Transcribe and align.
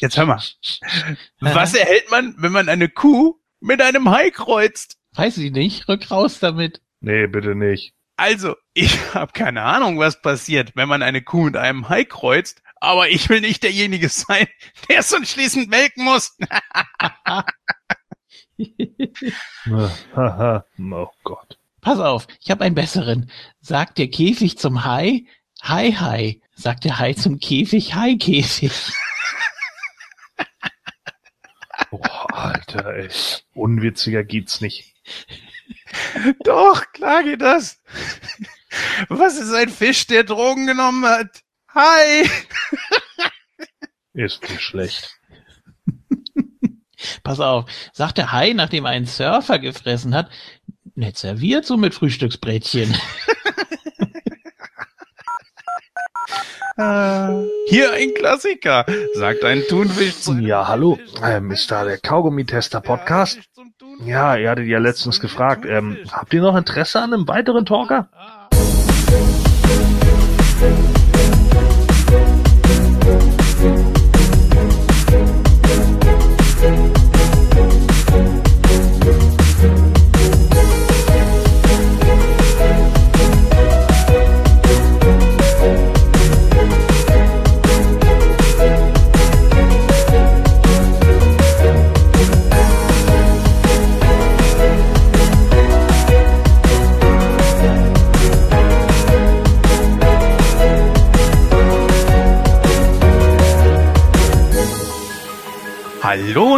Jetzt 0.00 0.16
hör 0.16 0.26
mal. 0.26 0.42
Was 1.40 1.74
erhält 1.74 2.10
man, 2.10 2.34
wenn 2.38 2.52
man 2.52 2.68
eine 2.68 2.88
Kuh 2.88 3.40
mit 3.60 3.80
einem 3.80 4.10
Hai 4.10 4.30
kreuzt? 4.30 4.98
Weiß 5.12 5.38
ich 5.38 5.52
nicht. 5.52 5.88
Rück 5.88 6.10
raus 6.10 6.40
damit. 6.40 6.80
Nee, 7.00 7.26
bitte 7.26 7.54
nicht. 7.54 7.94
Also, 8.16 8.56
ich 8.72 8.96
habe 9.14 9.32
keine 9.32 9.62
Ahnung, 9.62 9.98
was 9.98 10.20
passiert, 10.20 10.72
wenn 10.74 10.88
man 10.88 11.02
eine 11.02 11.22
Kuh 11.22 11.44
mit 11.44 11.56
einem 11.56 11.88
Hai 11.88 12.04
kreuzt, 12.04 12.62
aber 12.76 13.08
ich 13.08 13.28
will 13.28 13.40
nicht 13.40 13.62
derjenige 13.62 14.08
sein, 14.08 14.46
der 14.88 15.00
es 15.00 15.12
anschließend 15.12 15.68
melken 15.68 16.04
muss. 16.04 16.36
oh 20.16 21.10
Gott. 21.24 21.58
Pass 21.80 21.98
auf, 21.98 22.26
ich 22.40 22.50
habe 22.50 22.64
einen 22.64 22.74
besseren. 22.74 23.30
Sagt 23.60 23.98
der 23.98 24.08
Käfig 24.08 24.58
zum 24.58 24.84
Hai, 24.84 25.26
Hai, 25.66 25.92
Hai. 25.92 26.40
Sagt 26.54 26.84
der 26.84 26.98
Hai 26.98 27.14
zum 27.14 27.38
Käfig, 27.38 27.94
Hai, 27.94 28.16
Käfig. 28.16 28.70
Boah, 31.90 32.26
Alter, 32.34 32.94
ey. 32.94 33.08
Unwitziger 33.54 34.24
geht's 34.24 34.60
nicht. 34.60 34.94
Doch, 36.44 36.92
klar 36.92 37.22
geht 37.22 37.40
das. 37.40 37.80
Was 39.08 39.38
ist 39.38 39.54
ein 39.54 39.70
Fisch, 39.70 40.06
der 40.06 40.24
Drogen 40.24 40.66
genommen 40.66 41.06
hat? 41.06 41.42
Hi! 41.74 42.28
Ist 44.12 44.42
nicht 44.42 44.60
schlecht. 44.60 45.18
Pass 47.22 47.40
auf, 47.40 47.64
sagt 47.94 48.18
der 48.18 48.32
Hai, 48.32 48.52
nachdem 48.52 48.84
er 48.84 48.90
einen 48.90 49.06
Surfer 49.06 49.58
gefressen 49.58 50.14
hat, 50.14 50.30
nett 50.94 51.16
serviert 51.16 51.64
so 51.64 51.78
mit 51.78 51.94
Frühstücksbrettchen. 51.94 52.94
Äh, 52.94 52.98
hier 56.76 57.92
ein 57.92 58.14
Klassiker, 58.14 58.84
sagt 59.14 59.44
ein 59.44 59.62
Thunfisch 59.68 60.20
zu 60.20 60.34
Ja, 60.34 60.66
hallo. 60.66 60.98
Ähm, 61.22 61.52
ist 61.52 61.70
da 61.70 61.84
der 61.84 61.98
Kaugummi-Tester-Podcast? 61.98 63.38
Ja, 64.04 64.36
ihr 64.36 64.50
hattet 64.50 64.66
ja 64.66 64.78
letztens 64.78 65.20
gefragt. 65.20 65.64
Ähm, 65.66 65.98
habt 66.10 66.34
ihr 66.34 66.42
noch 66.42 66.56
Interesse 66.56 67.00
an 67.00 67.14
einem 67.14 67.28
weiteren 67.28 67.64
Talker? 67.64 68.08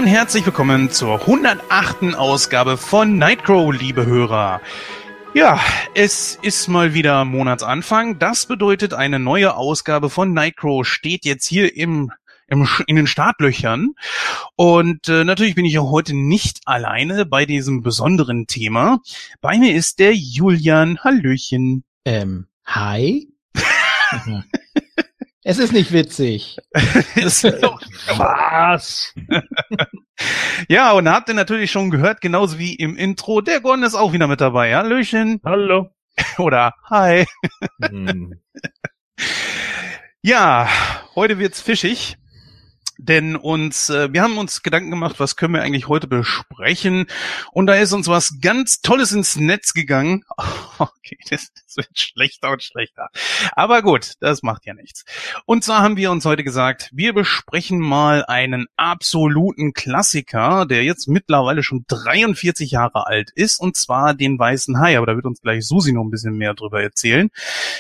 Und 0.07 0.13
herzlich 0.13 0.47
willkommen 0.47 0.89
zur 0.89 1.23
108. 1.23 2.15
Ausgabe 2.15 2.77
von 2.77 3.19
Nightcrow, 3.19 3.75
liebe 3.75 4.07
Hörer. 4.07 4.61
Ja, 5.35 5.59
es 5.97 6.39
ist 6.43 6.69
mal 6.69 6.95
wieder 6.95 7.25
Monatsanfang. 7.25 8.21
Das 8.21 8.47
bedeutet, 8.47 8.95
eine 8.95 9.19
neue 9.19 9.57
Ausgabe 9.57 10.09
von 10.09 10.33
Nightcrow 10.33 10.87
steht 10.87 11.25
jetzt 11.25 11.45
hier 11.49 11.77
im, 11.77 12.13
im 12.47 12.69
in 12.87 12.95
den 12.95 13.09
Startlöchern. 13.09 13.95
Und 14.55 15.09
äh, 15.09 15.25
natürlich 15.25 15.57
bin 15.57 15.65
ich 15.65 15.77
auch 15.81 15.91
heute 15.91 16.15
nicht 16.15 16.61
alleine 16.67 17.27
bei 17.27 17.45
diesem 17.45 17.83
besonderen 17.83 18.47
Thema. 18.47 19.01
Bei 19.41 19.59
mir 19.59 19.75
ist 19.75 19.99
der 19.99 20.15
Julian. 20.15 21.01
Hallöchen. 21.01 21.83
ähm, 22.05 22.47
Hai? 22.65 23.27
es 25.49 25.59
ist 25.59 25.73
nicht 25.73 25.93
witzig. 25.93 26.59
Ist 27.15 27.45
doch- 27.45 27.81
Was? 28.17 29.15
ja, 30.69 30.91
und 30.91 31.09
habt 31.09 31.29
ihr 31.29 31.35
natürlich 31.37 31.71
schon 31.71 31.91
gehört, 31.91 32.21
genauso 32.21 32.59
wie 32.59 32.75
im 32.75 32.97
Intro, 32.97 33.41
der 33.41 33.61
Gordon 33.61 33.85
ist 33.85 33.95
auch 33.95 34.13
wieder 34.13 34.27
mit 34.27 34.41
dabei. 34.41 34.75
Hallöchen. 34.75 35.41
Hallo. 35.45 35.91
Oder 36.39 36.75
Hi. 36.91 37.27
Hm. 37.81 38.41
Ja, 40.23 40.69
heute 41.15 41.39
wird's 41.39 41.61
fischig. 41.61 42.17
Denn 42.99 43.37
uns, 43.37 43.91
äh, 43.91 44.13
wir 44.13 44.23
haben 44.23 44.39
uns 44.39 44.63
Gedanken 44.63 44.91
gemacht, 44.91 45.17
was 45.19 45.37
können 45.37 45.55
wir 45.55 45.63
eigentlich 45.63 45.89
heute 45.89 46.07
besprechen? 46.07 47.07
Und 47.53 47.67
da 47.67 47.75
ist 47.75 47.93
uns 47.93 48.09
was 48.09 48.41
ganz 48.41 48.81
Tolles 48.81 49.13
ins 49.13 49.37
Netz 49.37 49.75
gegangen. 49.75 50.25
Okay, 51.07 51.17
das, 51.31 51.53
das 51.55 51.77
wird 51.77 51.99
schlechter 51.99 52.51
und 52.51 52.63
schlechter. 52.63 53.09
Aber 53.53 53.81
gut, 53.81 54.15
das 54.21 54.43
macht 54.43 54.67
ja 54.67 54.75
nichts. 54.75 55.05
Und 55.47 55.65
zwar 55.65 55.81
haben 55.81 55.97
wir 55.97 56.11
uns 56.11 56.25
heute 56.25 56.45
gesagt, 56.45 56.91
wir 56.93 57.15
besprechen 57.15 57.79
mal 57.79 58.25
einen 58.27 58.67
absoluten 58.77 59.73
Klassiker, 59.73 60.67
der 60.67 60.85
jetzt 60.85 61.07
mittlerweile 61.07 61.63
schon 61.63 61.85
43 61.89 62.73
Jahre 62.73 63.07
alt 63.07 63.31
ist, 63.35 63.61
und 63.61 63.77
zwar 63.77 64.15
den 64.15 64.39
Weißen 64.39 64.81
Hai. 64.81 64.97
Aber 64.97 65.07
da 65.07 65.15
wird 65.15 65.27
uns 65.27 65.41
gleich 65.41 65.67
Susi 65.67 65.93
noch 65.93 66.03
ein 66.03 66.11
bisschen 66.11 66.37
mehr 66.37 66.55
drüber 66.55 66.83
erzählen. 66.83 67.31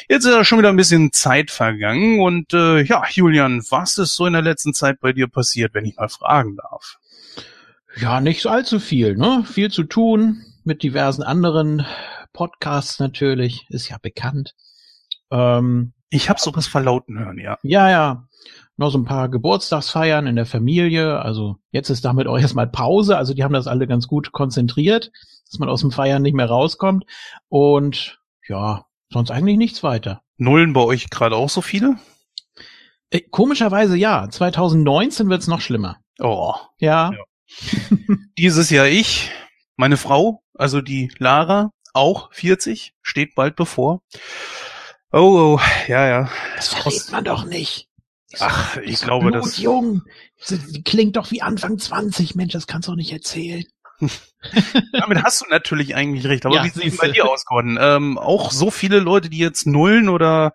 Jetzt 0.09 0.25
ist 0.25 0.33
ja 0.33 0.45
schon 0.45 0.59
wieder 0.59 0.71
ein 0.71 0.77
bisschen 0.77 1.13
Zeit 1.13 1.51
vergangen 1.51 2.21
und 2.21 2.55
äh, 2.55 2.81
ja, 2.83 3.03
Julian, 3.11 3.63
was 3.71 3.99
ist 3.99 4.15
so 4.15 4.27
in 4.27 4.35
der 4.35 4.43
letzten 4.43 4.73
Zeit 4.73 5.01
bei 5.07 5.13
dir 5.13 5.29
passiert, 5.29 5.73
wenn 5.73 5.85
ich 5.85 5.95
mal 5.97 6.09
fragen 6.09 6.57
darf? 6.57 6.99
Ja, 7.97 8.21
nicht 8.21 8.45
allzu 8.47 8.81
viel, 8.81 9.17
ne? 9.17 9.45
Viel 9.47 9.71
zu 9.71 9.85
tun 9.85 10.43
mit 10.65 10.83
diversen 10.83 11.23
anderen 11.23 11.87
Podcasts 12.33 12.99
natürlich, 12.99 13.67
ist 13.69 13.89
ja 13.89 13.99
bekannt. 14.03 14.57
Ähm, 15.31 15.93
Ich 16.11 16.29
habe 16.29 16.41
sowas 16.41 16.67
verlauten 16.67 17.21
hören, 17.21 17.39
ja. 17.39 17.57
ja, 17.63 17.89
ja. 17.89 18.29
Noch 18.77 18.91
so 18.91 18.99
ein 18.99 19.05
paar 19.05 19.29
Geburtstagsfeiern 19.29 20.27
in 20.27 20.35
der 20.35 20.45
Familie. 20.45 21.21
Also 21.21 21.57
jetzt 21.71 21.89
ist 21.89 22.05
damit 22.05 22.27
auch 22.27 22.37
erstmal 22.37 22.67
Pause. 22.67 23.17
Also 23.17 23.33
die 23.33 23.45
haben 23.45 23.55
das 23.55 23.69
alle 23.69 23.87
ganz 23.87 24.09
gut 24.09 24.33
konzentriert, 24.33 25.13
dass 25.49 25.61
man 25.61 25.69
aus 25.69 25.83
dem 25.83 25.93
Feiern 25.93 26.23
nicht 26.23 26.35
mehr 26.35 26.49
rauskommt. 26.49 27.05
Und 27.49 28.19
ja, 28.49 28.85
sonst 29.13 29.31
eigentlich 29.31 29.57
nichts 29.57 29.85
weiter. 29.85 30.21
Nullen 30.37 30.73
bei 30.73 30.83
euch 30.83 31.11
gerade 31.11 31.37
auch 31.37 31.49
so 31.49 31.61
viele? 31.63 31.97
Äh, 33.11 33.21
komischerweise 33.21 33.97
ja. 33.97 34.29
2019 34.29 35.29
wird's 35.29 35.47
noch 35.47 35.61
schlimmer. 35.61 35.99
Oh, 36.19 36.55
Ja. 36.79 37.13
Ja. 37.13 37.19
dieses 38.39 38.71
Jahr 38.71 38.87
ich, 38.87 39.31
meine 39.77 39.97
Frau, 39.97 40.43
also 40.55 40.81
die 40.81 41.13
Lara, 41.19 41.71
auch 41.95 42.33
40, 42.33 42.95
steht 43.03 43.35
bald 43.35 43.57
bevor. 43.57 44.03
Oh, 45.13 45.57
oh 45.59 45.61
ja, 45.89 46.07
ja. 46.07 46.31
Das 46.57 46.75
verrät 46.75 47.11
man 47.13 47.25
doch 47.25 47.45
nicht. 47.45 47.89
Ach, 48.41 48.77
ich 48.79 49.01
glaube, 49.01 49.31
das. 49.31 49.45
Blutjung. 49.45 50.03
Die 50.51 50.83
klingt 50.83 51.17
doch 51.17 51.31
wie 51.31 51.43
Anfang 51.43 51.79
20. 51.79 52.35
Mensch, 52.35 52.53
das 52.53 52.67
kannst 52.67 52.89
du 52.89 52.93
doch 52.93 52.97
nicht 52.97 53.13
erzählen. 53.13 53.65
Damit 54.93 55.23
hast 55.23 55.41
du 55.43 55.47
natürlich 55.51 55.95
eigentlich 55.95 56.27
recht. 56.27 56.47
Aber 56.47 56.55
Ja, 56.55 56.65
wie 56.65 56.69
sieht's 56.69 56.83
siehste. 56.83 57.07
bei 57.07 57.13
dir 57.13 57.29
aus, 57.29 57.45
Gordon? 57.45 57.79
Ähm, 57.81 58.19
auch 58.19 58.51
so 58.51 58.71
viele 58.71 59.01
Leute, 59.01 59.29
die 59.31 59.39
jetzt 59.39 59.67
nullen 59.67 60.09
oder 60.09 60.53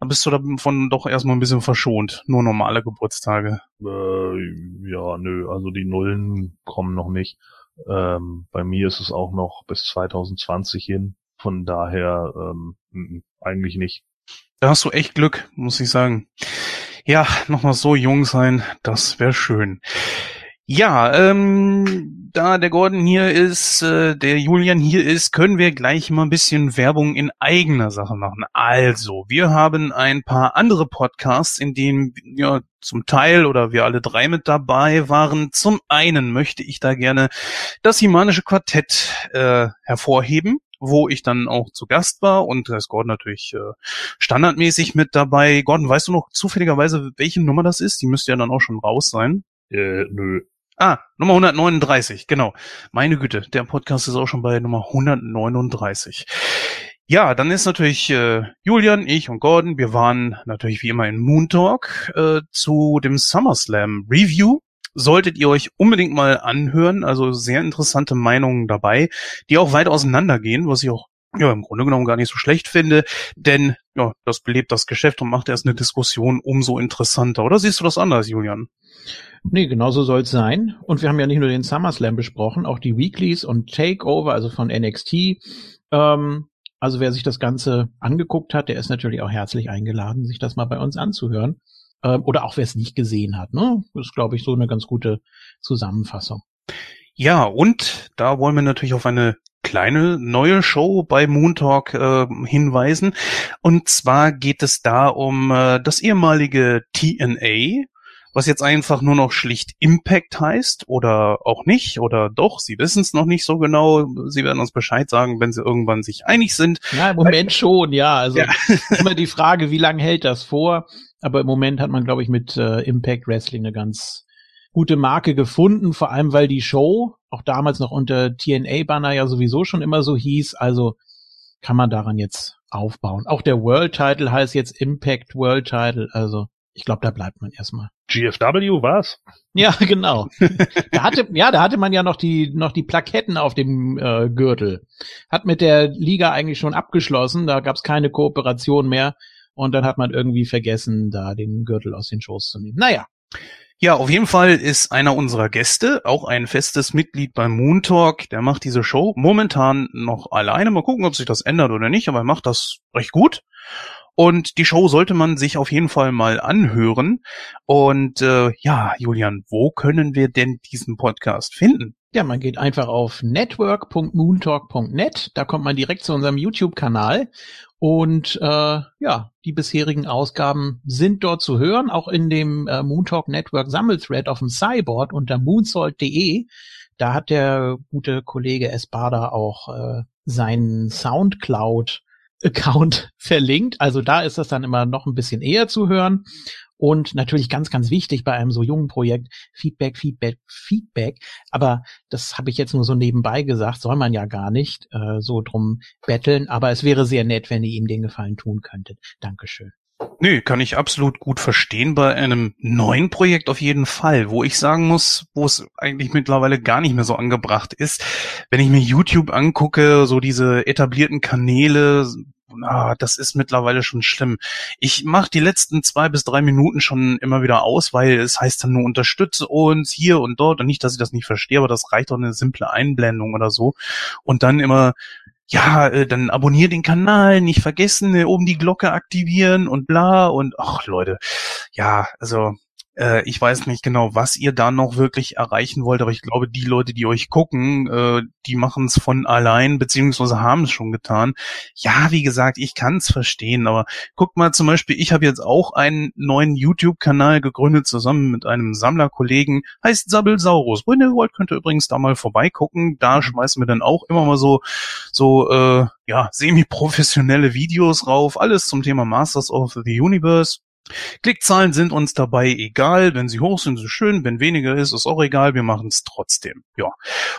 dann 0.00 0.08
bist 0.08 0.24
du 0.26 0.30
davon 0.30 0.90
doch 0.90 1.06
erstmal 1.06 1.36
ein 1.36 1.40
bisschen 1.40 1.60
verschont? 1.60 2.22
Nur 2.26 2.42
normale 2.42 2.82
Geburtstage. 2.82 3.60
Äh, 3.80 4.90
ja, 4.90 5.16
nö, 5.18 5.48
also 5.50 5.70
die 5.70 5.84
Nullen 5.84 6.58
kommen 6.64 6.94
noch 6.94 7.08
nicht. 7.10 7.38
Ähm, 7.88 8.46
bei 8.52 8.62
mir 8.62 8.86
ist 8.86 9.00
es 9.00 9.10
auch 9.10 9.32
noch 9.32 9.64
bis 9.66 9.84
2020 9.86 10.84
hin. 10.84 11.16
Von 11.38 11.64
daher 11.64 12.32
ähm, 12.36 12.76
eigentlich 13.40 13.76
nicht. 13.76 14.04
Da 14.60 14.70
hast 14.70 14.84
du 14.84 14.90
echt 14.90 15.14
Glück, 15.14 15.48
muss 15.54 15.80
ich 15.80 15.90
sagen. 15.90 16.28
Ja, 17.04 17.26
nochmal 17.48 17.74
so 17.74 17.94
jung 17.96 18.24
sein, 18.24 18.62
das 18.82 19.20
wäre 19.20 19.34
schön. 19.34 19.80
Ja, 20.66 21.12
ähm, 21.12 22.30
da 22.32 22.56
der 22.56 22.70
Gordon 22.70 23.04
hier 23.04 23.30
ist, 23.30 23.82
äh, 23.82 24.16
der 24.16 24.38
Julian 24.38 24.78
hier 24.78 25.04
ist, 25.04 25.30
können 25.30 25.58
wir 25.58 25.72
gleich 25.72 26.10
mal 26.10 26.22
ein 26.22 26.30
bisschen 26.30 26.78
Werbung 26.78 27.16
in 27.16 27.30
eigener 27.38 27.90
Sache 27.90 28.14
machen. 28.16 28.44
Also, 28.54 29.26
wir 29.28 29.50
haben 29.50 29.92
ein 29.92 30.22
paar 30.22 30.56
andere 30.56 30.86
Podcasts, 30.86 31.58
in 31.58 31.74
denen 31.74 32.14
ja 32.24 32.62
zum 32.80 33.04
Teil 33.04 33.44
oder 33.44 33.72
wir 33.72 33.84
alle 33.84 34.00
drei 34.00 34.26
mit 34.28 34.48
dabei 34.48 35.10
waren. 35.10 35.50
Zum 35.52 35.80
einen 35.88 36.32
möchte 36.32 36.62
ich 36.62 36.80
da 36.80 36.94
gerne 36.94 37.28
das 37.82 37.98
Himanische 37.98 38.42
Quartett 38.42 39.12
äh, 39.34 39.68
hervorheben, 39.82 40.60
wo 40.80 41.10
ich 41.10 41.22
dann 41.22 41.46
auch 41.46 41.70
zu 41.72 41.86
Gast 41.86 42.22
war 42.22 42.46
und 42.46 42.70
da 42.70 42.76
ist 42.78 42.88
Gordon 42.88 43.08
natürlich 43.08 43.52
äh, 43.54 43.72
standardmäßig 44.18 44.94
mit 44.94 45.10
dabei. 45.12 45.60
Gordon, 45.60 45.90
weißt 45.90 46.08
du 46.08 46.12
noch 46.12 46.30
zufälligerweise, 46.30 47.10
welche 47.18 47.42
Nummer 47.42 47.62
das 47.62 47.80
ist? 47.80 48.00
Die 48.00 48.06
müsste 48.06 48.32
ja 48.32 48.36
dann 48.36 48.50
auch 48.50 48.60
schon 48.60 48.78
raus 48.78 49.10
sein. 49.10 49.44
Äh, 49.70 50.04
nö. 50.10 50.40
Ah, 50.76 50.98
Nummer 51.18 51.34
139, 51.34 52.26
genau. 52.26 52.52
Meine 52.90 53.16
Güte, 53.16 53.42
der 53.42 53.62
Podcast 53.62 54.08
ist 54.08 54.16
auch 54.16 54.26
schon 54.26 54.42
bei 54.42 54.58
Nummer 54.58 54.86
139. 54.88 56.26
Ja, 57.06 57.36
dann 57.36 57.52
ist 57.52 57.64
natürlich 57.64 58.10
äh, 58.10 58.42
Julian, 58.64 59.06
ich 59.06 59.30
und 59.30 59.38
Gordon, 59.38 59.78
wir 59.78 59.92
waren 59.92 60.36
natürlich 60.46 60.82
wie 60.82 60.88
immer 60.88 61.06
in 61.06 61.20
Moon 61.20 61.48
Talk 61.48 62.12
äh, 62.16 62.40
zu 62.50 62.98
dem 63.04 63.18
SummerSlam 63.18 64.08
Review. 64.10 64.58
Solltet 64.94 65.38
ihr 65.38 65.48
euch 65.48 65.70
unbedingt 65.76 66.12
mal 66.12 66.40
anhören, 66.40 67.04
also 67.04 67.32
sehr 67.32 67.60
interessante 67.60 68.16
Meinungen 68.16 68.66
dabei, 68.66 69.10
die 69.50 69.58
auch 69.58 69.72
weit 69.72 69.86
auseinandergehen, 69.86 70.66
was 70.66 70.82
ich 70.82 70.90
auch 70.90 71.06
ja, 71.38 71.52
im 71.52 71.62
Grunde 71.62 71.84
genommen 71.84 72.04
gar 72.04 72.16
nicht 72.16 72.30
so 72.30 72.38
schlecht 72.38 72.68
finde, 72.68 73.04
denn 73.36 73.76
ja, 73.96 74.12
das 74.24 74.40
belebt 74.40 74.72
das 74.72 74.86
Geschäft 74.86 75.22
und 75.22 75.30
macht 75.30 75.48
erst 75.48 75.66
eine 75.66 75.74
Diskussion 75.74 76.40
umso 76.42 76.78
interessanter. 76.78 77.44
Oder 77.44 77.58
siehst 77.58 77.80
du 77.80 77.84
das 77.84 77.98
anders, 77.98 78.28
Julian? 78.28 78.68
Nee, 79.42 79.66
genau 79.66 79.90
so 79.90 80.02
soll 80.02 80.22
es 80.22 80.30
sein. 80.30 80.76
Und 80.82 81.02
wir 81.02 81.08
haben 81.08 81.20
ja 81.20 81.26
nicht 81.26 81.38
nur 81.38 81.48
den 81.48 81.62
SummerSlam 81.62 82.16
besprochen, 82.16 82.66
auch 82.66 82.78
die 82.78 82.96
Weeklies 82.96 83.44
und 83.44 83.72
Takeover, 83.72 84.32
also 84.32 84.48
von 84.48 84.68
NXT. 84.68 85.38
Ähm, 85.92 86.46
also 86.80 87.00
wer 87.00 87.12
sich 87.12 87.22
das 87.22 87.38
Ganze 87.38 87.88
angeguckt 88.00 88.54
hat, 88.54 88.68
der 88.68 88.76
ist 88.76 88.88
natürlich 88.88 89.20
auch 89.20 89.30
herzlich 89.30 89.70
eingeladen, 89.70 90.24
sich 90.24 90.38
das 90.38 90.56
mal 90.56 90.64
bei 90.64 90.78
uns 90.78 90.96
anzuhören. 90.96 91.60
Ähm, 92.02 92.22
oder 92.24 92.44
auch 92.44 92.56
wer 92.56 92.64
es 92.64 92.74
nicht 92.74 92.96
gesehen 92.96 93.38
hat. 93.38 93.52
Ne? 93.52 93.82
Das 93.94 94.06
ist, 94.06 94.14
glaube 94.14 94.36
ich, 94.36 94.44
so 94.44 94.54
eine 94.54 94.66
ganz 94.66 94.86
gute 94.86 95.20
Zusammenfassung. 95.60 96.42
Ja, 97.14 97.44
und 97.44 98.10
da 98.16 98.38
wollen 98.38 98.54
wir 98.54 98.62
natürlich 98.62 98.94
auf 98.94 99.06
eine 99.06 99.36
kleine 99.64 100.18
neue 100.20 100.62
Show 100.62 101.02
bei 101.02 101.26
Moon 101.26 101.56
Talk 101.56 101.94
äh, 101.94 102.26
hinweisen. 102.46 103.14
Und 103.60 103.88
zwar 103.88 104.30
geht 104.30 104.62
es 104.62 104.82
da 104.82 105.08
um 105.08 105.50
äh, 105.50 105.80
das 105.82 106.00
ehemalige 106.00 106.82
TNA, 106.92 107.84
was 108.32 108.46
jetzt 108.46 108.62
einfach 108.62 109.00
nur 109.00 109.14
noch 109.14 109.32
schlicht 109.32 109.72
Impact 109.78 110.38
heißt 110.38 110.84
oder 110.86 111.38
auch 111.46 111.64
nicht 111.66 111.98
oder 111.98 112.28
doch, 112.28 112.58
sie 112.58 112.78
wissen 112.78 113.00
es 113.00 113.14
noch 113.14 113.26
nicht 113.26 113.44
so 113.44 113.58
genau. 113.58 114.06
Sie 114.28 114.44
werden 114.44 114.60
uns 114.60 114.72
Bescheid 114.72 115.08
sagen, 115.08 115.40
wenn 115.40 115.52
sie 115.52 115.62
irgendwann 115.62 116.02
sich 116.02 116.26
einig 116.26 116.54
sind. 116.54 116.78
Ja, 116.92 117.10
im 117.10 117.16
Moment 117.16 117.52
schon, 117.52 117.92
ja. 117.92 118.16
Also 118.16 118.38
ja. 118.38 118.46
immer 118.98 119.14
die 119.14 119.26
Frage, 119.26 119.70
wie 119.70 119.78
lange 119.78 120.02
hält 120.02 120.24
das 120.24 120.42
vor? 120.42 120.86
Aber 121.20 121.40
im 121.40 121.46
Moment 121.46 121.80
hat 121.80 121.90
man, 121.90 122.04
glaube 122.04 122.22
ich, 122.22 122.28
mit 122.28 122.56
äh, 122.56 122.80
Impact 122.80 123.26
Wrestling 123.26 123.64
eine 123.64 123.72
ganz 123.72 124.26
gute 124.74 124.96
Marke 124.96 125.34
gefunden, 125.34 125.94
vor 125.94 126.10
allem 126.10 126.32
weil 126.32 126.48
die 126.48 126.60
Show 126.60 127.14
auch 127.30 127.42
damals 127.42 127.78
noch 127.78 127.92
unter 127.92 128.36
TNA-Banner 128.36 129.12
ja 129.12 129.26
sowieso 129.26 129.64
schon 129.64 129.82
immer 129.82 130.02
so 130.02 130.16
hieß. 130.16 130.54
Also 130.54 130.96
kann 131.62 131.76
man 131.76 131.90
daran 131.90 132.18
jetzt 132.18 132.58
aufbauen. 132.70 133.26
Auch 133.26 133.40
der 133.40 133.62
World 133.62 133.94
Title 133.94 134.30
heißt 134.30 134.54
jetzt 134.54 134.78
Impact 134.78 135.34
World 135.36 135.66
Title. 135.66 136.08
Also 136.12 136.48
ich 136.74 136.84
glaube, 136.84 137.00
da 137.02 137.12
bleibt 137.12 137.40
man 137.40 137.52
erstmal. 137.52 137.88
GFW 138.08 138.82
war's? 138.82 139.20
Ja, 139.56 139.70
genau. 139.78 140.26
da 140.90 141.04
hatte, 141.04 141.28
ja, 141.32 141.52
da 141.52 141.62
hatte 141.62 141.76
man 141.76 141.92
ja 141.92 142.02
noch 142.02 142.16
die, 142.16 142.50
noch 142.52 142.72
die 142.72 142.82
Plaketten 142.82 143.36
auf 143.36 143.54
dem 143.54 143.96
äh, 143.98 144.28
Gürtel. 144.28 144.84
Hat 145.30 145.44
mit 145.44 145.60
der 145.60 145.86
Liga 145.90 146.32
eigentlich 146.32 146.58
schon 146.58 146.74
abgeschlossen, 146.74 147.46
da 147.46 147.60
gab's 147.60 147.84
keine 147.84 148.10
Kooperation 148.10 148.88
mehr 148.88 149.14
und 149.54 149.70
dann 149.72 149.84
hat 149.84 149.96
man 149.96 150.10
irgendwie 150.10 150.44
vergessen, 150.44 151.12
da 151.12 151.36
den 151.36 151.64
Gürtel 151.64 151.94
aus 151.94 152.08
den 152.08 152.20
Schoß 152.20 152.48
zu 152.48 152.58
nehmen. 152.58 152.76
Naja. 152.76 153.06
Ja, 153.84 153.96
auf 153.96 154.08
jeden 154.08 154.26
Fall 154.26 154.52
ist 154.52 154.92
einer 154.92 155.14
unserer 155.14 155.50
Gäste 155.50 156.06
auch 156.06 156.24
ein 156.24 156.46
festes 156.46 156.94
Mitglied 156.94 157.34
beim 157.34 157.54
Moon 157.54 157.82
Talk. 157.82 158.30
Der 158.30 158.40
macht 158.40 158.64
diese 158.64 158.82
Show 158.82 159.12
momentan 159.14 159.90
noch 159.92 160.32
alleine. 160.32 160.70
Mal 160.70 160.82
gucken, 160.82 161.04
ob 161.04 161.14
sich 161.14 161.26
das 161.26 161.42
ändert 161.42 161.70
oder 161.70 161.90
nicht, 161.90 162.08
aber 162.08 162.20
er 162.20 162.24
macht 162.24 162.46
das 162.46 162.78
recht 162.94 163.12
gut. 163.12 163.42
Und 164.14 164.56
die 164.56 164.64
Show 164.64 164.88
sollte 164.88 165.12
man 165.12 165.36
sich 165.36 165.58
auf 165.58 165.70
jeden 165.70 165.90
Fall 165.90 166.12
mal 166.12 166.40
anhören. 166.40 167.20
Und 167.66 168.22
äh, 168.22 168.52
ja, 168.58 168.94
Julian, 168.96 169.44
wo 169.50 169.70
können 169.70 170.14
wir 170.14 170.28
denn 170.28 170.60
diesen 170.72 170.96
Podcast 170.96 171.54
finden? 171.54 171.94
Ja, 172.14 172.24
man 172.24 172.40
geht 172.40 172.56
einfach 172.56 172.88
auf 172.88 173.22
network.moontalk.net. 173.22 175.32
Da 175.34 175.44
kommt 175.44 175.64
man 175.64 175.76
direkt 175.76 176.04
zu 176.04 176.14
unserem 176.14 176.38
YouTube-Kanal. 176.38 177.28
Und 177.86 178.38
äh, 178.40 178.80
ja, 178.98 179.30
die 179.44 179.52
bisherigen 179.52 180.06
Ausgaben 180.06 180.80
sind 180.86 181.22
dort 181.22 181.42
zu 181.42 181.58
hören, 181.58 181.90
auch 181.90 182.08
in 182.08 182.30
dem 182.30 182.66
äh, 182.66 182.82
Moontalk 182.82 183.28
Network 183.28 183.70
Sammelthread 183.70 184.26
auf 184.26 184.38
dem 184.38 184.48
Cyborg 184.48 185.12
unter 185.12 185.36
moonsalt.de. 185.36 186.46
Da 186.96 187.12
hat 187.12 187.28
der 187.28 187.76
gute 187.90 188.22
Kollege 188.22 188.72
Espada 188.72 189.28
auch 189.28 189.68
äh, 189.68 190.02
seinen 190.24 190.88
Soundcloud 190.88 192.00
Account 192.42 193.10
verlinkt. 193.18 193.82
Also 193.82 194.00
da 194.00 194.22
ist 194.22 194.38
das 194.38 194.48
dann 194.48 194.64
immer 194.64 194.86
noch 194.86 195.04
ein 195.04 195.14
bisschen 195.14 195.42
eher 195.42 195.68
zu 195.68 195.86
hören. 195.86 196.24
Und 196.76 197.14
natürlich 197.14 197.48
ganz, 197.48 197.70
ganz 197.70 197.90
wichtig 197.90 198.24
bei 198.24 198.32
einem 198.32 198.50
so 198.50 198.62
jungen 198.62 198.88
Projekt, 198.88 199.28
Feedback, 199.52 199.96
Feedback, 199.96 200.38
Feedback. 200.46 201.18
Aber 201.50 201.82
das 202.10 202.36
habe 202.38 202.50
ich 202.50 202.56
jetzt 202.56 202.74
nur 202.74 202.84
so 202.84 202.94
nebenbei 202.94 203.42
gesagt, 203.42 203.80
soll 203.80 203.96
man 203.96 204.12
ja 204.12 204.26
gar 204.26 204.50
nicht 204.50 204.88
äh, 204.92 205.20
so 205.20 205.40
drum 205.40 205.80
betteln. 206.06 206.48
Aber 206.48 206.70
es 206.70 206.84
wäre 206.84 207.06
sehr 207.06 207.24
nett, 207.24 207.50
wenn 207.50 207.64
ihr 207.64 207.72
ihm 207.72 207.86
den 207.86 208.02
Gefallen 208.02 208.36
tun 208.36 208.60
könntet. 208.60 208.98
Dankeschön. 209.20 209.70
Nö, 210.20 210.40
kann 210.40 210.60
ich 210.60 210.76
absolut 210.76 211.20
gut 211.20 211.40
verstehen 211.40 211.94
bei 211.94 212.14
einem 212.14 212.54
neuen 212.58 213.10
Projekt 213.10 213.48
auf 213.48 213.60
jeden 213.60 213.86
Fall, 213.86 214.30
wo 214.30 214.42
ich 214.42 214.58
sagen 214.58 214.86
muss, 214.86 215.26
wo 215.34 215.44
es 215.44 215.66
eigentlich 215.76 216.12
mittlerweile 216.12 216.60
gar 216.60 216.80
nicht 216.80 216.94
mehr 216.94 217.04
so 217.04 217.16
angebracht 217.16 217.74
ist. 217.74 218.04
Wenn 218.50 218.60
ich 218.60 218.68
mir 218.68 218.80
YouTube 218.80 219.30
angucke, 219.32 220.06
so 220.06 220.20
diese 220.20 220.66
etablierten 220.66 221.20
Kanäle, 221.20 222.06
ah, 222.62 222.94
das 222.98 223.18
ist 223.18 223.34
mittlerweile 223.34 223.82
schon 223.82 224.02
schlimm. 224.02 224.38
Ich 224.78 225.04
mache 225.04 225.30
die 225.30 225.40
letzten 225.40 225.82
zwei 225.82 226.08
bis 226.08 226.24
drei 226.24 226.42
Minuten 226.42 226.80
schon 226.80 227.18
immer 227.18 227.42
wieder 227.42 227.62
aus, 227.62 227.92
weil 227.92 228.18
es 228.18 228.40
heißt 228.40 228.64
dann 228.64 228.72
nur 228.72 228.84
unterstütze 228.84 229.46
uns 229.48 229.90
hier 229.90 230.20
und 230.20 230.40
dort 230.40 230.60
und 230.60 230.66
nicht, 230.66 230.84
dass 230.84 230.92
ich 230.92 230.98
das 230.98 231.12
nicht 231.12 231.26
verstehe, 231.26 231.58
aber 231.58 231.68
das 231.68 231.92
reicht 231.92 232.10
doch 232.10 232.16
eine 232.16 232.32
simple 232.34 232.70
Einblendung 232.70 233.34
oder 233.34 233.50
so. 233.50 233.74
Und 234.22 234.42
dann 234.42 234.60
immer 234.60 234.94
ja, 235.48 235.88
äh, 235.88 236.06
dann 236.06 236.30
abonnier 236.30 236.68
den 236.68 236.82
Kanal, 236.82 237.40
nicht 237.40 237.60
vergessen, 237.60 238.14
äh, 238.14 238.24
oben 238.24 238.46
die 238.46 238.58
Glocke 238.58 238.92
aktivieren 238.92 239.68
und 239.68 239.86
bla 239.86 240.26
und 240.26 240.54
ach 240.58 240.86
Leute, 240.86 241.18
ja, 241.72 242.08
also 242.18 242.54
äh, 242.96 243.22
ich 243.28 243.40
weiß 243.40 243.66
nicht 243.66 243.82
genau, 243.82 244.14
was 244.14 244.36
ihr 244.36 244.52
da 244.52 244.70
noch 244.70 244.96
wirklich 244.96 245.36
erreichen 245.36 245.84
wollt, 245.84 246.02
aber 246.02 246.10
ich 246.10 246.22
glaube, 246.22 246.48
die 246.48 246.64
Leute, 246.64 246.94
die 246.94 247.06
euch 247.06 247.28
gucken, 247.28 247.88
äh, 247.88 248.22
die 248.46 248.56
machen 248.56 248.86
es 248.86 249.00
von 249.00 249.26
allein, 249.26 249.78
beziehungsweise 249.78 250.40
haben 250.40 250.64
es 250.64 250.70
schon 250.70 250.92
getan. 250.92 251.34
Ja, 251.74 252.10
wie 252.10 252.22
gesagt, 252.22 252.58
ich 252.58 252.74
kann 252.74 252.98
es 252.98 253.10
verstehen, 253.10 253.66
aber 253.66 253.84
guckt 254.16 254.36
mal 254.36 254.52
zum 254.52 254.66
Beispiel, 254.66 255.00
ich 255.00 255.12
habe 255.12 255.24
jetzt 255.24 255.40
auch 255.40 255.72
einen 255.72 256.12
neuen 256.16 256.56
YouTube-Kanal 256.56 257.40
gegründet, 257.40 257.86
zusammen 257.86 258.30
mit 258.30 258.46
einem 258.46 258.74
Sammlerkollegen, 258.74 259.62
heißt 259.82 260.10
Sabbelsaurus. 260.10 260.84
Wenn 260.86 261.00
ihr 261.00 261.12
wollt, 261.12 261.32
könnt 261.32 261.50
ihr 261.50 261.56
übrigens 261.56 261.88
da 261.88 261.98
mal 261.98 262.16
vorbeigucken. 262.16 262.96
Da 262.98 263.22
schmeißen 263.22 263.60
wir 263.60 263.66
dann 263.66 263.82
auch 263.82 264.04
immer 264.08 264.24
mal 264.24 264.36
so, 264.36 264.60
so, 265.12 265.50
äh, 265.50 265.86
ja, 266.06 266.28
semi-professionelle 266.32 267.54
Videos 267.54 268.06
rauf, 268.06 268.40
alles 268.40 268.66
zum 268.66 268.82
Thema 268.82 269.04
Masters 269.04 269.50
of 269.50 269.76
the 269.84 270.00
Universe. 270.00 270.58
Klickzahlen 271.22 271.72
sind 271.72 271.92
uns 271.92 272.14
dabei 272.14 272.48
egal. 272.48 273.14
Wenn 273.14 273.28
sie 273.28 273.40
hoch 273.40 273.58
sind, 273.58 273.78
ist 273.78 273.90
schön. 273.90 274.24
Wenn 274.24 274.40
weniger 274.40 274.76
ist, 274.76 274.92
ist 274.92 275.06
auch 275.06 275.22
egal. 275.22 275.54
Wir 275.54 275.62
machen 275.62 275.88
es 275.88 276.04
trotzdem. 276.04 276.64
Ja. 276.76 276.90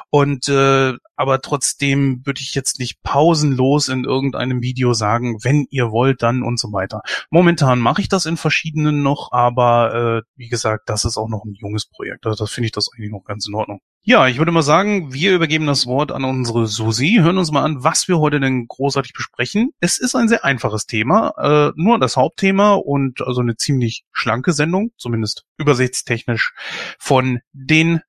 Und 0.09 0.49
äh, 0.49 0.93
aber 1.15 1.41
trotzdem 1.41 2.25
würde 2.25 2.41
ich 2.41 2.55
jetzt 2.55 2.79
nicht 2.79 3.01
pausenlos 3.03 3.87
in 3.87 4.03
irgendeinem 4.03 4.61
Video 4.61 4.93
sagen, 4.93 5.37
wenn 5.43 5.65
ihr 5.69 5.91
wollt, 5.91 6.21
dann 6.21 6.43
und 6.43 6.59
so 6.59 6.71
weiter. 6.73 7.01
Momentan 7.29 7.79
mache 7.79 8.01
ich 8.01 8.09
das 8.09 8.25
in 8.25 8.37
verschiedenen 8.37 9.01
noch, 9.01 9.31
aber 9.31 10.23
äh, 10.25 10.29
wie 10.35 10.49
gesagt, 10.49 10.89
das 10.89 11.05
ist 11.05 11.17
auch 11.17 11.29
noch 11.29 11.45
ein 11.45 11.53
junges 11.53 11.85
Projekt. 11.85 12.25
Also 12.25 12.43
das 12.43 12.51
finde 12.51 12.65
ich 12.65 12.71
das 12.71 12.89
eigentlich 12.93 13.11
noch 13.11 13.23
ganz 13.23 13.47
in 13.47 13.55
Ordnung. 13.55 13.81
Ja, 14.07 14.27
ich 14.27 14.37
würde 14.37 14.51
mal 14.51 14.61
sagen, 14.61 15.13
wir 15.13 15.33
übergeben 15.33 15.65
das 15.65 15.87
Wort 15.87 16.11
an 16.11 16.25
unsere 16.25 16.67
Susi, 16.67 17.17
hören 17.21 17.39
uns 17.39 17.51
mal 17.51 17.63
an, 17.63 17.83
was 17.83 18.07
wir 18.07 18.19
heute 18.19 18.39
denn 18.39 18.67
großartig 18.67 19.13
besprechen. 19.13 19.71
Es 19.79 19.97
ist 19.97 20.15
ein 20.15 20.27
sehr 20.27 20.45
einfaches 20.45 20.85
Thema, 20.85 21.33
äh, 21.39 21.71
nur 21.75 21.97
das 21.97 22.15
Hauptthema 22.15 22.75
und 22.75 23.23
also 23.23 23.41
eine 23.41 23.55
ziemlich 23.55 24.05
schlanke 24.11 24.53
Sendung, 24.53 24.91
zumindest 24.95 25.45
übersichtstechnisch 25.57 26.53
von 26.99 27.39
den 27.51 28.01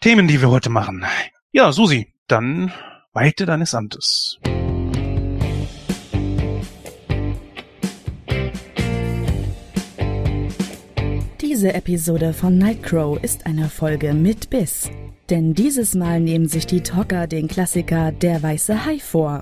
Themen, 0.00 0.26
die 0.26 0.40
wir 0.40 0.48
heute 0.48 0.70
machen. 0.70 1.04
Ja, 1.52 1.70
Susi, 1.70 2.14
dann 2.26 2.72
weite 3.12 3.44
deines 3.44 3.74
Amtes. 3.74 4.38
Diese 11.64 11.76
Episode 11.76 12.34
von 12.34 12.58
Nightcrow 12.58 13.18
ist 13.22 13.46
eine 13.46 13.70
Folge 13.70 14.12
mit 14.12 14.50
Biss. 14.50 14.90
Denn 15.30 15.54
dieses 15.54 15.94
Mal 15.94 16.20
nehmen 16.20 16.46
sich 16.46 16.66
die 16.66 16.82
Talker 16.82 17.26
den 17.26 17.48
Klassiker 17.48 18.12
Der 18.12 18.42
weiße 18.42 18.84
Hai 18.84 18.98
vor. 18.98 19.40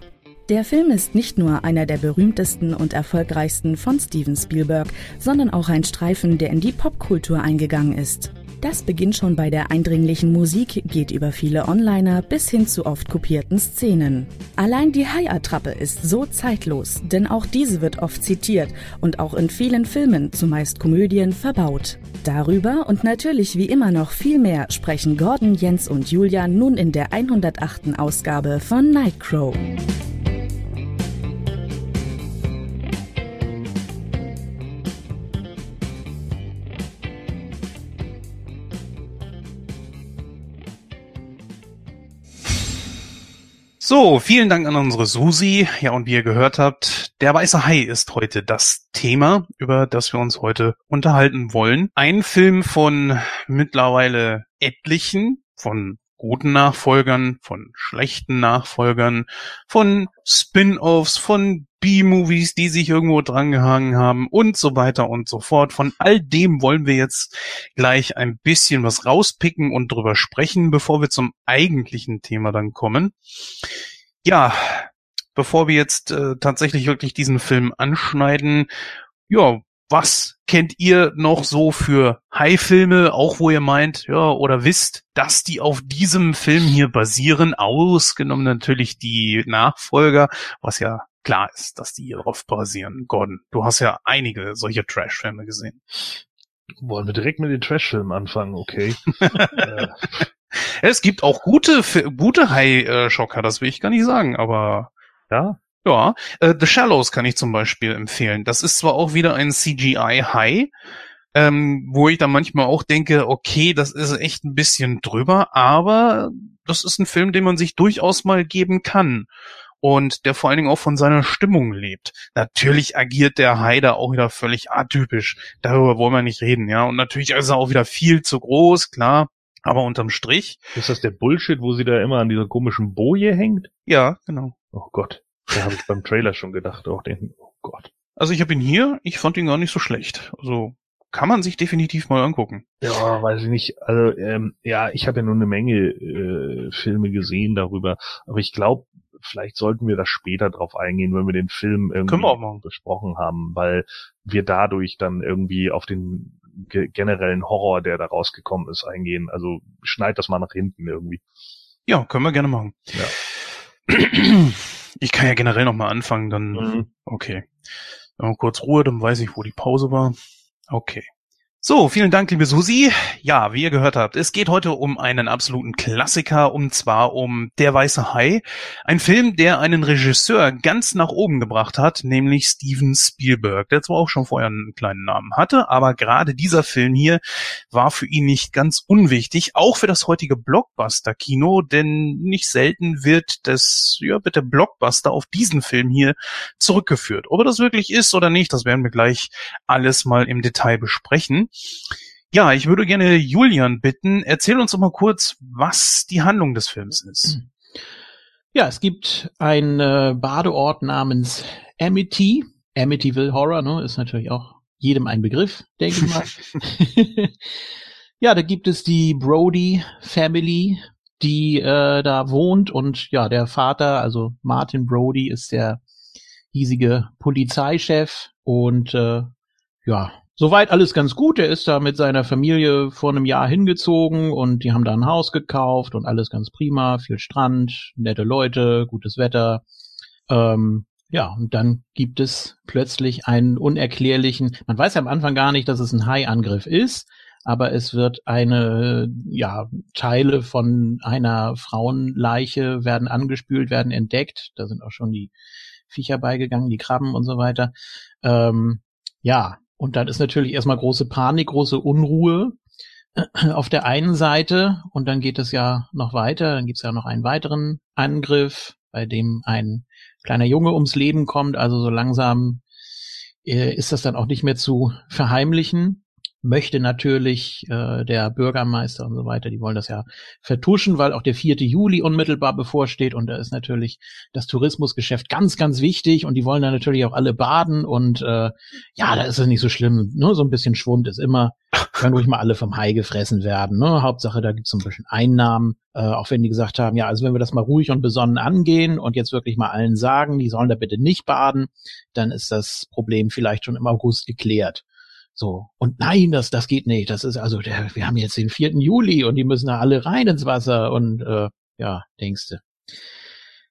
Der 0.49 0.62
Film 0.62 0.93
ist 0.93 1.17
nicht 1.17 1.37
nur 1.37 1.64
einer 1.64 1.85
der 1.85 1.97
berühmtesten 1.97 2.75
und 2.75 2.93
erfolgreichsten 2.93 3.76
von 3.76 3.99
Steven 3.99 4.37
Spielberg, 4.37 4.87
sondern 5.19 5.50
auch 5.50 5.69
ein 5.69 5.83
Streifen, 5.83 6.38
der 6.38 6.50
in 6.50 6.61
die 6.61 6.71
Popkultur 6.71 7.43
eingegangen 7.43 7.99
ist. 7.99 8.31
Das 8.62 8.85
beginnt 8.85 9.16
schon 9.16 9.35
bei 9.35 9.50
der 9.50 9.73
eindringlichen 9.73 10.33
Musik, 10.33 10.85
geht 10.87 11.11
über 11.11 11.33
viele 11.33 11.66
Onliner 11.66 12.23
bis 12.23 12.49
hin 12.49 12.69
zu 12.69 12.87
oft 12.87 13.09
kopierten 13.09 13.59
Szenen. 13.59 14.28
Allein 14.54 14.92
die 14.92 15.09
Hai-Attrappe 15.09 15.71
ist 15.71 16.04
so 16.04 16.26
zeitlos, 16.26 17.02
denn 17.02 17.26
auch 17.26 17.45
diese 17.45 17.81
wird 17.81 17.99
oft 17.99 18.23
zitiert 18.23 18.69
und 19.00 19.19
auch 19.19 19.35
in 19.35 19.50
vielen 19.50 19.85
Filmen, 19.85 20.33
zumeist 20.33 20.78
Komödien, 20.78 21.33
verbaut. 21.33 21.99
Darüber 22.23 22.87
und 22.87 23.02
natürlich 23.02 23.57
wie 23.57 23.66
immer 23.66 23.90
noch 23.90 24.12
viel 24.12 24.38
mehr 24.38 24.66
sprechen 24.71 25.16
Gordon, 25.16 25.54
Jens 25.54 25.88
und 25.88 26.12
Julia 26.12 26.47
nun 26.47 26.76
in 26.76 26.92
der 26.92 27.12
108. 27.12 27.99
Ausgabe 27.99 28.61
von 28.61 28.92
Nightcrow. 28.92 29.57
So, 43.93 44.19
vielen 44.21 44.49
Dank 44.49 44.67
an 44.67 44.75
unsere 44.75 45.05
Susi. 45.05 45.69
Ja, 45.83 45.91
und 45.91 46.07
wie 46.07 46.13
ihr 46.13 46.23
gehört 46.23 46.59
habt, 46.59 47.13
der 47.21 47.35
weiße 47.35 47.67
Hai 47.67 47.81
ist 47.81 48.15
heute 48.15 48.43
das 48.43 48.89
Thema, 48.95 49.47
über 49.59 49.87
das 49.87 50.15
wir 50.15 50.21
uns 50.21 50.41
heute 50.41 50.77
unterhalten 50.87 51.53
wollen. 51.53 51.91
Ein 51.95 52.23
Film 52.23 52.63
von 52.63 53.19
mittlerweile 53.49 54.47
etlichen, 54.61 55.45
von 55.57 55.99
guten 56.23 56.52
Nachfolgern, 56.52 57.38
von 57.43 57.73
schlechten 57.75 58.38
Nachfolgern, 58.38 59.25
von 59.67 60.07
Spin-offs, 60.25 61.17
von 61.17 61.67
B-Movies, 61.81 62.55
die 62.55 62.69
sich 62.69 62.88
irgendwo 62.88 63.23
drangehangen 63.23 63.97
haben 63.97 64.29
und 64.31 64.57
so 64.57 64.76
weiter 64.76 65.11
und 65.11 65.29
so 65.29 65.41
fort. 65.41 65.73
Von 65.73 65.93
all 65.99 66.21
dem 66.21 66.62
wollen 66.62 66.87
wir 66.87 66.95
jetzt 66.95 67.37
gleich 67.75 68.17
ein 68.17 68.38
bisschen 68.38 68.85
was 68.85 69.05
rauspicken 69.05 69.73
und 69.73 69.91
drüber 69.91 70.14
sprechen, 70.14 70.71
bevor 70.71 71.00
wir 71.00 71.11
zum 71.11 71.33
eigentlichen 71.45 72.23
Thema 72.23 72.52
dann 72.52 72.73
kommen. 72.73 73.14
Ja, 74.25 74.55
bevor 75.35 75.67
wir 75.67 75.75
jetzt 75.75 76.12
äh, 76.12 76.37
tatsächlich 76.38 76.87
wirklich 76.87 77.14
diesen 77.14 77.41
Film 77.41 77.75
anschneiden, 77.76 78.67
ja, 79.29 79.61
was 79.93 80.39
kennt 80.47 80.75
ihr 80.79 81.13
noch 81.15 81.45
so 81.45 81.71
für 81.71 82.21
High-Filme, 82.35 83.13
auch 83.13 83.39
wo 83.39 83.51
ihr 83.51 83.61
meint, 83.61 84.07
ja, 84.07 84.31
oder 84.31 84.65
wisst, 84.65 85.05
dass 85.15 85.45
die 85.45 85.61
auf 85.61 85.83
diesem 85.85 86.35
Film 86.35 86.65
hier 86.65 86.89
basieren, 86.89 87.55
ausgenommen 87.55 88.45
natürlich 88.45 88.99
die 88.99 89.45
Nachfolger, 89.47 90.29
was 90.63 90.79
ja 90.79 91.03
klar 91.25 91.51
ist, 91.55 91.79
dass 91.79 91.93
die 91.93 92.05
hier 92.05 92.17
drauf 92.17 92.45
basieren. 92.47 93.05
Gordon, 93.07 93.41
du 93.51 93.65
hast 93.65 93.79
ja 93.81 94.01
einige 94.05 94.57
solche 94.57 94.85
Trash-Filme 94.85 95.45
gesehen. 95.45 95.83
Wollen 96.81 97.07
wir 97.07 97.13
direkt 97.13 97.39
mit 97.39 97.51
den 97.51 97.61
Trash-Filmen 97.61 98.13
anfangen, 98.13 98.55
okay. 98.55 98.95
äh. 99.21 99.89
Es 100.83 101.01
gibt 101.01 101.23
auch 101.23 101.43
gute, 101.43 101.83
gute 102.17 102.51
High-Schocker, 102.51 103.43
das 103.43 103.61
will 103.61 103.69
ich 103.69 103.81
gar 103.81 103.91
nicht 103.91 104.05
sagen, 104.05 104.37
aber 104.37 104.91
ja, 105.31 105.61
ja, 105.87 106.15
äh, 106.41 106.55
The 106.59 106.67
Shallows 106.67 107.12
kann 107.12 107.25
ich 107.25 107.37
zum 107.37 107.53
Beispiel 107.53 107.93
empfehlen. 107.93 108.45
Das 108.45 108.62
ist 108.62 108.79
zwar 108.79 108.95
auch 108.95 109.15
wieder 109.15 109.35
ein 109.35 109.51
CGI-High, 109.51 110.69
ähm, 111.35 111.89
wo 111.93 112.09
ich 112.09 112.19
dann 112.19 112.31
manchmal 112.31 112.67
auch 112.67 112.83
denke, 112.83 113.29
okay, 113.29 113.75
das 113.75 113.93
ist 113.93 114.19
echt 114.19 114.45
ein 114.45 114.55
bisschen 114.55 115.01
drüber, 115.01 115.57
aber 115.57 116.31
das 116.67 116.85
ist 116.85 116.99
ein 116.99 117.07
Film, 117.07 117.33
den 117.33 117.45
man 117.45 117.57
sich 117.57 117.75
durchaus 117.75 118.25
mal 118.25 118.45
geben 118.45 118.83
kann 118.83 119.27
und 119.83 120.25
der 120.27 120.35
vor 120.35 120.49
allen 120.49 120.59
Dingen 120.59 120.71
auch 120.71 120.79
von 120.79 120.97
seiner 120.97 121.25
Stimmung 121.25 121.73
lebt. 121.73 122.12
Natürlich 122.35 122.97
agiert 122.97 123.37
der 123.39 123.59
Haider 123.59 123.97
auch 123.97 124.12
wieder 124.12 124.31
völlig 124.31 124.71
atypisch. 124.71 125.37
Darüber 125.61 125.99
wollen 125.99 126.15
wir 126.15 126.23
nicht 126.23 126.41
reden, 126.41 126.69
ja. 126.69 126.85
Und 126.85 126.95
natürlich 126.97 127.31
ist 127.31 127.49
er 127.49 127.57
auch 127.57 127.69
wieder 127.69 127.85
viel 127.85 128.23
zu 128.23 128.39
groß, 128.39 128.93
klar. 128.93 129.29
Aber 129.65 129.83
unterm 129.83 130.09
Strich. 130.09 130.59
Ist 130.77 130.89
das 130.89 131.01
der 131.01 131.11
Bullshit, 131.11 131.61
wo 131.61 131.73
sie 131.73 131.85
da 131.85 132.01
immer 132.01 132.19
an 132.19 132.29
dieser 132.29 132.47
komischen 132.47 132.95
Boje 132.95 133.35
hängt? 133.35 133.71
Ja, 133.85 134.19
genau. 134.25 134.57
Oh 134.71 134.89
Gott. 134.93 135.23
Da 135.47 135.65
habe 135.65 135.75
ich 135.75 135.87
beim 135.87 136.05
Trailer 136.05 136.35
schon 136.35 136.53
gedacht, 136.53 136.87
auch 136.89 137.03
den, 137.03 137.35
oh 137.39 137.53
Gott. 137.63 137.93
Also 138.15 138.33
ich 138.33 138.41
habe 138.41 138.53
ihn 138.53 138.61
hier, 138.61 139.01
ich 139.03 139.19
fand 139.19 139.37
ihn 139.37 139.47
gar 139.47 139.59
nicht 139.59 139.73
so 139.73 139.79
schlecht. 139.79 140.33
Also 140.39 140.75
kann 141.11 141.29
man 141.29 141.43
sich 141.43 141.57
definitiv 141.57 142.09
mal 142.09 142.25
angucken. 142.25 142.67
Ja, 142.83 143.23
weiß 143.23 143.43
ich 143.43 143.49
nicht. 143.49 143.83
Also 143.83 144.17
ähm, 144.19 144.55
ja, 144.63 144.91
ich 144.91 145.07
habe 145.07 145.21
ja 145.21 145.23
nur 145.23 145.35
eine 145.35 145.47
Menge 145.47 145.75
äh, 145.75 146.71
Filme 146.73 147.11
gesehen 147.11 147.55
darüber, 147.55 147.99
aber 148.27 148.39
ich 148.39 148.53
glaube, 148.53 148.87
vielleicht 149.21 149.57
sollten 149.57 149.87
wir 149.87 149.97
da 149.97 150.07
später 150.07 150.51
drauf 150.51 150.75
eingehen, 150.75 151.15
wenn 151.15 151.27
wir 151.27 151.33
den 151.33 151.49
Film 151.49 151.93
irgendwie 151.95 152.61
besprochen 152.63 153.17
haben, 153.19 153.53
weil 153.55 153.85
wir 154.25 154.43
dadurch 154.43 154.97
dann 154.99 155.23
irgendwie 155.23 155.71
auf 155.71 155.87
den 155.87 156.41
ge 156.69 156.89
generellen 156.89 157.45
Horror, 157.45 157.83
der 157.83 157.99
da 157.99 158.07
rausgekommen 158.07 158.69
ist, 158.69 158.85
eingehen. 158.85 159.29
Also 159.31 159.61
schneid 159.83 160.19
das 160.19 160.29
mal 160.29 160.39
nach 160.39 160.53
hinten 160.53 160.89
irgendwie. 160.89 161.21
Ja, 161.87 162.05
können 162.05 162.25
wir 162.25 162.33
gerne 162.33 162.49
machen. 162.49 162.75
Ja. 162.87 163.97
Ich 165.01 165.13
kann 165.13 165.27
ja 165.27 165.35
generell 165.35 165.65
noch 165.65 165.73
mal 165.73 165.89
anfangen, 165.89 166.31
dann 166.31 166.53
mhm. 166.53 166.95
okay. 167.05 167.45
Dann 168.19 168.37
kurz 168.37 168.63
Ruhe, 168.63 168.85
dann 168.85 169.01
weiß 169.01 169.21
ich, 169.21 169.37
wo 169.37 169.43
die 169.43 169.53
Pause 169.53 169.91
war. 169.91 170.15
Okay. 170.69 171.05
So, 171.64 171.88
vielen 171.88 172.11
Dank, 172.11 172.28
liebe 172.33 172.45
Susi. 172.45 172.90
Ja, 173.21 173.52
wie 173.52 173.62
ihr 173.62 173.71
gehört 173.71 173.95
habt, 173.95 174.16
es 174.16 174.33
geht 174.33 174.49
heute 174.49 174.73
um 174.73 174.99
einen 174.99 175.28
absoluten 175.28 175.75
Klassiker, 175.75 176.52
und 176.52 176.75
zwar 176.75 177.14
um 177.14 177.52
Der 177.57 177.73
Weiße 177.73 178.12
Hai. 178.12 178.42
Ein 178.83 178.99
Film, 178.99 179.37
der 179.37 179.61
einen 179.61 179.85
Regisseur 179.85 180.50
ganz 180.50 180.97
nach 180.97 181.11
oben 181.11 181.38
gebracht 181.38 181.78
hat, 181.78 182.00
nämlich 182.02 182.49
Steven 182.49 182.97
Spielberg, 182.97 183.69
der 183.69 183.81
zwar 183.81 183.99
auch 183.99 184.09
schon 184.09 184.26
vorher 184.26 184.49
einen 184.49 184.73
kleinen 184.75 185.04
Namen 185.04 185.37
hatte, 185.37 185.71
aber 185.71 185.95
gerade 185.95 186.35
dieser 186.35 186.64
Film 186.64 186.95
hier 186.95 187.21
war 187.71 187.92
für 187.92 188.07
ihn 188.07 188.25
nicht 188.25 188.52
ganz 188.52 188.83
unwichtig, 188.85 189.54
auch 189.54 189.76
für 189.76 189.87
das 189.87 190.09
heutige 190.09 190.37
Blockbuster-Kino, 190.37 191.62
denn 191.62 192.19
nicht 192.23 192.49
selten 192.49 193.04
wird 193.04 193.47
das, 193.47 193.99
ja, 194.00 194.19
der 194.19 194.42
Blockbuster 194.42 195.12
auf 195.12 195.26
diesen 195.26 195.62
Film 195.62 195.90
hier 195.90 196.14
zurückgeführt. 196.59 197.26
Ob 197.28 197.42
er 197.42 197.45
das 197.45 197.61
wirklich 197.61 197.92
ist 197.92 198.14
oder 198.14 198.31
nicht, 198.31 198.52
das 198.52 198.64
werden 198.64 198.83
wir 198.83 198.90
gleich 198.90 199.28
alles 199.69 200.04
mal 200.04 200.28
im 200.28 200.42
Detail 200.42 200.78
besprechen. 200.78 201.50
Ja, 202.35 202.52
ich 202.52 202.66
würde 202.66 202.87
gerne 202.87 203.16
Julian 203.16 203.80
bitten, 203.80 204.23
erzähl 204.23 204.59
uns 204.59 204.71
doch 204.71 204.78
mal 204.78 204.90
kurz, 204.90 205.37
was 205.40 206.06
die 206.06 206.23
Handlung 206.23 206.54
des 206.54 206.68
Films 206.68 207.02
ist. 207.02 207.35
Hm. 207.35 207.50
Ja, 208.54 208.68
es 208.68 208.80
gibt 208.80 209.30
einen 209.38 209.80
äh, 209.80 210.14
Badeort 210.14 210.82
namens 210.82 211.44
Amity. 211.80 212.44
Amityville 212.76 213.32
Horror, 213.32 213.61
ne, 213.62 213.82
ist 213.82 213.99
natürlich 213.99 214.30
auch 214.30 214.54
jedem 214.78 215.06
ein 215.06 215.21
Begriff, 215.21 215.64
denke 215.80 216.06
ich 216.06 216.14
mal. 216.14 216.25
ja, 218.21 218.35
da 218.35 218.42
gibt 218.42 218.66
es 218.66 218.82
die 218.82 219.14
Brody 219.14 219.85
Family, 220.00 220.78
die 221.23 221.61
äh, 221.61 222.02
da 222.02 222.30
wohnt 222.30 222.71
und 222.71 223.11
ja, 223.11 223.28
der 223.28 223.47
Vater, 223.47 224.00
also 224.00 224.35
Martin 224.42 224.87
Brody, 224.87 225.30
ist 225.30 225.52
der 225.52 225.80
hiesige 226.50 227.09
Polizeichef 227.18 228.30
und 228.42 228.94
äh, 228.94 229.23
ja, 229.87 230.22
Soweit 230.43 230.73
alles 230.73 230.93
ganz 230.93 231.15
gut. 231.15 231.39
Er 231.39 231.47
ist 231.51 231.69
da 231.69 231.79
mit 231.79 231.97
seiner 231.97 232.25
Familie 232.25 232.91
vor 232.91 233.11
einem 233.11 233.27
Jahr 233.27 233.47
hingezogen 233.47 234.33
und 234.33 234.65
die 234.65 234.73
haben 234.73 234.83
da 234.83 234.93
ein 234.93 235.07
Haus 235.07 235.31
gekauft 235.31 235.95
und 235.95 236.05
alles 236.05 236.31
ganz 236.31 236.51
prima. 236.51 236.99
Viel 236.99 237.21
Strand, 237.21 237.93
nette 237.95 238.25
Leute, 238.25 238.89
gutes 238.89 239.19
Wetter. 239.19 239.63
Ähm, 240.29 240.87
ja, 241.11 241.29
und 241.29 241.55
dann 241.55 241.85
gibt 241.95 242.19
es 242.19 242.57
plötzlich 242.67 243.29
einen 243.29 243.57
unerklärlichen, 243.57 244.57
man 244.67 244.77
weiß 244.77 244.95
ja 244.95 245.01
am 245.01 245.07
Anfang 245.07 245.37
gar 245.37 245.53
nicht, 245.53 245.69
dass 245.69 245.79
es 245.79 245.93
ein 245.93 246.07
Hai-Angriff 246.07 246.67
ist, 246.67 247.09
aber 247.45 247.71
es 247.71 247.95
wird 247.95 248.19
eine, 248.25 249.09
ja, 249.31 249.71
Teile 249.95 250.43
von 250.43 250.99
einer 251.05 251.55
Frauenleiche 251.55 252.85
werden 252.85 253.07
angespült, 253.07 253.71
werden 253.71 253.93
entdeckt. 253.93 254.51
Da 254.57 254.67
sind 254.67 254.83
auch 254.83 254.91
schon 254.91 255.13
die 255.13 255.31
Viecher 255.87 256.19
beigegangen, 256.19 256.69
die 256.69 256.79
Krabben 256.79 257.15
und 257.15 257.23
so 257.23 257.39
weiter. 257.39 257.73
Ähm, 258.25 258.81
ja, 259.21 259.59
und 259.83 259.97
dann 259.97 260.07
ist 260.07 260.21
natürlich 260.21 260.53
erstmal 260.53 260.77
große 260.77 261.09
Panik, 261.09 261.49
große 261.49 261.77
Unruhe 261.77 262.53
auf 263.53 263.69
der 263.69 263.85
einen 263.85 264.15
Seite. 264.15 264.81
Und 264.93 265.09
dann 265.09 265.19
geht 265.19 265.41
es 265.41 265.51
ja 265.51 265.89
noch 265.93 266.15
weiter, 266.15 266.55
dann 266.55 266.67
gibt 266.67 266.79
es 266.79 266.85
ja 266.85 266.93
noch 266.93 267.05
einen 267.05 267.25
weiteren 267.25 267.81
Angriff, 267.97 268.77
bei 268.93 269.07
dem 269.07 269.43
ein 269.45 269.85
kleiner 270.23 270.45
Junge 270.45 270.73
ums 270.73 270.95
Leben 270.95 271.27
kommt, 271.27 271.57
also 271.57 271.81
so 271.81 271.91
langsam 271.91 272.61
äh, 273.45 273.75
ist 273.75 273.91
das 273.91 274.03
dann 274.03 274.15
auch 274.15 274.27
nicht 274.27 274.45
mehr 274.45 274.55
zu 274.55 274.93
verheimlichen 275.09 276.05
möchte 276.43 276.81
natürlich 276.81 277.65
äh, 277.71 278.05
der 278.05 278.31
Bürgermeister 278.31 279.07
und 279.07 279.15
so 279.15 279.25
weiter, 279.25 279.49
die 279.49 279.61
wollen 279.61 279.77
das 279.77 279.89
ja 279.89 280.05
vertuschen, 280.41 280.99
weil 280.99 281.13
auch 281.13 281.23
der 281.23 281.35
4. 281.35 281.57
Juli 281.57 282.03
unmittelbar 282.03 282.55
bevorsteht 282.55 283.15
und 283.15 283.29
da 283.29 283.37
ist 283.37 283.53
natürlich 283.53 284.01
das 284.33 284.49
Tourismusgeschäft 284.49 285.29
ganz, 285.29 285.57
ganz 285.57 285.81
wichtig 285.81 286.27
und 286.27 286.35
die 286.35 286.45
wollen 286.45 286.63
da 286.63 286.71
natürlich 286.73 287.05
auch 287.05 287.13
alle 287.13 287.33
baden 287.33 287.85
und 287.85 288.23
äh, 288.23 288.51
ja, 288.95 289.17
da 289.17 289.23
ist 289.23 289.39
es 289.39 289.47
nicht 289.47 289.61
so 289.61 289.69
schlimm, 289.69 290.11
nur 290.15 290.35
so 290.35 290.43
ein 290.43 290.51
bisschen 290.51 290.75
Schwund 290.75 291.07
ist 291.07 291.19
immer, 291.19 291.53
können 291.93 292.15
ruhig 292.15 292.27
mal 292.27 292.39
alle 292.39 292.57
vom 292.57 292.77
Hai 292.77 292.93
gefressen 292.93 293.45
werden, 293.45 293.79
ne? 293.79 294.03
Hauptsache, 294.03 294.41
da 294.41 294.51
gibt's 294.53 294.71
so 294.71 294.79
ein 294.79 294.85
bisschen 294.85 295.05
Einnahmen, 295.09 295.77
äh, 295.95 296.01
auch 296.01 296.31
wenn 296.31 296.43
die 296.43 296.49
gesagt 296.49 296.81
haben, 296.81 296.97
ja, 296.97 297.07
also 297.07 297.25
wenn 297.25 297.35
wir 297.35 297.39
das 297.39 297.53
mal 297.53 297.61
ruhig 297.61 297.91
und 297.91 298.03
besonnen 298.03 298.39
angehen 298.39 298.99
und 298.99 299.15
jetzt 299.15 299.33
wirklich 299.33 299.57
mal 299.57 299.71
allen 299.71 299.95
sagen, 299.95 300.39
die 300.39 300.49
sollen 300.49 300.69
da 300.69 300.75
bitte 300.75 301.01
nicht 301.01 301.25
baden, 301.25 301.67
dann 302.15 302.33
ist 302.33 302.51
das 302.51 302.87
Problem 302.91 303.31
vielleicht 303.31 303.65
schon 303.65 303.77
im 303.77 303.87
August 303.87 304.27
geklärt. 304.27 304.85
So. 305.35 305.67
Und 305.79 305.99
nein, 305.99 306.31
das, 306.31 306.51
das 306.51 306.69
geht 306.69 306.87
nicht. 306.87 307.11
Das 307.11 307.25
ist 307.25 307.37
also, 307.37 307.59
der, 307.59 307.95
wir 307.95 308.07
haben 308.07 308.17
jetzt 308.17 308.37
den 308.37 308.51
4. 308.51 308.73
Juli 308.79 309.25
und 309.25 309.35
die 309.35 309.45
müssen 309.45 309.67
da 309.67 309.79
alle 309.79 310.05
rein 310.05 310.29
ins 310.29 310.45
Wasser 310.45 310.93
und 310.93 311.23
äh, 311.23 311.49
ja, 311.79 312.05
denkste. 312.21 312.61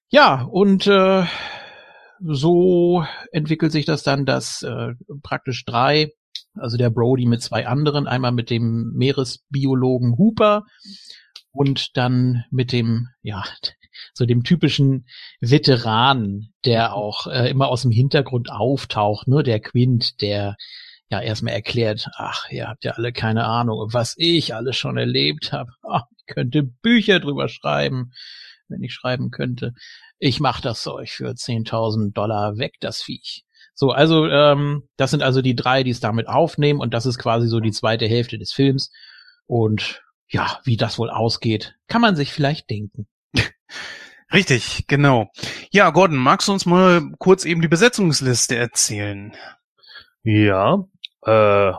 Ja, 0.08 0.42
und 0.42 0.86
äh, 0.86 1.24
so 2.20 3.04
entwickelt 3.32 3.72
sich 3.72 3.84
das 3.84 4.02
dann, 4.02 4.26
dass 4.26 4.62
äh, 4.62 4.94
praktisch 5.22 5.64
drei, 5.64 6.12
also 6.54 6.76
der 6.76 6.90
Brody 6.90 7.26
mit 7.26 7.42
zwei 7.42 7.66
anderen, 7.66 8.06
einmal 8.06 8.32
mit 8.32 8.50
dem 8.50 8.92
Meeresbiologen 8.94 10.18
Hooper 10.18 10.64
und 11.50 11.96
dann 11.96 12.44
mit 12.50 12.72
dem, 12.72 13.08
ja, 13.22 13.44
so 14.14 14.26
dem 14.26 14.42
typischen 14.42 15.06
Veteran, 15.40 16.48
der 16.64 16.94
auch 16.94 17.26
äh, 17.26 17.50
immer 17.50 17.68
aus 17.68 17.82
dem 17.82 17.90
Hintergrund 17.90 18.50
auftaucht, 18.50 19.28
nur 19.28 19.40
ne, 19.40 19.44
der 19.44 19.60
Quint, 19.60 20.20
der 20.20 20.56
ja 21.12 21.20
erstmal 21.20 21.54
erklärt, 21.54 22.08
ach, 22.16 22.50
ihr 22.50 22.68
habt 22.68 22.84
ja 22.84 22.92
alle 22.92 23.12
keine 23.12 23.44
Ahnung, 23.44 23.90
was 23.92 24.14
ich 24.16 24.54
alles 24.54 24.76
schon 24.76 24.96
erlebt 24.96 25.52
habe. 25.52 25.70
ich 26.16 26.34
könnte 26.34 26.62
Bücher 26.62 27.20
drüber 27.20 27.48
schreiben. 27.48 28.12
wenn 28.68 28.82
ich 28.82 28.94
schreiben 28.94 29.30
könnte, 29.30 29.74
ich 30.18 30.40
mach 30.40 30.60
das 30.62 30.82
Zeug 30.82 31.10
für 31.10 31.28
10.000 31.28 32.14
Dollar 32.14 32.56
weg, 32.56 32.76
das 32.80 33.02
Viech. 33.02 33.44
So, 33.74 33.90
also 33.90 34.26
ähm, 34.26 34.88
das 34.96 35.10
sind 35.10 35.22
also 35.22 35.42
die 35.42 35.54
drei, 35.54 35.82
die 35.82 35.90
es 35.90 36.00
damit 36.00 36.26
aufnehmen 36.28 36.80
und 36.80 36.94
das 36.94 37.04
ist 37.04 37.18
quasi 37.18 37.48
so 37.48 37.60
die 37.60 37.72
zweite 37.72 38.06
Hälfte 38.06 38.38
des 38.38 38.52
Films. 38.52 38.90
Und 39.46 40.02
ja, 40.28 40.60
wie 40.64 40.78
das 40.78 40.98
wohl 40.98 41.10
ausgeht, 41.10 41.74
kann 41.88 42.00
man 42.00 42.16
sich 42.16 42.32
vielleicht 42.32 42.70
denken. 42.70 43.06
Richtig, 44.32 44.86
genau. 44.86 45.30
Ja, 45.70 45.90
Gordon, 45.90 46.16
magst 46.16 46.48
du 46.48 46.52
uns 46.52 46.64
mal 46.64 47.02
kurz 47.18 47.44
eben 47.44 47.60
die 47.60 47.68
Besetzungsliste 47.68 48.56
erzählen? 48.56 49.36
Ja, 50.22 50.84
äh, 51.24 51.72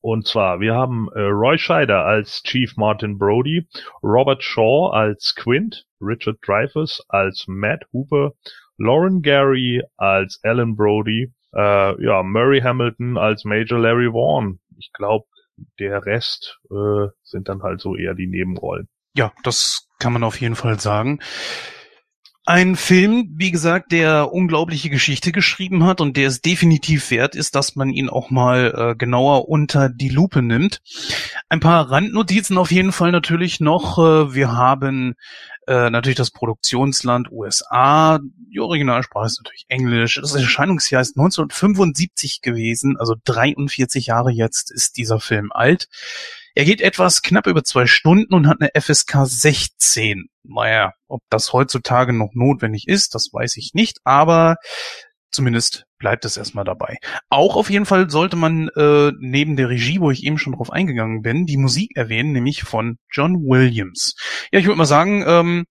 und 0.00 0.26
zwar, 0.26 0.60
wir 0.60 0.74
haben 0.74 1.08
äh, 1.14 1.20
Roy 1.20 1.58
Scheider 1.58 2.04
als 2.04 2.42
Chief 2.42 2.76
Martin 2.76 3.18
Brody, 3.18 3.66
Robert 4.02 4.42
Shaw 4.42 4.90
als 4.92 5.34
Quint, 5.36 5.86
Richard 6.00 6.38
Dreyfuss 6.46 7.04
als 7.08 7.44
Matt 7.46 7.84
Hooper, 7.92 8.32
Lauren 8.76 9.22
Gary 9.22 9.82
als 9.96 10.40
Alan 10.42 10.76
Brody, 10.76 11.32
äh, 11.54 12.04
ja, 12.04 12.22
Murray 12.22 12.60
Hamilton 12.60 13.18
als 13.18 13.44
Major 13.44 13.78
Larry 13.78 14.10
Vaughn. 14.10 14.60
Ich 14.78 14.92
glaube, 14.92 15.26
der 15.78 16.04
Rest 16.04 16.58
äh, 16.70 17.08
sind 17.22 17.48
dann 17.48 17.62
halt 17.62 17.80
so 17.80 17.96
eher 17.96 18.14
die 18.14 18.26
Nebenrollen. 18.26 18.88
Ja, 19.14 19.32
das 19.42 19.88
kann 19.98 20.12
man 20.12 20.22
auf 20.24 20.40
jeden 20.40 20.54
Fall 20.54 20.78
sagen. 20.78 21.20
Ein 22.48 22.76
Film, 22.76 23.28
wie 23.36 23.50
gesagt, 23.50 23.92
der 23.92 24.32
unglaubliche 24.32 24.88
Geschichte 24.88 25.32
geschrieben 25.32 25.84
hat 25.84 26.00
und 26.00 26.16
der 26.16 26.28
es 26.28 26.40
definitiv 26.40 27.10
wert 27.10 27.34
ist, 27.34 27.54
dass 27.54 27.76
man 27.76 27.90
ihn 27.90 28.08
auch 28.08 28.30
mal 28.30 28.72
äh, 28.74 28.96
genauer 28.96 29.50
unter 29.50 29.90
die 29.90 30.08
Lupe 30.08 30.40
nimmt. 30.40 30.80
Ein 31.50 31.60
paar 31.60 31.90
Randnotizen 31.90 32.56
auf 32.56 32.70
jeden 32.70 32.92
Fall 32.92 33.12
natürlich 33.12 33.60
noch. 33.60 33.98
Äh, 33.98 34.34
wir 34.34 34.52
haben 34.52 35.14
äh, 35.66 35.90
natürlich 35.90 36.16
das 36.16 36.30
Produktionsland 36.30 37.30
USA. 37.30 38.18
Die 38.50 38.60
Originalsprache 38.60 39.26
ist 39.26 39.40
natürlich 39.44 39.66
Englisch. 39.68 40.18
Das 40.18 40.34
Erscheinungsjahr 40.34 41.02
ist 41.02 41.18
1975 41.18 42.40
gewesen, 42.40 42.96
also 42.98 43.14
43 43.24 44.06
Jahre 44.06 44.30
jetzt 44.30 44.70
ist 44.70 44.96
dieser 44.96 45.20
Film 45.20 45.52
alt. 45.52 45.90
Er 46.58 46.64
geht 46.64 46.80
etwas 46.80 47.22
knapp 47.22 47.46
über 47.46 47.62
zwei 47.62 47.86
Stunden 47.86 48.34
und 48.34 48.48
hat 48.48 48.56
eine 48.60 48.70
FSK 48.74 49.18
16. 49.26 50.26
Naja, 50.42 50.92
ob 51.06 51.20
das 51.30 51.52
heutzutage 51.52 52.12
noch 52.12 52.30
notwendig 52.34 52.88
ist, 52.88 53.14
das 53.14 53.28
weiß 53.32 53.56
ich 53.58 53.74
nicht, 53.74 53.98
aber 54.02 54.56
zumindest 55.30 55.84
bleibt 55.98 56.24
es 56.24 56.36
erstmal 56.36 56.64
dabei. 56.64 56.96
Auch 57.30 57.54
auf 57.54 57.70
jeden 57.70 57.86
Fall 57.86 58.10
sollte 58.10 58.34
man 58.34 58.70
äh, 58.74 59.12
neben 59.20 59.54
der 59.54 59.68
Regie, 59.68 60.00
wo 60.00 60.10
ich 60.10 60.24
eben 60.24 60.36
schon 60.36 60.54
drauf 60.54 60.72
eingegangen 60.72 61.22
bin, 61.22 61.46
die 61.46 61.58
Musik 61.58 61.92
erwähnen, 61.94 62.32
nämlich 62.32 62.64
von 62.64 62.98
John 63.08 63.36
Williams. 63.36 64.16
Ja, 64.50 64.58
ich 64.58 64.66
würde 64.66 64.78
mal 64.78 64.84
sagen, 64.84 65.22
ähm, 65.28 65.64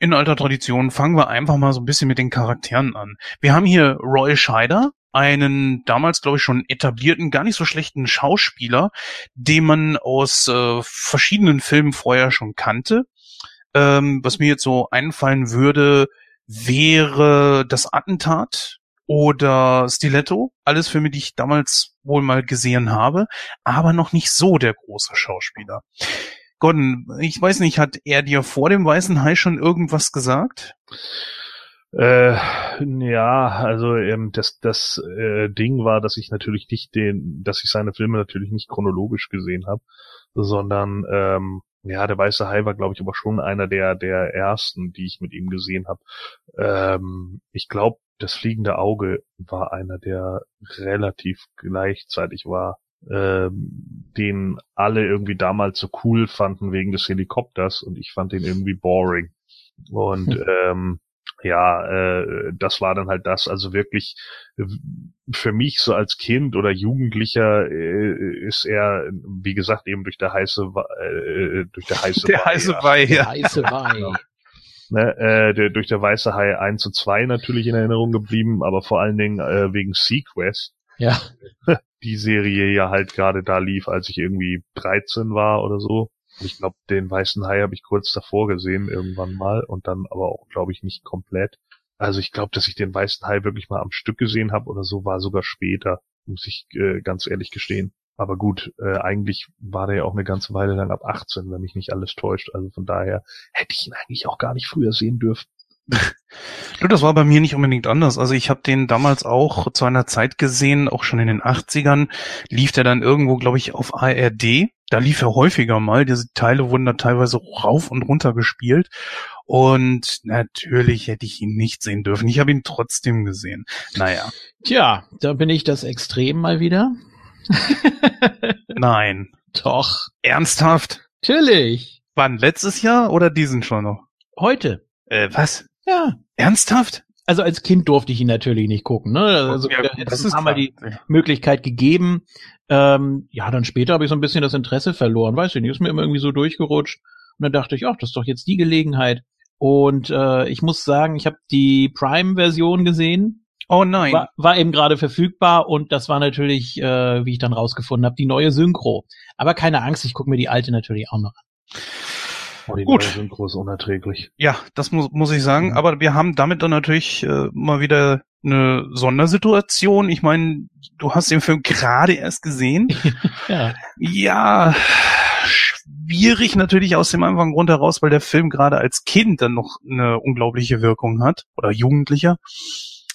in 0.00 0.12
alter 0.12 0.34
Tradition 0.34 0.90
fangen 0.90 1.16
wir 1.16 1.28
einfach 1.28 1.56
mal 1.56 1.72
so 1.72 1.80
ein 1.80 1.86
bisschen 1.86 2.08
mit 2.08 2.18
den 2.18 2.30
Charakteren 2.30 2.96
an. 2.96 3.14
Wir 3.40 3.54
haben 3.54 3.64
hier 3.64 3.92
Roy 4.00 4.36
Scheider, 4.36 4.90
einen 5.12 5.84
damals, 5.84 6.20
glaube 6.20 6.38
ich, 6.38 6.42
schon 6.42 6.64
etablierten, 6.68 7.30
gar 7.30 7.44
nicht 7.44 7.56
so 7.56 7.64
schlechten 7.64 8.06
Schauspieler, 8.06 8.90
den 9.34 9.64
man 9.64 9.96
aus 9.96 10.48
äh, 10.48 10.80
verschiedenen 10.82 11.60
Filmen 11.60 11.92
vorher 11.92 12.30
schon 12.30 12.54
kannte. 12.54 13.04
Ähm, 13.74 14.20
was 14.22 14.38
mir 14.38 14.48
jetzt 14.48 14.62
so 14.62 14.88
einfallen 14.90 15.50
würde, 15.50 16.08
wäre 16.46 17.64
das 17.68 17.92
Attentat 17.92 18.78
oder 19.06 19.88
Stiletto. 19.88 20.52
Alles 20.64 20.88
Filme, 20.88 21.10
die 21.10 21.18
ich 21.18 21.34
damals 21.34 21.96
wohl 22.02 22.22
mal 22.22 22.44
gesehen 22.44 22.90
habe, 22.90 23.26
aber 23.64 23.92
noch 23.92 24.12
nicht 24.12 24.30
so 24.30 24.58
der 24.58 24.74
große 24.74 25.14
Schauspieler. 25.14 25.82
Gordon, 26.58 27.06
ich 27.20 27.40
weiß 27.40 27.60
nicht, 27.60 27.78
hat 27.78 27.96
er 28.04 28.22
dir 28.22 28.42
vor 28.42 28.68
dem 28.68 28.84
Weißen 28.84 29.22
Hai 29.22 29.34
schon 29.34 29.58
irgendwas 29.58 30.12
gesagt? 30.12 30.74
Äh, 31.92 32.34
ja, 32.84 33.48
also 33.48 33.96
ähm, 33.96 34.30
das 34.32 34.60
das 34.60 35.02
äh, 35.18 35.48
Ding 35.48 35.84
war, 35.84 36.00
dass 36.00 36.16
ich 36.16 36.30
natürlich 36.30 36.68
nicht 36.70 36.94
den, 36.94 37.42
dass 37.42 37.64
ich 37.64 37.70
seine 37.70 37.92
Filme 37.92 38.16
natürlich 38.18 38.52
nicht 38.52 38.68
chronologisch 38.68 39.28
gesehen 39.28 39.66
habe, 39.66 39.82
sondern 40.34 41.04
ähm, 41.10 41.62
ja, 41.82 42.06
der 42.06 42.16
Weiße 42.18 42.46
Hai 42.46 42.64
war, 42.64 42.74
glaube 42.74 42.94
ich, 42.94 43.00
aber 43.00 43.12
schon 43.14 43.40
einer 43.40 43.66
der 43.66 43.96
der 43.96 44.34
ersten, 44.34 44.92
die 44.92 45.06
ich 45.06 45.20
mit 45.20 45.32
ihm 45.32 45.48
gesehen 45.48 45.86
habe. 45.88 46.00
Ähm, 46.58 47.40
ich 47.52 47.68
glaube, 47.68 47.98
das 48.18 48.34
fliegende 48.34 48.78
Auge 48.78 49.24
war 49.38 49.72
einer, 49.72 49.98
der 49.98 50.42
relativ 50.78 51.46
gleichzeitig 51.56 52.44
war, 52.46 52.78
ähm, 53.10 54.12
den 54.16 54.58
alle 54.74 55.04
irgendwie 55.06 55.36
damals 55.36 55.78
so 55.80 55.88
cool 56.04 56.28
fanden 56.28 56.70
wegen 56.70 56.92
des 56.92 57.08
Helikopters 57.08 57.82
und 57.82 57.98
ich 57.98 58.12
fand 58.12 58.32
den 58.32 58.44
irgendwie 58.44 58.74
boring. 58.74 59.30
Und 59.90 60.28
ähm, 60.48 61.00
ja, 61.42 62.20
äh, 62.20 62.52
das 62.54 62.80
war 62.80 62.94
dann 62.94 63.08
halt 63.08 63.26
das. 63.26 63.48
Also 63.48 63.72
wirklich 63.72 64.16
für 65.32 65.52
mich 65.52 65.78
so 65.78 65.94
als 65.94 66.18
Kind 66.18 66.56
oder 66.56 66.70
Jugendlicher 66.70 67.70
äh, 67.70 68.46
ist 68.46 68.64
er, 68.64 69.10
wie 69.42 69.54
gesagt, 69.54 69.86
eben 69.86 70.04
durch 70.04 70.18
der 70.18 70.32
heiße, 70.32 70.62
äh, 70.62 71.64
durch 71.72 71.86
der 71.86 71.96
heiße 72.02 72.26
der 72.26 72.44
heiße 72.44 72.72
Weih, 72.82 73.04
ja. 73.04 73.26
heiße 73.26 73.62
Weih. 73.62 74.12
Ne, 74.92 75.16
äh, 75.18 75.54
der, 75.54 75.70
durch 75.70 75.86
der 75.86 76.02
Weiße 76.02 76.34
Hai 76.34 76.58
1 76.58 76.82
zu 76.82 76.90
2 76.90 77.26
natürlich 77.26 77.68
in 77.68 77.76
Erinnerung 77.76 78.10
geblieben, 78.10 78.64
aber 78.64 78.82
vor 78.82 79.00
allen 79.00 79.16
Dingen 79.16 79.38
äh, 79.38 79.72
wegen 79.72 79.92
Sequest. 79.92 80.74
Ja. 80.98 81.16
Die 82.02 82.16
Serie 82.16 82.74
ja 82.74 82.90
halt 82.90 83.14
gerade 83.14 83.44
da 83.44 83.58
lief, 83.58 83.86
als 83.86 84.08
ich 84.08 84.18
irgendwie 84.18 84.64
13 84.74 85.32
war 85.32 85.62
oder 85.62 85.78
so. 85.78 86.10
Ich 86.40 86.58
glaube, 86.58 86.76
den 86.88 87.10
weißen 87.10 87.46
Hai 87.46 87.60
habe 87.60 87.74
ich 87.74 87.82
kurz 87.82 88.12
davor 88.12 88.48
gesehen, 88.48 88.88
irgendwann 88.88 89.34
mal, 89.34 89.62
und 89.64 89.86
dann 89.86 90.06
aber 90.10 90.28
auch, 90.28 90.48
glaube 90.48 90.72
ich, 90.72 90.82
nicht 90.82 91.04
komplett. 91.04 91.58
Also 91.98 92.20
ich 92.20 92.32
glaube, 92.32 92.50
dass 92.52 92.68
ich 92.68 92.74
den 92.74 92.94
weißen 92.94 93.26
Hai 93.26 93.44
wirklich 93.44 93.68
mal 93.68 93.80
am 93.80 93.90
Stück 93.90 94.18
gesehen 94.18 94.52
habe 94.52 94.70
oder 94.70 94.84
so, 94.84 95.04
war 95.04 95.20
sogar 95.20 95.42
später, 95.42 96.00
muss 96.26 96.46
ich 96.46 96.66
äh, 96.72 97.00
ganz 97.02 97.26
ehrlich 97.26 97.50
gestehen. 97.50 97.92
Aber 98.16 98.36
gut, 98.36 98.72
äh, 98.78 98.98
eigentlich 98.98 99.48
war 99.58 99.86
der 99.86 99.96
ja 99.96 100.04
auch 100.04 100.12
eine 100.12 100.24
ganze 100.24 100.52
Weile 100.52 100.74
lang 100.74 100.90
ab 100.90 101.04
18, 101.04 101.50
wenn 101.50 101.62
mich 101.62 101.74
nicht 101.74 101.92
alles 101.92 102.14
täuscht. 102.14 102.50
Also 102.54 102.70
von 102.70 102.84
daher 102.84 103.22
hätte 103.52 103.74
ich 103.74 103.86
ihn 103.86 103.94
eigentlich 103.94 104.26
auch 104.26 104.36
gar 104.36 104.52
nicht 104.52 104.66
früher 104.66 104.92
sehen 104.92 105.18
dürfen. 105.18 105.46
Du, 106.80 106.88
das 106.88 107.02
war 107.02 107.12
bei 107.14 107.24
mir 107.24 107.40
nicht 107.40 107.54
unbedingt 107.54 107.86
anders. 107.86 108.16
Also 108.16 108.34
ich 108.34 108.48
habe 108.48 108.62
den 108.62 108.86
damals 108.86 109.24
auch 109.24 109.72
zu 109.72 109.84
einer 109.84 110.06
Zeit 110.06 110.38
gesehen, 110.38 110.88
auch 110.88 111.02
schon 111.02 111.18
in 111.18 111.26
den 111.26 111.42
80ern, 111.42 112.08
lief 112.48 112.72
der 112.72 112.84
dann 112.84 113.02
irgendwo, 113.02 113.36
glaube 113.36 113.58
ich, 113.58 113.74
auf 113.74 113.94
ARD. 113.94 114.68
Da 114.90 114.98
lief 114.98 115.22
er 115.22 115.34
häufiger 115.34 115.80
mal. 115.80 116.04
Diese 116.04 116.32
Teile 116.34 116.68
wurden 116.68 116.84
da 116.84 116.92
teilweise 116.94 117.38
rauf 117.38 117.90
und 117.90 118.02
runter 118.02 118.34
gespielt. 118.34 118.88
Und 119.46 120.20
natürlich 120.24 121.08
hätte 121.08 121.26
ich 121.26 121.40
ihn 121.40 121.56
nicht 121.56 121.82
sehen 121.82 122.02
dürfen. 122.02 122.28
Ich 122.28 122.38
habe 122.38 122.50
ihn 122.50 122.62
trotzdem 122.64 123.24
gesehen. 123.24 123.64
Naja. 123.96 124.30
Tja, 124.64 125.08
da 125.20 125.32
bin 125.32 125.48
ich 125.48 125.64
das 125.64 125.84
Extrem 125.84 126.38
mal 126.38 126.60
wieder. 126.60 126.92
Nein. 128.68 129.30
Doch. 129.62 130.08
Ernsthaft? 130.22 131.00
Natürlich. 131.22 132.02
Wann? 132.14 132.38
Letztes 132.38 132.82
Jahr 132.82 133.12
oder 133.12 133.30
diesen 133.30 133.62
schon 133.62 133.84
noch? 133.84 134.04
Heute. 134.38 134.86
Äh, 135.06 135.28
was? 135.32 135.66
Ja. 135.86 136.14
Ernsthaft? 136.36 137.04
Also 137.30 137.44
als 137.44 137.62
Kind 137.62 137.88
durfte 137.88 138.10
ich 138.10 138.20
ihn 138.20 138.26
natürlich 138.26 138.66
nicht 138.66 138.82
gucken. 138.82 139.12
Ne? 139.12 139.20
Also 139.20 139.70
ja, 139.70 139.82
da 139.82 139.90
das 140.04 140.24
ist 140.24 140.34
mal 140.40 140.52
die 140.52 140.74
Möglichkeit 141.06 141.62
gegeben. 141.62 142.24
Ähm, 142.68 143.28
ja, 143.30 143.52
dann 143.52 143.64
später 143.64 143.92
habe 143.92 144.04
ich 144.04 144.08
so 144.08 144.16
ein 144.16 144.20
bisschen 144.20 144.42
das 144.42 144.52
Interesse 144.52 144.94
verloren. 144.94 145.36
Weiß 145.36 145.54
ich 145.54 145.62
nicht, 145.62 145.70
ist 145.70 145.80
mir 145.80 145.90
immer 145.90 146.02
irgendwie 146.02 146.18
so 146.18 146.32
durchgerutscht. 146.32 146.98
Und 147.38 147.44
dann 147.44 147.52
dachte 147.52 147.76
ich, 147.76 147.86
ach, 147.86 147.94
das 148.00 148.08
ist 148.08 148.16
doch 148.16 148.24
jetzt 148.24 148.48
die 148.48 148.56
Gelegenheit. 148.56 149.22
Und 149.58 150.10
äh, 150.10 150.48
ich 150.48 150.60
muss 150.60 150.82
sagen, 150.82 151.14
ich 151.14 151.24
habe 151.24 151.36
die 151.52 151.88
Prime-Version 151.90 152.84
gesehen. 152.84 153.46
Oh 153.68 153.84
nein. 153.84 154.12
War, 154.12 154.30
war 154.36 154.56
eben 154.58 154.72
gerade 154.72 154.96
verfügbar 154.96 155.68
und 155.68 155.92
das 155.92 156.08
war 156.08 156.18
natürlich, 156.18 156.82
äh, 156.82 157.24
wie 157.24 157.34
ich 157.34 157.38
dann 157.38 157.52
rausgefunden 157.52 158.06
habe, 158.06 158.16
die 158.18 158.26
neue 158.26 158.50
Synchro. 158.50 159.04
Aber 159.36 159.54
keine 159.54 159.82
Angst, 159.84 160.04
ich 160.04 160.14
gucke 160.14 160.30
mir 160.30 160.36
die 160.36 160.48
alte 160.48 160.72
natürlich 160.72 161.06
auch 161.12 161.20
noch 161.20 161.34
an. 161.36 161.78
Gut. 162.84 163.02
Synchro 163.02 163.46
ist 163.46 163.54
unerträglich. 163.54 164.30
Ja, 164.36 164.56
das 164.74 164.92
muss, 164.92 165.10
muss 165.12 165.32
ich 165.32 165.42
sagen. 165.42 165.70
Mhm. 165.70 165.76
Aber 165.76 166.00
wir 166.00 166.14
haben 166.14 166.34
damit 166.34 166.62
dann 166.62 166.70
natürlich 166.70 167.22
äh, 167.22 167.48
mal 167.52 167.80
wieder 167.80 168.22
eine 168.42 168.86
Sondersituation. 168.92 170.08
Ich 170.08 170.22
meine, 170.22 170.66
du 170.98 171.12
hast 171.12 171.30
den 171.30 171.40
Film 171.40 171.62
gerade 171.62 172.14
erst 172.14 172.42
gesehen. 172.42 172.88
ja. 173.48 173.74
Ja, 173.98 174.74
schwierig 175.44 176.56
natürlich 176.56 176.96
aus 176.96 177.10
dem 177.10 177.22
einfachen 177.22 177.52
Grund 177.52 177.70
heraus, 177.70 178.02
weil 178.02 178.10
der 178.10 178.20
Film 178.20 178.50
gerade 178.50 178.78
als 178.78 179.04
Kind 179.04 179.42
dann 179.42 179.54
noch 179.54 179.78
eine 179.88 180.18
unglaubliche 180.18 180.80
Wirkung 180.80 181.22
hat 181.22 181.44
oder 181.56 181.70
Jugendlicher. 181.70 182.36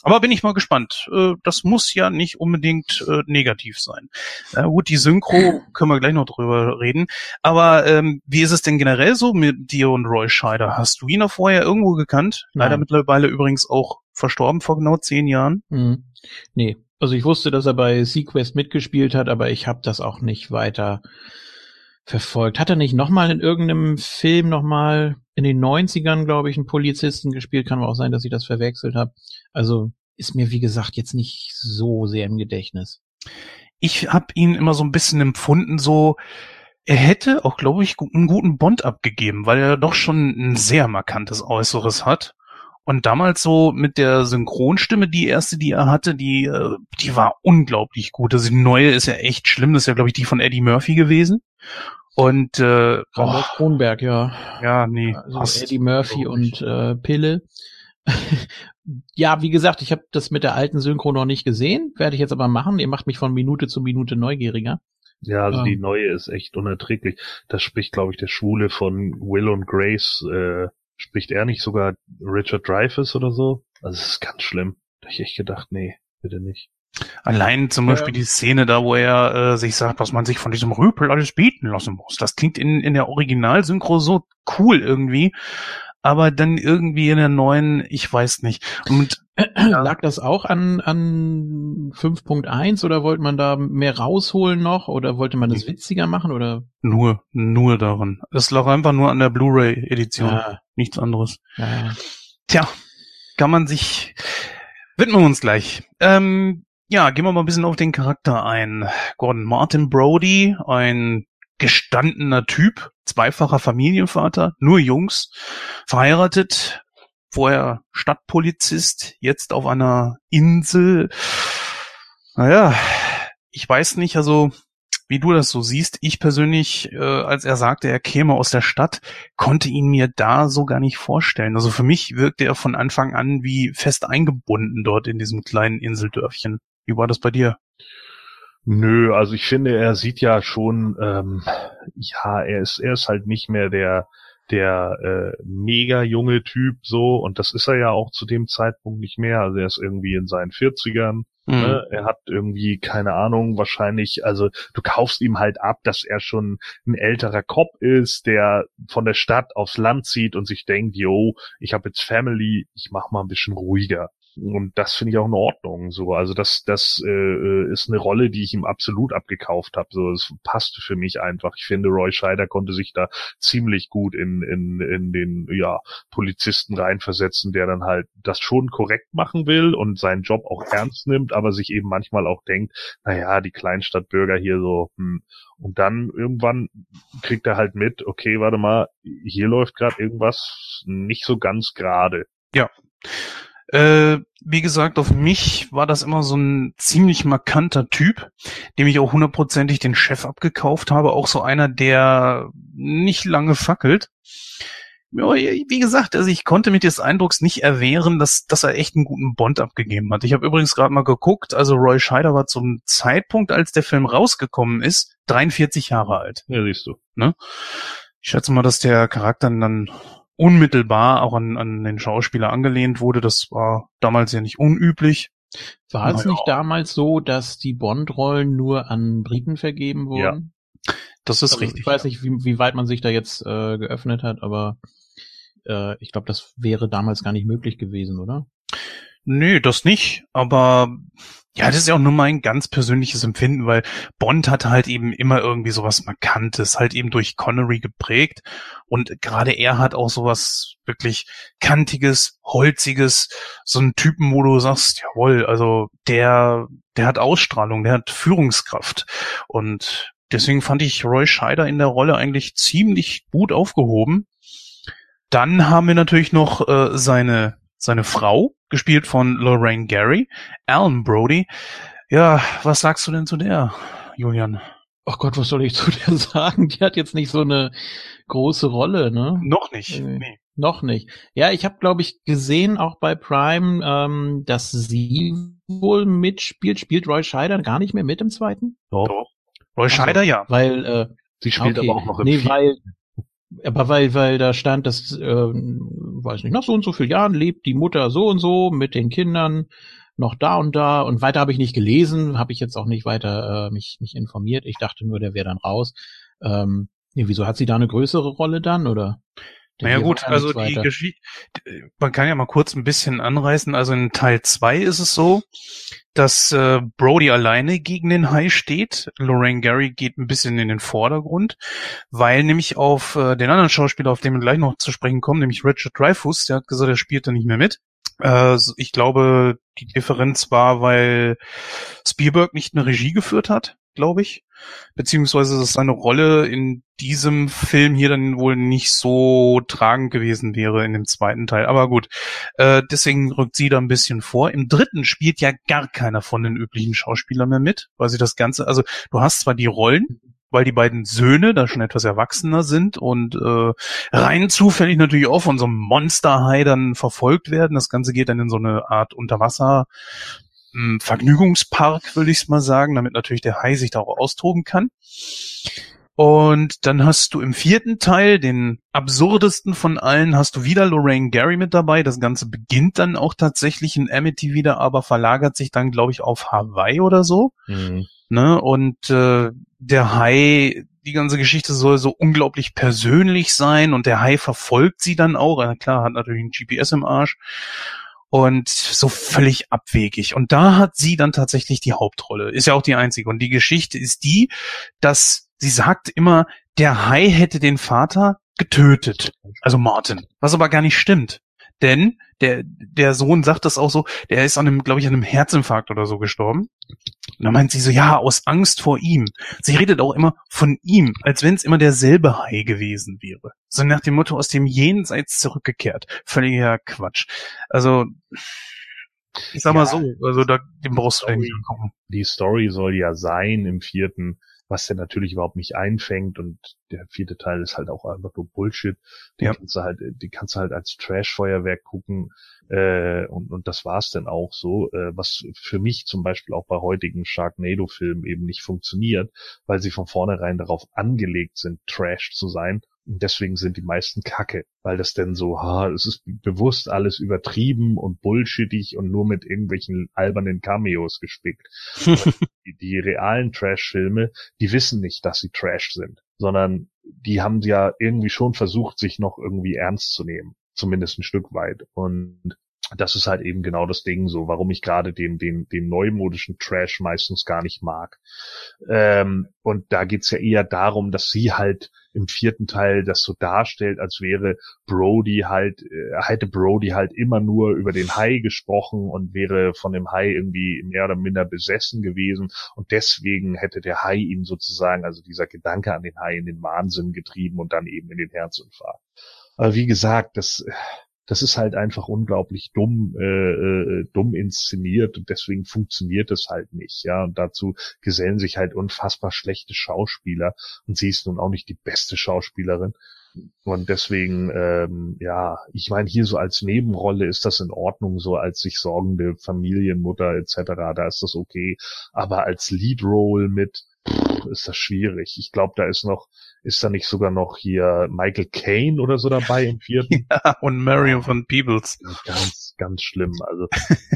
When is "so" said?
9.15-9.33, 31.53-32.05, 34.73-34.83, 35.79-36.15, 43.41-43.71, 73.31-73.65, 83.99-84.23, 125.49-125.61, 130.49-130.65, 146.81-147.17, 165.91-166.13, 169.91-170.11, 184.59-184.89, 191.25-191.37, 196.21-196.37, 201.27-201.41, 226.93-227.19, 253.63-253.79, 277.29-277.41, 296.63-296.73, 296.83-296.93, 298.09-298.27, 298.39-298.71, 315.13-315.41, 338.93-339.61, 355.57-355.65, 358.49-358.55, 377.25-377.51, 381.97-382.11, 388.67-389.07, 403.89-404.03, 406.05-406.17, 407.79-407.91, 413.67-413.83, 419.85-420.01, 434.53-434.89, 445.35-445.59, 464.27-464.47, 473.21-473.33, 506.25-506.37, 508.19-508.35, 519.19-519.29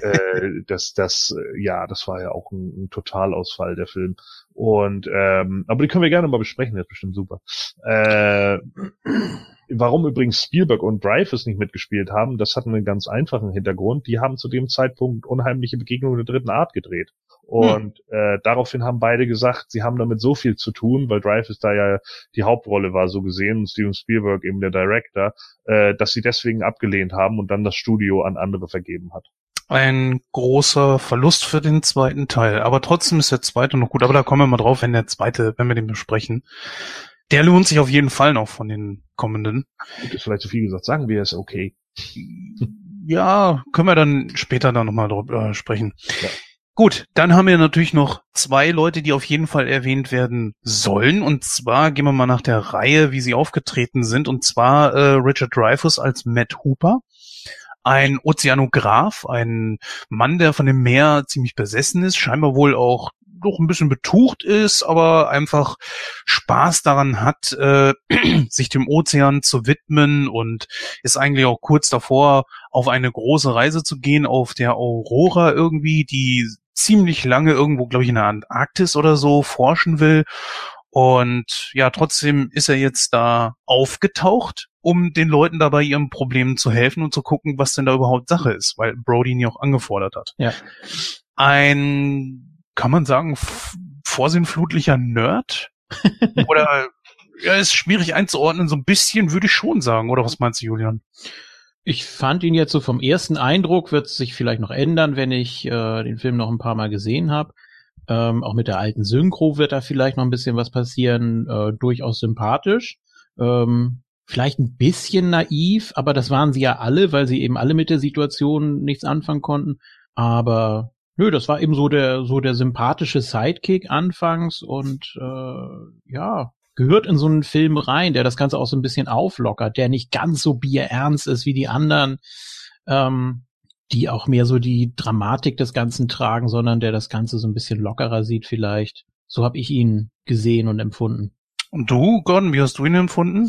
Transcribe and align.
äh, 0.02 0.64
das, 0.68 0.94
das, 0.94 1.36
äh, 1.38 1.64
ja, 1.64 1.86
das 1.86 2.08
war 2.08 2.22
ja 2.22 2.32
auch 2.32 2.52
ein, 2.52 2.86
ein 2.86 2.90
Totalausfall 2.90 3.76
der 3.76 3.86
Film. 3.86 4.16
Und 4.54 5.08
ähm, 5.14 5.66
aber 5.68 5.84
die 5.84 5.88
können 5.88 6.02
wir 6.02 6.10
gerne 6.10 6.28
mal 6.28 6.40
besprechen, 6.40 6.76
das 6.76 6.86
ist 6.86 6.90
bestimmt 6.90 7.16
super. 7.16 7.42
Äh, 7.84 8.58
warum 9.70 10.08
übrigens 10.08 10.42
Spielberg 10.44 10.82
und 10.82 11.04
Dreyfus 11.04 11.46
nicht 11.46 11.60
mitgespielt 11.60 12.10
haben, 12.10 12.38
das 12.38 12.56
hat 12.56 12.66
einen 12.66 12.84
ganz 12.84 13.08
einfachen 13.08 13.52
Hintergrund. 13.52 14.08
Die 14.08 14.20
haben 14.20 14.38
zu 14.38 14.50
dem 14.50 14.68
Zeitpunkt 14.68 15.28
unheimliche 15.28 15.78
Begegnungen 15.78 16.18
der 16.18 16.26
dritten 16.26 16.50
Art 16.50 16.74
gedreht. 16.74 17.12
Und 17.50 17.98
hm. 18.10 18.36
äh, 18.36 18.40
daraufhin 18.44 18.84
haben 18.84 19.00
beide 19.00 19.26
gesagt, 19.26 19.72
sie 19.72 19.82
haben 19.82 19.98
damit 19.98 20.22
so 20.22 20.36
viel 20.36 20.56
zu 20.56 20.72
tun, 20.72 21.10
weil 21.10 21.20
Drive 21.20 21.50
ist 21.50 21.64
da 21.64 21.74
ja 21.74 21.98
die 22.36 22.44
Hauptrolle 22.44 22.94
war 22.94 23.08
so 23.08 23.24
gesehen 23.24 23.58
und 23.58 23.70
Steven 23.70 23.94
Spielberg 23.94 24.44
eben 24.44 24.62
der 24.62 24.70
Director, 24.70 25.34
äh, 25.66 25.96
dass 25.96 26.14
sie 26.14 26.22
deswegen 26.22 26.62
abgelehnt 26.62 27.12
haben 27.12 27.40
und 27.40 27.50
dann 27.50 27.64
das 27.64 27.74
Studio 27.74 28.22
an 28.22 28.38
andere 28.38 28.68
vergeben 28.68 29.14
hat. 29.16 29.26
Ein 29.68 30.22
großer 30.32 31.00
Verlust 31.00 31.44
für 31.44 31.60
den 31.60 31.82
zweiten 31.82 32.28
Teil. 32.28 32.62
Aber 32.62 32.82
trotzdem 32.82 33.18
ist 33.18 33.32
der 33.32 33.42
zweite 33.42 33.78
noch 33.78 33.90
gut. 33.90 34.04
Aber 34.04 34.14
da 34.14 34.24
kommen 34.24 34.44
wir 34.44 34.48
mal 34.48 34.58
drauf, 34.58 34.84
wenn 34.84 34.94
der 34.94 35.08
zweite, 35.08 35.56
wenn 35.58 35.68
wir 35.68 35.76
den 35.76 35.88
besprechen. 35.88 36.44
Der 37.32 37.44
lohnt 37.44 37.68
sich 37.68 37.80
auf 37.80 37.90
jeden 37.90 38.10
Fall 38.10 38.34
noch 38.34 38.48
von 38.48 38.68
den 38.68 39.04
kommenden. 39.16 39.66
Gut, 40.02 40.14
ist 40.14 40.24
vielleicht 40.24 40.42
zu 40.42 40.50
viel 40.50 40.64
gesagt. 40.64 40.86
Sagen 40.86 41.08
wir 41.08 41.22
es 41.22 41.36
okay. 41.36 41.76
Ja, 43.06 43.64
können 43.72 43.88
wir 43.88 43.96
dann 43.96 44.32
später 44.36 44.72
da 44.72 44.84
nochmal 44.84 45.08
drüber 45.08 45.54
sprechen. 45.54 45.94
Ja. 46.22 46.30
Gut, 46.80 47.08
dann 47.14 47.34
haben 47.34 47.48
wir 47.48 47.58
natürlich 47.58 47.94
noch 47.94 48.22
zwei 48.32 48.72
Leute, 48.72 49.02
die 49.02 49.12
auf 49.12 49.26
jeden 49.26 49.48
Fall 49.48 49.68
erwähnt 49.68 50.14
werden 50.14 50.54
sollen. 50.62 51.22
Und 51.22 51.44
zwar 51.44 51.92
gehen 51.92 52.06
wir 52.06 52.14
mal 52.14 52.26
nach 52.26 52.40
der 52.40 52.60
Reihe, 52.60 53.12
wie 53.12 53.20
sie 53.20 53.34
aufgetreten 53.34 54.06
sind. 54.06 54.30
Und 54.30 54.46
zwar 54.46 54.94
äh, 54.94 55.16
Richard 55.16 55.54
Dreyfuss 55.54 56.00
als 56.00 56.24
Matt 56.24 56.64
Hooper. 56.64 57.00
Ein 57.84 58.18
Ozeanograph, 58.24 59.26
ein 59.26 59.80
Mann, 60.08 60.38
der 60.38 60.54
von 60.54 60.68
dem 60.68 60.82
Meer 60.82 61.26
ziemlich 61.28 61.54
besessen 61.54 62.02
ist, 62.04 62.16
scheinbar 62.16 62.56
wohl 62.56 62.74
auch 62.74 63.10
doch 63.42 63.60
ein 63.60 63.68
bisschen 63.68 63.90
betucht 63.90 64.44
ist, 64.44 64.84
aber 64.84 65.30
einfach 65.30 65.76
Spaß 66.26 66.82
daran 66.84 67.22
hat, 67.22 67.52
äh, 67.54 67.94
sich 68.50 68.70
dem 68.70 68.88
Ozean 68.88 69.42
zu 69.42 69.66
widmen 69.66 70.30
und 70.30 70.68
ist 71.04 71.18
eigentlich 71.18 71.46
auch 71.46 71.60
kurz 71.60 71.90
davor, 71.90 72.46
auf 72.72 72.88
eine 72.88 73.12
große 73.12 73.54
Reise 73.54 73.84
zu 73.84 74.00
gehen, 74.00 74.26
auf 74.26 74.54
der 74.54 74.76
Aurora 74.76 75.52
irgendwie, 75.52 76.06
die 76.06 76.48
ziemlich 76.80 77.24
lange 77.26 77.52
irgendwo, 77.52 77.88
glaube 77.88 78.04
ich, 78.04 78.10
in 78.10 78.16
der 78.16 78.26
Antarktis 78.26 78.96
oder 78.96 79.16
so 79.16 79.44
forschen 79.44 80.00
will. 80.00 80.24
Und 80.92 81.70
ja, 81.74 81.90
trotzdem 81.92 82.50
ist 82.52 82.70
er 82.70 82.78
jetzt 82.78 83.14
da 83.14 83.54
aufgetaucht 83.66 84.70
um 84.82 85.14
den 85.14 85.28
Leuten 85.28 85.60
dabei 85.60 85.84
ihren 85.84 86.10
Problemen 86.10 86.58
zu 86.58 86.72
helfen 86.72 87.04
und 87.04 87.14
zu 87.14 87.22
gucken, 87.22 87.58
was 87.58 87.74
denn 87.74 87.86
da 87.86 87.94
überhaupt 87.94 88.30
Sache 88.30 88.52
ist, 88.52 88.78
weil 88.78 88.96
Brody 88.96 89.32
ihn 89.32 89.40
ja 89.40 89.50
auch 89.50 89.60
angefordert 89.60 90.16
hat. 90.16 90.34
Ja. 90.38 90.54
Ein, 91.36 92.64
kann 92.76 92.92
man 92.92 93.06
sagen, 93.06 93.38
vorsinnflutlicher 94.06 94.98
Nerd? 94.98 95.72
Oder 96.48 96.88
ja, 97.42 97.56
ist 97.56 97.74
schwierig 97.74 98.16
einzuordnen, 98.16 98.68
so 98.68 98.76
ein 98.76 98.84
bisschen 98.84 99.32
würde 99.32 99.48
ich 99.48 99.54
schon 99.54 99.80
sagen, 99.80 100.10
oder 100.10 100.26
was 100.26 100.40
meinst 100.40 100.62
du, 100.62 100.66
Julian? 100.66 101.02
Ich 101.90 102.06
fand 102.06 102.44
ihn 102.44 102.54
jetzt 102.54 102.72
so 102.72 102.82
vom 102.82 103.00
ersten 103.00 103.36
Eindruck, 103.36 103.92
wird 103.92 104.08
sich 104.08 104.36
vielleicht 104.36 104.62
noch 104.62 104.70
ändern, 104.70 105.16
wenn 105.16 105.32
ich 105.32 105.66
äh, 105.66 106.04
den 106.04 106.20
Film 106.20 106.38
noch 106.38 106.48
ein 106.48 106.60
paar 106.60 106.76
Mal 106.76 106.92
gesehen 106.92 107.32
habe. 107.32 107.56
Ähm, 108.08 108.44
auch 108.44 108.54
mit 108.54 108.68
der 108.68 108.78
alten 108.78 109.04
Synchro 109.04 109.58
wird 109.58 109.72
da 109.72 109.82
vielleicht 109.82 110.16
noch 110.16 110.24
ein 110.24 110.30
bisschen 110.30 110.56
was 110.56 110.70
passieren, 110.70 111.48
äh, 111.50 111.74
durchaus 111.74 112.20
sympathisch. 112.20 113.00
Ähm, 113.40 114.04
vielleicht 114.28 114.60
ein 114.60 114.76
bisschen 114.78 115.32
naiv, 115.32 115.92
aber 115.96 116.14
das 116.14 116.30
waren 116.30 116.54
sie 116.54 116.62
ja 116.62 116.78
alle, 116.78 117.12
weil 117.12 117.26
sie 117.26 117.42
eben 117.42 117.58
alle 117.58 117.74
mit 117.74 117.90
der 117.90 117.98
Situation 117.98 118.84
nichts 118.84 119.04
anfangen 119.04 119.42
konnten. 119.42 119.80
Aber 120.14 120.92
nö, 121.18 121.32
das 121.32 121.48
war 121.48 121.60
eben 121.60 121.74
so 121.74 121.90
der 121.90 122.24
so 122.24 122.40
der 122.40 122.54
sympathische 122.54 123.22
Sidekick 123.22 123.90
anfangs 123.90 124.62
und 124.62 125.16
äh, 125.20 126.14
ja, 126.14 126.52
gehört 126.80 127.06
in 127.06 127.18
so 127.18 127.26
einen 127.26 127.44
Film 127.44 127.78
rein, 127.78 128.14
der 128.14 128.24
das 128.24 128.38
Ganze 128.38 128.58
auch 128.58 128.66
so 128.66 128.78
ein 128.78 128.82
bisschen 128.82 129.10
auflockert, 129.10 129.76
der 129.76 129.90
nicht 129.90 130.14
ganz 130.14 130.42
so 130.42 130.54
bierernst 130.54 131.28
ist 131.28 131.46
wie 131.46 131.54
die 131.54 131.68
anderen, 131.68 132.20
ähm, 132.88 133.44
die 133.92 134.08
auch 134.08 134.28
mehr 134.28 134.46
so 134.46 134.60
die 134.60 134.94
Dramatik 134.96 135.58
des 135.58 135.74
Ganzen 135.74 136.08
tragen, 136.08 136.48
sondern 136.48 136.80
der 136.80 136.94
das 136.94 137.10
Ganze 137.10 137.38
so 137.38 137.50
ein 137.50 137.54
bisschen 137.54 137.82
lockerer 137.82 138.24
sieht 138.24 138.46
vielleicht. 138.46 139.04
So 139.28 139.44
habe 139.44 139.58
ich 139.58 139.70
ihn 139.72 140.10
gesehen 140.24 140.70
und 140.70 140.80
empfunden. 140.80 141.34
Und 141.72 141.92
du, 141.92 142.24
Gordon, 142.24 142.52
wie 142.52 142.62
hast 142.62 142.80
du 142.80 142.86
ihn 142.86 142.96
empfunden? 142.96 143.48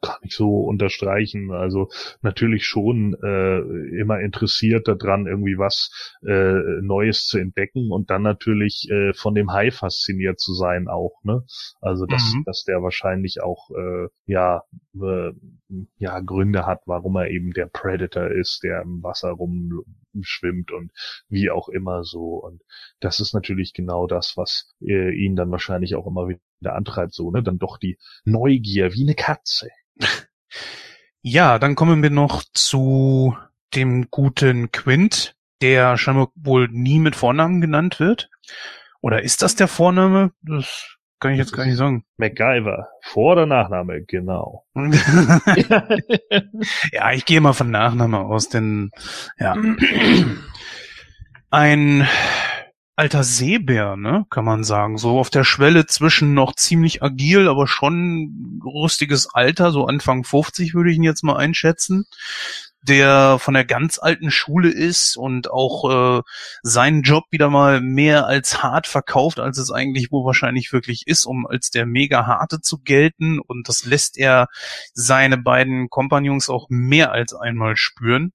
Kann 0.00 0.16
ich 0.22 0.34
so 0.34 0.60
unterstreichen. 0.60 1.50
Also 1.50 1.90
natürlich 2.22 2.64
schon 2.64 3.14
äh, 3.22 3.58
immer 4.00 4.20
interessiert 4.20 4.88
daran, 4.88 5.26
irgendwie 5.26 5.58
was 5.58 5.90
äh, 6.26 6.80
Neues 6.80 7.26
zu 7.26 7.38
entdecken 7.38 7.90
und 7.92 8.08
dann 8.08 8.22
natürlich 8.22 8.88
äh, 8.90 9.12
von 9.12 9.34
dem 9.34 9.52
Hai 9.52 9.70
fasziniert 9.70 10.40
zu 10.40 10.54
sein 10.54 10.88
auch. 10.88 11.22
Ne? 11.22 11.44
Also 11.82 12.06
dass, 12.06 12.32
mhm. 12.34 12.44
dass 12.46 12.64
der 12.64 12.82
wahrscheinlich 12.82 13.42
auch 13.42 13.68
äh, 13.70 14.08
ja 14.24 14.62
äh, 14.94 15.32
ja 15.98 16.20
Gründe 16.20 16.64
hat, 16.64 16.80
warum 16.86 17.16
er 17.16 17.28
eben 17.28 17.52
der 17.52 17.66
Predator 17.66 18.28
ist, 18.30 18.62
der 18.62 18.80
im 18.82 19.02
Wasser 19.02 19.38
rumschwimmt 20.14 20.70
und 20.70 20.92
wie 21.28 21.50
auch 21.50 21.68
immer 21.68 22.04
so. 22.04 22.36
Und 22.36 22.62
das 23.00 23.20
ist 23.20 23.34
natürlich 23.34 23.72
genau 23.72 24.06
das, 24.06 24.36
was 24.36 24.74
äh, 24.80 25.12
ihn 25.14 25.36
dann 25.36 25.50
wahrscheinlich 25.50 25.94
auch 25.94 26.06
immer 26.06 26.28
wieder 26.28 26.40
der 26.60 26.74
antreibt, 26.74 27.14
so, 27.14 27.30
ne? 27.30 27.42
Dann 27.42 27.58
doch 27.58 27.78
die 27.78 27.98
Neugier 28.24 28.92
wie 28.92 29.04
eine 29.04 29.14
Katze. 29.14 29.68
Ja, 31.26 31.58
dann 31.58 31.74
kommen 31.74 32.02
wir 32.02 32.10
noch 32.10 32.44
zu 32.52 33.34
dem 33.74 34.10
guten 34.10 34.70
Quint, 34.72 35.34
der 35.62 35.96
scheinbar 35.96 36.30
wohl 36.34 36.68
nie 36.68 36.98
mit 36.98 37.16
Vornamen 37.16 37.62
genannt 37.62 37.98
wird. 37.98 38.28
Oder 39.00 39.22
ist 39.22 39.40
das 39.40 39.56
der 39.56 39.66
Vorname? 39.66 40.32
Das 40.42 40.93
kann 41.20 41.32
ich 41.32 41.38
jetzt 41.38 41.52
gar 41.52 41.64
nicht 41.64 41.76
sagen. 41.76 42.04
MacGyver. 42.16 42.88
Vor- 43.02 43.32
oder 43.32 43.46
Nachname, 43.46 44.02
genau. 44.02 44.64
ja, 46.92 47.12
ich 47.12 47.24
gehe 47.24 47.40
mal 47.40 47.52
von 47.52 47.70
Nachname 47.70 48.18
aus, 48.18 48.48
denn 48.48 48.90
ja. 49.38 49.56
Ein 51.50 52.06
alter 52.96 53.24
Seebär, 53.24 53.96
ne, 53.96 54.26
kann 54.30 54.44
man 54.44 54.64
sagen. 54.64 54.98
So 54.98 55.18
auf 55.18 55.30
der 55.30 55.44
Schwelle 55.44 55.86
zwischen 55.86 56.34
noch 56.34 56.54
ziemlich 56.54 57.02
agil, 57.02 57.48
aber 57.48 57.66
schon 57.66 58.60
rüstiges 58.64 59.34
Alter, 59.34 59.70
so 59.70 59.86
Anfang 59.86 60.24
50 60.24 60.74
würde 60.74 60.90
ich 60.90 60.96
ihn 60.96 61.02
jetzt 61.02 61.24
mal 61.24 61.36
einschätzen, 61.36 62.06
der 62.88 63.38
von 63.38 63.54
der 63.54 63.64
ganz 63.64 63.98
alten 63.98 64.30
Schule 64.30 64.70
ist 64.70 65.16
und 65.16 65.50
auch 65.50 66.18
äh, 66.18 66.22
seinen 66.62 67.02
Job 67.02 67.24
wieder 67.30 67.48
mal 67.48 67.80
mehr 67.80 68.26
als 68.26 68.62
hart 68.62 68.86
verkauft, 68.86 69.40
als 69.40 69.58
es 69.58 69.70
eigentlich 69.70 70.12
wohl 70.12 70.24
wahrscheinlich 70.26 70.72
wirklich 70.72 71.06
ist, 71.06 71.24
um 71.24 71.46
als 71.46 71.70
der 71.70 71.86
mega 71.86 72.26
harte 72.26 72.60
zu 72.60 72.78
gelten. 72.78 73.38
Und 73.40 73.68
das 73.68 73.84
lässt 73.84 74.18
er 74.18 74.48
seine 74.92 75.38
beiden 75.38 75.88
Kompagnons 75.88 76.50
auch 76.50 76.66
mehr 76.68 77.12
als 77.12 77.34
einmal 77.34 77.76
spüren. 77.76 78.32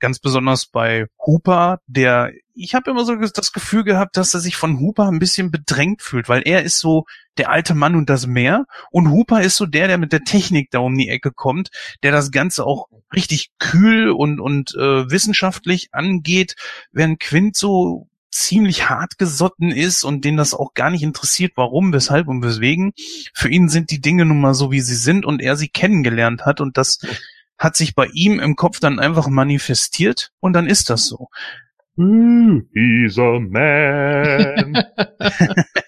Ganz 0.00 0.18
besonders 0.18 0.66
bei 0.66 1.06
Hooper, 1.26 1.80
der, 1.86 2.32
ich 2.54 2.74
habe 2.74 2.90
immer 2.90 3.04
so 3.04 3.14
das 3.16 3.52
Gefühl 3.52 3.84
gehabt, 3.84 4.16
dass 4.16 4.34
er 4.34 4.40
sich 4.40 4.56
von 4.56 4.78
Hooper 4.78 5.08
ein 5.08 5.18
bisschen 5.18 5.50
bedrängt 5.50 6.02
fühlt, 6.02 6.28
weil 6.28 6.42
er 6.44 6.62
ist 6.62 6.78
so 6.78 7.04
der 7.36 7.50
alte 7.50 7.74
Mann 7.74 7.94
und 7.94 8.08
das 8.08 8.26
Meer 8.26 8.66
und 8.90 9.10
Hooper 9.10 9.42
ist 9.42 9.56
so 9.56 9.66
der, 9.66 9.88
der 9.88 9.98
mit 9.98 10.12
der 10.12 10.24
Technik 10.24 10.70
da 10.70 10.78
um 10.80 10.96
die 10.96 11.08
Ecke 11.08 11.32
kommt, 11.32 11.70
der 12.02 12.12
das 12.12 12.30
Ganze 12.30 12.64
auch 12.64 12.88
richtig 13.14 13.50
kühl 13.58 14.10
und, 14.10 14.40
und 14.40 14.74
äh, 14.74 15.10
wissenschaftlich 15.10 15.88
angeht, 15.92 16.56
während 16.92 17.20
Quint 17.20 17.56
so 17.56 18.08
ziemlich 18.30 18.88
hart 18.88 19.18
gesotten 19.18 19.70
ist 19.70 20.04
und 20.04 20.24
den 20.24 20.36
das 20.36 20.54
auch 20.54 20.74
gar 20.74 20.90
nicht 20.90 21.02
interessiert, 21.02 21.52
warum, 21.56 21.92
weshalb 21.92 22.28
und 22.28 22.42
weswegen. 22.42 22.92
Für 23.34 23.48
ihn 23.48 23.68
sind 23.68 23.90
die 23.90 24.00
Dinge 24.00 24.24
nun 24.24 24.40
mal 24.40 24.54
so, 24.54 24.70
wie 24.70 24.80
sie 24.80 24.94
sind 24.94 25.24
und 25.24 25.40
er 25.40 25.56
sie 25.56 25.68
kennengelernt 25.68 26.44
hat 26.44 26.60
und 26.60 26.76
das 26.76 27.00
hat 27.58 27.76
sich 27.76 27.94
bei 27.94 28.06
ihm 28.12 28.40
im 28.40 28.56
Kopf 28.56 28.80
dann 28.80 28.98
einfach 28.98 29.28
manifestiert 29.28 30.32
und 30.40 30.52
dann 30.52 30.66
ist 30.66 30.90
das 30.90 31.06
so. 31.06 31.28
He's 31.98 33.18
a 33.18 33.40
man. 33.40 34.72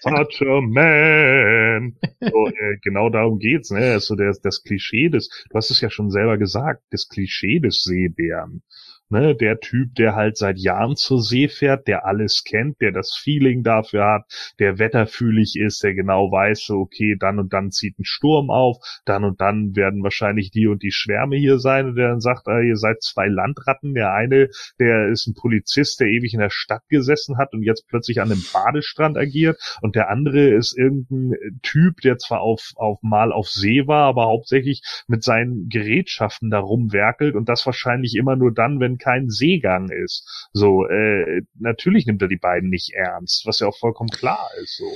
Such 0.01 0.41
a 0.41 0.61
man. 0.61 1.95
So, 2.19 2.47
äh, 2.47 2.77
genau 2.83 3.09
darum 3.09 3.39
geht's, 3.39 3.71
ne? 3.71 3.97
So 4.01 4.15
das, 4.15 4.41
das 4.41 4.61
Klischee 4.61 5.07
des, 5.07 5.29
du 5.49 5.55
hast 5.55 5.71
es 5.71 5.79
ja 5.79 5.89
schon 5.89 6.11
selber 6.11 6.37
gesagt, 6.37 6.83
das 6.91 7.07
Klischee 7.07 7.61
des 7.61 7.83
Seebären 7.83 8.61
ne, 9.11 9.35
der 9.35 9.59
Typ, 9.59 9.95
der 9.95 10.15
halt 10.15 10.37
seit 10.37 10.57
Jahren 10.57 10.95
zur 10.95 11.21
See 11.21 11.47
fährt, 11.47 11.87
der 11.87 12.05
alles 12.05 12.43
kennt, 12.43 12.81
der 12.81 12.91
das 12.91 13.15
Feeling 13.15 13.63
dafür 13.63 14.05
hat, 14.05 14.53
der 14.59 14.79
wetterfühlig 14.79 15.55
ist, 15.55 15.83
der 15.83 15.93
genau 15.93 16.31
weiß, 16.31 16.69
okay, 16.71 17.15
dann 17.19 17.39
und 17.39 17.53
dann 17.53 17.71
zieht 17.71 17.99
ein 17.99 18.05
Sturm 18.05 18.49
auf, 18.49 18.77
dann 19.05 19.23
und 19.23 19.41
dann 19.41 19.75
werden 19.75 20.03
wahrscheinlich 20.03 20.51
die 20.51 20.67
und 20.67 20.83
die 20.83 20.91
Schwärme 20.91 21.35
hier 21.35 21.59
sein. 21.59 21.87
Und 21.87 21.95
der 21.95 22.09
dann 22.09 22.21
sagt, 22.21 22.47
ah, 22.47 22.61
ihr 22.61 22.77
seid 22.77 23.01
zwei 23.01 23.27
Landratten, 23.27 23.93
der 23.93 24.13
eine, 24.13 24.49
der 24.79 25.09
ist 25.09 25.27
ein 25.27 25.33
Polizist, 25.33 25.99
der 25.99 26.07
ewig 26.07 26.33
in 26.33 26.39
der 26.39 26.49
Stadt 26.49 26.87
gesessen 26.89 27.37
hat 27.37 27.53
und 27.53 27.63
jetzt 27.63 27.87
plötzlich 27.87 28.21
an 28.21 28.31
einem 28.31 28.43
Badestrand 28.53 29.17
agiert. 29.17 29.59
Und 29.81 29.95
der 29.95 30.09
andere 30.09 30.49
ist 30.49 30.77
irgendein 30.77 31.59
Typ, 31.61 32.01
der 32.01 32.17
zwar 32.17 32.41
auf, 32.41 32.71
auf 32.75 32.99
mal 33.01 33.31
auf 33.31 33.49
See 33.49 33.87
war, 33.87 34.05
aber 34.05 34.25
hauptsächlich 34.25 34.81
mit 35.07 35.23
seinen 35.23 35.69
Gerätschaften 35.69 36.49
da 36.49 36.59
rumwerkelt 36.59 37.35
und 37.35 37.49
das 37.49 37.65
wahrscheinlich 37.65 38.15
immer 38.15 38.35
nur 38.35 38.53
dann, 38.53 38.79
wenn 38.79 38.97
kein 39.01 39.29
Seegang 39.29 39.89
ist. 39.89 40.49
So, 40.53 40.85
äh, 40.87 41.41
natürlich 41.59 42.05
nimmt 42.05 42.21
er 42.21 42.27
die 42.27 42.37
beiden 42.37 42.69
nicht 42.69 42.93
ernst, 42.93 43.45
was 43.45 43.59
ja 43.59 43.67
auch 43.67 43.77
vollkommen 43.77 44.09
klar 44.09 44.49
ist. 44.61 44.77
So. 44.77 44.91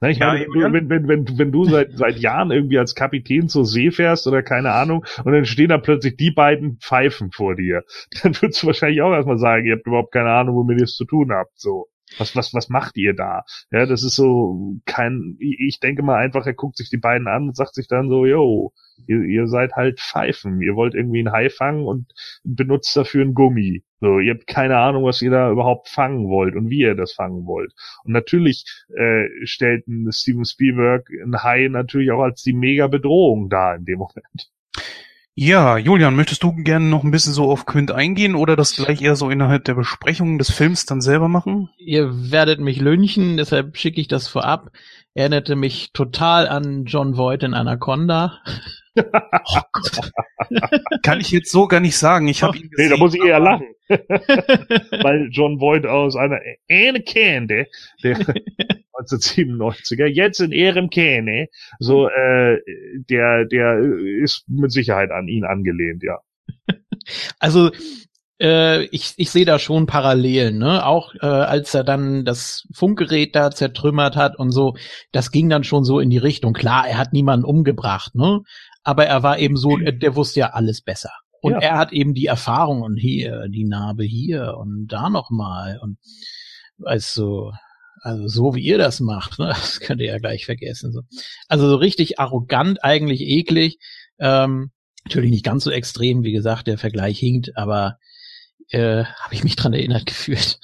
Na, 0.00 0.10
ich 0.10 0.18
ja, 0.18 0.28
meine, 0.28 0.46
wenn, 0.72 0.88
wenn, 0.88 1.08
wenn, 1.08 1.38
wenn 1.38 1.52
du 1.52 1.64
seit, 1.64 1.92
seit 1.92 2.18
Jahren 2.18 2.52
irgendwie 2.52 2.78
als 2.78 2.94
Kapitän 2.94 3.48
zur 3.48 3.66
See 3.66 3.90
fährst 3.90 4.28
oder 4.28 4.42
keine 4.42 4.72
Ahnung, 4.72 5.04
und 5.24 5.32
dann 5.32 5.44
stehen 5.44 5.70
da 5.70 5.78
plötzlich 5.78 6.16
die 6.16 6.30
beiden 6.30 6.78
Pfeifen 6.78 7.32
vor 7.32 7.56
dir, 7.56 7.82
dann 8.22 8.34
würdest 8.40 8.62
du 8.62 8.68
wahrscheinlich 8.68 9.02
auch 9.02 9.12
erstmal 9.12 9.38
sagen, 9.38 9.66
ihr 9.66 9.74
habt 9.74 9.86
überhaupt 9.86 10.12
keine 10.12 10.30
Ahnung, 10.30 10.54
womit 10.54 10.78
ihr 10.78 10.84
es 10.84 10.94
zu 10.94 11.04
tun 11.04 11.32
habt. 11.32 11.58
So. 11.58 11.88
Was, 12.16 12.34
was, 12.34 12.54
was 12.54 12.68
macht 12.68 12.96
ihr 12.96 13.14
da? 13.14 13.42
Ja, 13.70 13.84
das 13.84 14.02
ist 14.02 14.14
so 14.16 14.76
kein, 14.86 15.36
ich 15.40 15.78
denke 15.80 16.02
mal 16.02 16.16
einfach, 16.16 16.46
er 16.46 16.54
guckt 16.54 16.76
sich 16.76 16.88
die 16.88 16.96
beiden 16.96 17.28
an 17.28 17.48
und 17.48 17.56
sagt 17.56 17.74
sich 17.74 17.86
dann 17.86 18.08
so, 18.08 18.24
yo, 18.24 18.72
ihr, 19.06 19.22
ihr 19.22 19.46
seid 19.46 19.72
halt 19.72 20.00
Pfeifen. 20.00 20.60
Ihr 20.60 20.74
wollt 20.74 20.94
irgendwie 20.94 21.20
einen 21.20 21.32
Hai 21.32 21.50
fangen 21.50 21.86
und 21.86 22.12
benutzt 22.44 22.96
dafür 22.96 23.22
einen 23.22 23.34
Gummi. 23.34 23.82
So, 24.00 24.20
ihr 24.20 24.34
habt 24.34 24.46
keine 24.46 24.78
Ahnung, 24.78 25.04
was 25.04 25.22
ihr 25.22 25.30
da 25.30 25.50
überhaupt 25.50 25.88
fangen 25.88 26.28
wollt 26.28 26.54
und 26.54 26.70
wie 26.70 26.80
ihr 26.80 26.94
das 26.94 27.12
fangen 27.12 27.46
wollt. 27.46 27.72
Und 28.04 28.12
natürlich 28.12 28.64
äh, 28.96 29.26
stellt 29.44 29.88
ein 29.88 30.10
Steven 30.12 30.44
Spielberg 30.44 31.08
ein 31.10 31.42
Hai 31.42 31.68
natürlich 31.68 32.12
auch 32.12 32.22
als 32.22 32.42
die 32.42 32.52
mega 32.52 32.86
Bedrohung 32.86 33.48
da 33.48 33.74
in 33.74 33.84
dem 33.84 33.98
Moment. 33.98 34.50
Ja, 35.40 35.78
Julian, 35.78 36.16
möchtest 36.16 36.42
du 36.42 36.52
gerne 36.52 36.86
noch 36.86 37.04
ein 37.04 37.12
bisschen 37.12 37.32
so 37.32 37.48
auf 37.48 37.64
Quint 37.64 37.92
eingehen 37.92 38.34
oder 38.34 38.56
das 38.56 38.74
gleich 38.74 39.00
eher 39.02 39.14
so 39.14 39.30
innerhalb 39.30 39.64
der 39.66 39.74
Besprechung 39.74 40.36
des 40.36 40.50
Films 40.50 40.84
dann 40.84 41.00
selber 41.00 41.28
machen? 41.28 41.70
Ihr 41.78 42.32
werdet 42.32 42.58
mich 42.58 42.80
lynchen, 42.80 43.36
deshalb 43.36 43.76
schicke 43.76 44.00
ich 44.00 44.08
das 44.08 44.26
vorab. 44.26 44.72
Erinnerte 45.14 45.56
mich 45.56 45.92
total 45.92 46.46
an 46.48 46.84
John 46.84 47.16
Voight 47.16 47.42
in 47.42 47.54
Anaconda. 47.54 48.40
oh 48.96 49.02
Gott. 49.72 50.12
Kann 51.02 51.20
ich 51.20 51.30
jetzt 51.30 51.50
so 51.50 51.66
gar 51.66 51.80
nicht 51.80 51.96
sagen. 51.96 52.28
Ich 52.28 52.42
habe 52.42 52.56
ihn 52.56 52.70
gesehen. 52.70 52.88
Nee, 52.88 52.94
da 52.94 52.96
muss 52.98 53.14
ich 53.14 53.22
eher 53.22 53.40
lachen. 53.40 53.66
Weil 53.88 55.28
John 55.30 55.60
Voight 55.60 55.86
aus 55.86 56.14
einer 56.16 56.40
Anaconda, 56.70 57.64
der 58.02 58.16
1997er, 59.00 60.06
jetzt 60.06 60.40
in 60.40 60.52
ihrem 60.52 60.90
Kähne, 60.90 61.48
so, 61.78 62.08
äh, 62.08 62.58
der, 63.08 63.44
der 63.46 63.78
ist 63.78 64.44
mit 64.48 64.72
Sicherheit 64.72 65.10
an 65.10 65.28
ihn 65.28 65.44
angelehnt, 65.44 66.02
ja. 66.02 66.18
Also, 67.38 67.70
äh, 68.40 68.84
ich, 68.86 69.14
ich 69.16 69.30
sehe 69.30 69.44
da 69.44 69.58
schon 69.58 69.86
Parallelen, 69.86 70.58
ne? 70.58 70.86
Auch 70.86 71.14
äh, 71.14 71.26
als 71.26 71.74
er 71.74 71.84
dann 71.84 72.24
das 72.24 72.66
Funkgerät 72.72 73.34
da 73.34 73.50
zertrümmert 73.50 74.16
hat 74.16 74.38
und 74.38 74.52
so, 74.52 74.76
das 75.12 75.30
ging 75.30 75.48
dann 75.48 75.64
schon 75.64 75.84
so 75.84 76.00
in 76.00 76.10
die 76.10 76.18
Richtung. 76.18 76.52
Klar, 76.52 76.86
er 76.88 76.98
hat 76.98 77.12
niemanden 77.12 77.44
umgebracht, 77.44 78.14
ne? 78.14 78.40
Aber 78.84 79.06
er 79.06 79.22
war 79.22 79.38
eben 79.38 79.56
so, 79.56 79.76
der 79.76 80.16
wusste 80.16 80.40
ja 80.40 80.50
alles 80.50 80.80
besser. 80.82 81.10
Und 81.40 81.52
ja. 81.52 81.58
er 81.58 81.78
hat 81.78 81.92
eben 81.92 82.14
die 82.14 82.26
Erfahrung 82.26 82.82
und 82.82 82.96
hier, 82.96 83.48
die 83.48 83.64
Narbe 83.64 84.04
hier 84.04 84.56
und 84.58 84.88
da 84.88 85.08
nochmal 85.08 85.78
und 85.80 85.98
also, 86.84 87.52
also 88.00 88.28
so 88.28 88.54
wie 88.54 88.62
ihr 88.62 88.78
das 88.78 89.00
macht, 89.00 89.38
ne, 89.38 89.48
das 89.48 89.80
könnt 89.80 90.00
ihr 90.00 90.08
ja 90.08 90.18
gleich 90.18 90.46
vergessen. 90.46 90.92
So. 90.92 91.02
Also 91.48 91.68
so 91.68 91.76
richtig 91.76 92.18
arrogant, 92.18 92.82
eigentlich 92.82 93.20
eklig. 93.20 93.78
Ähm, 94.18 94.70
natürlich 95.04 95.30
nicht 95.30 95.44
ganz 95.44 95.64
so 95.64 95.70
extrem, 95.70 96.22
wie 96.22 96.32
gesagt, 96.32 96.66
der 96.66 96.78
Vergleich 96.78 97.18
hinkt, 97.18 97.56
aber 97.56 97.98
äh, 98.70 99.04
habe 99.04 99.34
ich 99.34 99.44
mich 99.44 99.56
dran 99.56 99.72
erinnert 99.72 100.06
gefühlt. 100.06 100.58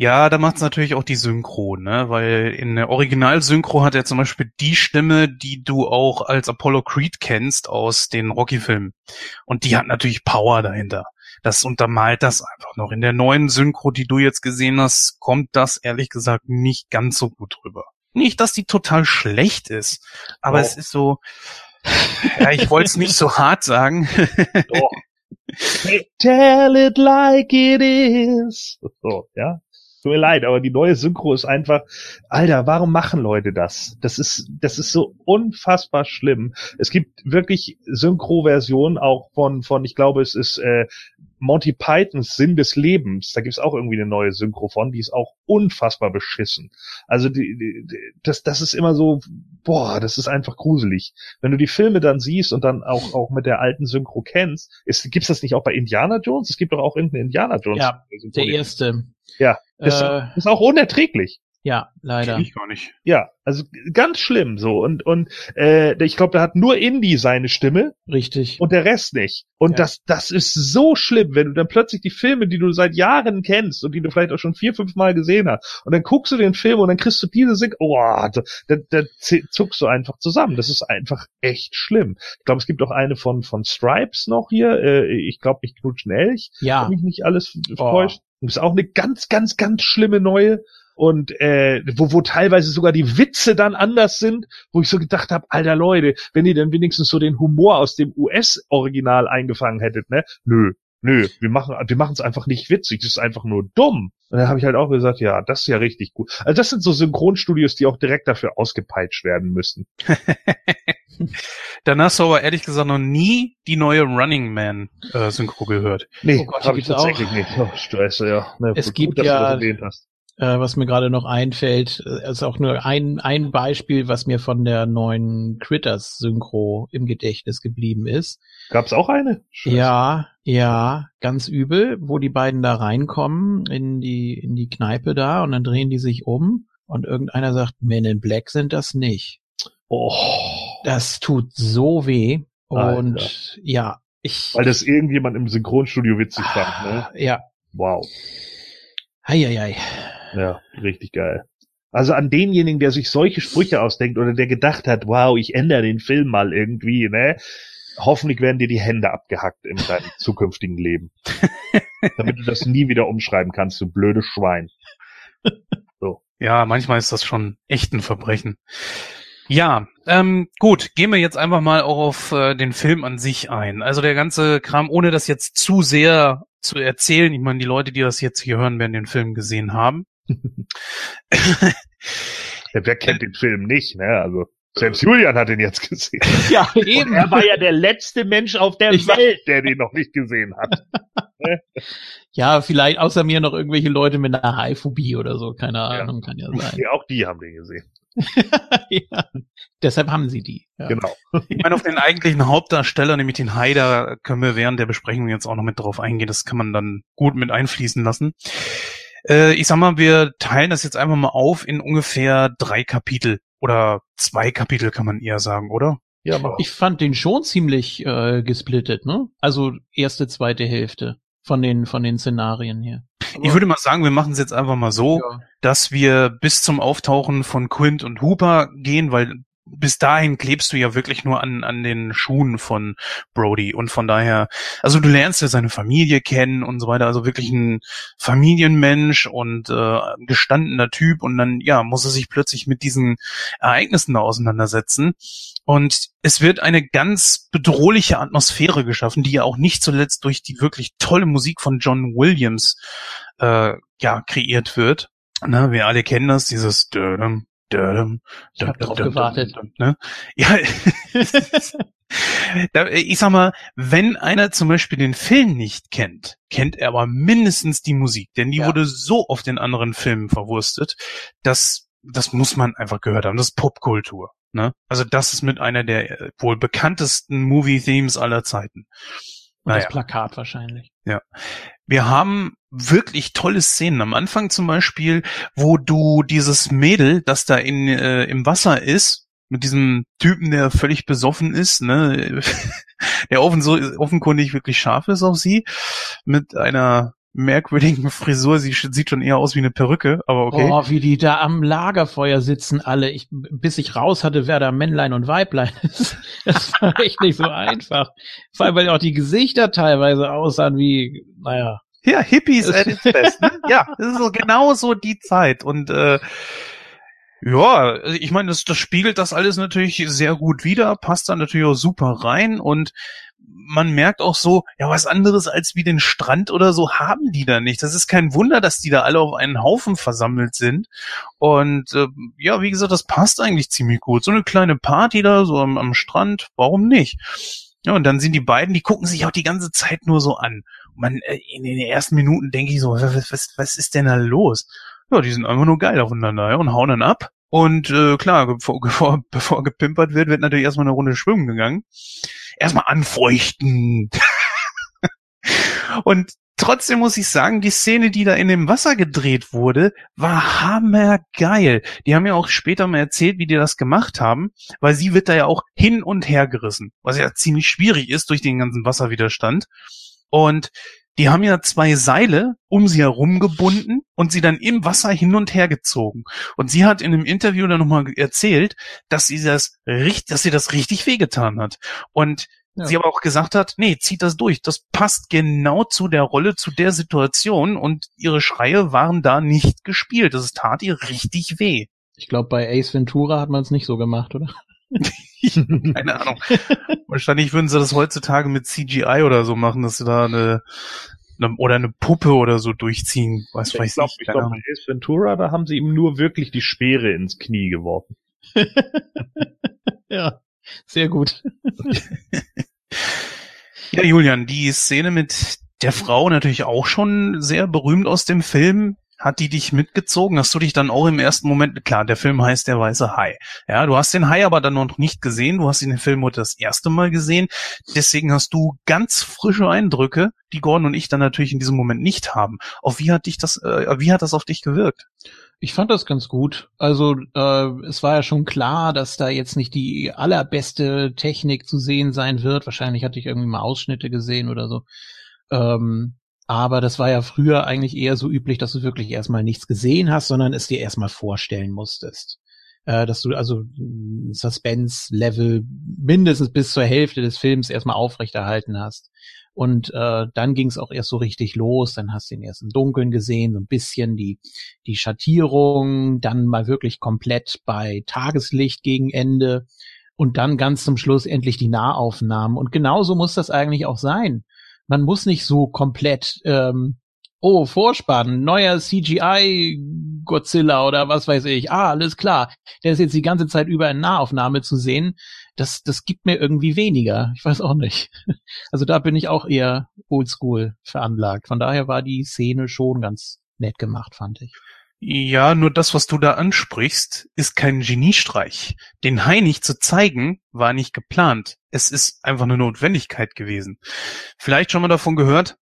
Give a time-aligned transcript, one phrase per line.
[0.00, 2.08] Ja, da macht es natürlich auch die Synchro, ne?
[2.08, 6.82] Weil in der Originalsynchro hat er zum Beispiel die Stimme, die du auch als Apollo
[6.82, 8.94] Creed kennst aus den Rocky-Filmen.
[9.44, 11.06] Und die hat natürlich Power dahinter.
[11.42, 12.92] Das untermalt das einfach noch.
[12.92, 17.18] In der neuen Synchro, die du jetzt gesehen hast, kommt das ehrlich gesagt nicht ganz
[17.18, 17.82] so gut rüber.
[18.12, 20.06] Nicht, dass die total schlecht ist,
[20.40, 20.60] aber oh.
[20.60, 21.18] es ist so,
[22.38, 24.08] ja, ich wollte es nicht so hart sagen.
[24.68, 24.90] Doch.
[26.18, 28.78] Tell it like it is.
[29.02, 29.60] So, ja.
[30.02, 31.82] Tut mir leid, aber die neue Synchro ist einfach,
[32.28, 33.98] Alter, warum machen Leute das?
[34.00, 36.54] Das ist, das ist so unfassbar schlimm.
[36.78, 40.86] Es gibt wirklich Synchro-Versionen auch von, von, ich glaube, es ist äh,
[41.38, 43.32] Monty Pythons Sinn des Lebens.
[43.32, 46.70] Da gibt's auch irgendwie eine neue Synchro von, die ist auch unfassbar beschissen.
[47.06, 49.20] Also die, die, das, das ist immer so,
[49.64, 51.14] boah, das ist einfach gruselig.
[51.40, 54.72] Wenn du die Filme dann siehst und dann auch, auch mit der alten Synchro kennst,
[54.84, 56.50] ist, gibt's das nicht auch bei Indiana Jones?
[56.50, 57.80] Es gibt doch auch irgendeine Indiana Jones.
[57.80, 59.04] Ja, der erste.
[59.38, 61.40] Ja, das äh, ist auch unerträglich.
[61.62, 62.34] Ja, leider.
[62.34, 62.94] Kenn ich gar nicht.
[63.02, 64.78] Ja, also ganz schlimm so.
[64.78, 67.94] Und, und äh, ich glaube, da hat nur Indy seine Stimme.
[68.10, 68.60] Richtig.
[68.60, 69.44] Und der Rest nicht.
[69.58, 69.76] Und ja.
[69.78, 73.42] das, das ist so schlimm, wenn du dann plötzlich die Filme, die du seit Jahren
[73.42, 76.32] kennst und die du vielleicht auch schon vier, fünf Mal gesehen hast, und dann guckst
[76.32, 79.02] du den Film und dann kriegst du diese Sing, oh, da, da
[79.50, 80.56] zuckst du einfach zusammen.
[80.56, 82.16] Das ist einfach echt schlimm.
[82.38, 84.80] Ich glaube, es gibt auch eine von, von Stripes noch hier.
[84.80, 86.50] Äh, ich glaube, nicht Knutschen Elch.
[86.60, 86.84] Ja.
[86.84, 87.74] Wenn mich nicht alles oh.
[87.74, 88.20] täuscht.
[88.40, 90.60] Das ist auch eine ganz, ganz, ganz schlimme neue
[90.98, 95.30] und äh, wo, wo teilweise sogar die Witze dann anders sind, wo ich so gedacht
[95.30, 100.10] habe, alter Leute, wenn ihr denn wenigstens so den Humor aus dem US-Original eingefangen hättet,
[100.10, 100.24] ne?
[100.44, 100.72] Nö,
[101.02, 104.10] nö, wir machen wir machen es einfach nicht witzig, das ist einfach nur dumm.
[104.30, 106.32] Und dann habe ich halt auch gesagt, ja, das ist ja richtig gut.
[106.44, 109.86] Also das sind so Synchronstudios, die auch direkt dafür ausgepeitscht werden müssen.
[111.84, 116.08] Dann hast du aber ehrlich gesagt noch nie die neue Running Man äh, Synchro gehört.
[116.22, 117.32] Nee, oh habe ich tatsächlich auch.
[117.32, 117.48] nicht.
[117.58, 118.54] Oh, Scheiße, ja.
[118.58, 119.56] Na, es gut, gibt gut, ja
[120.38, 124.38] äh, was mir gerade noch einfällt, äh, ist auch nur ein, ein Beispiel, was mir
[124.38, 128.40] von der neuen Critters-Synchro im Gedächtnis geblieben ist.
[128.70, 129.42] Gab's auch eine?
[129.50, 129.76] Scheiße.
[129.76, 135.42] Ja, ja, ganz übel, wo die beiden da reinkommen in die, in die Kneipe da
[135.42, 139.40] und dann drehen die sich um und irgendeiner sagt, Men in Black sind das nicht.
[139.88, 140.14] Oh.
[140.84, 142.44] Das tut so weh.
[142.68, 143.30] Und Alter.
[143.62, 144.54] ja, ich.
[144.54, 147.08] Weil das irgendjemand im Synchronstudio witzig fand, ne?
[147.14, 147.40] Ja.
[147.72, 148.06] Wow.
[149.22, 149.76] Eieiei.
[150.34, 151.44] Ja, richtig geil.
[151.90, 155.82] Also an denjenigen, der sich solche Sprüche ausdenkt oder der gedacht hat, wow, ich ändere
[155.82, 157.36] den Film mal irgendwie, ne?
[157.98, 161.10] Hoffentlich werden dir die Hände abgehackt in deinem zukünftigen Leben.
[162.16, 164.68] Damit du das nie wieder umschreiben kannst, du blödes Schwein.
[165.98, 166.22] So.
[166.38, 168.56] Ja, manchmal ist das schon echt ein Verbrechen.
[169.48, 173.50] Ja, ähm, gut, gehen wir jetzt einfach mal auch auf äh, den Film an sich
[173.50, 173.82] ein.
[173.82, 177.32] Also der ganze Kram, ohne das jetzt zu sehr zu erzählen.
[177.32, 180.04] Ich meine, die Leute, die das jetzt hier hören, werden den Film gesehen haben.
[181.32, 181.72] ja,
[182.72, 184.20] wer kennt den Film nicht, ne?
[184.20, 184.46] Also
[184.78, 186.20] selbst Julian hat ihn jetzt gesehen.
[186.50, 187.10] Ja, eben.
[187.10, 190.12] Und er war ja der letzte Mensch auf der ich Welt, der den noch nicht
[190.12, 190.84] gesehen hat.
[191.40, 191.60] Ne?
[192.32, 196.26] ja, vielleicht außer mir noch irgendwelche Leute mit einer Haiphobie oder so, keine Ahnung, ja.
[196.26, 196.80] kann ja sein.
[196.80, 197.84] Ja, auch die haben den gesehen.
[198.90, 199.24] ja,
[199.80, 200.66] deshalb haben sie die.
[200.76, 200.88] Ja.
[200.88, 201.14] Genau.
[201.48, 205.46] Ich meine, auf den eigentlichen Hauptdarsteller, nämlich den Haider, können wir während der Besprechung jetzt
[205.46, 206.26] auch noch mit drauf eingehen.
[206.26, 208.32] Das kann man dann gut mit einfließen lassen.
[209.28, 213.40] Äh, ich sag mal, wir teilen das jetzt einfach mal auf in ungefähr drei Kapitel.
[213.60, 215.98] Oder zwei Kapitel kann man eher sagen, oder?
[216.22, 219.28] Ja, ich fand den schon ziemlich äh, gesplittet, ne?
[219.40, 223.02] Also erste, zweite Hälfte von den von den Szenarien hier.
[223.34, 225.40] Aber ich würde mal sagen, wir machen es jetzt einfach mal so, ja.
[225.60, 229.32] dass wir bis zum Auftauchen von Quint und Hooper gehen, weil
[229.70, 232.96] bis dahin klebst du ja wirklich nur an, an den Schuhen von
[233.34, 233.74] Brody.
[233.74, 234.48] Und von daher,
[234.82, 237.80] also du lernst ja seine Familie kennen und so weiter, also wirklich ein
[238.18, 241.22] Familienmensch und äh, gestandener Typ.
[241.22, 243.16] Und dann, ja, muss er sich plötzlich mit diesen
[243.60, 245.14] Ereignissen da auseinandersetzen.
[245.64, 250.60] Und es wird eine ganz bedrohliche Atmosphäre geschaffen, die ja auch nicht zuletzt durch die
[250.60, 252.76] wirklich tolle Musik von John Williams
[253.38, 255.10] äh, ja kreiert wird.
[255.46, 256.88] Na, wir alle kennen das, dieses
[258.54, 259.54] ich gewartet.
[259.78, 259.96] Ne?
[262.74, 267.06] Ja, ich sag mal, wenn einer zum Beispiel den Film nicht kennt, kennt er aber
[267.06, 268.66] mindestens die Musik, denn die ja.
[268.66, 270.96] wurde so oft in anderen Filmen verwurstet,
[271.42, 273.36] dass das muss man einfach gehört haben.
[273.36, 274.30] Das ist Popkultur.
[274.52, 274.72] Ne?
[274.88, 278.86] Also das ist mit einer der äh, wohl bekanntesten Movie-Themes aller Zeiten.
[279.64, 279.84] Und naja.
[279.84, 280.90] das Plakat wahrscheinlich.
[281.04, 281.20] Ja.
[281.88, 284.02] Wir haben wirklich tolle Szenen.
[284.02, 285.22] Am Anfang zum Beispiel,
[285.56, 290.70] wo du dieses Mädel, das da in, äh, im Wasser ist, mit diesem Typen, der
[290.70, 292.42] völlig besoffen ist, ne,
[293.30, 295.64] der offen so, offenkundig wirklich scharf ist auf sie,
[296.26, 298.58] mit einer merkwürdigen Frisur.
[298.58, 300.68] Sie sieht schon eher aus wie eine Perücke, aber okay.
[300.70, 303.10] Oh, wie die da am Lagerfeuer sitzen alle.
[303.10, 306.16] Ich, bis ich raus hatte, wer da Männlein und Weiblein ist.
[306.44, 308.10] Das war echt nicht so einfach.
[308.54, 311.80] Vor allem, weil auch die Gesichter teilweise aussahen wie, naja.
[312.04, 313.40] Ja, Hippies at its best.
[313.40, 313.52] Ne?
[313.68, 315.62] Ja, das ist so genau so die Zeit.
[315.62, 316.18] Und äh,
[317.42, 321.36] ja, also ich meine, das, das spiegelt das alles natürlich sehr gut wider, passt da
[321.36, 322.92] natürlich auch super rein und
[323.50, 327.44] man merkt auch so, ja, was anderes als wie den Strand oder so haben die
[327.44, 327.82] da nicht.
[327.82, 330.88] Das ist kein Wunder, dass die da alle auf einen Haufen versammelt sind.
[331.38, 332.06] Und äh,
[332.38, 334.24] ja, wie gesagt, das passt eigentlich ziemlich gut.
[334.24, 337.18] So eine kleine Party da, so am, am Strand, warum nicht?
[337.84, 340.36] Ja, und dann sind die beiden, die gucken sich auch die ganze Zeit nur so
[340.36, 340.62] an.
[340.94, 344.16] man, äh, in den ersten Minuten denke ich so, was, was, was ist denn da
[344.16, 344.66] los?
[345.10, 347.30] Ja, die sind einfach nur geil aufeinander ja, und hauen dann ab.
[347.50, 351.84] Und äh, klar, bevor, bevor, gepimpert wird, wird natürlich erstmal eine Runde schwimmen gegangen.
[352.58, 354.10] Erstmal anfeuchten.
[356.04, 360.62] und trotzdem muss ich sagen, die Szene, die da in dem Wasser gedreht wurde, war
[360.62, 361.82] hammergeil.
[362.06, 364.50] Die haben ja auch später mal erzählt, wie die das gemacht haben,
[364.80, 368.28] weil sie wird da ja auch hin und her gerissen, was ja ziemlich schwierig ist
[368.28, 369.66] durch den ganzen Wasserwiderstand.
[370.30, 370.70] Und
[371.18, 375.34] die haben ja zwei Seile um sie herum gebunden und sie dann im Wasser hin
[375.34, 376.22] und her gezogen.
[376.56, 378.76] Und sie hat in einem Interview dann nochmal erzählt,
[379.08, 381.78] dass sie das richtig, dass sie das richtig wehgetan hat.
[382.12, 382.46] Und
[382.76, 382.86] ja.
[382.86, 384.62] sie aber auch gesagt hat, nee, zieht das durch.
[384.62, 389.82] Das passt genau zu der Rolle, zu der Situation und ihre Schreie waren da nicht
[389.84, 390.34] gespielt.
[390.34, 391.86] Das tat ihr richtig weh.
[392.16, 394.54] Ich glaube, bei Ace Ventura hat man es nicht so gemacht, oder?
[395.94, 396.40] Keine Ahnung.
[397.06, 400.62] Wahrscheinlich würden sie das heutzutage mit CGI oder so machen, dass sie da eine,
[401.40, 403.46] eine oder eine Puppe oder so durchziehen.
[403.52, 407.12] Was weiß ich glaube, bei Ace Ventura, da haben sie ihm nur wirklich die Speere
[407.12, 408.16] ins Knie geworfen.
[410.08, 410.40] ja,
[410.86, 411.42] sehr gut.
[413.92, 418.96] ja, Julian, die Szene mit der Frau natürlich auch schon sehr berühmt aus dem Film.
[419.18, 420.38] Hat die dich mitgezogen?
[420.38, 423.36] Hast du dich dann auch im ersten Moment, klar, der Film heißt Der weiße Hai.
[423.66, 425.58] Ja, du hast den Hai aber dann noch nicht gesehen.
[425.58, 427.48] Du hast den Film heute das erste Mal gesehen.
[427.96, 432.00] Deswegen hast du ganz frische Eindrücke, die Gordon und ich dann natürlich in diesem Moment
[432.00, 432.58] nicht haben.
[432.80, 435.06] Auf wie hat dich das, äh, wie hat das auf dich gewirkt?
[435.60, 436.68] Ich fand das ganz gut.
[436.78, 441.80] Also äh, es war ja schon klar, dass da jetzt nicht die allerbeste Technik zu
[441.80, 442.66] sehen sein wird.
[442.66, 444.82] Wahrscheinlich hatte ich irgendwie mal Ausschnitte gesehen oder so.
[445.50, 446.17] Ähm,
[446.48, 450.10] aber das war ja früher eigentlich eher so üblich, dass du wirklich erstmal nichts gesehen
[450.10, 452.40] hast, sondern es dir erstmal vorstellen musstest.
[452.86, 453.64] Äh, dass du also
[454.32, 455.62] Suspense-Level
[455.98, 459.10] mindestens bis zur Hälfte des Films erstmal aufrechterhalten hast.
[459.52, 461.92] Und äh, dann ging es auch erst so richtig los.
[461.92, 464.38] Dann hast du ihn erst im Dunkeln gesehen, so ein bisschen die,
[464.86, 469.66] die Schattierung, dann mal wirklich komplett bei Tageslicht gegen Ende
[470.16, 472.56] und dann ganz zum Schluss endlich die Nahaufnahmen.
[472.56, 474.44] Und genauso muss das eigentlich auch sein
[474.88, 476.98] man muss nicht so komplett, ähm,
[477.40, 479.78] oh, Vorspann, neuer CGI
[480.24, 481.70] Godzilla oder was weiß ich.
[481.70, 482.52] Ah, alles klar.
[482.84, 485.14] Der ist jetzt die ganze Zeit über in Nahaufnahme zu sehen.
[485.56, 487.32] Das, das gibt mir irgendwie weniger.
[487.36, 488.10] Ich weiß auch nicht.
[488.70, 491.48] Also da bin ich auch eher oldschool veranlagt.
[491.48, 494.52] Von daher war die Szene schon ganz nett gemacht, fand ich.
[495.00, 498.76] Ja, nur das, was du da ansprichst, ist kein Geniestreich.
[499.04, 501.56] Den Hai nicht zu zeigen, war nicht geplant.
[501.70, 503.78] Es ist einfach eine Notwendigkeit gewesen.
[504.38, 505.56] Vielleicht schon mal davon gehört,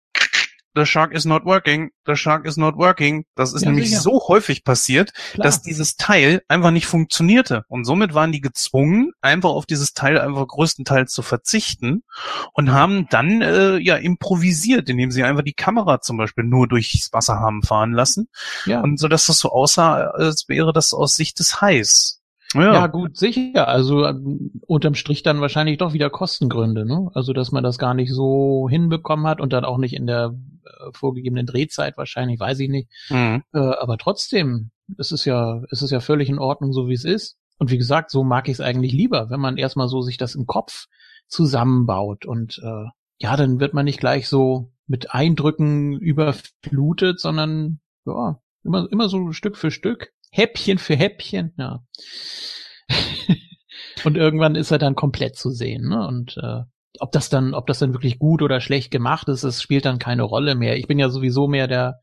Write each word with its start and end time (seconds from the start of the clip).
the 0.76 0.84
shark 0.84 1.12
is 1.12 1.24
not 1.24 1.44
working, 1.44 1.90
the 2.04 2.14
shark 2.14 2.46
is 2.46 2.56
not 2.56 2.76
working. 2.76 3.24
Das 3.34 3.52
ist 3.52 3.62
ja, 3.62 3.70
nämlich 3.70 3.88
sicher. 3.88 4.02
so 4.02 4.28
häufig 4.28 4.62
passiert, 4.62 5.12
Klar. 5.32 5.44
dass 5.44 5.62
dieses 5.62 5.96
Teil 5.96 6.42
einfach 6.48 6.70
nicht 6.70 6.86
funktionierte. 6.86 7.64
Und 7.68 7.84
somit 7.84 8.14
waren 8.14 8.30
die 8.30 8.40
gezwungen, 8.40 9.12
einfach 9.22 9.50
auf 9.50 9.66
dieses 9.66 9.94
Teil 9.94 10.20
einfach 10.20 10.46
größtenteils 10.46 11.10
zu 11.10 11.22
verzichten 11.22 12.04
und 12.52 12.72
haben 12.72 13.08
dann 13.10 13.42
äh, 13.42 13.78
ja 13.78 13.96
improvisiert, 13.96 14.88
indem 14.88 15.10
sie 15.10 15.24
einfach 15.24 15.42
die 15.42 15.54
Kamera 15.54 16.00
zum 16.00 16.18
Beispiel 16.18 16.44
nur 16.44 16.68
durchs 16.68 17.12
Wasser 17.12 17.40
haben 17.40 17.62
fahren 17.62 17.92
lassen. 17.92 18.28
Ja. 18.66 18.80
Und 18.80 19.00
so 19.00 19.08
dass 19.08 19.26
das 19.26 19.38
so 19.38 19.50
aussah, 19.50 20.10
als 20.10 20.48
wäre 20.48 20.72
das 20.72 20.92
aus 20.92 21.14
Sicht 21.14 21.38
des 21.38 21.60
Hais. 21.60 22.15
Ja. 22.54 22.72
ja, 22.72 22.86
gut, 22.86 23.16
sicher. 23.16 23.68
Also 23.68 24.06
ähm, 24.06 24.52
unterm 24.66 24.94
Strich 24.94 25.22
dann 25.22 25.40
wahrscheinlich 25.40 25.78
doch 25.78 25.92
wieder 25.92 26.10
Kostengründe, 26.10 26.86
ne? 26.86 27.10
Also 27.14 27.32
dass 27.32 27.52
man 27.52 27.64
das 27.64 27.78
gar 27.78 27.94
nicht 27.94 28.12
so 28.12 28.68
hinbekommen 28.70 29.26
hat 29.26 29.40
und 29.40 29.52
dann 29.52 29.64
auch 29.64 29.78
nicht 29.78 29.94
in 29.94 30.06
der 30.06 30.34
äh, 30.64 30.92
vorgegebenen 30.92 31.46
Drehzeit 31.46 31.96
wahrscheinlich, 31.96 32.38
weiß 32.38 32.60
ich 32.60 32.68
nicht. 32.68 32.88
Mhm. 33.10 33.42
Äh, 33.52 33.58
aber 33.58 33.98
trotzdem, 33.98 34.70
es 34.96 35.12
ist 35.12 35.24
ja, 35.24 35.62
es 35.70 35.82
ist 35.82 35.90
ja 35.90 36.00
völlig 36.00 36.28
in 36.28 36.38
Ordnung, 36.38 36.72
so 36.72 36.88
wie 36.88 36.94
es 36.94 37.04
ist. 37.04 37.36
Und 37.58 37.70
wie 37.70 37.78
gesagt, 37.78 38.10
so 38.10 38.22
mag 38.22 38.48
ich 38.48 38.54
es 38.54 38.60
eigentlich 38.60 38.92
lieber, 38.92 39.30
wenn 39.30 39.40
man 39.40 39.56
erstmal 39.56 39.88
so 39.88 40.02
sich 40.02 40.18
das 40.18 40.34
im 40.34 40.46
Kopf 40.46 40.86
zusammenbaut 41.26 42.26
und 42.26 42.60
äh, 42.62 42.84
ja, 43.18 43.36
dann 43.36 43.60
wird 43.60 43.74
man 43.74 43.86
nicht 43.86 43.98
gleich 43.98 44.28
so 44.28 44.72
mit 44.86 45.12
Eindrücken 45.12 45.98
überflutet, 45.98 47.18
sondern 47.18 47.80
ja, 48.04 48.38
immer, 48.62 48.86
immer 48.90 49.08
so 49.08 49.32
Stück 49.32 49.56
für 49.56 49.70
Stück, 49.70 50.12
Häppchen 50.30 50.78
für 50.78 50.96
Häppchen, 50.96 51.54
ja. 51.56 51.84
Und 54.04 54.16
irgendwann 54.16 54.54
ist 54.54 54.70
er 54.70 54.78
dann 54.78 54.94
komplett 54.94 55.36
zu 55.36 55.50
sehen, 55.50 55.88
ne? 55.88 56.06
Und 56.06 56.36
äh, 56.36 56.62
ob 57.00 57.12
das 57.12 57.28
dann, 57.28 57.54
ob 57.54 57.66
das 57.66 57.78
dann 57.78 57.92
wirklich 57.92 58.18
gut 58.18 58.42
oder 58.42 58.60
schlecht 58.60 58.90
gemacht 58.90 59.28
ist, 59.28 59.42
es 59.42 59.62
spielt 59.62 59.84
dann 59.84 59.98
keine 59.98 60.22
Rolle 60.22 60.54
mehr. 60.54 60.76
Ich 60.76 60.86
bin 60.86 60.98
ja 60.98 61.08
sowieso 61.08 61.46
mehr 61.46 61.68
der, 61.68 62.00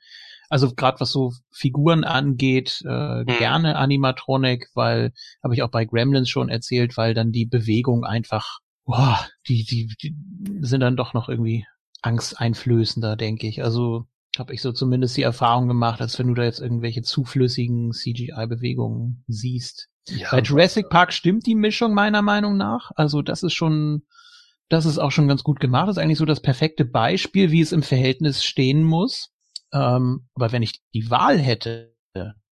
also 0.50 0.74
gerade 0.74 1.00
was 1.00 1.12
so 1.12 1.32
Figuren 1.52 2.04
angeht, 2.04 2.84
äh, 2.86 3.22
mhm. 3.22 3.26
gerne 3.26 3.76
Animatronic, 3.76 4.68
weil 4.74 5.14
habe 5.44 5.54
ich 5.54 5.64
auch 5.64 5.72
bei 5.72 5.86
Gremlins 5.86 6.30
schon 6.30 6.50
erzählt, 6.50 6.98
weil 6.98 7.14
dann 7.14 7.32
die 7.32 7.46
Bewegung 7.46 8.04
einfach, 8.04 8.60
boah, 8.86 9.20
die, 9.48 9.64
die, 9.64 9.94
die 10.02 10.16
sind 10.62 10.82
dann 10.82 10.98
doch 10.98 11.14
noch 11.14 11.30
irgendwie 11.30 11.66
angsteinflößender, 12.02 13.16
denke 13.16 13.48
ich. 13.48 13.64
Also 13.64 14.06
habe 14.38 14.54
ich 14.54 14.62
so 14.62 14.72
zumindest 14.72 15.16
die 15.18 15.22
Erfahrung 15.22 15.68
gemacht, 15.68 16.02
als 16.02 16.18
wenn 16.18 16.28
du 16.28 16.34
da 16.34 16.44
jetzt 16.44 16.60
irgendwelche 16.60 17.02
zuflüssigen 17.02 17.92
CGI-Bewegungen 17.92 19.24
siehst. 19.28 19.90
Ja, 20.10 20.32
Bei 20.32 20.42
Jurassic 20.42 20.90
Park 20.90 21.14
stimmt 21.14 21.46
die 21.46 21.56
Mischung 21.56 21.94
meiner 21.94 22.22
Meinung 22.22 22.58
nach. 22.58 22.92
Also 22.96 23.22
das 23.22 23.44
ist 23.44 23.54
schon, 23.54 24.04
das 24.70 24.86
ist 24.86 24.98
auch 24.98 25.12
schon 25.12 25.28
ganz 25.28 25.44
gut 25.44 25.60
gemacht. 25.60 25.88
Das 25.88 25.98
ist 25.98 26.04
eigentlich 26.04 26.18
so 26.18 26.26
das 26.26 26.42
perfekte 26.42 26.84
Beispiel, 26.84 27.52
wie 27.52 27.62
es 27.62 27.72
im 27.72 27.84
Verhältnis 27.84 28.44
stehen 28.44 28.84
muss. 28.84 29.30
Ähm, 29.72 30.28
aber 30.34 30.52
wenn 30.52 30.64
ich 30.64 30.82
die 30.94 31.10
Wahl 31.10 31.40
hätte, 31.40 31.94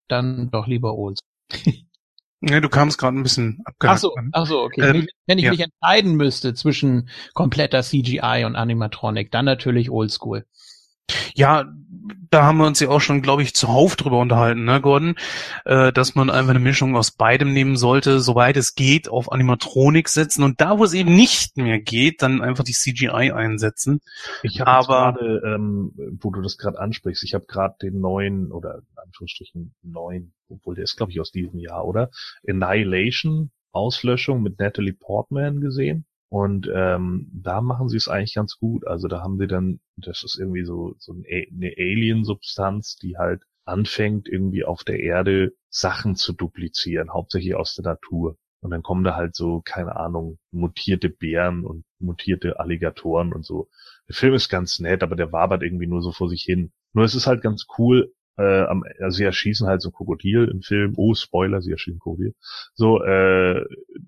dann 0.07 0.49
doch 0.51 0.67
lieber 0.67 0.95
Olds. 0.95 1.21
Ja, 2.43 2.59
du 2.59 2.69
kamst 2.69 2.97
gerade 2.97 3.17
ein 3.17 3.23
bisschen 3.23 3.61
abgehakt. 3.65 3.97
Ach 3.97 4.01
so, 4.01 4.15
ach 4.31 4.47
so, 4.47 4.61
okay. 4.63 4.81
Ähm, 4.81 5.07
wenn 5.27 5.37
ich 5.37 5.45
ja. 5.45 5.51
mich 5.51 5.59
entscheiden 5.59 6.15
müsste 6.15 6.55
zwischen 6.55 7.07
kompletter 7.35 7.83
CGI 7.83 8.45
und 8.45 8.55
Animatronic, 8.55 9.31
dann 9.31 9.45
natürlich 9.45 9.91
Oldschool. 9.91 10.47
Ja, 11.33 11.65
da 12.29 12.43
haben 12.43 12.57
wir 12.57 12.65
uns 12.65 12.79
ja 12.79 12.89
auch 12.89 13.01
schon, 13.01 13.21
glaube 13.21 13.43
ich, 13.43 13.53
zuhauf 13.53 13.95
drüber 13.95 14.19
unterhalten, 14.19 14.63
ne, 14.63 14.81
Gordon, 14.81 15.15
äh, 15.65 15.91
dass 15.91 16.15
man 16.15 16.29
einfach 16.29 16.51
eine 16.51 16.59
Mischung 16.59 16.95
aus 16.95 17.11
beidem 17.11 17.53
nehmen 17.53 17.75
sollte, 17.75 18.19
soweit 18.21 18.57
es 18.57 18.75
geht, 18.75 19.09
auf 19.09 19.31
Animatronik 19.31 20.07
setzen 20.09 20.43
und 20.43 20.61
da, 20.61 20.79
wo 20.79 20.83
es 20.83 20.93
eben 20.93 21.13
nicht 21.13 21.57
mehr 21.57 21.79
geht, 21.79 22.21
dann 22.21 22.41
einfach 22.41 22.63
die 22.63 22.73
CGI 22.73 23.31
einsetzen. 23.31 23.99
Ich 24.43 24.61
habe 24.61 24.85
gerade, 24.85 25.41
ähm, 25.45 25.91
wo 26.21 26.31
du 26.31 26.41
das 26.41 26.57
gerade 26.57 26.79
ansprichst, 26.79 27.23
ich 27.23 27.33
habe 27.33 27.45
gerade 27.45 27.75
den 27.81 27.99
neuen 27.99 28.51
oder 28.51 28.75
in 28.75 28.97
Anführungsstrichen 29.05 29.73
neuen, 29.83 30.33
obwohl 30.49 30.75
der 30.75 30.85
ist, 30.85 30.95
glaube 30.95 31.11
ich, 31.11 31.19
aus 31.19 31.31
diesem 31.31 31.59
Jahr, 31.59 31.85
oder? 31.85 32.09
Annihilation 32.47 33.51
Auslöschung 33.73 34.41
mit 34.41 34.59
Natalie 34.59 34.93
Portman 34.93 35.61
gesehen. 35.61 36.05
Und 36.31 36.71
ähm, 36.73 37.29
da 37.33 37.59
machen 37.59 37.89
sie 37.89 37.97
es 37.97 38.07
eigentlich 38.07 38.35
ganz 38.35 38.57
gut. 38.57 38.87
Also 38.87 39.09
da 39.09 39.19
haben 39.19 39.37
sie 39.37 39.47
dann, 39.47 39.81
das 39.97 40.23
ist 40.23 40.39
irgendwie 40.39 40.63
so, 40.63 40.95
so 40.97 41.11
eine 41.11 41.73
Alien-Substanz, 41.77 42.95
die 42.95 43.17
halt 43.17 43.43
anfängt, 43.65 44.29
irgendwie 44.29 44.63
auf 44.63 44.85
der 44.85 45.01
Erde 45.01 45.51
Sachen 45.69 46.15
zu 46.15 46.31
duplizieren, 46.31 47.11
hauptsächlich 47.11 47.55
aus 47.55 47.75
der 47.75 47.83
Natur. 47.83 48.37
Und 48.61 48.71
dann 48.71 48.81
kommen 48.81 49.03
da 49.03 49.17
halt 49.17 49.35
so, 49.35 49.59
keine 49.59 49.97
Ahnung, 49.97 50.39
mutierte 50.51 51.09
Bären 51.09 51.65
und 51.65 51.83
mutierte 51.99 52.61
Alligatoren 52.61 53.33
und 53.33 53.45
so. 53.45 53.67
Der 54.07 54.15
Film 54.15 54.33
ist 54.33 54.47
ganz 54.47 54.79
nett, 54.79 55.03
aber 55.03 55.17
der 55.17 55.33
wabert 55.33 55.63
irgendwie 55.63 55.87
nur 55.87 56.01
so 56.01 56.13
vor 56.13 56.29
sich 56.29 56.43
hin. 56.43 56.71
Nur 56.93 57.03
es 57.03 57.13
ist 57.13 57.27
halt 57.27 57.41
ganz 57.41 57.65
cool, 57.77 58.13
äh, 58.37 58.63
am, 58.63 58.83
also 58.99 59.17
sie 59.17 59.23
erschießen 59.23 59.67
halt 59.67 59.81
so 59.81 59.91
Krokodil 59.91 60.47
im 60.51 60.61
Film. 60.61 60.93
Oh, 60.97 61.13
Spoiler, 61.13 61.61
sie 61.61 61.71
erschießen 61.71 61.99
Krokodil. 61.99 62.33
So, 62.73 63.03
äh, 63.03 63.65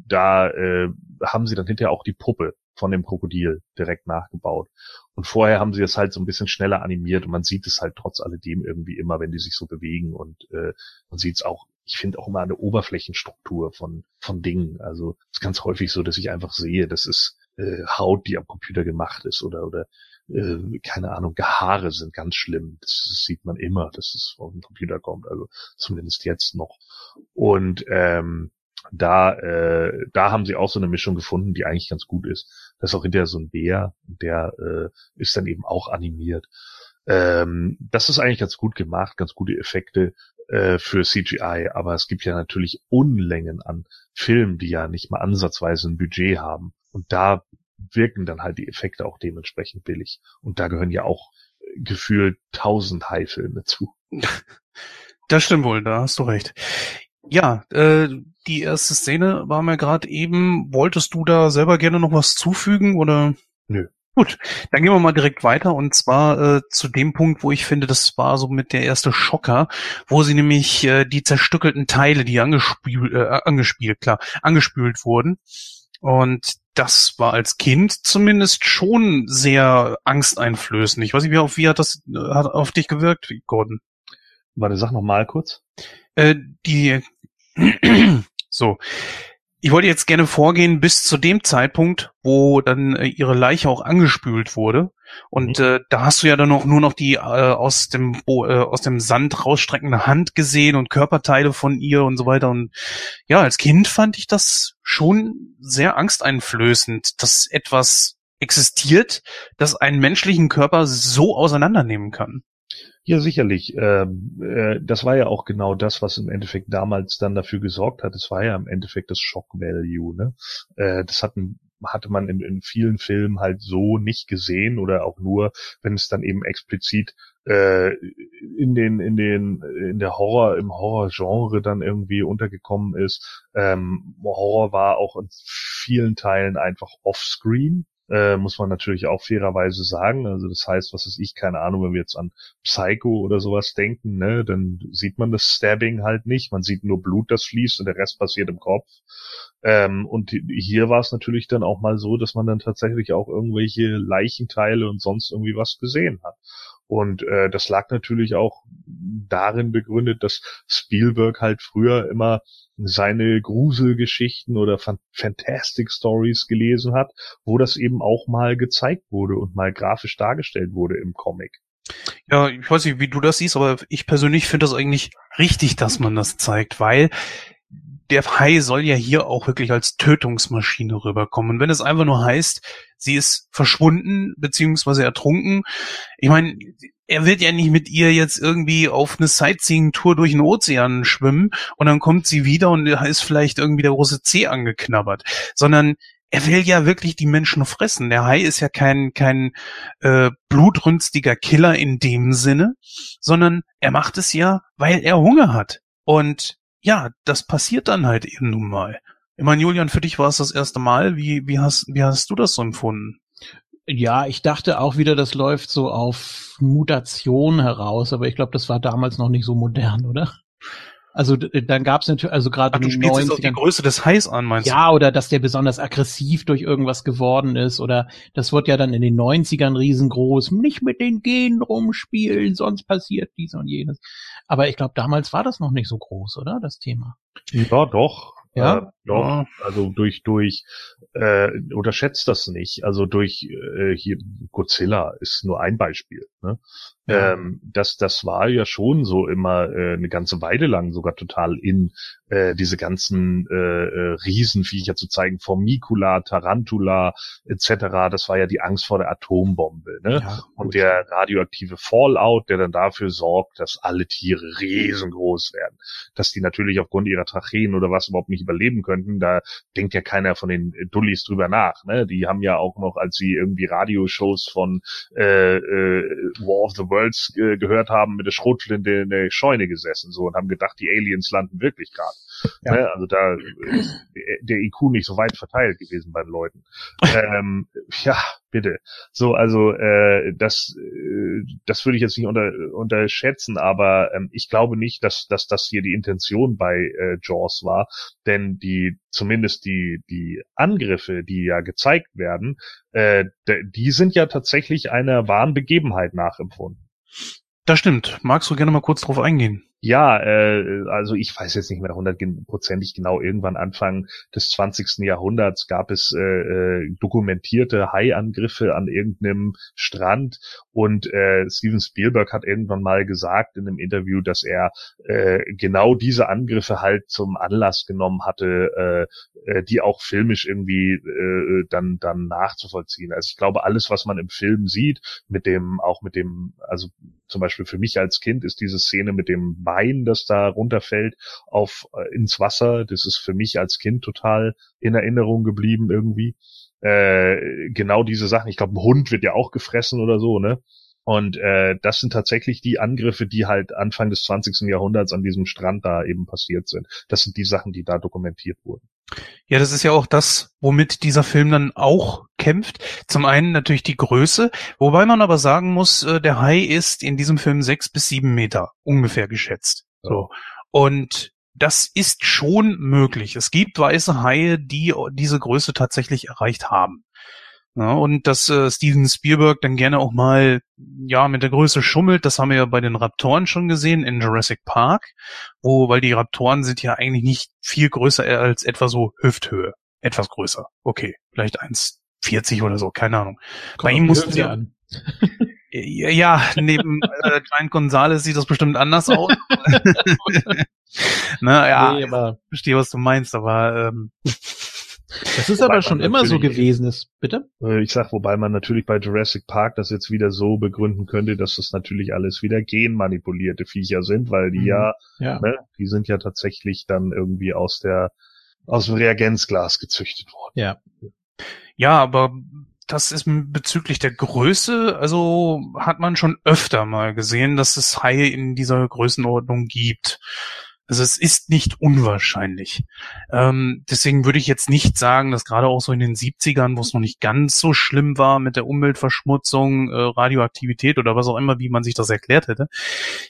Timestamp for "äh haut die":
17.57-18.37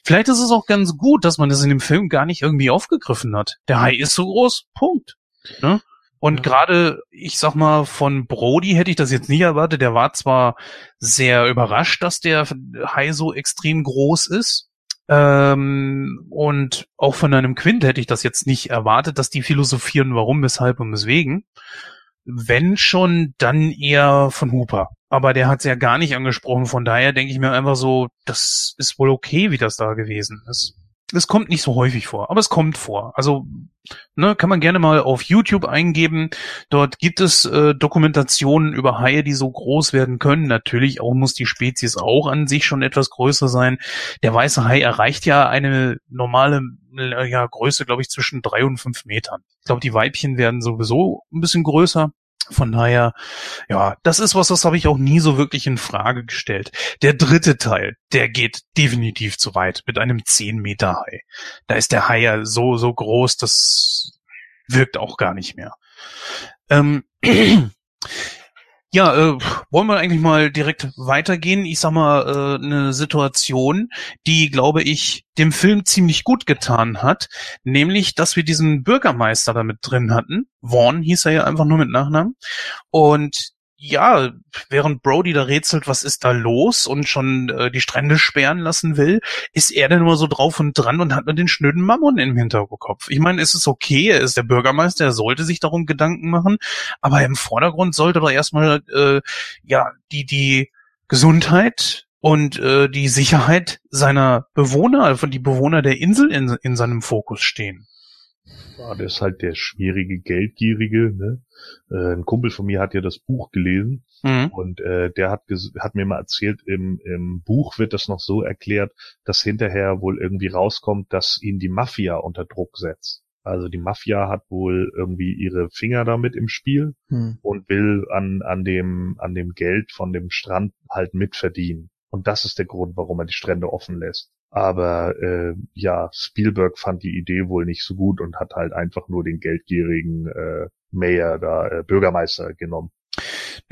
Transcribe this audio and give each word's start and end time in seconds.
Vielleicht 0.04 0.30
ist 0.30 0.40
es 0.40 0.52
auch 0.52 0.66
ganz 0.66 0.98
gut, 0.98 1.26
dass 1.26 1.38
man 1.38 1.50
das 1.50 1.62
in 1.62 1.70
dem 1.70 1.80
Film 1.80 2.10
gar 2.10 2.26
nicht 2.26 2.42
irgendwie 2.42 2.72
aufgegriffen 2.72 3.36
hat. 3.36 3.58
Der 3.68 3.82
Hai 3.82 3.94
ist 3.94 4.16
so 4.16 4.26
groß, 4.26 4.66
Punkt. 4.74 5.18
Ne? 5.62 5.80
Und 6.24 6.38
ja. 6.38 6.42
gerade, 6.42 7.04
ich 7.12 7.38
sag 7.38 7.54
mal, 7.54 7.86
von 7.86 8.28
Brody 8.28 8.76
hätte 8.76 8.90
ich 8.90 8.96
das 8.96 9.12
jetzt 9.12 9.28
nicht 9.28 9.42
erwartet. 9.42 9.82
Der 9.82 9.94
war 9.94 10.14
zwar 10.14 10.56
sehr 10.98 11.48
überrascht, 11.48 12.02
dass 12.02 12.20
der 12.20 12.48
Hai 12.86 13.12
so 13.12 13.34
extrem 13.34 13.84
groß 13.84 14.28
ist. 14.28 14.70
Ähm, 15.10 16.28
und 16.30 16.88
auch 16.98 17.16
von 17.16 17.34
einem 17.34 17.56
Quint 17.56 17.84
hätte 17.84 18.00
ich 18.00 18.08
das 18.08 18.24
jetzt 18.24 18.48
nicht 18.48 18.70
erwartet, 18.70 19.18
dass 19.18 19.30
die 19.30 19.42
philosophieren, 19.42 20.16
warum, 20.16 20.42
weshalb 20.42 20.80
und 20.80 20.92
weswegen. 20.92 21.46
Wenn 22.26 22.78
schon, 22.78 23.34
dann 23.38 23.72
eher 23.72 24.30
von 24.32 24.52
Hooper. 24.52 24.90
Aber 25.10 25.34
der 25.34 25.48
hat 25.48 25.60
es 25.60 25.66
ja 25.66 25.76
gar 25.76 25.98
nicht 25.98 26.16
angesprochen, 26.16 26.66
von 26.66 26.86
daher 26.86 27.14
denke 27.14 27.34
ich 27.34 27.40
mir 27.40 27.52
einfach 27.52 27.76
so, 27.76 28.08
das 28.26 28.76
ist 28.78 28.98
wohl 28.98 29.10
okay, 29.10 29.52
wie 29.52 29.58
das 29.58 29.76
da 29.76 29.94
gewesen 29.94 30.42
ist. 30.50 30.76
Es 31.14 31.28
kommt 31.28 31.50
nicht 31.50 31.62
so 31.62 31.76
häufig 31.76 32.08
vor, 32.08 32.30
aber 32.30 32.40
es 32.40 32.50
kommt 32.50 32.78
vor. 32.78 33.14
Also 33.16 33.46
ne, 34.16 34.36
kann 34.36 34.50
man 34.50 34.60
gerne 34.60 34.80
mal 34.80 35.00
auf 35.00 35.22
YouTube 35.24 35.66
eingeben. 35.66 36.30
Dort 36.70 37.00
gibt 37.00 37.22
es 37.22 37.46
äh, 37.46 37.76
Dokumentationen 37.76 38.74
über 38.74 39.00
Haie, 39.00 39.24
die 39.24 39.34
so 39.34 39.50
groß 39.50 39.94
werden 39.94 40.20
können. 40.20 40.48
Natürlich 40.48 41.02
auch 41.02 41.14
muss 41.14 41.34
die 41.34 41.46
Spezies 41.46 41.98
auch 41.98 42.28
an 42.28 42.48
sich 42.48 42.66
schon 42.66 42.82
etwas 42.82 43.10
größer 43.10 43.48
sein. 43.48 43.78
Der 44.24 44.34
weiße 44.34 44.66
Hai 44.66 44.82
erreicht 44.82 45.26
ja 45.26 45.48
eine 45.48 45.98
normale 46.10 46.62
äh, 46.98 47.30
ja, 47.30 47.46
Größe, 47.46 47.86
glaube 47.86 48.02
ich, 48.02 48.10
zwischen 48.10 48.42
drei 48.42 48.66
und 48.66 48.78
fünf 48.78 49.06
Metern. 49.06 49.42
Ich 49.60 49.66
glaube, 49.66 49.82
die 49.82 49.94
Weibchen 49.94 50.38
werden 50.38 50.62
sowieso 50.62 51.22
ein 51.32 51.42
bisschen 51.42 51.64
größer. 51.64 52.12
Von 52.50 52.72
daher, 52.72 53.14
ja, 53.70 53.96
das 54.04 54.20
ist 54.20 54.36
was, 54.36 54.50
das 54.50 54.66
habe 54.66 54.78
ich 54.78 54.88
auch 54.88 54.98
nie 54.98 55.20
so 55.20 55.38
wirklich 55.38 55.66
in 55.66 55.78
Frage 55.78 56.26
gestellt. 56.26 56.72
Der 57.02 57.14
dritte 57.14 57.58
Teil, 57.58 57.96
der 58.12 58.30
geht 58.30 58.64
definitiv 58.78 59.38
zu 59.38 59.56
weit 59.56 59.84
mit 59.88 59.98
einem 59.98 60.26
10 60.26 60.58
Meter 60.58 60.98
Hai. 60.98 61.22
Da 61.68 61.76
ist 61.76 61.92
der 61.92 62.10
Hai 62.10 62.20
ja 62.20 62.46
so, 62.46 62.78
so 62.78 62.94
groß, 62.94 63.38
das 63.38 64.20
wirkt 64.68 64.98
auch 64.98 65.18
gar 65.18 65.34
nicht 65.34 65.56
mehr. 65.56 65.76
Ähm, 66.70 67.06
Ja, 68.96 69.16
äh, 69.16 69.40
wollen 69.72 69.88
wir 69.88 69.98
eigentlich 69.98 70.22
mal 70.22 70.52
direkt 70.52 70.90
weitergehen? 70.98 71.66
Ich 71.66 71.80
sag 71.80 71.94
mal, 71.94 72.60
äh, 72.62 72.64
eine 72.64 72.94
Situation, 72.94 73.90
die, 74.28 74.52
glaube 74.52 74.84
ich, 74.84 75.26
dem 75.40 75.52
Film 75.52 75.84
ziemlich 75.84 76.24
gut 76.24 76.46
getan 76.46 77.02
hat, 77.02 77.28
nämlich, 77.64 78.14
dass 78.14 78.36
wir 78.36 78.44
diesen 78.44 78.84
Bürgermeister 78.84 79.56
da 79.56 79.64
mit 79.64 79.80
drin 79.82 80.14
hatten. 80.14 80.46
Vaughn 80.62 81.02
hieß 81.02 81.26
er 81.26 81.32
ja 81.32 81.44
einfach 81.46 81.66
nur 81.66 81.80
mit 81.80 81.90
Nachnamen. 81.90 82.36
Und 82.92 83.53
ja, 83.86 84.32
während 84.70 85.04
Brody 85.04 85.34
da 85.34 85.44
rätselt, 85.44 85.90
was 85.90 86.04
ist 86.04 86.24
da 86.24 86.32
los 86.32 86.88
und 86.88 87.06
schon 87.06 87.50
äh, 87.50 87.70
die 87.70 87.82
Strände 87.82 88.18
sperren 88.18 88.60
lassen 88.60 88.96
will, 88.96 89.20
ist 89.52 89.72
er 89.72 89.90
dann 89.90 90.04
nur 90.04 90.16
so 90.16 90.28
drauf 90.28 90.62
und 90.62 90.72
dran 90.72 91.02
und 91.02 91.14
hat 91.14 91.26
nur 91.26 91.36
den 91.36 91.50
schnöden 91.50 91.84
Mammon 91.84 92.18
im 92.18 92.38
Hinterkopf. 92.38 93.10
Ich 93.10 93.20
meine, 93.20 93.42
es 93.42 93.54
ist 93.54 93.68
okay, 93.68 94.08
er 94.08 94.22
ist 94.22 94.38
der 94.38 94.44
Bürgermeister, 94.44 95.04
er 95.04 95.12
sollte 95.12 95.44
sich 95.44 95.60
darum 95.60 95.86
Gedanken 95.86 96.30
machen, 96.30 96.60
aber 97.02 97.26
im 97.26 97.36
Vordergrund 97.36 97.94
sollte 97.94 98.22
doch 98.22 98.32
erstmal 98.32 98.84
äh, 98.96 99.20
ja 99.66 99.92
die 100.14 100.26
die 100.26 100.72
Gesundheit 101.10 102.08
und 102.22 102.58
äh, 102.60 102.88
die 102.88 103.10
Sicherheit 103.10 103.82
seiner 103.90 104.48
Bewohner, 104.54 105.04
also 105.04 105.28
die 105.28 105.40
Bewohner 105.40 105.82
der 105.82 106.00
Insel 106.00 106.32
in, 106.32 106.58
in 106.62 106.78
seinem 106.78 107.02
Fokus 107.02 107.42
stehen. 107.42 107.86
Ja, 108.78 108.96
der 108.96 109.06
ist 109.06 109.22
halt 109.22 109.42
der 109.42 109.56
schwierige, 109.56 110.20
geldgierige. 110.20 111.14
Ne? 111.16 111.42
Äh, 111.90 112.14
ein 112.14 112.26
Kumpel 112.26 112.52
von 112.52 112.66
mir 112.66 112.80
hat 112.80 112.94
ja 112.94 113.02
das 113.02 113.20
Buch 113.20 113.52
gelesen 113.52 114.04
mhm. 114.24 114.50
und 114.52 114.80
äh, 114.82 115.12
der 115.12 115.32
hat, 115.32 115.44
hat 115.80 115.96
mir 115.96 116.06
mal 116.06 116.18
erzählt, 116.18 116.62
im, 116.66 117.00
im 117.04 117.42
Buch 117.44 117.80
wird 117.80 117.94
das 117.94 118.08
noch 118.08 118.20
so 118.20 118.42
erklärt, 118.42 118.92
dass 119.24 119.42
hinterher 119.42 120.02
wohl 120.02 120.20
irgendwie 120.20 120.48
rauskommt, 120.48 121.14
dass 121.14 121.40
ihn 121.42 121.60
die 121.60 121.70
Mafia 121.70 122.16
unter 122.16 122.46
Druck 122.46 122.78
setzt. 122.78 123.24
Also 123.44 123.68
die 123.68 123.78
Mafia 123.78 124.30
hat 124.30 124.44
wohl 124.50 124.92
irgendwie 124.96 125.34
ihre 125.34 125.70
Finger 125.70 126.06
damit 126.06 126.36
im 126.36 126.48
Spiel 126.48 126.96
mhm. 127.10 127.40
und 127.42 127.68
will 127.70 128.06
an, 128.10 128.42
an, 128.42 128.64
dem, 128.64 129.16
an 129.20 129.36
dem 129.36 129.54
Geld 129.54 129.92
von 129.92 130.14
dem 130.14 130.30
Strand 130.30 130.74
halt 130.90 131.14
mitverdienen. 131.14 131.90
Und 132.10 132.28
das 132.28 132.46
ist 132.46 132.58
der 132.58 132.66
Grund, 132.66 132.96
warum 132.96 133.20
er 133.20 133.26
die 133.26 133.34
Strände 133.34 133.72
offen 133.72 133.98
lässt. 133.98 134.32
Aber 134.56 135.16
äh, 135.20 135.56
ja, 135.74 136.12
Spielberg 136.14 136.78
fand 136.78 137.02
die 137.02 137.18
Idee 137.18 137.48
wohl 137.48 137.66
nicht 137.66 137.84
so 137.84 137.96
gut 137.96 138.22
und 138.22 138.36
hat 138.36 138.54
halt 138.54 138.72
einfach 138.72 139.10
nur 139.10 139.24
den 139.24 139.40
geldgierigen 139.40 140.28
äh, 140.28 140.68
Mayor 140.92 141.40
da, 141.40 141.68
äh, 141.70 141.84
Bürgermeister 141.84 142.54
genommen. 142.54 142.92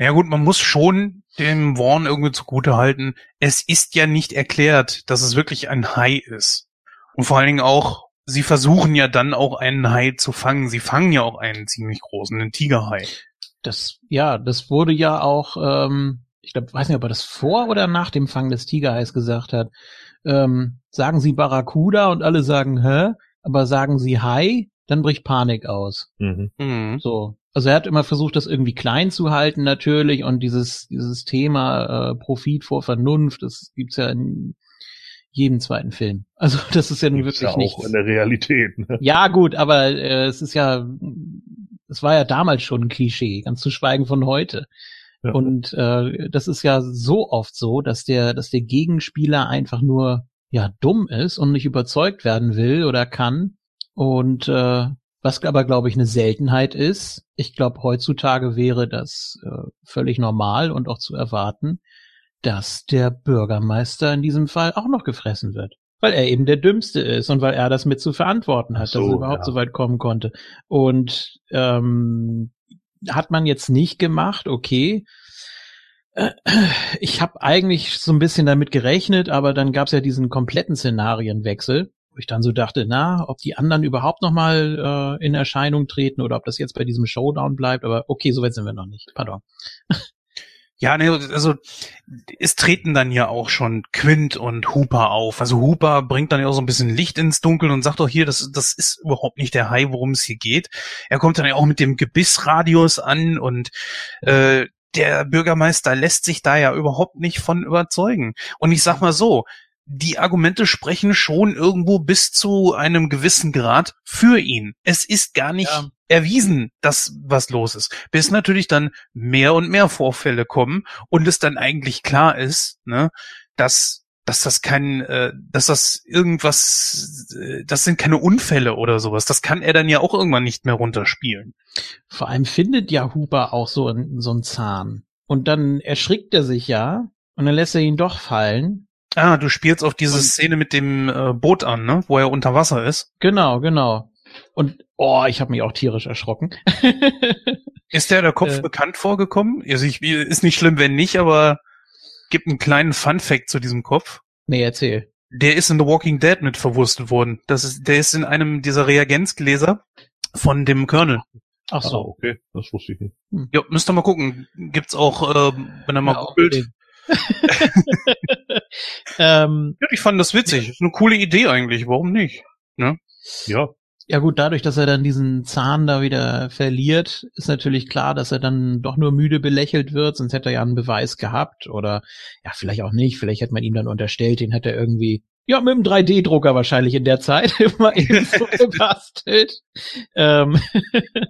Ja 0.00 0.10
gut, 0.10 0.26
man 0.26 0.42
muss 0.42 0.58
schon 0.58 1.22
dem 1.38 1.78
Warren 1.78 2.06
irgendwie 2.06 2.32
zugute 2.32 2.76
halten. 2.76 3.14
Es 3.38 3.62
ist 3.62 3.94
ja 3.94 4.08
nicht 4.08 4.32
erklärt, 4.32 5.08
dass 5.08 5.22
es 5.22 5.36
wirklich 5.36 5.68
ein 5.68 5.94
Hai 5.94 6.14
ist. 6.16 6.68
Und 7.14 7.24
vor 7.24 7.38
allen 7.38 7.46
Dingen 7.46 7.60
auch, 7.60 8.08
sie 8.26 8.42
versuchen 8.42 8.96
ja 8.96 9.06
dann 9.06 9.34
auch 9.34 9.60
einen 9.60 9.88
Hai 9.88 10.14
zu 10.18 10.32
fangen. 10.32 10.68
Sie 10.68 10.80
fangen 10.80 11.12
ja 11.12 11.22
auch 11.22 11.38
einen 11.38 11.68
ziemlich 11.68 12.00
großen, 12.00 12.40
einen 12.40 12.50
Tigerhai. 12.50 13.06
Das, 13.62 14.00
ja, 14.08 14.36
das 14.36 14.68
wurde 14.68 14.92
ja 14.92 15.20
auch, 15.20 15.56
ähm, 15.56 16.24
ich 16.40 16.54
glaube, 16.54 16.72
weiß 16.72 16.88
nicht, 16.88 16.96
ob 16.96 17.04
er 17.04 17.08
das 17.08 17.22
vor 17.22 17.68
oder 17.68 17.86
nach 17.86 18.10
dem 18.10 18.26
Fang 18.26 18.50
des 18.50 18.66
Tigerhais 18.66 19.12
gesagt 19.12 19.52
hat 19.52 19.70
ähm, 20.24 20.78
sagen 20.90 21.20
sie 21.20 21.32
Barracuda 21.32 22.10
und 22.10 22.22
alle 22.22 22.42
sagen, 22.42 22.82
hä? 22.82 23.12
Aber 23.42 23.66
sagen 23.66 23.98
sie 23.98 24.20
Hai, 24.20 24.68
dann 24.86 25.02
bricht 25.02 25.24
Panik 25.24 25.66
aus. 25.66 26.12
Mhm. 26.18 26.50
mhm. 26.58 26.98
So. 27.00 27.36
Also 27.54 27.68
er 27.68 27.74
hat 27.74 27.86
immer 27.86 28.04
versucht, 28.04 28.36
das 28.36 28.46
irgendwie 28.46 28.74
klein 28.74 29.10
zu 29.10 29.30
halten 29.30 29.62
natürlich 29.62 30.24
und 30.24 30.40
dieses, 30.40 30.88
dieses 30.88 31.24
Thema 31.24 32.10
äh, 32.10 32.14
Profit 32.14 32.64
vor 32.64 32.82
Vernunft, 32.82 33.42
das 33.42 33.72
gibt's 33.76 33.96
ja 33.96 34.08
in 34.08 34.54
jedem 35.32 35.60
zweiten 35.60 35.92
Film. 35.92 36.24
Also 36.36 36.58
das 36.72 36.90
ist 36.90 37.02
ja 37.02 37.10
nun 37.10 37.24
wirklich 37.24 37.42
ja 37.42 37.50
auch 37.50 37.84
in 37.84 37.92
der 37.92 38.04
Realität. 38.04 38.78
Ne? 38.78 38.98
Ja 39.00 39.28
gut, 39.28 39.54
aber 39.54 39.86
äh, 39.86 40.24
es 40.24 40.42
ist 40.42 40.54
ja, 40.54 40.88
es 41.88 42.02
war 42.02 42.14
ja 42.14 42.24
damals 42.24 42.62
schon 42.62 42.84
ein 42.84 42.88
Klischee, 42.88 43.42
ganz 43.42 43.60
zu 43.60 43.70
schweigen 43.70 44.06
von 44.06 44.24
heute. 44.24 44.66
Und 45.22 45.72
äh, 45.74 46.28
das 46.30 46.48
ist 46.48 46.62
ja 46.62 46.80
so 46.80 47.30
oft 47.30 47.54
so, 47.54 47.80
dass 47.80 48.04
der, 48.04 48.34
dass 48.34 48.50
der 48.50 48.62
Gegenspieler 48.62 49.48
einfach 49.48 49.80
nur 49.80 50.26
ja 50.50 50.70
dumm 50.80 51.08
ist 51.08 51.38
und 51.38 51.52
nicht 51.52 51.64
überzeugt 51.64 52.24
werden 52.24 52.56
will 52.56 52.84
oder 52.84 53.06
kann. 53.06 53.56
Und 53.94 54.48
äh, 54.48 54.86
was 55.22 55.42
aber, 55.44 55.64
glaube 55.64 55.88
ich, 55.88 55.94
eine 55.94 56.06
Seltenheit 56.06 56.74
ist. 56.74 57.24
Ich 57.36 57.54
glaube, 57.54 57.82
heutzutage 57.82 58.56
wäre 58.56 58.88
das 58.88 59.38
äh, 59.44 59.68
völlig 59.84 60.18
normal 60.18 60.72
und 60.72 60.88
auch 60.88 60.98
zu 60.98 61.14
erwarten, 61.14 61.80
dass 62.42 62.84
der 62.86 63.10
Bürgermeister 63.10 64.12
in 64.12 64.22
diesem 64.22 64.48
Fall 64.48 64.72
auch 64.74 64.88
noch 64.88 65.04
gefressen 65.04 65.54
wird. 65.54 65.74
Weil 66.00 66.12
er 66.12 66.26
eben 66.26 66.46
der 66.46 66.56
Dümmste 66.56 67.00
ist 67.00 67.30
und 67.30 67.40
weil 67.40 67.54
er 67.54 67.68
das 67.68 67.86
mit 67.86 68.00
zu 68.00 68.12
verantworten 68.12 68.76
hat, 68.80 68.88
so, 68.88 68.98
dass 68.98 69.08
er 69.08 69.14
überhaupt 69.14 69.38
ja. 69.38 69.44
so 69.44 69.54
weit 69.54 69.72
kommen 69.72 69.98
konnte. 69.98 70.32
Und 70.66 71.38
ähm, 71.52 72.50
hat 73.10 73.30
man 73.30 73.46
jetzt 73.46 73.68
nicht 73.68 73.98
gemacht, 73.98 74.48
okay. 74.48 75.04
Ich 77.00 77.22
habe 77.22 77.40
eigentlich 77.40 77.98
so 77.98 78.12
ein 78.12 78.18
bisschen 78.18 78.44
damit 78.44 78.70
gerechnet, 78.70 79.30
aber 79.30 79.54
dann 79.54 79.72
gab 79.72 79.86
es 79.86 79.92
ja 79.92 80.00
diesen 80.00 80.28
kompletten 80.28 80.76
Szenarienwechsel, 80.76 81.90
wo 82.10 82.18
ich 82.18 82.26
dann 82.26 82.42
so 82.42 82.52
dachte, 82.52 82.84
na, 82.86 83.24
ob 83.26 83.38
die 83.38 83.56
anderen 83.56 83.82
überhaupt 83.82 84.20
noch 84.20 84.30
mal 84.30 85.18
äh, 85.20 85.24
in 85.24 85.34
Erscheinung 85.34 85.86
treten 85.86 86.20
oder 86.20 86.36
ob 86.36 86.44
das 86.44 86.58
jetzt 86.58 86.74
bei 86.74 86.84
diesem 86.84 87.06
Showdown 87.06 87.56
bleibt. 87.56 87.84
Aber 87.84 88.04
okay, 88.08 88.32
so 88.32 88.42
weit 88.42 88.52
sind 88.52 88.66
wir 88.66 88.74
noch 88.74 88.86
nicht. 88.86 89.12
Pardon. 89.14 89.40
Ja, 90.82 90.98
ne, 90.98 91.12
also 91.12 91.54
es 92.40 92.56
treten 92.56 92.92
dann 92.92 93.12
ja 93.12 93.28
auch 93.28 93.50
schon 93.50 93.84
Quint 93.92 94.36
und 94.36 94.74
Hooper 94.74 95.12
auf. 95.12 95.40
Also 95.40 95.60
Hooper 95.60 96.02
bringt 96.02 96.32
dann 96.32 96.40
ja 96.40 96.48
auch 96.48 96.54
so 96.54 96.60
ein 96.60 96.66
bisschen 96.66 96.88
Licht 96.88 97.18
ins 97.18 97.40
Dunkel 97.40 97.70
und 97.70 97.82
sagt 97.82 98.00
doch 98.00 98.08
hier, 98.08 98.26
das, 98.26 98.50
das 98.52 98.72
ist 98.72 98.98
überhaupt 98.98 99.38
nicht 99.38 99.54
der 99.54 99.70
Hai, 99.70 99.86
worum 99.90 100.10
es 100.10 100.24
hier 100.24 100.34
geht. 100.34 100.70
Er 101.08 101.20
kommt 101.20 101.38
dann 101.38 101.46
ja 101.46 101.54
auch 101.54 101.66
mit 101.66 101.78
dem 101.78 101.96
Gebissradius 101.96 102.98
an 102.98 103.38
und 103.38 103.70
äh, 104.22 104.66
der 104.96 105.24
Bürgermeister 105.24 105.94
lässt 105.94 106.24
sich 106.24 106.42
da 106.42 106.56
ja 106.56 106.74
überhaupt 106.74 107.14
nicht 107.14 107.38
von 107.38 107.62
überzeugen. 107.62 108.34
Und 108.58 108.72
ich 108.72 108.82
sag 108.82 109.00
mal 109.00 109.12
so, 109.12 109.44
die 109.84 110.18
Argumente 110.18 110.66
sprechen 110.66 111.14
schon 111.14 111.54
irgendwo 111.54 112.00
bis 112.00 112.32
zu 112.32 112.74
einem 112.74 113.08
gewissen 113.08 113.52
Grad 113.52 113.94
für 114.02 114.36
ihn. 114.40 114.74
Es 114.82 115.04
ist 115.04 115.32
gar 115.34 115.52
nicht 115.52 115.70
ja. 115.70 115.90
Erwiesen, 116.12 116.70
dass 116.80 117.16
was 117.24 117.50
los 117.50 117.74
ist. 117.74 117.92
Bis 118.10 118.30
natürlich 118.30 118.68
dann 118.68 118.90
mehr 119.12 119.54
und 119.54 119.68
mehr 119.68 119.88
Vorfälle 119.88 120.44
kommen 120.44 120.84
und 121.08 121.26
es 121.26 121.38
dann 121.38 121.56
eigentlich 121.56 122.02
klar 122.02 122.38
ist, 122.38 122.78
ne, 122.84 123.10
dass 123.56 124.00
dass 124.24 124.42
das 124.42 124.62
kein, 124.62 125.00
äh, 125.00 125.32
dass 125.50 125.66
das 125.66 126.00
irgendwas, 126.04 127.34
äh, 127.36 127.64
das 127.64 127.82
sind 127.82 127.98
keine 127.98 128.18
Unfälle 128.18 128.76
oder 128.76 129.00
sowas. 129.00 129.24
Das 129.24 129.42
kann 129.42 129.62
er 129.62 129.72
dann 129.72 129.88
ja 129.88 129.98
auch 129.98 130.14
irgendwann 130.14 130.44
nicht 130.44 130.64
mehr 130.64 130.74
runterspielen. 130.74 131.54
Vor 132.06 132.28
allem 132.28 132.44
findet 132.44 132.92
ja 132.92 133.12
Huber 133.14 133.52
auch 133.52 133.66
so, 133.66 133.92
so 134.18 134.30
einen 134.30 134.44
Zahn. 134.44 135.02
Und 135.26 135.48
dann 135.48 135.80
erschrickt 135.80 136.34
er 136.34 136.44
sich 136.44 136.68
ja 136.68 137.08
und 137.34 137.46
dann 137.46 137.54
lässt 137.56 137.74
er 137.74 137.80
ihn 137.80 137.96
doch 137.96 138.20
fallen 138.20 138.86
Ah, 139.14 139.36
du 139.36 139.48
spielst 139.48 139.84
auf 139.84 139.94
diese 139.94 140.16
und, 140.16 140.22
Szene 140.22 140.56
mit 140.56 140.72
dem 140.72 141.08
äh, 141.08 141.32
Boot 141.34 141.64
an, 141.64 141.84
ne? 141.84 142.02
Wo 142.06 142.18
er 142.18 142.30
unter 142.30 142.54
Wasser 142.54 142.84
ist. 142.84 143.12
Genau, 143.20 143.60
genau. 143.60 144.10
Und 144.54 144.84
oh, 145.02 145.24
ich 145.26 145.40
habe 145.40 145.50
mich 145.50 145.62
auch 145.62 145.72
tierisch 145.72 146.06
erschrocken. 146.06 146.50
ist 147.90 148.10
der 148.10 148.22
der 148.22 148.32
Kopf 148.32 148.58
äh, 148.58 148.60
bekannt 148.62 148.96
vorgekommen? 148.96 149.62
Also 149.68 149.84
ich, 149.84 150.00
ist 150.00 150.42
nicht 150.42 150.58
schlimm, 150.58 150.78
wenn 150.78 150.94
nicht, 150.94 151.16
aber 151.18 151.58
gibt 152.30 152.46
einen 152.46 152.58
kleinen 152.58 152.92
Fun 152.92 153.20
Fact 153.20 153.50
zu 153.50 153.58
diesem 153.58 153.82
Kopf. 153.82 154.20
Nee, 154.46 154.62
erzähl. 154.62 155.12
Der 155.30 155.56
ist 155.56 155.70
in 155.70 155.78
The 155.78 155.86
Walking 155.86 156.20
Dead 156.20 156.40
mit 156.42 156.56
verwurstet 156.56 157.10
worden. 157.10 157.40
Das 157.46 157.64
ist, 157.64 157.88
der 157.88 157.98
ist 157.98 158.14
in 158.14 158.24
einem 158.24 158.62
dieser 158.62 158.86
Reagenzgläser 158.86 159.84
von 160.34 160.64
dem 160.64 160.86
Colonel. 160.86 161.20
Ach 161.70 161.82
so. 161.82 161.96
Ah, 161.96 162.08
okay, 162.08 162.38
das 162.52 162.72
wusste 162.72 162.92
ich 162.92 163.00
nicht. 163.00 163.14
Hm. 163.30 163.48
Ja, 163.52 163.62
müsst 163.70 163.88
ihr 163.88 163.94
mal 163.94 164.02
gucken. 164.02 164.46
Gibt's 164.56 164.94
auch, 164.94 165.30
äh, 165.30 165.52
wenn 165.86 165.96
er 165.96 166.02
mal 166.02 166.14
ja, 166.14 166.22
googelt, 166.22 166.66
ähm, 169.18 169.76
ja, 169.80 169.88
ich 169.90 170.00
fand 170.00 170.20
das 170.20 170.34
witzig. 170.34 170.68
ist 170.68 170.80
eine 170.80 170.92
coole 170.92 171.16
Idee 171.16 171.48
eigentlich. 171.48 171.88
Warum 171.88 172.12
nicht? 172.12 172.44
Ne? 172.76 172.98
Ja. 173.46 173.68
Ja 174.12 174.18
gut, 174.18 174.38
dadurch, 174.38 174.60
dass 174.60 174.76
er 174.76 174.84
dann 174.84 175.02
diesen 175.02 175.42
Zahn 175.44 175.86
da 175.86 176.02
wieder 176.02 176.50
verliert, 176.50 177.24
ist 177.34 177.48
natürlich 177.48 177.88
klar, 177.88 178.14
dass 178.14 178.30
er 178.30 178.40
dann 178.40 178.82
doch 178.82 178.98
nur 178.98 179.10
müde 179.10 179.40
belächelt 179.40 179.94
wird, 179.94 180.18
sonst 180.18 180.34
hätte 180.34 180.50
er 180.50 180.52
ja 180.52 180.60
einen 180.60 180.74
Beweis 180.74 181.16
gehabt 181.16 181.66
oder 181.66 182.02
ja, 182.44 182.50
vielleicht 182.52 182.82
auch 182.82 182.92
nicht, 182.92 183.16
vielleicht 183.16 183.40
hätte 183.40 183.54
man 183.54 183.62
ihm 183.62 183.72
dann 183.72 183.88
unterstellt, 183.88 184.40
den 184.40 184.52
hätte 184.52 184.70
er 184.70 184.78
irgendwie 184.78 185.24
Ja, 185.46 185.62
mit 185.62 185.74
dem 185.74 185.82
3D-Drucker 185.82 186.54
wahrscheinlich 186.54 186.92
in 186.94 187.04
der 187.04 187.20
Zeit 187.20 187.58
immer 187.78 187.96
eben 187.96 188.22
so 188.38 188.44
gebastelt. 188.44 189.60
ähm, 190.14 190.60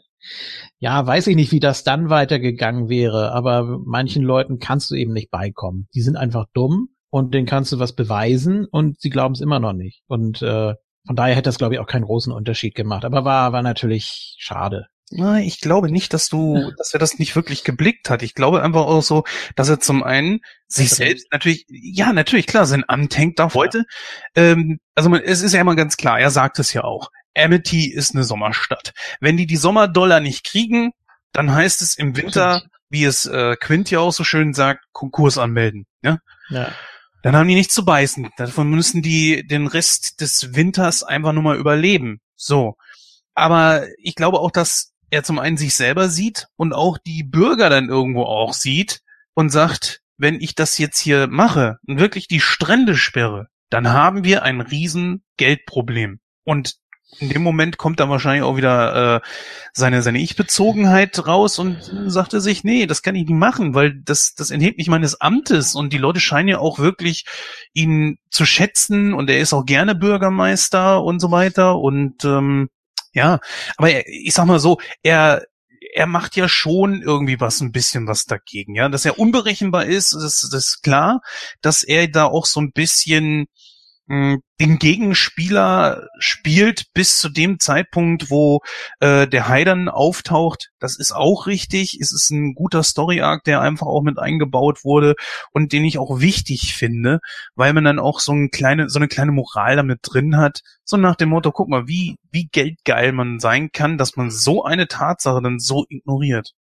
ja, 0.80 1.07
weiß 1.07 1.28
ich 1.28 1.37
nicht, 1.37 1.53
wie 1.53 1.61
das 1.61 1.85
dann 1.85 2.11
weitergegangen 2.11 2.89
wäre, 2.89 3.30
aber 3.30 3.78
manchen 3.85 4.24
Leuten 4.24 4.59
kannst 4.59 4.91
du 4.91 4.97
eben 4.97 5.12
nicht 5.12 5.30
beikommen. 5.30 5.87
Die 5.95 6.03
sind 6.03 6.16
einfach 6.16 6.47
dumm 6.53 6.89
und 7.11 7.33
denen 7.33 7.47
kannst 7.47 7.70
du 7.70 7.78
was 7.78 7.95
beweisen 7.95 8.66
und 8.68 9.01
sie 9.01 9.11
glauben 9.11 9.35
es 9.35 9.41
immer 9.41 9.61
noch 9.61 9.72
nicht. 9.72 10.03
Und 10.09 10.43
äh, 10.43 10.74
von 11.07 11.16
daher 11.16 11.34
hätte 11.34 11.48
das, 11.48 11.59
glaube 11.59 11.74
ich, 11.74 11.80
auch 11.80 11.86
keinen 11.86 12.05
großen 12.05 12.32
Unterschied 12.32 12.74
gemacht. 12.74 13.05
Aber 13.05 13.24
war, 13.24 13.53
war 13.53 13.62
natürlich 13.62 14.36
schade. 14.38 14.86
Ich 15.40 15.61
glaube 15.61 15.90
nicht, 15.90 16.14
dass 16.14 16.28
du, 16.28 16.72
dass 16.78 16.94
er 16.94 16.98
das 16.98 17.18
nicht 17.18 17.36
wirklich 17.36 17.64
geblickt 17.64 18.09
hat. 18.09 18.22
Ich 18.22 18.34
glaube 18.34 18.62
einfach 18.62 18.86
auch 18.86 19.03
so, 19.03 19.24
dass 19.57 19.68
er 19.68 19.78
zum 19.78 20.03
einen 20.03 20.40
sich 20.68 20.88
selbst 20.88 21.26
natürlich, 21.30 21.66
ja, 21.68 22.14
natürlich, 22.14 22.46
klar, 22.46 22.64
sein 22.64 22.84
Amt 22.88 23.18
hängt 23.18 23.38
da 23.38 23.53
heute. 23.53 23.84
Ähm, 24.34 24.80
also 24.94 25.11
man, 25.11 25.20
es 25.20 25.42
ist 25.42 25.53
ja 25.53 25.61
immer 25.61 25.76
ganz 25.76 25.98
klar, 25.98 26.18
er 26.18 26.30
sagt 26.30 26.59
es 26.59 26.72
ja 26.72 26.84
auch. 26.84 27.11
Amity 27.36 27.92
ist 27.92 28.14
eine 28.14 28.24
Sommerstadt. 28.24 28.94
Wenn 29.20 29.36
die 29.36 29.46
die 29.46 29.57
Sommerdollar 29.57 30.20
nicht 30.20 30.44
kriegen, 30.44 30.92
dann 31.32 31.53
heißt 31.53 31.82
es 31.82 31.94
im 31.98 32.16
Winter, 32.16 32.62
wie 32.88 33.05
es 33.05 33.26
äh, 33.26 33.57
Quint 33.57 33.90
ja 33.90 34.00
auch 34.00 34.12
so 34.12 34.24
schön 34.24 34.55
sagt, 34.55 34.84
Konkurs 34.92 35.36
anmelden. 35.36 35.86
Ja? 36.03 36.18
ja. 36.48 36.72
Dann 37.22 37.36
haben 37.36 37.48
die 37.48 37.54
nichts 37.54 37.74
zu 37.74 37.84
beißen. 37.84 38.30
Davon 38.36 38.70
müssen 38.70 39.00
die 39.00 39.46
den 39.46 39.66
Rest 39.66 40.20
des 40.20 40.54
Winters 40.54 41.02
einfach 41.04 41.32
nur 41.32 41.42
mal 41.42 41.56
überleben. 41.56 42.20
So. 42.36 42.76
Aber 43.34 43.86
ich 43.98 44.14
glaube 44.14 44.40
auch, 44.40 44.50
dass 44.50 44.92
er 45.10 45.22
zum 45.22 45.38
einen 45.38 45.56
sich 45.56 45.74
selber 45.74 46.08
sieht 46.08 46.48
und 46.56 46.72
auch 46.72 46.98
die 46.98 47.22
Bürger 47.22 47.70
dann 47.70 47.88
irgendwo 47.88 48.24
auch 48.24 48.52
sieht 48.54 49.00
und 49.34 49.50
sagt, 49.50 50.00
wenn 50.16 50.40
ich 50.40 50.54
das 50.54 50.78
jetzt 50.78 50.98
hier 50.98 51.26
mache 51.28 51.78
und 51.86 51.98
wirklich 51.98 52.28
die 52.28 52.40
Strände 52.40 52.96
sperre, 52.96 53.48
dann 53.70 53.88
haben 53.88 54.24
wir 54.24 54.42
ein 54.42 54.60
riesen 54.60 55.22
Geldproblem. 55.36 56.20
Und 56.44 56.76
in 57.18 57.28
dem 57.28 57.42
Moment 57.42 57.78
kommt 57.78 58.00
dann 58.00 58.10
wahrscheinlich 58.10 58.42
auch 58.42 58.56
wieder 58.56 59.16
äh, 59.16 59.20
seine 59.72 60.02
seine 60.02 60.20
Ich-Bezogenheit 60.20 61.26
raus 61.26 61.58
und 61.58 61.78
sagte 62.06 62.40
sich, 62.40 62.64
nee, 62.64 62.86
das 62.86 63.02
kann 63.02 63.14
ich 63.14 63.24
nicht 63.24 63.36
machen, 63.36 63.74
weil 63.74 64.00
das 64.02 64.34
das 64.34 64.50
enthebt 64.50 64.78
mich 64.78 64.88
meines 64.88 65.20
Amtes. 65.20 65.74
Und 65.74 65.92
die 65.92 65.98
Leute 65.98 66.20
scheinen 66.20 66.48
ja 66.48 66.58
auch 66.58 66.78
wirklich 66.78 67.24
ihn 67.72 68.18
zu 68.30 68.44
schätzen 68.44 69.14
und 69.14 69.30
er 69.30 69.40
ist 69.40 69.52
auch 69.52 69.64
gerne 69.64 69.94
Bürgermeister 69.94 71.02
und 71.02 71.20
so 71.20 71.30
weiter. 71.30 71.78
Und 71.78 72.24
ähm, 72.24 72.68
ja, 73.12 73.40
aber 73.76 73.90
er, 73.90 74.08
ich 74.08 74.34
sag 74.34 74.46
mal 74.46 74.58
so, 74.58 74.78
er 75.02 75.42
er 75.94 76.06
macht 76.06 76.36
ja 76.36 76.48
schon 76.48 77.02
irgendwie 77.02 77.38
was 77.38 77.60
ein 77.60 77.70
bisschen 77.70 78.06
was 78.06 78.24
dagegen, 78.24 78.74
ja, 78.74 78.88
dass 78.88 79.04
er 79.04 79.18
unberechenbar 79.18 79.84
ist, 79.84 80.14
das, 80.14 80.40
das 80.40 80.68
ist 80.68 80.82
klar, 80.82 81.20
dass 81.60 81.82
er 81.82 82.08
da 82.08 82.24
auch 82.24 82.46
so 82.46 82.60
ein 82.60 82.72
bisschen 82.72 83.46
den 84.09 84.78
Gegenspieler 84.78 86.09
spielt 86.18 86.92
bis 86.92 87.18
zu 87.18 87.28
dem 87.28 87.59
Zeitpunkt, 87.61 88.30
wo 88.30 88.61
äh, 89.00 89.26
der 89.26 89.48
Hai 89.48 89.64
dann 89.64 89.88
auftaucht. 89.88 90.70
Das 90.80 90.98
ist 90.98 91.12
auch 91.12 91.46
richtig. 91.46 91.98
Es 92.00 92.12
ist 92.12 92.30
ein 92.30 92.55
guter 92.55 92.82
Story-Arc, 92.82 93.44
der 93.44 93.61
einfach 93.61 93.86
auch 93.86 94.03
mit 94.03 94.18
eingebaut 94.18 94.84
wurde 94.84 95.14
und 95.53 95.72
den 95.72 95.84
ich 95.84 95.98
auch 95.98 96.20
wichtig 96.20 96.74
finde, 96.74 97.20
weil 97.55 97.72
man 97.72 97.84
dann 97.84 97.98
auch 97.98 98.20
so 98.20 98.32
eine 98.32 98.48
kleine, 98.48 98.88
so 98.88 98.98
eine 98.98 99.09
kleine 99.09 99.32
Moral 99.32 99.76
damit 99.76 100.00
drin 100.03 100.36
hat. 100.36 100.61
So 100.84 100.96
nach 100.96 101.16
dem 101.16 101.30
Motto, 101.30 101.53
guck 101.53 101.68
mal, 101.68 101.86
wie, 101.86 102.16
wie 102.30 102.48
geldgeil 102.50 103.12
man 103.12 103.38
sein 103.38 103.70
kann, 103.72 103.98
dass 103.98 104.16
man 104.16 104.30
so 104.30 104.64
eine 104.64 104.88
Tatsache 104.88 105.40
dann 105.42 105.59
so 105.59 105.86
ignoriert. 105.88 106.53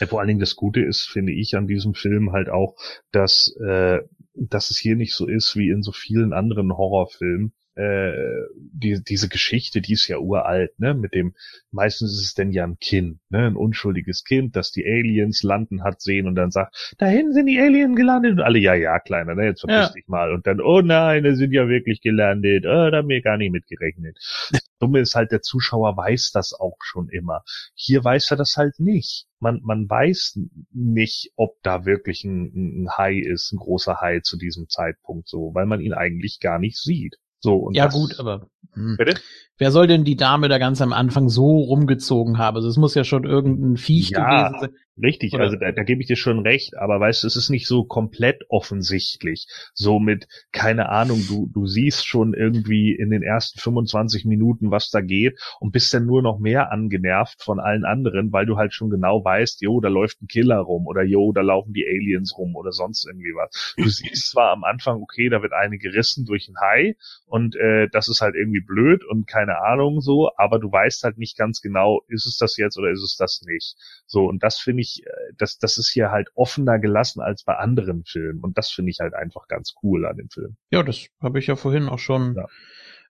Ja, 0.00 0.06
vor 0.06 0.20
allen 0.20 0.28
Dingen 0.28 0.40
das 0.40 0.56
Gute 0.56 0.80
ist, 0.80 1.08
finde 1.08 1.32
ich, 1.32 1.56
an 1.56 1.66
diesem 1.66 1.94
Film 1.94 2.32
halt 2.32 2.48
auch, 2.48 2.74
dass 3.12 3.54
äh, 3.64 3.98
dass 4.34 4.70
es 4.70 4.78
hier 4.78 4.96
nicht 4.96 5.14
so 5.14 5.26
ist 5.26 5.56
wie 5.56 5.68
in 5.68 5.82
so 5.82 5.92
vielen 5.92 6.32
anderen 6.32 6.72
Horrorfilmen, 6.72 7.52
äh, 7.74 8.12
die, 8.54 9.02
diese 9.02 9.28
Geschichte, 9.28 9.80
die 9.80 9.94
ist 9.94 10.08
ja 10.08 10.18
uralt, 10.18 10.78
ne, 10.78 10.94
mit 10.94 11.14
dem, 11.14 11.34
meistens 11.70 12.12
ist 12.12 12.24
es 12.24 12.34
denn 12.34 12.52
ja 12.52 12.64
ein 12.64 12.78
Kind, 12.78 13.18
ne, 13.30 13.46
ein 13.46 13.56
unschuldiges 13.56 14.24
Kind, 14.24 14.56
das 14.56 14.72
die 14.72 14.84
Aliens 14.84 15.42
landen 15.42 15.82
hat 15.82 16.00
sehen 16.00 16.26
und 16.26 16.34
dann 16.34 16.50
sagt, 16.50 16.94
dahin 16.98 17.32
sind 17.32 17.46
die 17.46 17.60
Aliens 17.60 17.96
gelandet 17.96 18.32
und 18.32 18.40
alle, 18.40 18.58
ja, 18.58 18.74
ja, 18.74 18.98
Kleiner, 18.98 19.34
ne, 19.34 19.46
jetzt 19.46 19.60
verpiss 19.60 19.88
ja. 19.88 19.92
dich 19.92 20.06
mal 20.06 20.32
und 20.32 20.46
dann, 20.46 20.60
oh 20.60 20.82
nein, 20.82 21.24
die 21.24 21.34
sind 21.34 21.52
ja 21.52 21.68
wirklich 21.68 22.00
gelandet, 22.00 22.66
oh, 22.66 22.90
da 22.90 22.98
haben 22.98 23.08
wir 23.08 23.22
gar 23.22 23.38
nicht 23.38 23.52
mitgerechnet. 23.52 24.18
Dumme 24.78 25.00
ist 25.00 25.14
halt, 25.14 25.30
der 25.30 25.42
Zuschauer 25.42 25.96
weiß 25.96 26.32
das 26.32 26.52
auch 26.52 26.76
schon 26.82 27.08
immer. 27.08 27.44
Hier 27.74 28.02
weiß 28.02 28.32
er 28.32 28.36
das 28.36 28.56
halt 28.56 28.80
nicht. 28.80 29.26
Man, 29.38 29.60
man 29.62 29.88
weiß 29.88 30.40
nicht, 30.72 31.32
ob 31.36 31.54
da 31.62 31.84
wirklich 31.86 32.24
ein, 32.24 32.82
ein 32.82 32.90
Hai 32.98 33.14
ist, 33.14 33.52
ein 33.52 33.58
großer 33.58 34.00
Hai 34.00 34.20
zu 34.20 34.36
diesem 34.36 34.68
Zeitpunkt 34.68 35.28
so, 35.28 35.54
weil 35.54 35.66
man 35.66 35.80
ihn 35.80 35.94
eigentlich 35.94 36.40
gar 36.40 36.58
nicht 36.58 36.76
sieht. 36.76 37.16
So, 37.42 37.56
und 37.56 37.76
ja, 37.76 37.86
das, 37.86 37.94
gut, 37.94 38.18
aber. 38.18 38.46
Hm. 38.74 38.96
Bitte? 38.96 39.20
Wer 39.58 39.70
soll 39.70 39.86
denn 39.86 40.04
die 40.04 40.16
Dame 40.16 40.48
da 40.48 40.58
ganz 40.58 40.80
am 40.80 40.92
Anfang 40.92 41.28
so 41.28 41.58
rumgezogen 41.58 42.38
haben? 42.38 42.56
Also 42.56 42.68
es 42.68 42.76
muss 42.76 42.94
ja 42.94 43.04
schon 43.04 43.24
irgendein 43.24 43.76
Viech 43.76 44.10
ja, 44.10 44.48
gewesen 44.48 44.60
sein. 44.60 44.70
Richtig, 45.00 45.32
Oder? 45.32 45.44
also 45.44 45.56
da, 45.56 45.72
da 45.72 45.84
gebe 45.84 46.02
ich 46.02 46.06
dir 46.06 46.16
schon 46.16 46.40
recht, 46.40 46.76
aber 46.76 47.00
weißt 47.00 47.22
du, 47.22 47.26
es 47.26 47.36
ist 47.36 47.48
nicht 47.48 47.66
so 47.66 47.84
komplett 47.84 48.44
offensichtlich. 48.50 49.46
So 49.72 49.98
mit, 49.98 50.28
keine 50.52 50.90
Ahnung, 50.90 51.24
du, 51.26 51.48
du 51.52 51.66
siehst 51.66 52.06
schon 52.06 52.34
irgendwie 52.34 52.92
in 52.92 53.08
den 53.08 53.22
ersten 53.22 53.58
25 53.58 54.26
Minuten, 54.26 54.70
was 54.70 54.90
da 54.90 55.00
geht 55.00 55.40
und 55.60 55.72
bist 55.72 55.94
dann 55.94 56.04
nur 56.04 56.20
noch 56.20 56.38
mehr 56.38 56.70
angenervt 56.72 57.42
von 57.42 57.58
allen 57.58 57.86
anderen, 57.86 58.32
weil 58.32 58.44
du 58.44 58.58
halt 58.58 58.74
schon 58.74 58.90
genau 58.90 59.24
weißt, 59.24 59.62
jo, 59.62 59.80
da 59.80 59.88
läuft 59.88 60.20
ein 60.20 60.26
Killer 60.26 60.58
rum 60.58 60.86
oder 60.86 61.02
jo, 61.02 61.32
da 61.32 61.40
laufen 61.40 61.72
die 61.72 61.86
Aliens 61.86 62.36
rum 62.36 62.54
oder 62.54 62.72
sonst 62.72 63.06
irgendwie 63.06 63.32
was. 63.34 63.74
Du 63.78 63.88
siehst 63.88 64.30
zwar 64.30 64.50
am 64.50 64.62
Anfang, 64.62 65.00
okay, 65.00 65.30
da 65.30 65.40
wird 65.40 65.54
eine 65.54 65.78
gerissen 65.78 66.26
durch 66.26 66.48
ein 66.48 66.56
Hai 66.60 66.96
und 67.24 67.56
äh, 67.56 67.88
das 67.90 68.08
ist 68.08 68.20
halt 68.20 68.34
irgendwie 68.34 68.60
blöd 68.60 69.04
und 69.04 69.26
keine 69.26 69.58
Ahnung 69.62 70.00
so, 70.02 70.30
aber 70.36 70.58
du 70.58 70.70
weißt 70.70 71.02
halt 71.04 71.16
nicht 71.16 71.38
ganz 71.38 71.62
genau, 71.62 72.02
ist 72.08 72.26
es 72.26 72.36
das 72.36 72.58
jetzt 72.58 72.76
oder 72.78 72.90
ist 72.90 73.02
es 73.02 73.16
das 73.16 73.40
nicht. 73.46 73.76
So, 74.06 74.26
und 74.26 74.42
das 74.42 74.58
finde 74.58 74.81
ich, 74.81 74.81
äh, 74.82 75.32
das, 75.38 75.58
das 75.58 75.78
ist 75.78 75.90
hier 75.90 76.10
halt 76.10 76.28
offener 76.34 76.78
gelassen 76.78 77.20
als 77.20 77.44
bei 77.44 77.56
anderen 77.56 78.04
Filmen. 78.04 78.40
Und 78.40 78.58
das 78.58 78.70
finde 78.70 78.90
ich 78.90 79.00
halt 79.00 79.14
einfach 79.14 79.48
ganz 79.48 79.74
cool 79.82 80.06
an 80.06 80.16
dem 80.16 80.28
Film. 80.28 80.56
Ja, 80.70 80.82
das 80.82 81.06
habe 81.20 81.38
ich 81.38 81.46
ja 81.46 81.56
vorhin 81.56 81.88
auch 81.88 81.98
schon 81.98 82.34
ja. 82.36 82.46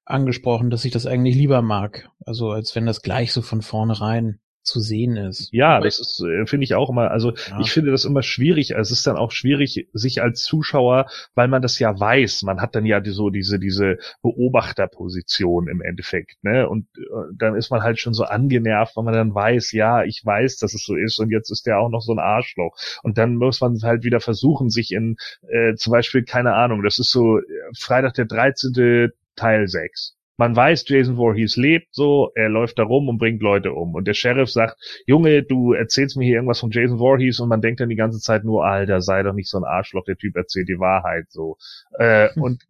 angesprochen, 0.04 0.70
dass 0.70 0.84
ich 0.84 0.92
das 0.92 1.06
eigentlich 1.06 1.36
lieber 1.36 1.62
mag. 1.62 2.08
Also 2.24 2.50
als 2.50 2.74
wenn 2.76 2.86
das 2.86 3.02
gleich 3.02 3.32
so 3.32 3.42
von 3.42 3.62
vornherein 3.62 4.40
zu 4.62 4.80
sehen 4.80 5.16
ist. 5.16 5.52
Ja, 5.52 5.80
das 5.80 5.98
ist, 5.98 6.20
äh, 6.20 6.46
finde 6.46 6.64
ich 6.64 6.74
auch 6.74 6.90
immer, 6.90 7.10
also 7.10 7.32
ja. 7.50 7.60
ich 7.60 7.70
finde 7.72 7.90
das 7.90 8.04
immer 8.04 8.22
schwierig. 8.22 8.70
Es 8.72 8.90
ist 8.90 9.06
dann 9.06 9.16
auch 9.16 9.32
schwierig, 9.32 9.88
sich 9.92 10.22
als 10.22 10.42
Zuschauer, 10.42 11.06
weil 11.34 11.48
man 11.48 11.62
das 11.62 11.78
ja 11.78 11.98
weiß, 11.98 12.42
man 12.42 12.60
hat 12.60 12.74
dann 12.74 12.86
ja 12.86 13.00
die, 13.00 13.10
so 13.10 13.30
diese, 13.30 13.58
diese 13.58 13.98
Beobachterposition 14.22 15.68
im 15.68 15.82
Endeffekt, 15.82 16.42
ne? 16.42 16.68
Und 16.68 16.86
äh, 16.96 17.02
dann 17.36 17.56
ist 17.56 17.70
man 17.70 17.82
halt 17.82 17.98
schon 17.98 18.14
so 18.14 18.24
angenervt, 18.24 18.96
weil 18.96 19.04
man 19.04 19.14
dann 19.14 19.34
weiß, 19.34 19.72
ja, 19.72 20.04
ich 20.04 20.22
weiß, 20.24 20.58
dass 20.58 20.74
es 20.74 20.84
so 20.84 20.94
ist 20.94 21.18
und 21.18 21.30
jetzt 21.30 21.50
ist 21.50 21.66
der 21.66 21.78
auch 21.78 21.90
noch 21.90 22.02
so 22.02 22.12
ein 22.12 22.18
Arschloch. 22.18 22.76
Und 23.02 23.18
dann 23.18 23.36
muss 23.36 23.60
man 23.60 23.78
halt 23.82 24.04
wieder 24.04 24.20
versuchen, 24.20 24.70
sich 24.70 24.92
in, 24.92 25.16
äh, 25.48 25.74
zum 25.74 25.92
Beispiel, 25.92 26.24
keine 26.24 26.54
Ahnung, 26.54 26.82
das 26.82 26.98
ist 26.98 27.10
so 27.10 27.38
äh, 27.38 27.42
Freitag 27.76 28.14
der 28.14 28.26
13. 28.26 29.12
Teil 29.34 29.66
6 29.66 30.16
man 30.36 30.56
weiß, 30.56 30.84
Jason 30.88 31.16
Voorhees 31.16 31.56
lebt 31.56 31.88
so, 31.94 32.30
er 32.34 32.48
läuft 32.48 32.78
da 32.78 32.84
rum 32.84 33.08
und 33.08 33.18
bringt 33.18 33.42
Leute 33.42 33.72
um. 33.72 33.94
Und 33.94 34.06
der 34.06 34.14
Sheriff 34.14 34.50
sagt, 34.50 34.76
Junge, 35.06 35.42
du 35.42 35.72
erzählst 35.72 36.16
mir 36.16 36.24
hier 36.24 36.36
irgendwas 36.36 36.60
von 36.60 36.70
Jason 36.70 36.98
Voorhees 36.98 37.38
und 37.40 37.48
man 37.48 37.60
denkt 37.60 37.80
dann 37.80 37.88
die 37.88 37.96
ganze 37.96 38.18
Zeit 38.18 38.44
nur, 38.44 38.64
Alter, 38.64 39.00
sei 39.00 39.22
doch 39.22 39.34
nicht 39.34 39.48
so 39.48 39.58
ein 39.58 39.64
Arschloch, 39.64 40.04
der 40.04 40.16
Typ 40.16 40.36
erzählt 40.36 40.68
die 40.68 40.78
Wahrheit 40.78 41.26
so. 41.28 41.56
Äh. 41.98 42.28
Und 42.42 42.62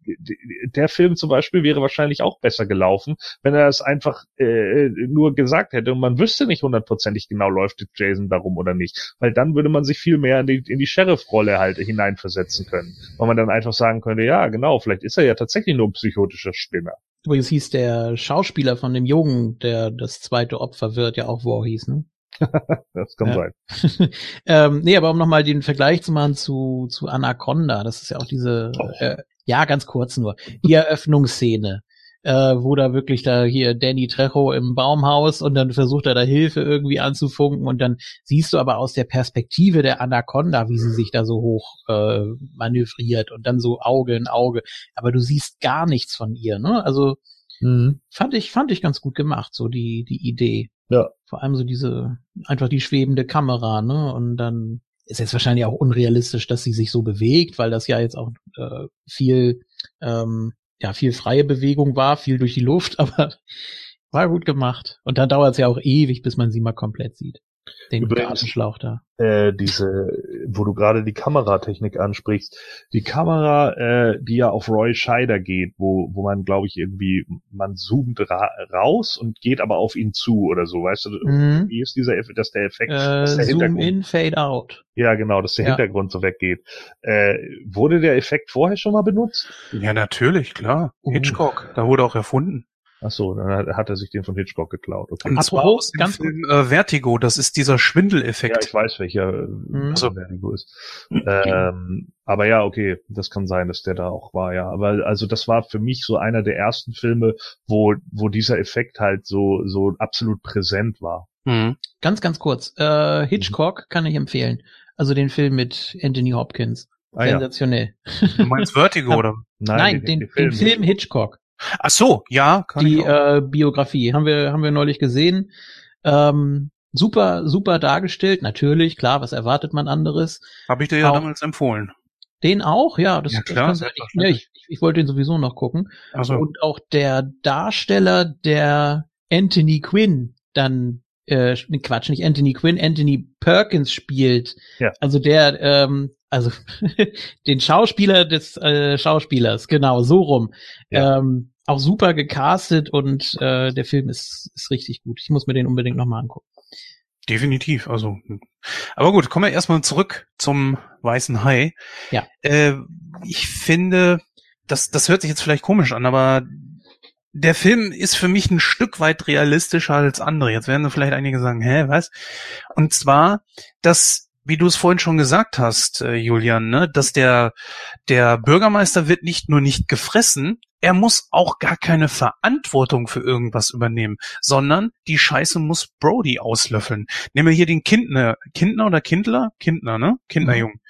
der 0.75 0.87
Film 0.87 1.15
zum 1.15 1.29
Beispiel 1.29 1.63
wäre 1.63 1.81
wahrscheinlich 1.81 2.21
auch 2.21 2.39
besser 2.39 2.65
gelaufen, 2.65 3.15
wenn 3.41 3.55
er 3.55 3.67
es 3.67 3.81
einfach 3.81 4.25
äh, 4.37 4.89
nur 4.89 5.33
gesagt 5.35 5.73
hätte 5.73 5.93
und 5.93 5.99
man 5.99 6.19
wüsste 6.19 6.45
nicht 6.45 6.63
hundertprozentig 6.63 7.27
genau, 7.27 7.49
läuft 7.49 7.83
Jason 7.95 8.29
darum 8.29 8.57
oder 8.57 8.73
nicht. 8.73 9.15
Weil 9.19 9.33
dann 9.33 9.55
würde 9.55 9.69
man 9.69 9.83
sich 9.83 9.97
viel 9.99 10.17
mehr 10.17 10.39
in 10.41 10.47
die, 10.47 10.63
in 10.67 10.79
die 10.79 10.85
Sheriff-Rolle 10.85 11.59
halt 11.59 11.77
hineinversetzen 11.77 12.65
können. 12.65 12.95
Weil 13.17 13.27
man 13.27 13.37
dann 13.37 13.49
einfach 13.49 13.73
sagen 13.73 14.01
könnte, 14.01 14.23
ja, 14.23 14.47
genau, 14.47 14.79
vielleicht 14.79 15.03
ist 15.03 15.17
er 15.17 15.23
ja 15.23 15.33
tatsächlich 15.35 15.75
nur 15.75 15.87
ein 15.87 15.93
psychotischer 15.93 16.53
Spinner. 16.53 16.93
Übrigens 17.25 17.47
hieß 17.47 17.69
der 17.69 18.17
Schauspieler 18.17 18.75
von 18.75 18.93
dem 18.93 19.05
Jungen, 19.05 19.57
der 19.59 19.91
das 19.91 20.19
zweite 20.19 20.59
Opfer 20.59 20.95
wird, 20.95 21.17
ja 21.17 21.27
auch 21.27 21.43
Voorhees, 21.43 21.87
ne? 21.87 22.05
das 22.93 23.15
kann 23.15 23.27
ja. 23.29 23.33
sein. 23.33 24.09
ähm, 24.45 24.81
nee, 24.83 24.97
aber 24.97 25.11
um 25.11 25.17
nochmal 25.17 25.43
den 25.43 25.61
Vergleich 25.61 26.01
zu 26.01 26.11
machen 26.11 26.35
zu, 26.35 26.87
zu 26.89 27.07
Anaconda, 27.07 27.83
das 27.83 28.01
ist 28.01 28.09
ja 28.09 28.17
auch 28.17 28.25
diese, 28.25 28.71
oh. 28.77 28.89
äh, 28.99 29.17
ja, 29.45 29.65
ganz 29.65 29.85
kurz 29.85 30.17
nur, 30.17 30.35
die 30.63 30.73
Eröffnungsszene 30.73 31.83
äh, 32.23 32.55
wo 32.55 32.75
da 32.75 32.93
wirklich 32.93 33.21
da 33.21 33.43
hier 33.43 33.73
Danny 33.73 34.07
Trejo 34.07 34.53
im 34.53 34.75
Baumhaus 34.75 35.41
und 35.41 35.53
dann 35.55 35.71
versucht 35.73 36.05
er 36.05 36.15
da 36.15 36.21
Hilfe 36.21 36.61
irgendwie 36.61 36.99
anzufunken 36.99 37.67
und 37.67 37.79
dann 37.79 37.97
siehst 38.23 38.53
du 38.53 38.57
aber 38.57 38.77
aus 38.77 38.93
der 38.93 39.03
Perspektive 39.03 39.81
der 39.81 40.01
Anaconda, 40.01 40.69
wie 40.69 40.77
sie 40.77 40.91
sich 40.91 41.11
da 41.11 41.25
so 41.25 41.35
hoch 41.35 41.75
äh, 41.89 42.21
manövriert 42.55 43.31
und 43.31 43.45
dann 43.45 43.59
so 43.59 43.79
Auge 43.81 44.15
in 44.15 44.27
Auge, 44.27 44.63
aber 44.95 45.11
du 45.11 45.19
siehst 45.19 45.59
gar 45.59 45.85
nichts 45.85 46.15
von 46.15 46.35
ihr, 46.35 46.59
ne? 46.59 46.83
Also 46.85 47.17
mhm. 47.59 47.99
fand 48.09 48.33
ich 48.33 48.51
fand 48.51 48.71
ich 48.71 48.81
ganz 48.81 49.01
gut 49.01 49.15
gemacht, 49.15 49.53
so 49.53 49.67
die 49.67 50.05
die 50.07 50.27
Idee. 50.27 50.69
Ja. 50.89 51.09
Vor 51.25 51.43
allem 51.43 51.55
so 51.55 51.63
diese 51.63 52.17
einfach 52.45 52.69
die 52.69 52.81
schwebende 52.81 53.25
Kamera, 53.25 53.81
ne? 53.81 54.13
Und 54.13 54.37
dann 54.37 54.81
ist 55.05 55.19
jetzt 55.19 55.33
wahrscheinlich 55.33 55.65
auch 55.65 55.73
unrealistisch, 55.73 56.47
dass 56.47 56.63
sie 56.63 56.71
sich 56.71 56.89
so 56.89 57.01
bewegt, 57.01 57.57
weil 57.57 57.69
das 57.69 57.87
ja 57.87 57.99
jetzt 57.99 58.17
auch 58.17 58.31
äh, 58.55 58.87
viel 59.05 59.59
ähm, 60.01 60.53
ja 60.83 60.93
viel 60.93 61.13
freie 61.13 61.43
Bewegung 61.43 61.95
war, 61.95 62.17
viel 62.17 62.37
durch 62.37 62.53
die 62.53 62.59
Luft, 62.59 62.99
aber 62.99 63.33
war 64.11 64.29
gut 64.29 64.45
gemacht. 64.45 64.99
Und 65.03 65.17
dann 65.17 65.29
dauert 65.29 65.53
es 65.53 65.57
ja 65.57 65.67
auch 65.67 65.79
ewig, 65.81 66.21
bis 66.21 66.37
man 66.37 66.51
sie 66.51 66.61
mal 66.61 66.73
komplett 66.73 67.17
sieht. 67.17 67.41
Den 67.91 68.03
Übrigens, 68.03 68.27
Gartenschlauch 68.27 68.77
da. 68.77 69.01
Äh, 69.17 69.53
diese, 69.53 70.11
wo 70.47 70.65
du 70.65 70.73
gerade 70.73 71.03
die 71.03 71.13
Kameratechnik 71.13 71.99
ansprichst, 71.99 72.57
die 72.91 73.03
Kamera, 73.03 73.73
äh, 73.73 74.19
die 74.21 74.37
ja 74.37 74.49
auf 74.49 74.67
Roy 74.67 74.95
Scheider 74.95 75.39
geht, 75.39 75.73
wo, 75.77 76.09
wo 76.13 76.23
man, 76.23 76.43
glaube 76.43 76.67
ich, 76.67 76.75
irgendwie, 76.75 77.25
man 77.51 77.75
zoomt 77.75 78.19
ra 78.29 78.49
raus 78.71 79.17
und 79.17 79.39
geht 79.39 79.61
aber 79.61 79.77
auf 79.77 79.95
ihn 79.95 80.13
zu 80.13 80.45
oder 80.45 80.65
so, 80.65 80.83
weißt 80.83 81.05
du? 81.05 81.09
Mhm. 81.23 81.69
Wie 81.69 81.81
ist 81.81 81.95
dieser 81.95 82.17
Effekt, 82.17 82.37
dass 82.37 82.51
der 82.51 82.65
Effekt, 82.65 82.91
äh, 82.91 82.95
dass 82.95 83.37
der 83.37 83.45
Zoom 83.45 83.77
in, 83.77 84.03
Fade 84.03 84.37
out. 84.37 84.83
Ja, 84.95 85.15
genau, 85.15 85.41
dass 85.41 85.55
der 85.55 85.65
ja. 85.65 85.75
Hintergrund 85.75 86.11
so 86.11 86.21
weggeht. 86.21 86.65
Äh, 87.01 87.35
wurde 87.65 87.99
der 87.99 88.17
Effekt 88.17 88.51
vorher 88.51 88.77
schon 88.77 88.93
mal 88.93 89.03
benutzt? 89.03 89.53
Ja, 89.71 89.93
natürlich, 89.93 90.53
klar. 90.53 90.93
Uh. 91.03 91.13
Hitchcock, 91.13 91.71
da 91.75 91.87
wurde 91.87 92.03
auch 92.03 92.15
erfunden. 92.15 92.65
Ach 93.03 93.11
so, 93.11 93.33
dann 93.33 93.75
hat 93.75 93.89
er 93.89 93.95
sich 93.95 94.09
den 94.09 94.23
von 94.23 94.35
Hitchcock 94.35 94.69
geklaut. 94.69 95.11
Okay. 95.11 95.29
Und 95.29 95.43
zwar 95.43 95.63
dem 95.63 95.97
ganz 95.97 96.17
Film 96.17 96.43
äh, 96.49 96.63
Vertigo, 96.65 97.17
das 97.17 97.37
ist 97.37 97.57
dieser 97.57 97.77
Schwindeleffekt. 97.77 98.55
Ja, 98.55 98.67
ich 98.67 98.73
weiß, 98.73 98.99
welcher 98.99 99.31
mhm. 99.31 99.91
also, 99.91 100.11
Vertigo 100.11 100.53
ist. 100.53 100.73
ähm, 101.09 102.13
aber 102.25 102.47
ja, 102.47 102.63
okay, 102.63 102.97
das 103.09 103.29
kann 103.29 103.47
sein, 103.47 103.67
dass 103.67 103.81
der 103.81 103.95
da 103.95 104.07
auch 104.07 104.33
war, 104.33 104.53
ja. 104.53 104.69
Aber 104.69 105.05
also 105.05 105.27
das 105.27 105.47
war 105.47 105.63
für 105.63 105.79
mich 105.79 106.05
so 106.05 106.17
einer 106.17 106.43
der 106.43 106.55
ersten 106.55 106.93
Filme, 106.93 107.35
wo, 107.67 107.95
wo 108.11 108.29
dieser 108.29 108.57
Effekt 108.57 108.99
halt 108.99 109.25
so, 109.25 109.61
so 109.65 109.93
absolut 109.99 110.41
präsent 110.41 111.01
war. 111.01 111.27
Mhm. 111.45 111.77
Ganz, 112.01 112.21
ganz 112.21 112.39
kurz. 112.39 112.73
Äh, 112.77 113.27
Hitchcock 113.27 113.79
mhm. 113.79 113.89
kann 113.89 114.05
ich 114.05 114.15
empfehlen. 114.15 114.63
Also 114.95 115.13
den 115.13 115.29
Film 115.29 115.55
mit 115.55 115.97
Anthony 116.01 116.31
Hopkins. 116.31 116.87
Ah, 117.15 117.25
Sensationell. 117.25 117.93
Ja. 118.05 118.27
Du 118.37 118.45
meinst 118.45 118.73
Vertigo, 118.73 119.15
oder? 119.17 119.35
Nein, 119.59 119.77
Nein 119.77 119.93
den, 119.93 120.05
den, 120.05 120.19
den, 120.19 120.29
Film, 120.29 120.49
den 120.49 120.57
Film 120.57 120.83
Hitchcock. 120.83 121.39
Ach 121.79 121.89
so, 121.89 122.23
ja. 122.29 122.65
Kann 122.67 122.85
die 122.85 122.99
äh, 122.99 123.41
Biografie 123.43 124.13
haben 124.13 124.25
wir 124.25 124.51
haben 124.51 124.63
wir 124.63 124.71
neulich 124.71 124.99
gesehen. 124.99 125.51
Ähm, 126.03 126.71
super 126.91 127.47
super 127.47 127.79
dargestellt. 127.79 128.41
Natürlich, 128.41 128.97
klar. 128.97 129.21
Was 129.21 129.31
erwartet 129.31 129.73
man 129.73 129.87
anderes? 129.87 130.41
Habe 130.67 130.83
ich 130.83 130.89
dir 130.89 130.99
ja 130.99 131.09
auch, 131.09 131.15
damals 131.15 131.41
empfohlen. 131.41 131.91
Den 132.43 132.61
auch, 132.61 132.99
ja. 132.99 133.21
Das, 133.21 133.33
ja, 133.33 133.41
klar, 133.41 133.69
das 133.69 133.81
ich, 133.81 133.91
ja, 134.13 134.27
ich, 134.27 134.49
ich 134.67 134.81
wollte 134.81 134.99
ihn 134.99 135.07
sowieso 135.07 135.37
noch 135.37 135.55
gucken. 135.55 135.89
Ach 136.13 136.25
so. 136.25 136.35
Und 136.35 136.61
auch 136.61 136.79
der 136.91 137.31
Darsteller, 137.41 138.25
der 138.25 139.05
Anthony 139.31 139.79
Quinn 139.79 140.35
dann 140.53 141.03
äh, 141.25 141.55
Quatsch, 141.55 142.09
nicht 142.09 142.23
Anthony 142.23 142.53
Quinn, 142.53 142.79
Anthony 142.79 143.29
Perkins 143.39 143.91
spielt. 143.91 144.55
Ja. 144.79 144.91
Also 144.99 145.19
der, 145.19 145.59
ähm, 145.61 146.11
also 146.29 146.51
den 147.47 147.59
Schauspieler 147.59 148.25
des 148.25 148.57
äh, 148.57 148.97
Schauspielers, 148.97 149.67
genau, 149.67 150.01
so 150.01 150.21
rum. 150.21 150.53
Ja. 150.89 151.19
Ähm, 151.19 151.52
auch 151.65 151.79
super 151.79 152.13
gecastet 152.13 152.89
und 152.89 153.35
äh, 153.39 153.73
der 153.73 153.85
Film 153.85 154.09
ist, 154.09 154.51
ist 154.55 154.71
richtig 154.71 155.03
gut. 155.03 155.19
Ich 155.21 155.29
muss 155.29 155.47
mir 155.47 155.53
den 155.53 155.67
unbedingt 155.67 155.97
nochmal 155.97 156.21
angucken. 156.21 156.47
Definitiv, 157.29 157.87
also. 157.87 158.17
Aber 158.95 159.11
gut, 159.13 159.29
kommen 159.29 159.45
wir 159.45 159.53
erstmal 159.53 159.81
zurück 159.81 160.27
zum 160.37 160.77
Weißen 161.01 161.43
Hai. 161.43 161.73
Ja. 162.11 162.27
Äh, 162.41 162.73
ich 163.23 163.47
finde, 163.47 164.19
das, 164.67 164.89
das 164.89 165.07
hört 165.07 165.21
sich 165.21 165.29
jetzt 165.29 165.41
vielleicht 165.41 165.63
komisch 165.63 165.93
an, 165.93 166.05
aber 166.05 166.45
der 167.31 167.55
Film 167.55 167.91
ist 167.91 168.15
für 168.15 168.27
mich 168.27 168.51
ein 168.51 168.59
Stück 168.59 168.99
weit 168.99 169.27
realistischer 169.27 169.95
als 169.95 170.19
andere. 170.19 170.51
Jetzt 170.51 170.67
werden 170.67 170.89
vielleicht 170.91 171.13
einige 171.13 171.39
sagen, 171.39 171.61
hä, 171.61 171.85
was? 171.87 172.11
Und 172.75 172.93
zwar, 172.93 173.43
dass 173.81 174.29
wie 174.45 174.57
du 174.57 174.65
es 174.65 174.75
vorhin 174.75 174.99
schon 174.99 175.17
gesagt 175.17 175.57
hast, 175.57 176.01
äh, 176.01 176.15
Julian, 176.15 176.69
ne, 176.69 176.89
dass 176.89 177.13
der, 177.13 177.53
der 178.09 178.37
Bürgermeister 178.37 179.07
wird 179.07 179.23
nicht 179.23 179.49
nur 179.49 179.61
nicht 179.61 179.87
gefressen, 179.87 180.59
er 180.81 180.93
muss 180.93 181.29
auch 181.31 181.59
gar 181.59 181.77
keine 181.77 182.09
Verantwortung 182.09 183.07
für 183.07 183.21
irgendwas 183.21 183.69
übernehmen, 183.69 184.17
sondern 184.41 184.91
die 185.07 185.17
Scheiße 185.17 185.59
muss 185.59 185.87
Brody 185.99 186.39
auslöffeln. 186.39 187.05
Nehmen 187.33 187.47
wir 187.47 187.55
hier 187.55 187.65
den 187.65 187.83
Kindner, 187.83 188.35
Kindner 188.53 188.87
oder 188.87 188.99
Kindler? 188.99 189.51
Kindner, 189.59 189.97
ne? 189.97 190.17
Kinderjungen. 190.27 190.75
Mhm. 190.75 190.81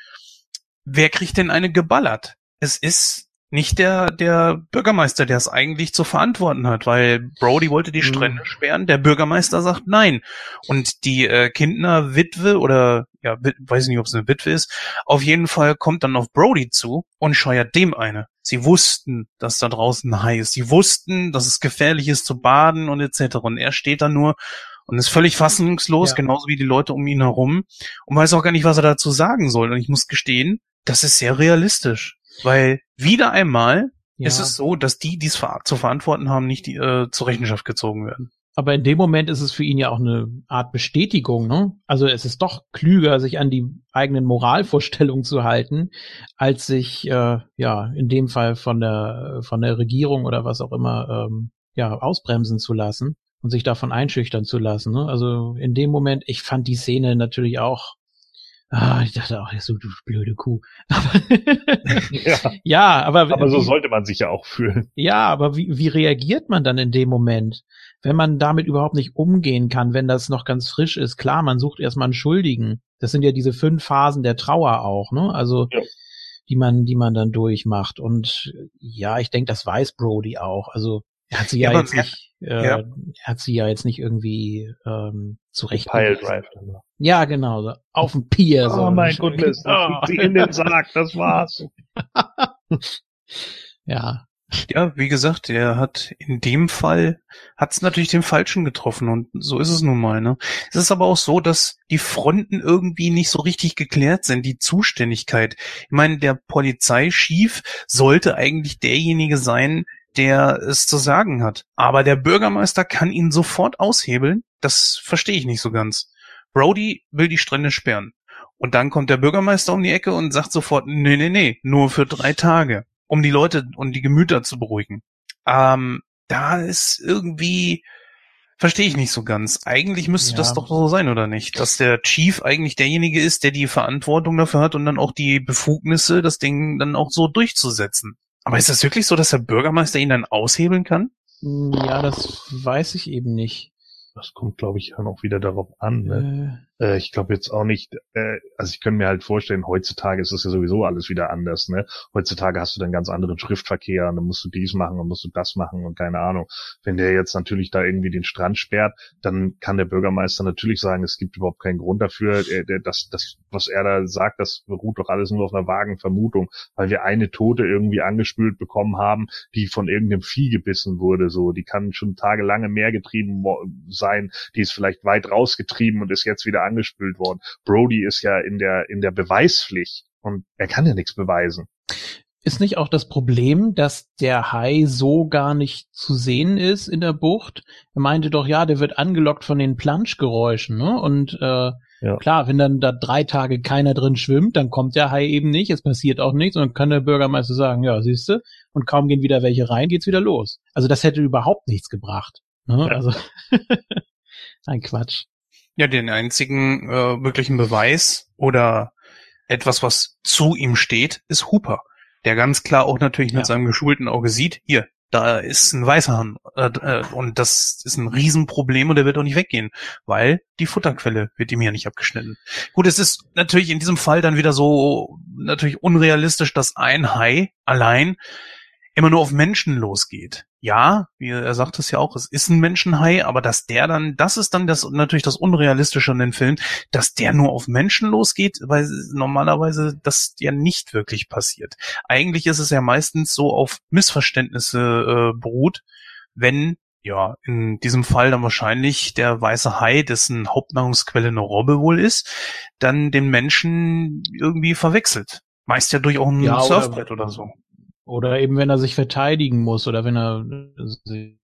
Wer 0.86 1.10
kriegt 1.10 1.38
denn 1.38 1.52
eine 1.52 1.72
geballert? 1.72 2.34
Es 2.60 2.76
ist 2.78 3.30
nicht 3.54 3.78
der, 3.78 4.10
der 4.10 4.64
Bürgermeister, 4.72 5.28
der 5.28 5.38
es 5.38 5.48
eigentlich 5.48 5.94
zu 5.94 6.04
verantworten 6.04 6.66
hat, 6.66 6.88
weil 6.88 7.30
Brody 7.40 7.70
wollte 7.70 7.92
die 7.92 8.00
mhm. 8.00 8.06
Strände 8.06 8.42
mhm. 8.42 8.46
sperren, 8.46 8.88
der 8.88 8.98
Bürgermeister 8.98 9.62
sagt 9.62 9.84
nein. 9.86 10.22
Und 10.68 11.06
die 11.06 11.28
äh, 11.28 11.52
Kindner 11.52 12.16
Witwe 12.16 12.58
oder 12.58 13.06
ja, 13.22 13.38
weiß 13.60 13.88
nicht, 13.88 14.00
ob 14.00 14.08
es 14.08 14.16
eine 14.16 14.28
Witwe 14.28 14.50
ist, 14.50 14.74
auf 15.06 15.22
jeden 15.22 15.46
Fall 15.46 15.76
kommt 15.76 16.04
dann 16.04 16.16
auf 16.16 16.34
Brody 16.34 16.72
zu 16.72 17.06
und 17.20 17.36
scheuert 17.36 17.76
dem 17.76 17.94
eine. 17.94 18.26
Sie 18.42 18.66
wussten, 18.66 19.28
dass 19.38 19.60
da 19.60 19.70
draußen 19.70 20.12
ein 20.12 20.24
Hai 20.24 20.40
ist. 20.40 20.54
Sie 20.54 20.72
wussten, 20.72 21.32
dass 21.32 21.46
es 21.46 21.60
gefährlich 21.60 22.08
ist 22.08 22.26
zu 22.26 22.42
baden 22.42 22.90
und 22.90 23.02
etc. 23.02 23.36
Und 23.36 23.60
er 23.60 23.72
steht 23.72 24.02
da 24.02 24.10
nur 24.10 24.34
und 24.88 24.98
ist 24.98 25.10
völlig 25.10 25.38
fassungslos, 25.38 26.10
ja. 26.10 26.16
genauso 26.16 26.48
wie 26.48 26.56
die 26.56 26.64
Leute 26.64 26.94
um 26.94 27.06
ihn 27.06 27.22
herum 27.22 27.66
und 28.08 28.18
weiß 28.18 28.34
auch 28.34 28.42
gar 28.42 28.52
nicht, 28.52 28.66
was 28.66 28.78
er 28.78 28.84
dazu 28.84 29.12
sagen 29.12 29.52
soll. 29.52 29.72
Und 29.72 29.78
ich 29.78 29.90
muss 29.90 30.08
gestehen, 30.08 30.60
das 30.86 31.04
ist 31.04 31.20
sehr 31.20 31.38
realistisch. 31.38 32.18
Weil 32.42 32.80
wieder 32.98 33.32
einmal 33.32 33.92
ja. 34.18 34.28
ist 34.28 34.40
es 34.40 34.56
so, 34.56 34.76
dass 34.76 34.98
die, 34.98 35.18
die 35.18 35.28
es 35.28 35.42
zu 35.66 35.76
verantworten 35.76 36.30
haben, 36.30 36.48
nicht 36.48 36.66
die, 36.66 36.76
äh, 36.76 37.10
zur 37.12 37.28
Rechenschaft 37.28 37.66
gezogen 37.66 38.06
werden. 38.06 38.32
Aber 38.56 38.76
in 38.76 38.84
dem 38.84 38.98
Moment 39.00 39.32
ist 39.32 39.42
es 39.42 39.52
für 39.52 39.64
ihn 39.64 39.80
ja 39.80 39.90
auch 39.90 40.00
eine 40.00 40.28
Art 40.48 40.72
Bestätigung, 40.72 41.48
ne? 41.48 41.72
Also 41.88 42.08
es 42.08 42.24
ist 42.24 42.42
doch 42.44 42.62
klüger, 42.72 43.20
sich 43.20 43.40
an 43.40 43.50
die 43.50 43.66
eigenen 43.92 44.26
Moralvorstellungen 44.26 45.24
zu 45.24 45.44
halten, 45.44 45.90
als 46.38 46.68
sich 46.68 47.08
äh, 47.08 47.40
ja 47.58 47.94
in 47.96 48.10
dem 48.10 48.28
Fall 48.28 48.56
von 48.56 48.80
der 48.80 49.40
von 49.42 49.62
der 49.62 49.80
Regierung 49.80 50.26
oder 50.26 50.46
was 50.46 50.62
auch 50.62 50.72
immer 50.72 51.28
ähm, 51.28 51.50
ja 51.74 51.98
ausbremsen 51.98 52.60
zu 52.60 52.74
lassen 52.74 53.16
und 53.42 53.50
sich 53.50 53.64
davon 53.64 53.92
einschüchtern 53.92 54.46
zu 54.46 54.60
lassen. 54.60 54.94
Ne? 54.94 55.08
Also 55.08 55.56
in 55.60 55.74
dem 55.74 55.90
Moment, 55.90 56.24
ich 56.28 56.44
fand 56.44 56.68
die 56.68 56.76
Szene 56.76 57.16
natürlich 57.16 57.58
auch 57.58 57.96
Ah, 58.76 59.04
ich 59.04 59.14
dachte 59.14 59.40
auch, 59.40 59.52
so 59.60 59.78
du 59.78 59.88
blöde 60.04 60.34
Kuh. 60.34 60.60
Aber 60.90 61.22
ja. 62.10 62.40
ja, 62.64 63.06
aber 63.06 63.32
aber 63.32 63.48
so 63.48 63.60
sollte 63.60 63.88
man 63.88 64.04
sich 64.04 64.20
ja 64.20 64.30
auch 64.30 64.48
fühlen. 64.48 64.90
Ja, 64.96 65.28
aber 65.28 65.56
wie, 65.56 65.78
wie 65.78 65.90
reagiert 65.90 66.50
man 66.50 66.64
dann 66.64 66.80
in 66.80 66.90
dem 66.90 67.08
Moment, 67.08 67.62
wenn 68.02 68.16
man 68.16 68.40
damit 68.40 68.66
überhaupt 68.66 68.96
nicht 68.96 69.16
umgehen 69.16 69.70
kann, 69.70 69.94
wenn 69.94 70.08
das 70.08 70.28
noch 70.28 70.44
ganz 70.44 70.70
frisch 70.70 70.98
ist? 70.98 71.18
Klar, 71.18 71.44
man 71.44 71.60
sucht 71.60 71.80
erstmal 71.80 72.08
einen 72.08 72.14
Schuldigen. 72.14 72.82
Das 72.98 73.12
sind 73.12 73.22
ja 73.22 73.32
diese 73.32 73.54
fünf 73.54 73.84
Phasen 73.84 74.24
der 74.24 74.38
Trauer 74.38 74.82
auch, 74.82 75.12
ne? 75.12 75.32
Also 75.36 75.68
ja. 75.70 75.82
die 76.50 76.56
man, 76.56 76.86
die 76.86 76.96
man 76.96 77.14
dann 77.14 77.32
durchmacht. 77.32 78.00
Und 78.00 78.54
ja, 78.80 79.20
ich 79.20 79.30
denke, 79.30 79.52
das 79.52 79.64
weiß 79.68 79.92
Brody 79.94 80.40
auch. 80.40 80.70
Also 80.70 81.04
er 81.30 81.42
hat 81.42 81.50
sie 81.50 81.60
ja, 81.60 81.74
ja 81.74 81.80
jetzt 81.80 81.94
nicht, 81.94 82.33
äh, 82.44 82.66
ja. 82.66 82.78
er 82.80 82.86
hat 83.24 83.40
sie 83.40 83.54
ja 83.54 83.68
jetzt 83.68 83.86
nicht 83.86 84.00
irgendwie 84.00 84.74
ähm, 84.86 85.38
zurecht. 85.52 85.90
Pile 85.90 86.18
Drive. 86.18 86.46
Ja, 86.98 87.26
genau, 87.26 87.62
so 87.62 87.74
auf 87.92 88.12
dem 88.12 88.30
Pier. 88.30 88.68
Oh 88.72 88.76
so. 88.76 88.92
mein 88.92 89.16
Gott, 89.16 89.42
oh. 89.66 90.06
sie 90.06 90.18
in 90.18 90.34
den 90.34 90.52
Sarg, 90.52 90.88
das 90.94 91.16
war's. 91.16 91.66
ja. 93.86 94.26
Ja, 94.70 94.96
wie 94.96 95.08
gesagt, 95.08 95.50
er 95.50 95.78
hat 95.78 96.14
in 96.20 96.40
dem 96.40 96.70
Fall 96.70 97.20
hat's 97.58 97.82
natürlich 97.82 98.10
den 98.10 98.22
Falschen 98.22 98.66
getroffen 98.66 99.10
und 99.10 99.30
so 99.34 99.60
ist 99.60 99.70
es 99.70 99.82
nun 99.82 100.00
mal. 100.00 100.22
Ne? 100.22 100.38
Es 100.70 100.76
ist 100.76 100.92
aber 100.92 101.06
auch 101.06 101.18
so, 101.18 101.40
dass 101.40 101.78
die 101.90 101.98
Fronten 101.98 102.60
irgendwie 102.60 103.10
nicht 103.10 103.30
so 103.30 103.42
richtig 103.42 103.76
geklärt 103.76 104.26
sind, 104.26 104.46
die 104.46 104.60
Zuständigkeit. 104.60 105.56
Ich 105.58 105.92
meine, 105.92 106.20
der 106.20 106.36
Polizeichef 106.48 107.64
sollte 107.88 108.36
eigentlich 108.36 108.80
derjenige 108.80 109.38
sein, 109.38 109.86
der 110.18 110.60
es 110.62 110.86
zu 110.86 110.98
sagen 110.98 111.44
hat. 111.44 111.66
Aber 111.76 112.04
der 112.04 112.16
Bürgermeister 112.16 112.86
kann 112.86 113.12
ihn 113.12 113.32
sofort 113.32 113.80
aushebeln. 113.80 114.44
Das 114.62 115.00
verstehe 115.04 115.38
ich 115.38 115.46
nicht 115.46 115.62
so 115.62 115.72
ganz. 115.72 116.12
Brody 116.54 117.04
will 117.12 117.28
die 117.28 117.38
Strände 117.38 117.72
sperren. 117.72 118.14
Und 118.58 118.76
dann 118.76 118.90
kommt 118.90 119.10
der 119.10 119.18
Bürgermeister 119.18 119.74
um 119.74 119.84
die 119.84 119.92
Ecke 119.92 120.14
und 120.14 120.32
sagt 120.32 120.52
sofort, 120.52 120.88
nee, 120.88 121.18
nee, 121.18 121.30
nee, 121.30 121.60
nur 121.64 121.90
für 121.90 122.06
drei 122.06 122.34
Tage, 122.34 122.86
um 123.08 123.22
die 123.22 123.32
Leute 123.32 123.66
und 123.76 123.94
die 123.94 124.02
Gemüter 124.02 124.44
zu 124.44 124.58
beruhigen. 124.58 125.02
Ähm, 125.46 126.02
da 126.28 126.62
ist 126.62 127.02
irgendwie, 127.02 127.84
verstehe 128.58 128.88
ich 128.88 128.96
nicht 128.96 129.12
so 129.12 129.24
ganz. 129.24 129.60
Eigentlich 129.66 130.08
müsste 130.08 130.32
ja. 130.32 130.38
das 130.38 130.54
doch 130.54 130.68
so 130.68 130.88
sein, 130.88 131.10
oder 131.10 131.28
nicht? 131.28 131.60
Dass 131.60 131.76
der 131.76 132.02
Chief 132.02 132.42
eigentlich 132.42 132.76
derjenige 132.76 133.20
ist, 133.22 133.44
der 133.44 133.52
die 133.52 133.68
Verantwortung 133.68 134.38
dafür 134.38 134.62
hat 134.62 134.76
und 134.76 134.86
dann 134.86 135.00
auch 135.00 135.12
die 135.12 135.40
Befugnisse, 135.40 136.22
das 136.22 136.38
Ding 136.38 136.80
dann 136.80 136.96
auch 136.96 137.10
so 137.10 137.28
durchzusetzen. 137.28 138.16
Aber 138.44 138.58
ist 138.58 138.70
das 138.70 138.84
wirklich 138.84 139.08
so, 139.08 139.16
dass 139.16 139.30
der 139.30 139.38
Bürgermeister 139.40 140.00
ihn 140.00 140.10
dann 140.10 140.26
aushebeln 140.26 140.84
kann? 140.84 141.12
Ja, 141.42 142.02
das 142.02 142.48
weiß 142.52 142.96
ich 142.96 143.10
eben 143.10 143.34
nicht. 143.34 143.74
Das 144.16 144.34
kommt, 144.34 144.58
glaube 144.58 144.78
ich, 144.80 144.94
dann 144.96 145.08
auch 145.08 145.24
wieder 145.24 145.40
darauf 145.40 145.70
an. 145.80 146.04
Ne? 146.04 146.68
Äh, 146.84 146.98
ich 146.98 147.12
glaube 147.12 147.34
jetzt 147.34 147.50
auch 147.50 147.64
nicht, 147.64 147.96
äh, 148.14 148.40
also 148.58 148.72
ich 148.74 148.82
könnte 148.82 148.98
mir 148.98 149.08
halt 149.08 149.24
vorstellen, 149.24 149.66
heutzutage 149.66 150.22
ist 150.22 150.34
das 150.34 150.44
ja 150.44 150.50
sowieso 150.52 150.84
alles 150.84 151.10
wieder 151.10 151.30
anders, 151.30 151.70
ne? 151.70 151.86
Heutzutage 152.14 152.60
hast 152.60 152.76
du 152.76 152.82
dann 152.82 152.92
ganz 152.92 153.10
anderen 153.10 153.40
Schriftverkehr 153.40 154.10
und 154.10 154.18
dann 154.18 154.26
musst 154.26 154.44
du 154.44 154.50
dies 154.50 154.74
machen 154.74 155.00
und 155.00 155.08
musst 155.08 155.24
du 155.24 155.30
das 155.34 155.56
machen 155.56 155.86
und 155.86 155.98
keine 155.98 156.20
Ahnung. 156.20 156.48
Wenn 156.84 156.98
der 156.98 157.14
jetzt 157.14 157.36
natürlich 157.36 157.72
da 157.72 157.84
irgendwie 157.84 158.10
den 158.10 158.24
Strand 158.26 158.58
sperrt, 158.58 158.94
dann 159.22 159.56
kann 159.62 159.78
der 159.78 159.86
Bürgermeister 159.86 160.44
natürlich 160.44 160.82
sagen, 160.82 161.04
es 161.04 161.18
gibt 161.18 161.38
überhaupt 161.38 161.62
keinen 161.62 161.78
Grund 161.78 162.02
dafür, 162.02 162.40
äh, 162.40 162.66
das, 162.84 163.08
das, 163.10 163.38
was 163.50 163.68
er 163.70 163.84
da 163.84 164.06
sagt, 164.06 164.40
das 164.40 164.64
beruht 164.68 165.00
doch 165.00 165.08
alles 165.08 165.32
nur 165.32 165.46
auf 165.46 165.54
einer 165.54 165.68
vagen 165.68 165.98
Vermutung, 166.00 166.50
weil 166.76 166.90
wir 166.90 167.04
eine 167.04 167.32
Tote 167.32 167.64
irgendwie 167.64 168.02
angespült 168.02 168.58
bekommen 168.58 168.98
haben, 168.98 169.28
die 169.56 169.68
von 169.68 169.88
irgendeinem 169.88 170.22
Vieh 170.22 170.50
gebissen 170.50 171.00
wurde, 171.00 171.30
so, 171.30 171.54
die 171.54 171.64
kann 171.64 171.94
schon 171.94 172.16
tagelange 172.16 172.68
mehr 172.68 172.92
getrieben 172.92 173.44
sein, 173.88 174.32
die 174.56 174.62
ist 174.62 174.74
vielleicht 174.74 175.06
weit 175.06 175.32
rausgetrieben 175.32 176.02
und 176.02 176.12
ist 176.12 176.26
jetzt 176.26 176.46
wieder 176.46 176.64
angespült 176.74 177.20
worden. 177.20 177.40
Brody 177.66 178.06
ist 178.06 178.22
ja 178.22 178.40
in 178.40 178.58
der, 178.58 178.90
in 178.90 179.02
der 179.02 179.12
Beweispflicht 179.12 180.06
und 180.22 180.46
er 180.58 180.68
kann 180.68 180.86
ja 180.86 180.94
nichts 180.94 181.16
beweisen. 181.16 181.68
Ist 182.46 182.60
nicht 182.60 182.78
auch 182.78 182.90
das 182.90 183.08
Problem, 183.08 183.74
dass 183.74 184.14
der 184.20 184.52
Hai 184.52 184.84
so 184.86 185.28
gar 185.28 185.54
nicht 185.54 185.88
zu 185.94 186.14
sehen 186.14 186.58
ist 186.58 186.90
in 186.90 187.00
der 187.00 187.14
Bucht? 187.14 187.64
Er 187.96 188.02
meinte 188.02 188.30
doch, 188.30 188.46
ja, 188.46 188.66
der 188.66 188.80
wird 188.80 188.98
angelockt 188.98 189.46
von 189.46 189.60
den 189.60 189.78
Planschgeräuschen, 189.78 190.78
ne? 190.78 191.00
Und 191.00 191.38
äh, 191.40 191.72
ja. 192.02 192.18
klar, 192.18 192.50
wenn 192.50 192.58
dann 192.58 192.82
da 192.82 192.92
drei 192.92 193.24
Tage 193.24 193.62
keiner 193.62 193.94
drin 193.94 194.18
schwimmt, 194.18 194.58
dann 194.58 194.70
kommt 194.70 194.98
der 194.98 195.10
Hai 195.10 195.26
eben 195.26 195.52
nicht, 195.52 195.72
es 195.72 195.84
passiert 195.84 196.20
auch 196.20 196.34
nichts 196.34 196.58
und 196.58 196.64
dann 196.64 196.74
kann 196.74 196.90
der 196.90 197.00
Bürgermeister 197.00 197.54
sagen, 197.54 197.82
ja, 197.84 198.02
siehste, 198.02 198.42
und 198.74 198.86
kaum 198.86 199.08
gehen 199.08 199.22
wieder 199.22 199.42
welche 199.42 199.70
rein, 199.70 199.88
geht's 199.88 200.08
wieder 200.08 200.20
los. 200.20 200.60
Also 200.74 200.90
das 200.90 201.06
hätte 201.06 201.22
überhaupt 201.22 201.70
nichts 201.70 201.88
gebracht. 201.88 202.42
Ne? 202.66 202.78
Ja. 202.78 202.88
Also 202.88 203.14
ein 204.66 204.82
Quatsch. 204.82 205.26
Ja, 205.76 205.88
den 205.88 206.10
einzigen 206.10 206.90
äh, 206.90 207.18
möglichen 207.18 207.58
Beweis 207.58 208.30
oder 208.38 208.94
etwas, 209.48 209.84
was 209.84 210.18
zu 210.24 210.56
ihm 210.56 210.76
steht, 210.76 211.22
ist 211.28 211.52
Hooper, 211.52 211.82
der 212.26 212.36
ganz 212.36 212.64
klar 212.64 212.86
auch 212.86 213.00
natürlich 213.00 213.32
ja. 213.32 213.40
mit 213.40 213.46
seinem 213.46 213.66
geschulten 213.66 214.08
Auge 214.08 214.30
sieht, 214.30 214.62
hier, 214.66 214.88
da 215.14 215.38
ist 215.38 215.74
ein 215.74 215.86
weißer 215.86 216.18
Hahn 216.18 216.38
äh, 216.56 216.66
äh, 216.66 217.06
und 217.12 217.38
das 217.38 217.82
ist 217.84 217.98
ein 217.98 218.08
Riesenproblem 218.08 218.90
und 218.90 218.96
der 218.96 219.06
wird 219.06 219.18
auch 219.18 219.24
nicht 219.24 219.36
weggehen, 219.36 219.70
weil 220.06 220.42
die 220.60 220.66
Futterquelle 220.66 221.30
wird 221.38 221.52
ihm 221.52 221.62
ja 221.62 221.72
nicht 221.72 221.86
abgeschnitten. 221.86 222.36
Gut, 222.74 222.88
es 222.88 222.98
ist 222.98 223.26
natürlich 223.36 223.70
in 223.70 223.80
diesem 223.80 223.98
Fall 223.98 224.22
dann 224.22 224.38
wieder 224.38 224.54
so 224.54 225.20
natürlich 225.38 225.84
unrealistisch, 225.84 226.54
dass 226.54 226.76
ein 226.76 227.14
Hai 227.14 227.52
allein 227.66 228.16
immer 228.96 229.12
nur 229.12 229.22
auf 229.22 229.32
Menschen 229.32 229.76
losgeht. 229.78 230.46
Ja, 230.66 231.08
wie 231.18 231.28
er 231.28 231.54
sagt 231.56 231.78
es 231.80 231.92
ja 231.92 232.00
auch, 232.00 232.16
es 232.16 232.26
ist 232.32 232.48
ein 232.48 232.62
Menschenhai, 232.62 233.26
aber 233.26 233.42
dass 233.42 233.66
der 233.66 233.86
dann, 233.86 234.16
das 234.16 234.38
ist 234.38 234.54
dann 234.54 234.66
das 234.66 234.90
natürlich 234.90 235.22
das 235.22 235.36
Unrealistische 235.36 236.14
an 236.14 236.20
den 236.20 236.32
Film, 236.32 236.56
dass 236.90 237.14
der 237.14 237.34
nur 237.34 237.50
auf 237.50 237.68
Menschen 237.68 238.10
losgeht, 238.10 238.60
weil 238.62 238.88
normalerweise 239.12 240.00
das 240.04 240.36
ja 240.40 240.54
nicht 240.54 240.94
wirklich 240.94 241.28
passiert. 241.28 241.76
Eigentlich 242.08 242.48
ist 242.48 242.60
es 242.60 242.70
ja 242.70 242.80
meistens 242.80 243.36
so 243.36 243.52
auf 243.52 243.80
Missverständnisse 243.90 245.34
äh, 245.34 245.38
beruht, 245.38 245.82
wenn 246.34 246.78
ja, 247.02 247.36
in 247.44 247.82
diesem 247.82 248.06
Fall 248.06 248.32
dann 248.32 248.44
wahrscheinlich 248.44 249.14
der 249.14 249.42
weiße 249.42 249.82
Hai, 249.82 250.04
dessen 250.04 250.48
Hauptnahrungsquelle 250.48 251.28
eine 251.28 251.42
Robbe 251.42 251.80
wohl 251.80 252.00
ist, 252.00 252.34
dann 252.80 253.12
den 253.12 253.28
Menschen 253.30 254.24
irgendwie 254.40 254.76
verwechselt. 254.76 255.42
Meist 255.66 255.92
ja 255.92 256.00
durch 256.00 256.20
auch 256.20 256.30
ein 256.30 256.42
ja, 256.42 256.62
Surfbrett 256.62 257.12
oder, 257.12 257.26
oder 257.26 257.32
so. 257.34 257.50
Oder 258.06 258.40
eben, 258.40 258.58
wenn 258.58 258.70
er 258.70 258.78
sich 258.78 258.96
verteidigen 258.96 259.62
muss 259.62 259.88
oder 259.88 260.04
wenn 260.04 260.18
er 260.18 260.46
sich 261.06 261.38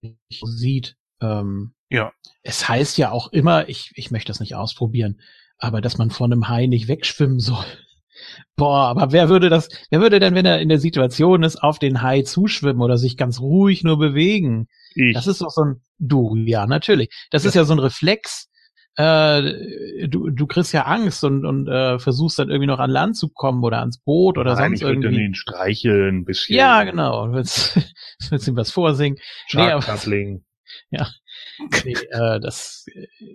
sieht. 0.44 0.96
Ähm, 1.20 1.72
ja. 1.88 2.12
Es 2.42 2.68
heißt 2.68 2.98
ja 2.98 3.10
auch 3.10 3.32
immer, 3.32 3.68
ich, 3.68 3.92
ich 3.94 4.10
möchte 4.10 4.28
das 4.28 4.40
nicht 4.40 4.54
ausprobieren, 4.54 5.20
aber 5.58 5.80
dass 5.80 5.98
man 5.98 6.10
vor 6.10 6.26
einem 6.26 6.48
Hai 6.48 6.66
nicht 6.66 6.88
wegschwimmen 6.88 7.40
soll. 7.40 7.64
Boah, 8.56 8.88
aber 8.88 9.12
wer 9.12 9.30
würde 9.30 9.48
das, 9.48 9.68
wer 9.88 10.00
würde 10.00 10.20
denn, 10.20 10.34
wenn 10.34 10.44
er 10.44 10.60
in 10.60 10.68
der 10.68 10.78
Situation 10.78 11.42
ist, 11.42 11.56
auf 11.56 11.78
den 11.78 12.02
Hai 12.02 12.22
zuschwimmen 12.22 12.82
oder 12.82 12.98
sich 12.98 13.16
ganz 13.16 13.40
ruhig 13.40 13.82
nur 13.82 13.98
bewegen? 13.98 14.68
Ich. 14.94 15.14
Das 15.14 15.26
ist 15.26 15.40
doch 15.40 15.50
so 15.50 15.62
ein, 15.62 15.80
du, 15.98 16.36
ja, 16.36 16.66
natürlich. 16.66 17.08
Das 17.30 17.44
ja. 17.44 17.48
ist 17.48 17.54
ja 17.54 17.64
so 17.64 17.72
ein 17.72 17.78
Reflex, 17.78 18.49
äh, 18.96 20.08
du, 20.08 20.30
du 20.30 20.46
kriegst 20.46 20.72
ja 20.72 20.82
Angst 20.82 21.24
und, 21.24 21.44
und 21.44 21.68
äh, 21.68 21.98
versuchst 21.98 22.38
dann 22.38 22.50
irgendwie 22.50 22.66
noch 22.66 22.80
an 22.80 22.90
Land 22.90 23.16
zu 23.16 23.28
kommen 23.28 23.62
oder 23.62 23.80
ans 23.80 23.98
Boot 23.98 24.36
oder 24.36 24.54
Nein, 24.54 24.70
sonst 24.70 24.82
ich 24.82 24.88
irgendwie. 24.88 25.08
Ich 25.08 25.26
ihn 25.26 25.34
streicheln 25.34 26.18
ein 26.18 26.24
bisschen. 26.24 26.56
Ja, 26.56 26.82
genau. 26.84 27.26
Du 27.26 27.32
willst, 27.34 27.76
willst 28.30 28.48
ihm 28.48 28.56
was 28.56 28.70
vorsingen. 28.70 29.18
Nee, 29.52 29.70
aber, 29.70 29.84
ja. 30.90 31.08
Nee, 31.84 31.94
äh, 32.10 32.40
das, 32.40 32.86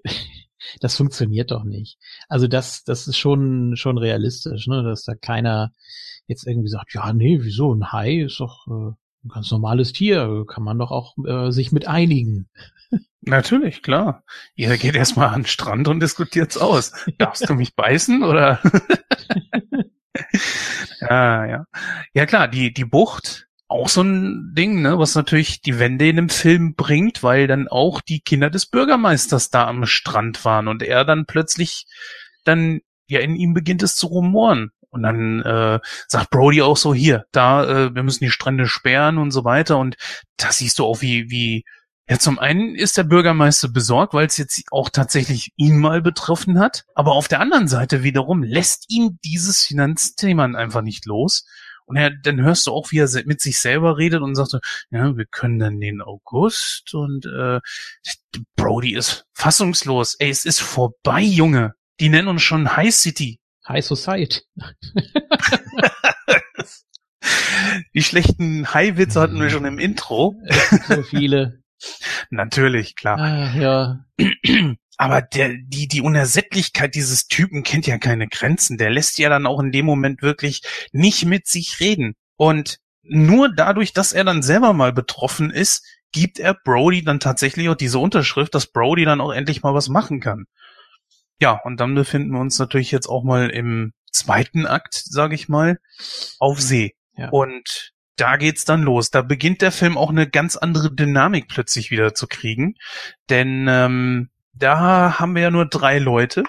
das 0.81 0.97
funktioniert 0.97 1.51
doch 1.51 1.63
nicht. 1.63 1.97
Also 2.27 2.47
das, 2.47 2.83
das 2.83 3.07
ist 3.07 3.17
schon, 3.17 3.75
schon 3.75 3.97
realistisch, 3.97 4.67
ne, 4.67 4.83
dass 4.83 5.03
da 5.03 5.15
keiner 5.15 5.71
jetzt 6.27 6.47
irgendwie 6.47 6.69
sagt, 6.69 6.93
ja, 6.93 7.13
nee, 7.13 7.39
wieso, 7.41 7.73
ein 7.73 7.91
Hai 7.91 8.21
ist 8.21 8.39
doch 8.39 8.67
äh, 8.67 8.93
ein 9.25 9.29
ganz 9.29 9.51
normales 9.51 9.93
Tier, 9.93 10.45
kann 10.47 10.63
man 10.63 10.77
doch 10.79 10.91
auch 10.91 11.15
äh, 11.25 11.51
sich 11.51 11.71
mit 11.71 11.87
einigen. 11.87 12.49
Natürlich, 13.21 13.81
klar. 13.81 14.23
Ihr 14.55 14.77
geht 14.77 14.95
erstmal 14.95 15.29
an 15.29 15.41
den 15.41 15.47
Strand 15.47 15.87
und 15.87 15.99
diskutiert's 15.99 16.57
aus. 16.57 16.91
Darfst 17.17 17.49
du 17.49 17.55
mich 17.55 17.75
beißen 17.75 18.23
oder? 18.23 18.61
ja, 21.01 21.45
ja. 21.45 21.65
Ja 22.13 22.25
klar, 22.25 22.47
die, 22.47 22.71
die 22.71 22.85
Bucht, 22.85 23.47
auch 23.67 23.89
so 23.89 24.03
ein 24.03 24.53
Ding, 24.53 24.81
ne, 24.81 24.99
was 24.99 25.15
natürlich 25.15 25.61
die 25.61 25.79
Wende 25.79 26.07
in 26.07 26.17
dem 26.17 26.29
Film 26.29 26.75
bringt, 26.75 27.23
weil 27.23 27.47
dann 27.47 27.67
auch 27.67 28.01
die 28.01 28.19
Kinder 28.19 28.49
des 28.49 28.67
Bürgermeisters 28.67 29.49
da 29.49 29.67
am 29.67 29.85
Strand 29.85 30.45
waren 30.45 30.67
und 30.67 30.83
er 30.83 31.03
dann 31.03 31.25
plötzlich 31.25 31.87
dann, 32.43 32.81
ja, 33.07 33.21
in 33.21 33.35
ihm 33.35 33.53
beginnt 33.53 33.83
es 33.83 33.95
zu 33.95 34.07
rumoren. 34.07 34.71
Und 34.89 35.03
dann 35.03 35.41
äh, 35.41 35.79
sagt 36.07 36.29
Brody 36.29 36.61
auch 36.61 36.77
so, 36.77 36.93
hier, 36.93 37.25
da, 37.33 37.65
äh, 37.65 37.95
wir 37.95 38.03
müssen 38.03 38.23
die 38.23 38.31
Strände 38.31 38.65
sperren 38.65 39.17
und 39.17 39.31
so 39.31 39.43
weiter. 39.43 39.77
Und 39.77 39.97
da 40.37 40.53
siehst 40.53 40.79
du 40.79 40.85
auch, 40.85 41.01
wie, 41.01 41.29
wie 41.29 41.65
ja, 42.07 42.19
zum 42.19 42.37
einen 42.37 42.75
ist 42.75 42.97
der 42.97 43.03
Bürgermeister 43.03 43.67
besorgt, 43.67 44.13
weil 44.13 44.27
es 44.27 44.37
jetzt 44.37 44.61
auch 44.71 44.89
tatsächlich 44.89 45.53
ihn 45.55 45.79
mal 45.79 46.03
betroffen 46.03 46.59
hat. 46.59 46.85
Aber 46.93 47.13
auf 47.13 47.27
der 47.27 47.39
anderen 47.39 47.67
Seite 47.67 48.03
wiederum 48.03 48.43
lässt 48.43 48.91
ihn 48.91 49.17
dieses 49.25 49.65
Finanzthema 49.65 50.45
einfach 50.45 50.83
nicht 50.83 51.05
los. 51.05 51.45
Und 51.85 51.97
er, 51.97 52.11
dann 52.11 52.41
hörst 52.41 52.67
du 52.67 52.71
auch, 52.71 52.91
wie 52.91 52.99
er 52.99 53.09
mit 53.25 53.41
sich 53.41 53.59
selber 53.59 53.97
redet 53.97 54.21
und 54.21 54.35
sagt, 54.35 54.53
ja, 54.91 55.17
wir 55.17 55.25
können 55.25 55.57
dann 55.59 55.79
den 55.79 56.01
August 56.01 56.93
und 56.93 57.25
äh, 57.25 57.59
Brody 58.55 58.95
ist 58.95 59.25
fassungslos. 59.33 60.15
Ey, 60.15 60.29
es 60.29 60.45
ist 60.45 60.61
vorbei, 60.61 61.21
Junge. 61.21 61.73
Die 61.99 62.09
nennen 62.09 62.27
uns 62.27 62.43
schon 62.43 62.75
High 62.75 62.93
City. 62.93 63.39
High 63.67 63.83
Society. 63.83 64.41
Die 67.95 68.03
schlechten 68.03 68.71
High-Witze 68.73 69.19
hatten 69.19 69.39
wir 69.39 69.49
schon 69.49 69.65
im 69.65 69.79
Intro. 69.79 70.35
So 70.87 71.01
viele. 71.01 71.63
Natürlich, 72.29 72.95
klar. 72.95 73.17
Ah, 73.19 73.53
ja. 73.57 74.05
Aber 74.97 75.21
der, 75.21 75.55
die, 75.61 75.87
die 75.87 76.01
Unersättlichkeit 76.01 76.95
dieses 76.95 77.27
Typen 77.27 77.63
kennt 77.63 77.85
ja 77.85 77.97
keine 77.97 78.27
Grenzen. 78.27 78.77
Der 78.77 78.89
lässt 78.89 79.17
ja 79.17 79.29
dann 79.29 79.45
auch 79.45 79.59
in 79.59 79.71
dem 79.71 79.85
Moment 79.85 80.21
wirklich 80.21 80.61
nicht 80.93 81.25
mit 81.25 81.47
sich 81.47 81.79
reden. 81.79 82.15
Und 82.37 82.79
nur 83.03 83.53
dadurch, 83.53 83.93
dass 83.93 84.13
er 84.13 84.23
dann 84.23 84.41
selber 84.41 84.73
mal 84.73 84.93
betroffen 84.93 85.51
ist, 85.51 85.85
gibt 86.11 86.39
er 86.39 86.53
Brody 86.53 87.03
dann 87.03 87.19
tatsächlich 87.19 87.67
auch 87.67 87.75
diese 87.75 87.99
Unterschrift, 87.99 88.55
dass 88.55 88.67
Brody 88.67 89.03
dann 89.03 89.19
auch 89.19 89.31
endlich 89.31 89.63
mal 89.63 89.73
was 89.73 89.89
machen 89.89 90.21
kann. 90.21 90.45
Ja, 91.41 91.59
und 91.63 91.81
dann 91.81 91.93
befinden 91.93 92.31
wir 92.31 92.39
uns 92.39 92.57
natürlich 92.57 92.91
jetzt 92.91 93.07
auch 93.07 93.23
mal 93.23 93.49
im 93.49 93.91
zweiten 94.11 94.65
Akt, 94.65 94.93
sage 94.93 95.35
ich 95.35 95.49
mal, 95.49 95.77
auf 96.39 96.61
See. 96.61 96.95
Ja. 97.17 97.29
Und 97.29 97.91
da 98.15 98.37
geht's 98.37 98.65
dann 98.65 98.83
los. 98.83 99.11
Da 99.11 99.21
beginnt 99.21 99.61
der 99.61 99.71
Film 99.71 99.97
auch 99.97 100.09
eine 100.09 100.29
ganz 100.29 100.55
andere 100.55 100.93
Dynamik 100.93 101.47
plötzlich 101.47 101.91
wieder 101.91 102.13
zu 102.13 102.27
kriegen. 102.27 102.75
Denn 103.29 103.67
ähm, 103.69 104.29
da 104.53 105.19
haben 105.19 105.35
wir 105.35 105.43
ja 105.43 105.51
nur 105.51 105.65
drei 105.65 105.99
Leute, 105.99 106.43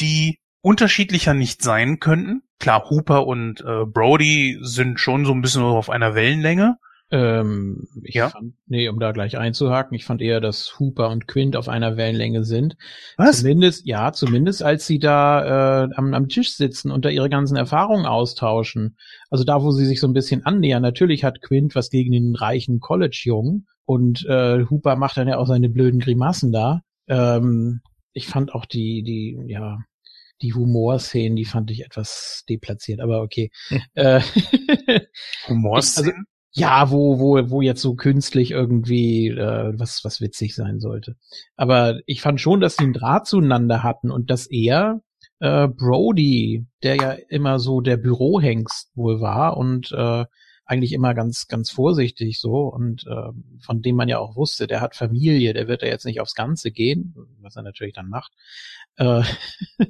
die 0.00 0.38
unterschiedlicher 0.60 1.34
nicht 1.34 1.62
sein 1.62 1.98
könnten. 1.98 2.42
Klar, 2.60 2.90
Hooper 2.90 3.26
und 3.26 3.60
äh, 3.60 3.84
Brody 3.86 4.58
sind 4.60 5.00
schon 5.00 5.24
so 5.24 5.32
ein 5.32 5.40
bisschen 5.40 5.62
auf 5.62 5.90
einer 5.90 6.14
Wellenlänge. 6.14 6.76
Ähm, 7.10 7.88
ich 8.02 8.16
ja. 8.16 8.28
fand, 8.28 8.54
nee, 8.66 8.88
um 8.88 9.00
da 9.00 9.12
gleich 9.12 9.38
einzuhaken, 9.38 9.94
ich 9.94 10.04
fand 10.04 10.20
eher, 10.20 10.40
dass 10.40 10.78
Hooper 10.78 11.08
und 11.08 11.26
Quint 11.26 11.56
auf 11.56 11.68
einer 11.68 11.96
Wellenlänge 11.96 12.44
sind. 12.44 12.76
Was? 13.16 13.38
Zumindest, 13.38 13.86
ja, 13.86 14.12
zumindest 14.12 14.62
als 14.62 14.86
sie 14.86 14.98
da 14.98 15.84
äh, 15.84 15.88
am, 15.94 16.12
am 16.12 16.28
Tisch 16.28 16.52
sitzen 16.54 16.90
und 16.90 17.04
da 17.04 17.08
ihre 17.08 17.30
ganzen 17.30 17.56
Erfahrungen 17.56 18.04
austauschen. 18.04 18.98
Also 19.30 19.44
da, 19.44 19.62
wo 19.62 19.70
sie 19.70 19.86
sich 19.86 20.00
so 20.00 20.06
ein 20.06 20.12
bisschen 20.12 20.44
annähern. 20.44 20.82
Natürlich 20.82 21.24
hat 21.24 21.40
Quint 21.40 21.74
was 21.74 21.88
gegen 21.88 22.12
den 22.12 22.34
reichen 22.34 22.78
College-Jungen 22.80 23.66
und 23.86 24.26
äh, 24.26 24.66
Hooper 24.68 24.96
macht 24.96 25.16
dann 25.16 25.28
ja 25.28 25.38
auch 25.38 25.46
seine 25.46 25.70
blöden 25.70 26.00
Grimassen 26.00 26.52
da. 26.52 26.82
Ähm, 27.06 27.80
ich 28.12 28.26
fand 28.26 28.54
auch 28.54 28.66
die, 28.66 29.02
die, 29.02 29.38
ja, 29.46 29.78
die 30.42 30.52
Humorszenen, 30.52 31.36
die 31.36 31.46
fand 31.46 31.70
ich 31.70 31.84
etwas 31.84 32.44
deplatziert, 32.48 33.00
aber 33.00 33.22
okay. 33.22 33.50
Äh, 33.94 34.20
Humorszenen? 35.48 36.12
Also, 36.12 36.37
ja, 36.52 36.90
wo, 36.90 37.18
wo, 37.18 37.50
wo 37.50 37.60
jetzt 37.60 37.82
so 37.82 37.94
künstlich 37.94 38.50
irgendwie 38.50 39.28
äh, 39.28 39.72
was, 39.78 40.04
was 40.04 40.20
witzig 40.20 40.54
sein 40.54 40.80
sollte. 40.80 41.16
Aber 41.56 42.00
ich 42.06 42.20
fand 42.20 42.40
schon, 42.40 42.60
dass 42.60 42.76
sie 42.76 42.84
einen 42.84 42.92
Draht 42.92 43.26
zueinander 43.26 43.82
hatten 43.82 44.10
und 44.10 44.30
dass 44.30 44.46
er 44.46 45.00
äh, 45.40 45.68
Brody, 45.68 46.66
der 46.82 46.96
ja 46.96 47.12
immer 47.28 47.58
so 47.58 47.80
der 47.80 47.96
Bürohengst 47.96 48.90
wohl 48.96 49.20
war 49.20 49.56
und 49.56 49.92
äh, 49.92 50.24
eigentlich 50.64 50.92
immer 50.92 51.14
ganz, 51.14 51.48
ganz 51.48 51.70
vorsichtig 51.70 52.40
so 52.40 52.68
und 52.68 53.06
äh, 53.06 53.32
von 53.60 53.80
dem 53.80 53.96
man 53.96 54.08
ja 54.08 54.18
auch 54.18 54.36
wusste, 54.36 54.66
der 54.66 54.82
hat 54.82 54.94
Familie, 54.94 55.54
der 55.54 55.66
wird 55.66 55.82
ja 55.82 55.88
jetzt 55.88 56.04
nicht 56.04 56.20
aufs 56.20 56.34
Ganze 56.34 56.70
gehen, 56.70 57.14
was 57.40 57.56
er 57.56 57.62
natürlich 57.62 57.94
dann 57.94 58.08
macht. 58.08 58.32
Äh, 58.96 59.22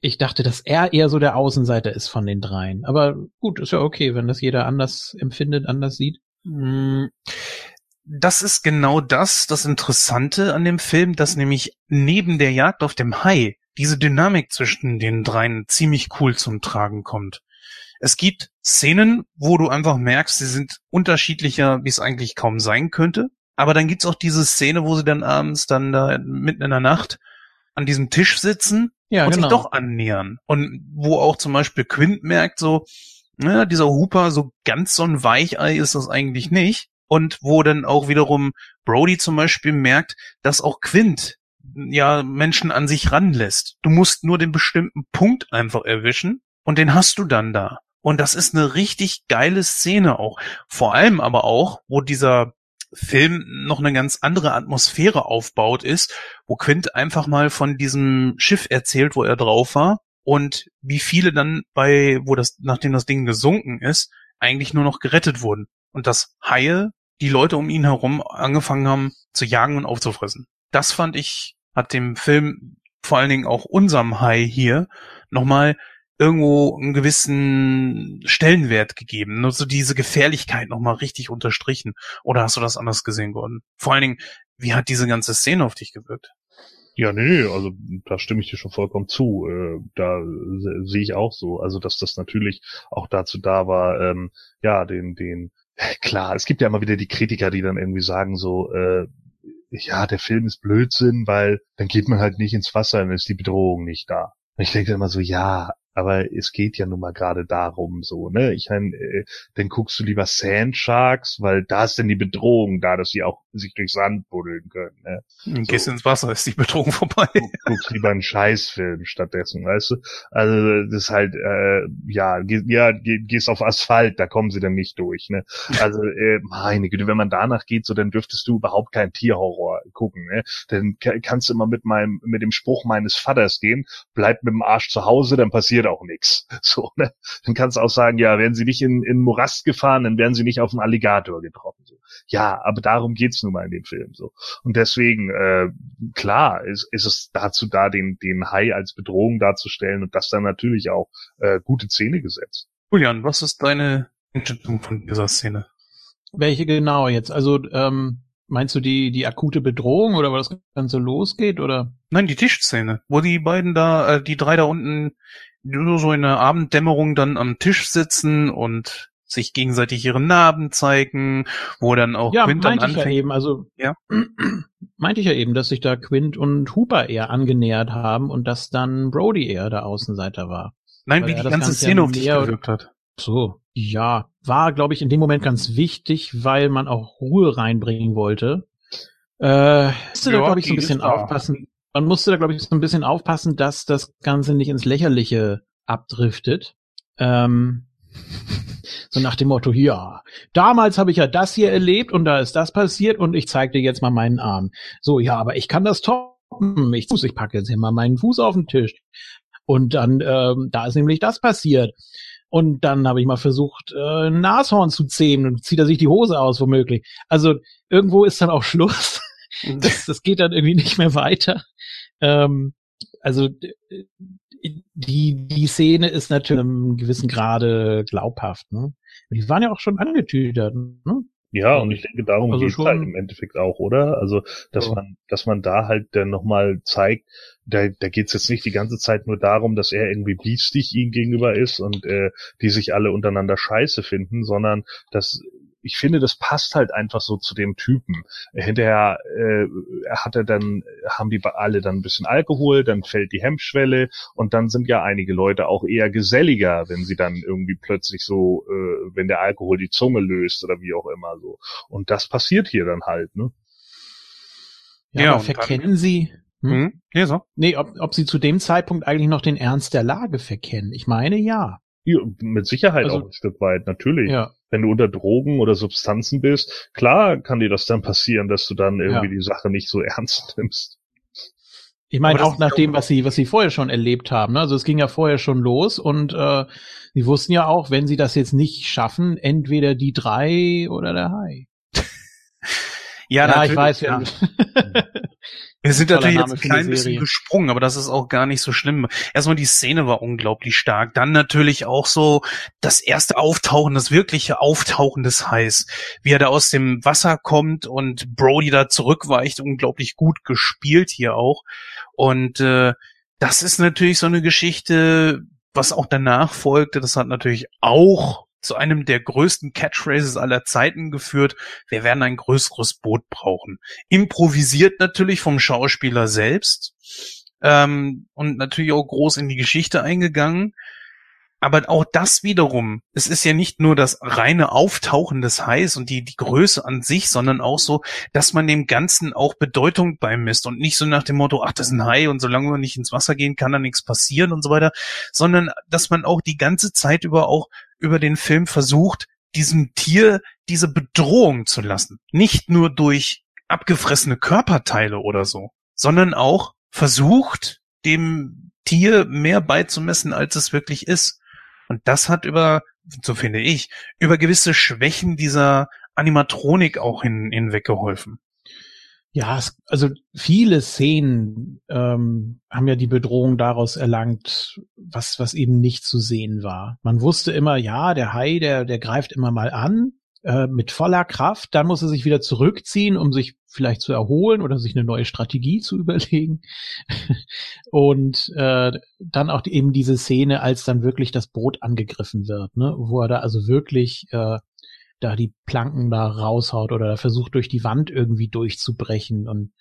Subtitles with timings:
[0.00, 2.84] ich dachte, dass er eher so der Außenseiter ist von den dreien.
[2.84, 6.18] Aber gut, ist ja okay, wenn das jeder anders empfindet, anders sieht.
[6.44, 7.10] Hm.
[8.04, 12.94] Das ist genau das, das Interessante an dem Film, dass nämlich neben der Jagd auf
[12.94, 17.42] dem Hai diese Dynamik zwischen den dreien ziemlich cool zum Tragen kommt.
[18.00, 22.90] Es gibt Szenen, wo du einfach merkst, sie sind unterschiedlicher, wie es eigentlich kaum sein
[22.90, 23.28] könnte.
[23.56, 26.80] Aber dann gibt's auch diese Szene, wo sie dann abends dann da mitten in der
[26.80, 27.18] Nacht
[27.74, 29.48] an diesem Tisch sitzen ja, und genau.
[29.48, 30.38] sich doch annähern.
[30.46, 32.84] Und wo auch zum Beispiel Quint merkt so,
[33.36, 36.88] naja, dieser Hooper, so ganz so ein Weichei ist das eigentlich nicht.
[37.06, 38.52] Und wo dann auch wiederum
[38.84, 41.36] Brody zum Beispiel merkt, dass auch Quint
[41.74, 43.76] ja Menschen an sich ranlässt.
[43.82, 47.78] Du musst nur den bestimmten Punkt einfach erwischen und den hast du dann da.
[48.00, 50.38] Und das ist eine richtig geile Szene auch.
[50.68, 52.52] Vor allem aber auch, wo dieser
[52.92, 56.14] Film noch eine ganz andere Atmosphäre aufbaut ist,
[56.46, 61.32] wo Quint einfach mal von diesem Schiff erzählt, wo er drauf war und wie viele
[61.32, 66.06] dann bei, wo das, nachdem das Ding gesunken ist, eigentlich nur noch gerettet wurden und
[66.06, 66.90] dass Haie
[67.20, 70.46] die Leute um ihn herum angefangen haben zu jagen und aufzufressen.
[70.70, 74.88] Das fand ich, hat dem Film vor allen Dingen auch unserem Hai hier
[75.30, 75.76] nochmal
[76.18, 81.94] irgendwo einen gewissen Stellenwert gegeben, nur so diese Gefährlichkeit nochmal richtig unterstrichen.
[82.24, 83.60] Oder hast du das anders gesehen, Gordon?
[83.76, 84.18] Vor allen Dingen,
[84.56, 86.32] wie hat diese ganze Szene auf dich gewirkt?
[86.96, 87.70] Ja, nee, nee, also
[88.06, 89.46] da stimme ich dir schon vollkommen zu.
[89.48, 90.20] Äh, da
[90.82, 91.60] sehe ich auch so.
[91.60, 94.32] Also, dass das natürlich auch dazu da war, ähm,
[94.62, 95.52] ja, den, den,
[96.02, 99.06] klar, es gibt ja immer wieder die Kritiker, die dann irgendwie sagen so, äh,
[99.70, 103.28] ja, der Film ist Blödsinn, weil dann geht man halt nicht ins Wasser, dann ist
[103.28, 104.32] die Bedrohung nicht da.
[104.56, 108.30] Und ich denke immer so, ja, aber es geht ja nun mal gerade darum, so,
[108.30, 108.54] ne?
[108.54, 109.24] Ich meine, äh,
[109.54, 113.22] dann guckst du lieber Sand Sharks, weil da ist denn die Bedrohung da, dass sie
[113.22, 115.22] auch sich durch Sand buddeln können, ne?
[115.44, 115.62] So.
[115.62, 117.26] gehst ins Wasser, ist die Bedrohung vorbei.
[117.34, 119.96] Du guckst lieber einen Scheißfilm stattdessen, weißt du?
[120.30, 124.60] Also, das ist halt, äh, ja, geh, ja, geh, gehst auf Asphalt, da kommen sie
[124.60, 125.44] dann nicht durch, ne?
[125.80, 129.80] Also, äh, meine Güte, wenn man danach geht, so, dann dürftest du überhaupt keinen Tierhorror
[129.92, 130.42] gucken, ne?
[130.68, 133.84] Dann kannst du immer mit meinem, mit dem Spruch meines Vaters gehen,
[134.14, 136.46] bleib mit dem Arsch zu Hause, dann passiert auch nichts.
[136.60, 137.12] So, ne?
[137.44, 140.34] Dann kannst du auch sagen, ja, wären sie nicht in, in Morast gefahren, dann wären
[140.34, 141.82] sie nicht auf einen Alligator getroffen.
[141.84, 141.98] So.
[142.26, 144.12] Ja, aber darum geht's nun mal in dem Film.
[144.12, 144.32] So.
[144.64, 145.68] Und deswegen, äh,
[146.14, 150.42] klar, ist, ist es dazu da, den, den Hai als Bedrohung darzustellen und das dann
[150.42, 152.68] natürlich auch äh, gute Szene gesetzt.
[152.90, 155.66] Julian, was ist deine Einschätzung von dieser Szene?
[156.32, 157.30] Welche genau jetzt?
[157.30, 161.92] Also, ähm, Meinst du die, die akute Bedrohung oder wo das Ganze losgeht oder?
[162.08, 165.16] Nein, die Tischszene, wo die beiden da, äh, die drei da unten
[165.68, 171.44] nur so in der Abenddämmerung dann am Tisch sitzen und sich gegenseitig ihre Narben zeigen,
[171.80, 173.06] wo dann auch ja, Quint dann anfängt.
[173.06, 173.94] Ja, eben, also ja.
[174.96, 178.70] meinte ich ja eben, dass sich da Quint und Hooper eher angenähert haben und dass
[178.70, 180.72] dann Brody eher der Außenseiter war.
[181.04, 182.92] Nein, wie die ganze, ganze Szene auf dich gewirkt hat.
[183.20, 188.14] So, ja, war glaube ich in dem Moment ganz wichtig, weil man auch Ruhe reinbringen
[188.14, 188.66] wollte.
[189.40, 191.68] Äh, musste ja, da glaube ich so ein bisschen aufpassen
[191.98, 195.62] man musste da, glaube ich, so ein bisschen aufpassen, dass das Ganze nicht ins Lächerliche
[195.84, 196.76] abdriftet.
[197.18, 197.88] Ähm,
[199.10, 200.22] so nach dem Motto, ja,
[200.52, 203.72] damals habe ich ja das hier erlebt und da ist das passiert und ich zeig
[203.72, 204.70] dir jetzt mal meinen Arm.
[205.02, 206.94] So, ja, aber ich kann das toppen.
[206.94, 208.94] Ich, ich packe jetzt hier mal meinen Fuß auf den Tisch.
[209.66, 211.94] Und dann, ähm, da ist nämlich das passiert.
[212.48, 215.98] Und dann habe ich mal versucht, äh, ein Nashorn zu zähmen und zieht er sich
[215.98, 217.04] die Hose aus, womöglich.
[217.28, 217.54] Also
[217.90, 219.20] irgendwo ist dann auch Schluss.
[219.80, 221.64] das, das geht dann irgendwie nicht mehr weiter.
[222.20, 222.74] Ähm,
[223.20, 223.48] also
[224.94, 228.70] die, die Szene ist natürlich in einem gewissen Grade glaubhaft.
[228.72, 228.92] Ne?
[229.30, 230.74] Die waren ja auch schon angetütert.
[230.74, 231.24] Ne?
[231.50, 234.18] Ja, und ich denke, darum also geht es halt im Endeffekt auch, oder?
[234.18, 234.94] Also, dass ja.
[234.94, 237.26] man, dass man da halt dann nochmal zeigt,
[237.64, 240.94] da, da geht es jetzt nicht die ganze Zeit nur darum, dass er irgendwie biestig
[240.94, 242.30] ihm gegenüber ist und äh,
[242.60, 245.40] die sich alle untereinander scheiße finden, sondern dass
[245.82, 248.22] ich finde, das passt halt einfach so zu dem Typen.
[248.52, 249.66] Hinterher äh,
[250.10, 254.54] hat er dann, haben die alle dann ein bisschen Alkohol, dann fällt die Hemmschwelle und
[254.54, 259.14] dann sind ja einige Leute auch eher geselliger, wenn sie dann irgendwie plötzlich so, äh,
[259.14, 261.58] wenn der Alkohol die Zunge löst oder wie auch immer so.
[261.88, 263.52] Und das passiert hier dann halt, ne?
[265.12, 266.32] Ja, ja verkennen dann, Sie,
[266.62, 266.70] hm?
[266.70, 267.00] Hm?
[267.14, 267.42] Ja, so.
[267.54, 270.92] Nee, ob, ob Sie zu dem Zeitpunkt eigentlich noch den Ernst der Lage verkennen?
[270.92, 271.80] Ich meine, ja.
[272.12, 274.30] Ja mit Sicherheit also, auch ein Stück weit, natürlich.
[274.30, 274.50] Ja.
[274.70, 278.74] wenn du unter Drogen oder Substanzen bist, klar kann dir das dann passieren, dass du
[278.74, 279.32] dann irgendwie ja.
[279.32, 280.98] die Sache nicht so ernst nimmst.
[282.10, 284.54] Ich meine auch nach dem, was sie, was sie vorher schon erlebt haben.
[284.54, 284.60] Ne?
[284.60, 286.64] Also es ging ja vorher schon los und äh,
[287.12, 291.30] sie wussten ja auch, wenn sie das jetzt nicht schaffen, entweder die drei oder der
[291.30, 291.66] Hai.
[293.28, 294.22] ja, ja ich weiß ja.
[295.82, 298.72] Wir sind natürlich jetzt ein klein bisschen gesprungen, aber das ist auch gar nicht so
[298.72, 299.06] schlimm.
[299.32, 301.14] Erstmal die Szene war unglaublich stark.
[301.14, 302.42] Dann natürlich auch so
[302.80, 305.86] das erste Auftauchen, das wirkliche Auftauchen des Hais.
[306.22, 309.60] Wie er da aus dem Wasser kommt und Brody da zurückweicht.
[309.60, 311.62] Unglaublich gut gespielt hier auch.
[312.14, 312.94] Und äh,
[313.38, 315.42] das ist natürlich so eine Geschichte,
[315.74, 316.98] was auch danach folgte.
[317.00, 321.56] Das hat natürlich auch zu einem der größten Catchphrases aller Zeiten geführt.
[321.88, 323.78] Wir werden ein größeres Boot brauchen.
[324.08, 326.94] Improvisiert natürlich vom Schauspieler selbst
[327.62, 330.74] ähm, und natürlich auch groß in die Geschichte eingegangen.
[331.60, 336.08] Aber auch das wiederum, es ist ja nicht nur das reine Auftauchen des Hais und
[336.08, 338.02] die, die Größe an sich, sondern auch so,
[338.32, 341.88] dass man dem Ganzen auch Bedeutung beimisst und nicht so nach dem Motto, ach, das
[341.88, 344.62] ist ein Hai und solange wir nicht ins Wasser gehen, kann da nichts passieren und
[344.62, 344.92] so weiter,
[345.32, 347.68] sondern dass man auch die ganze Zeit über auch
[347.98, 352.20] über den Film versucht, diesem Tier diese Bedrohung zu lassen.
[352.30, 360.56] Nicht nur durch abgefressene Körperteile oder so, sondern auch versucht, dem Tier mehr beizumessen, als
[360.56, 361.40] es wirklich ist.
[361.88, 362.82] Und das hat über,
[363.24, 368.38] so finde ich, über gewisse Schwächen dieser Animatronik auch hin, hinweggeholfen.
[369.32, 375.80] Ja, es, also viele Szenen ähm, haben ja die Bedrohung daraus erlangt, was, was eben
[375.80, 376.98] nicht zu sehen war.
[377.02, 380.12] Man wusste immer, ja, der Hai, der, der greift immer mal an
[380.44, 384.62] äh, mit voller Kraft, dann muss er sich wieder zurückziehen, um sich vielleicht zu erholen
[384.62, 386.62] oder sich eine neue Strategie zu überlegen.
[387.90, 392.94] Und äh, dann auch eben diese Szene, als dann wirklich das Boot angegriffen wird, ne,
[392.96, 394.58] wo er da also wirklich äh,
[395.20, 399.72] da die Planken da raushaut oder versucht durch die Wand irgendwie durchzubrechen und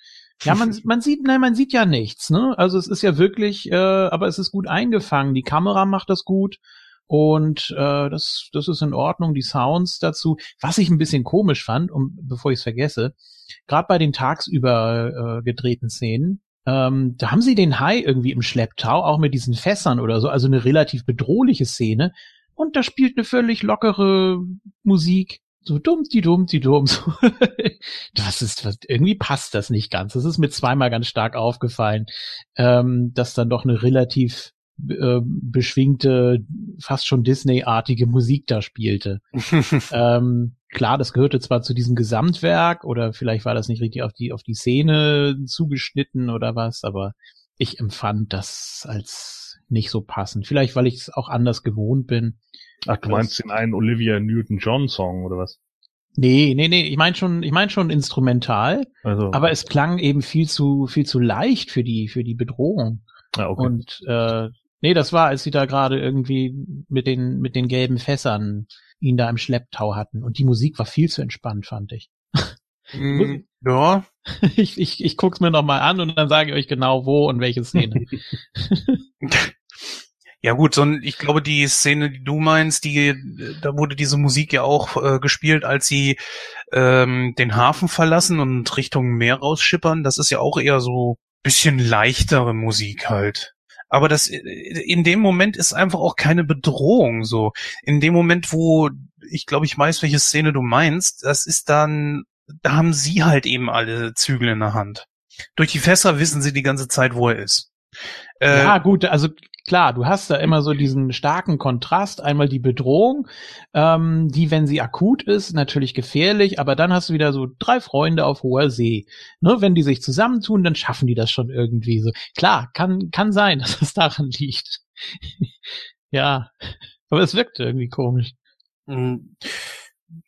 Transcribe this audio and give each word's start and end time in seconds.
ja, 0.43 0.55
man, 0.55 0.75
man 0.83 1.01
sieht, 1.01 1.23
nein, 1.23 1.41
man 1.41 1.55
sieht 1.55 1.73
ja 1.73 1.85
nichts, 1.85 2.29
ne? 2.29 2.55
Also 2.57 2.77
es 2.77 2.87
ist 2.87 3.01
ja 3.01 3.17
wirklich, 3.17 3.71
äh, 3.71 3.75
aber 3.75 4.27
es 4.27 4.37
ist 4.37 4.51
gut 4.51 4.67
eingefangen. 4.67 5.33
Die 5.33 5.43
Kamera 5.43 5.85
macht 5.85 6.09
das 6.09 6.23
gut 6.23 6.57
und 7.07 7.71
äh, 7.71 8.09
das, 8.09 8.49
das 8.53 8.67
ist 8.67 8.81
in 8.81 8.93
Ordnung. 8.93 9.33
Die 9.33 9.41
Sounds 9.41 9.99
dazu. 9.99 10.37
Was 10.61 10.77
ich 10.77 10.89
ein 10.89 10.97
bisschen 10.97 11.23
komisch 11.23 11.63
fand, 11.63 11.91
um 11.91 12.17
bevor 12.21 12.51
ich 12.51 12.59
es 12.59 12.63
vergesse, 12.63 13.15
gerade 13.67 13.87
bei 13.87 13.97
den 13.97 14.13
tagsüber 14.13 15.39
äh, 15.39 15.43
gedrehten 15.43 15.89
Szenen, 15.89 16.41
ähm, 16.65 17.15
da 17.17 17.31
haben 17.31 17.41
sie 17.41 17.55
den 17.55 17.79
Hai 17.79 17.99
irgendwie 17.99 18.31
im 18.31 18.41
Schlepptau, 18.41 19.03
auch 19.03 19.19
mit 19.19 19.33
diesen 19.33 19.53
Fässern 19.53 20.01
oder 20.01 20.19
so, 20.19 20.27
also 20.27 20.47
eine 20.47 20.65
relativ 20.65 21.05
bedrohliche 21.05 21.65
Szene 21.65 22.11
und 22.57 22.75
da 22.75 22.83
spielt 22.83 23.17
eine 23.17 23.23
völlig 23.23 23.61
lockere 23.61 24.39
Musik. 24.83 25.41
So 25.61 25.79
dumm, 25.79 26.03
die 26.11 26.21
dumm, 26.21 26.47
die 26.47 26.59
dumm. 26.59 26.87
So. 26.87 27.13
das 28.15 28.41
ist, 28.41 28.65
was, 28.65 28.79
irgendwie 28.87 29.15
passt 29.15 29.53
das 29.53 29.69
nicht 29.69 29.91
ganz. 29.91 30.13
Das 30.13 30.25
ist 30.25 30.39
mir 30.39 30.49
zweimal 30.49 30.89
ganz 30.89 31.07
stark 31.07 31.35
aufgefallen, 31.35 32.07
ähm, 32.55 33.11
dass 33.13 33.33
dann 33.33 33.49
doch 33.49 33.63
eine 33.63 33.83
relativ 33.83 34.53
äh, 34.89 35.19
beschwingte, 35.23 36.45
fast 36.79 37.07
schon 37.07 37.23
Disney-artige 37.23 38.07
Musik 38.07 38.47
da 38.47 38.61
spielte. 38.61 39.21
ähm, 39.91 40.55
klar, 40.69 40.97
das 40.97 41.13
gehörte 41.13 41.39
zwar 41.39 41.61
zu 41.61 41.73
diesem 41.73 41.95
Gesamtwerk 41.95 42.83
oder 42.83 43.13
vielleicht 43.13 43.45
war 43.45 43.55
das 43.55 43.67
nicht 43.67 43.81
richtig 43.81 44.03
auf 44.03 44.13
die, 44.13 44.31
auf 44.31 44.43
die 44.43 44.53
Szene 44.53 45.37
zugeschnitten 45.45 46.29
oder 46.29 46.55
was, 46.55 46.83
aber 46.83 47.13
ich 47.57 47.79
empfand 47.79 48.33
das 48.33 48.85
als 48.87 49.59
nicht 49.69 49.89
so 49.89 50.01
passend. 50.01 50.47
Vielleicht, 50.47 50.75
weil 50.75 50.87
ich 50.87 50.95
es 50.95 51.13
auch 51.13 51.29
anders 51.29 51.63
gewohnt 51.63 52.07
bin. 52.07 52.37
Ach, 52.85 52.97
du 52.97 53.09
meinst 53.09 53.39
den 53.43 53.51
einen 53.51 53.73
Olivia 53.73 54.19
Newton-John-Song 54.19 55.25
oder 55.25 55.37
was? 55.37 55.59
Nee, 56.15 56.53
nee, 56.55 56.67
nee, 56.67 56.83
ich 56.83 56.97
meine 56.97 57.15
schon, 57.15 57.43
ich 57.43 57.51
meine 57.51 57.69
schon 57.69 57.91
instrumental, 57.91 58.87
also. 59.03 59.31
aber 59.33 59.51
es 59.51 59.65
klang 59.65 59.99
eben 59.99 60.23
viel 60.23 60.47
zu, 60.47 60.87
viel 60.87 61.05
zu 61.05 61.19
leicht 61.19 61.69
für 61.69 61.83
die, 61.83 62.07
für 62.07 62.23
die 62.23 62.33
Bedrohung. 62.33 63.03
Ah, 63.37 63.49
okay. 63.49 63.65
Und 63.65 64.01
äh, 64.07 64.49
nee, 64.81 64.93
das 64.93 65.13
war, 65.13 65.27
als 65.27 65.43
sie 65.43 65.51
da 65.51 65.65
gerade 65.65 65.99
irgendwie 65.99 66.53
mit 66.89 67.07
den, 67.07 67.39
mit 67.39 67.55
den 67.55 67.67
gelben 67.67 67.97
Fässern 67.97 68.67
ihn 68.99 69.17
da 69.17 69.29
im 69.29 69.37
Schlepptau 69.37 69.95
hatten. 69.95 70.23
Und 70.23 70.37
die 70.37 70.45
Musik 70.45 70.79
war 70.79 70.85
viel 70.85 71.09
zu 71.09 71.21
entspannt, 71.21 71.65
fand 71.65 71.91
ich. 71.91 72.09
Mm, 72.93 73.43
ja. 73.65 74.05
Ich, 74.57 74.77
ich, 74.77 75.01
ich 75.03 75.15
guck's 75.15 75.39
mir 75.39 75.51
nochmal 75.51 75.79
an 75.79 76.01
und 76.01 76.17
dann 76.17 76.27
sage 76.27 76.49
ich 76.49 76.55
euch 76.57 76.67
genau 76.67 77.05
wo 77.05 77.29
und 77.29 77.39
welche 77.39 77.63
Szene. 77.63 78.05
Ja 80.41 80.53
gut, 80.53 80.75
so, 80.75 80.85
ich 81.01 81.17
glaube, 81.17 81.41
die 81.41 81.67
Szene, 81.67 82.11
die 82.11 82.23
du 82.23 82.39
meinst, 82.39 82.85
die, 82.85 83.15
da 83.61 83.75
wurde 83.75 83.95
diese 83.95 84.17
Musik 84.17 84.53
ja 84.53 84.61
auch 84.61 84.95
äh, 84.95 85.19
gespielt, 85.19 85.65
als 85.65 85.87
sie 85.87 86.17
ähm, 86.71 87.33
den 87.37 87.55
Hafen 87.55 87.87
verlassen 87.87 88.39
und 88.39 88.77
Richtung 88.77 89.17
Meer 89.17 89.37
rausschippern. 89.37 90.03
Das 90.03 90.19
ist 90.19 90.29
ja 90.29 90.39
auch 90.39 90.59
eher 90.59 90.79
so 90.79 91.17
bisschen 91.41 91.79
leichtere 91.79 92.53
Musik 92.53 93.09
halt. 93.09 93.55
Aber 93.89 94.09
das 94.09 94.27
in 94.27 95.03
dem 95.03 95.19
Moment 95.19 95.55
ist 95.57 95.73
einfach 95.73 95.99
auch 95.99 96.15
keine 96.15 96.43
Bedrohung 96.43 97.23
so. 97.23 97.51
In 97.83 97.99
dem 97.99 98.13
Moment, 98.13 98.51
wo 98.51 98.89
ich 99.29 99.45
glaube, 99.45 99.65
ich 99.65 99.77
weiß, 99.77 100.01
welche 100.01 100.19
Szene 100.19 100.53
du 100.53 100.61
meinst, 100.61 101.23
das 101.23 101.45
ist 101.45 101.69
dann, 101.69 102.23
da 102.61 102.73
haben 102.73 102.93
sie 102.93 103.23
halt 103.23 103.45
eben 103.45 103.69
alle 103.69 104.13
Zügel 104.13 104.49
in 104.49 104.59
der 104.59 104.73
Hand. 104.73 105.05
Durch 105.55 105.71
die 105.71 105.79
Fässer 105.79 106.19
wissen 106.19 106.41
sie 106.41 106.53
die 106.53 106.63
ganze 106.63 106.87
Zeit, 106.87 107.15
wo 107.15 107.29
er 107.29 107.37
ist. 107.37 107.71
Äh, 108.39 108.63
ja, 108.63 108.77
gut, 108.79 109.05
also 109.05 109.29
klar, 109.67 109.93
du 109.93 110.05
hast 110.05 110.29
da 110.29 110.37
immer 110.37 110.61
so 110.63 110.73
diesen 110.73 111.11
starken 111.11 111.57
Kontrast. 111.59 112.21
Einmal 112.21 112.49
die 112.49 112.59
Bedrohung, 112.59 113.27
ähm, 113.73 114.29
die, 114.29 114.49
wenn 114.49 114.65
sie 114.65 114.81
akut 114.81 115.23
ist, 115.23 115.53
natürlich 115.53 115.93
gefährlich, 115.93 116.59
aber 116.59 116.75
dann 116.75 116.91
hast 116.91 117.09
du 117.09 117.13
wieder 117.13 117.33
so 117.33 117.47
drei 117.59 117.79
Freunde 117.79 118.25
auf 118.25 118.41
hoher 118.41 118.71
See. 118.71 119.05
Ne, 119.41 119.57
wenn 119.59 119.75
die 119.75 119.83
sich 119.83 120.01
zusammentun, 120.01 120.63
dann 120.63 120.75
schaffen 120.75 121.07
die 121.07 121.15
das 121.15 121.29
schon 121.29 121.49
irgendwie 121.49 121.99
so. 121.99 122.11
Klar, 122.35 122.71
kann, 122.73 123.11
kann 123.11 123.31
sein, 123.31 123.59
dass 123.59 123.81
es 123.81 123.93
daran 123.93 124.31
liegt. 124.31 124.79
ja, 126.11 126.49
aber 127.09 127.21
es 127.21 127.35
wirkt 127.35 127.59
irgendwie 127.59 127.89
komisch. 127.89 128.33
Mm, 128.87 129.35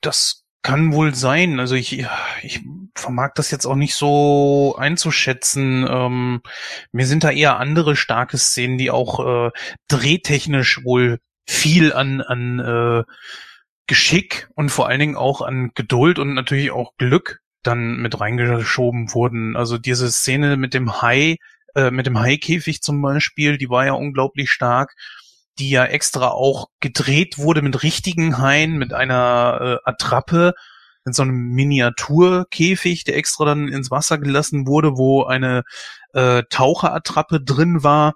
das 0.01 0.38
kann 0.61 0.93
wohl 0.93 1.15
sein. 1.15 1.59
Also 1.59 1.75
ich, 1.75 2.05
ich 2.41 2.61
vermag 2.95 3.31
das 3.35 3.51
jetzt 3.51 3.65
auch 3.65 3.75
nicht 3.75 3.95
so 3.95 4.75
einzuschätzen. 4.77 5.87
Ähm, 5.89 6.41
mir 6.91 7.05
sind 7.05 7.23
da 7.23 7.31
eher 7.31 7.57
andere 7.57 7.95
starke 7.95 8.37
Szenen, 8.37 8.77
die 8.77 8.91
auch 8.91 9.47
äh, 9.47 9.51
drehtechnisch 9.87 10.83
wohl 10.83 11.19
viel 11.47 11.93
an, 11.93 12.21
an 12.21 12.59
äh, 12.59 13.03
Geschick 13.87 14.49
und 14.55 14.69
vor 14.69 14.87
allen 14.87 14.99
Dingen 14.99 15.15
auch 15.17 15.41
an 15.41 15.71
Geduld 15.73 16.19
und 16.19 16.33
natürlich 16.33 16.71
auch 16.71 16.93
Glück 16.97 17.39
dann 17.63 17.97
mit 17.97 18.19
reingeschoben 18.19 19.13
wurden. 19.13 19.55
Also 19.55 19.77
diese 19.77 20.11
Szene 20.11 20.57
mit 20.57 20.73
dem 20.73 21.01
Hai, 21.01 21.37
äh, 21.75 21.89
mit 21.91 22.05
dem 22.05 22.19
Haikäfig 22.19 22.81
zum 22.81 23.01
Beispiel, 23.01 23.57
die 23.57 23.69
war 23.69 23.85
ja 23.85 23.93
unglaublich 23.93 24.51
stark 24.51 24.93
die 25.59 25.69
ja 25.69 25.85
extra 25.85 26.29
auch 26.29 26.67
gedreht 26.79 27.37
wurde 27.37 27.61
mit 27.61 27.83
richtigen 27.83 28.37
Haien, 28.39 28.77
mit 28.77 28.93
einer 28.93 29.79
äh, 29.85 29.89
Attrappe, 29.89 30.53
in 31.05 31.13
so 31.13 31.23
einem 31.23 31.53
Miniaturkäfig, 31.53 33.03
der 33.03 33.17
extra 33.17 33.45
dann 33.45 33.67
ins 33.67 33.91
Wasser 33.91 34.17
gelassen 34.17 34.67
wurde, 34.67 34.97
wo 34.97 35.23
eine 35.23 35.63
äh, 36.13 36.43
Taucherattrappe 36.49 37.41
drin 37.41 37.83
war, 37.83 38.13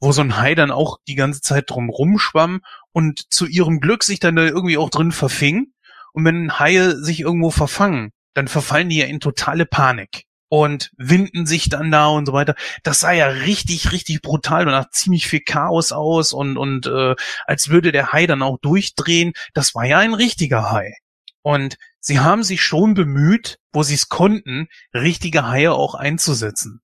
wo 0.00 0.12
so 0.12 0.20
ein 0.20 0.36
Hai 0.36 0.54
dann 0.54 0.70
auch 0.70 0.98
die 1.08 1.14
ganze 1.14 1.40
Zeit 1.40 1.70
drum 1.70 1.88
rumschwamm 1.88 2.60
und 2.92 3.32
zu 3.32 3.46
ihrem 3.46 3.80
Glück 3.80 4.04
sich 4.04 4.20
dann 4.20 4.36
da 4.36 4.42
irgendwie 4.42 4.78
auch 4.78 4.90
drin 4.90 5.12
verfing. 5.12 5.72
Und 6.12 6.24
wenn 6.24 6.58
Haie 6.58 6.96
sich 6.96 7.20
irgendwo 7.20 7.50
verfangen, 7.50 8.12
dann 8.34 8.48
verfallen 8.48 8.88
die 8.88 8.98
ja 8.98 9.06
in 9.06 9.20
totale 9.20 9.66
Panik 9.66 10.24
und 10.48 10.90
winden 10.96 11.46
sich 11.46 11.68
dann 11.68 11.90
da 11.90 12.06
und 12.06 12.26
so 12.26 12.32
weiter. 12.32 12.54
Das 12.82 13.00
sah 13.00 13.12
ja 13.12 13.26
richtig, 13.26 13.92
richtig 13.92 14.22
brutal 14.22 14.66
und 14.66 14.72
nach 14.72 14.90
ziemlich 14.90 15.26
viel 15.26 15.40
Chaos 15.40 15.92
aus 15.92 16.32
und, 16.32 16.56
und 16.56 16.86
äh, 16.86 17.14
als 17.46 17.68
würde 17.68 17.92
der 17.92 18.12
Hai 18.12 18.26
dann 18.26 18.42
auch 18.42 18.58
durchdrehen. 18.58 19.32
Das 19.54 19.74
war 19.74 19.84
ja 19.84 19.98
ein 19.98 20.14
richtiger 20.14 20.70
Hai. 20.70 20.94
Und 21.42 21.76
sie 22.00 22.20
haben 22.20 22.42
sich 22.42 22.62
schon 22.62 22.94
bemüht, 22.94 23.58
wo 23.72 23.82
sie 23.82 23.94
es 23.94 24.08
konnten, 24.08 24.68
richtige 24.94 25.46
Haie 25.48 25.72
auch 25.72 25.94
einzusetzen. 25.94 26.80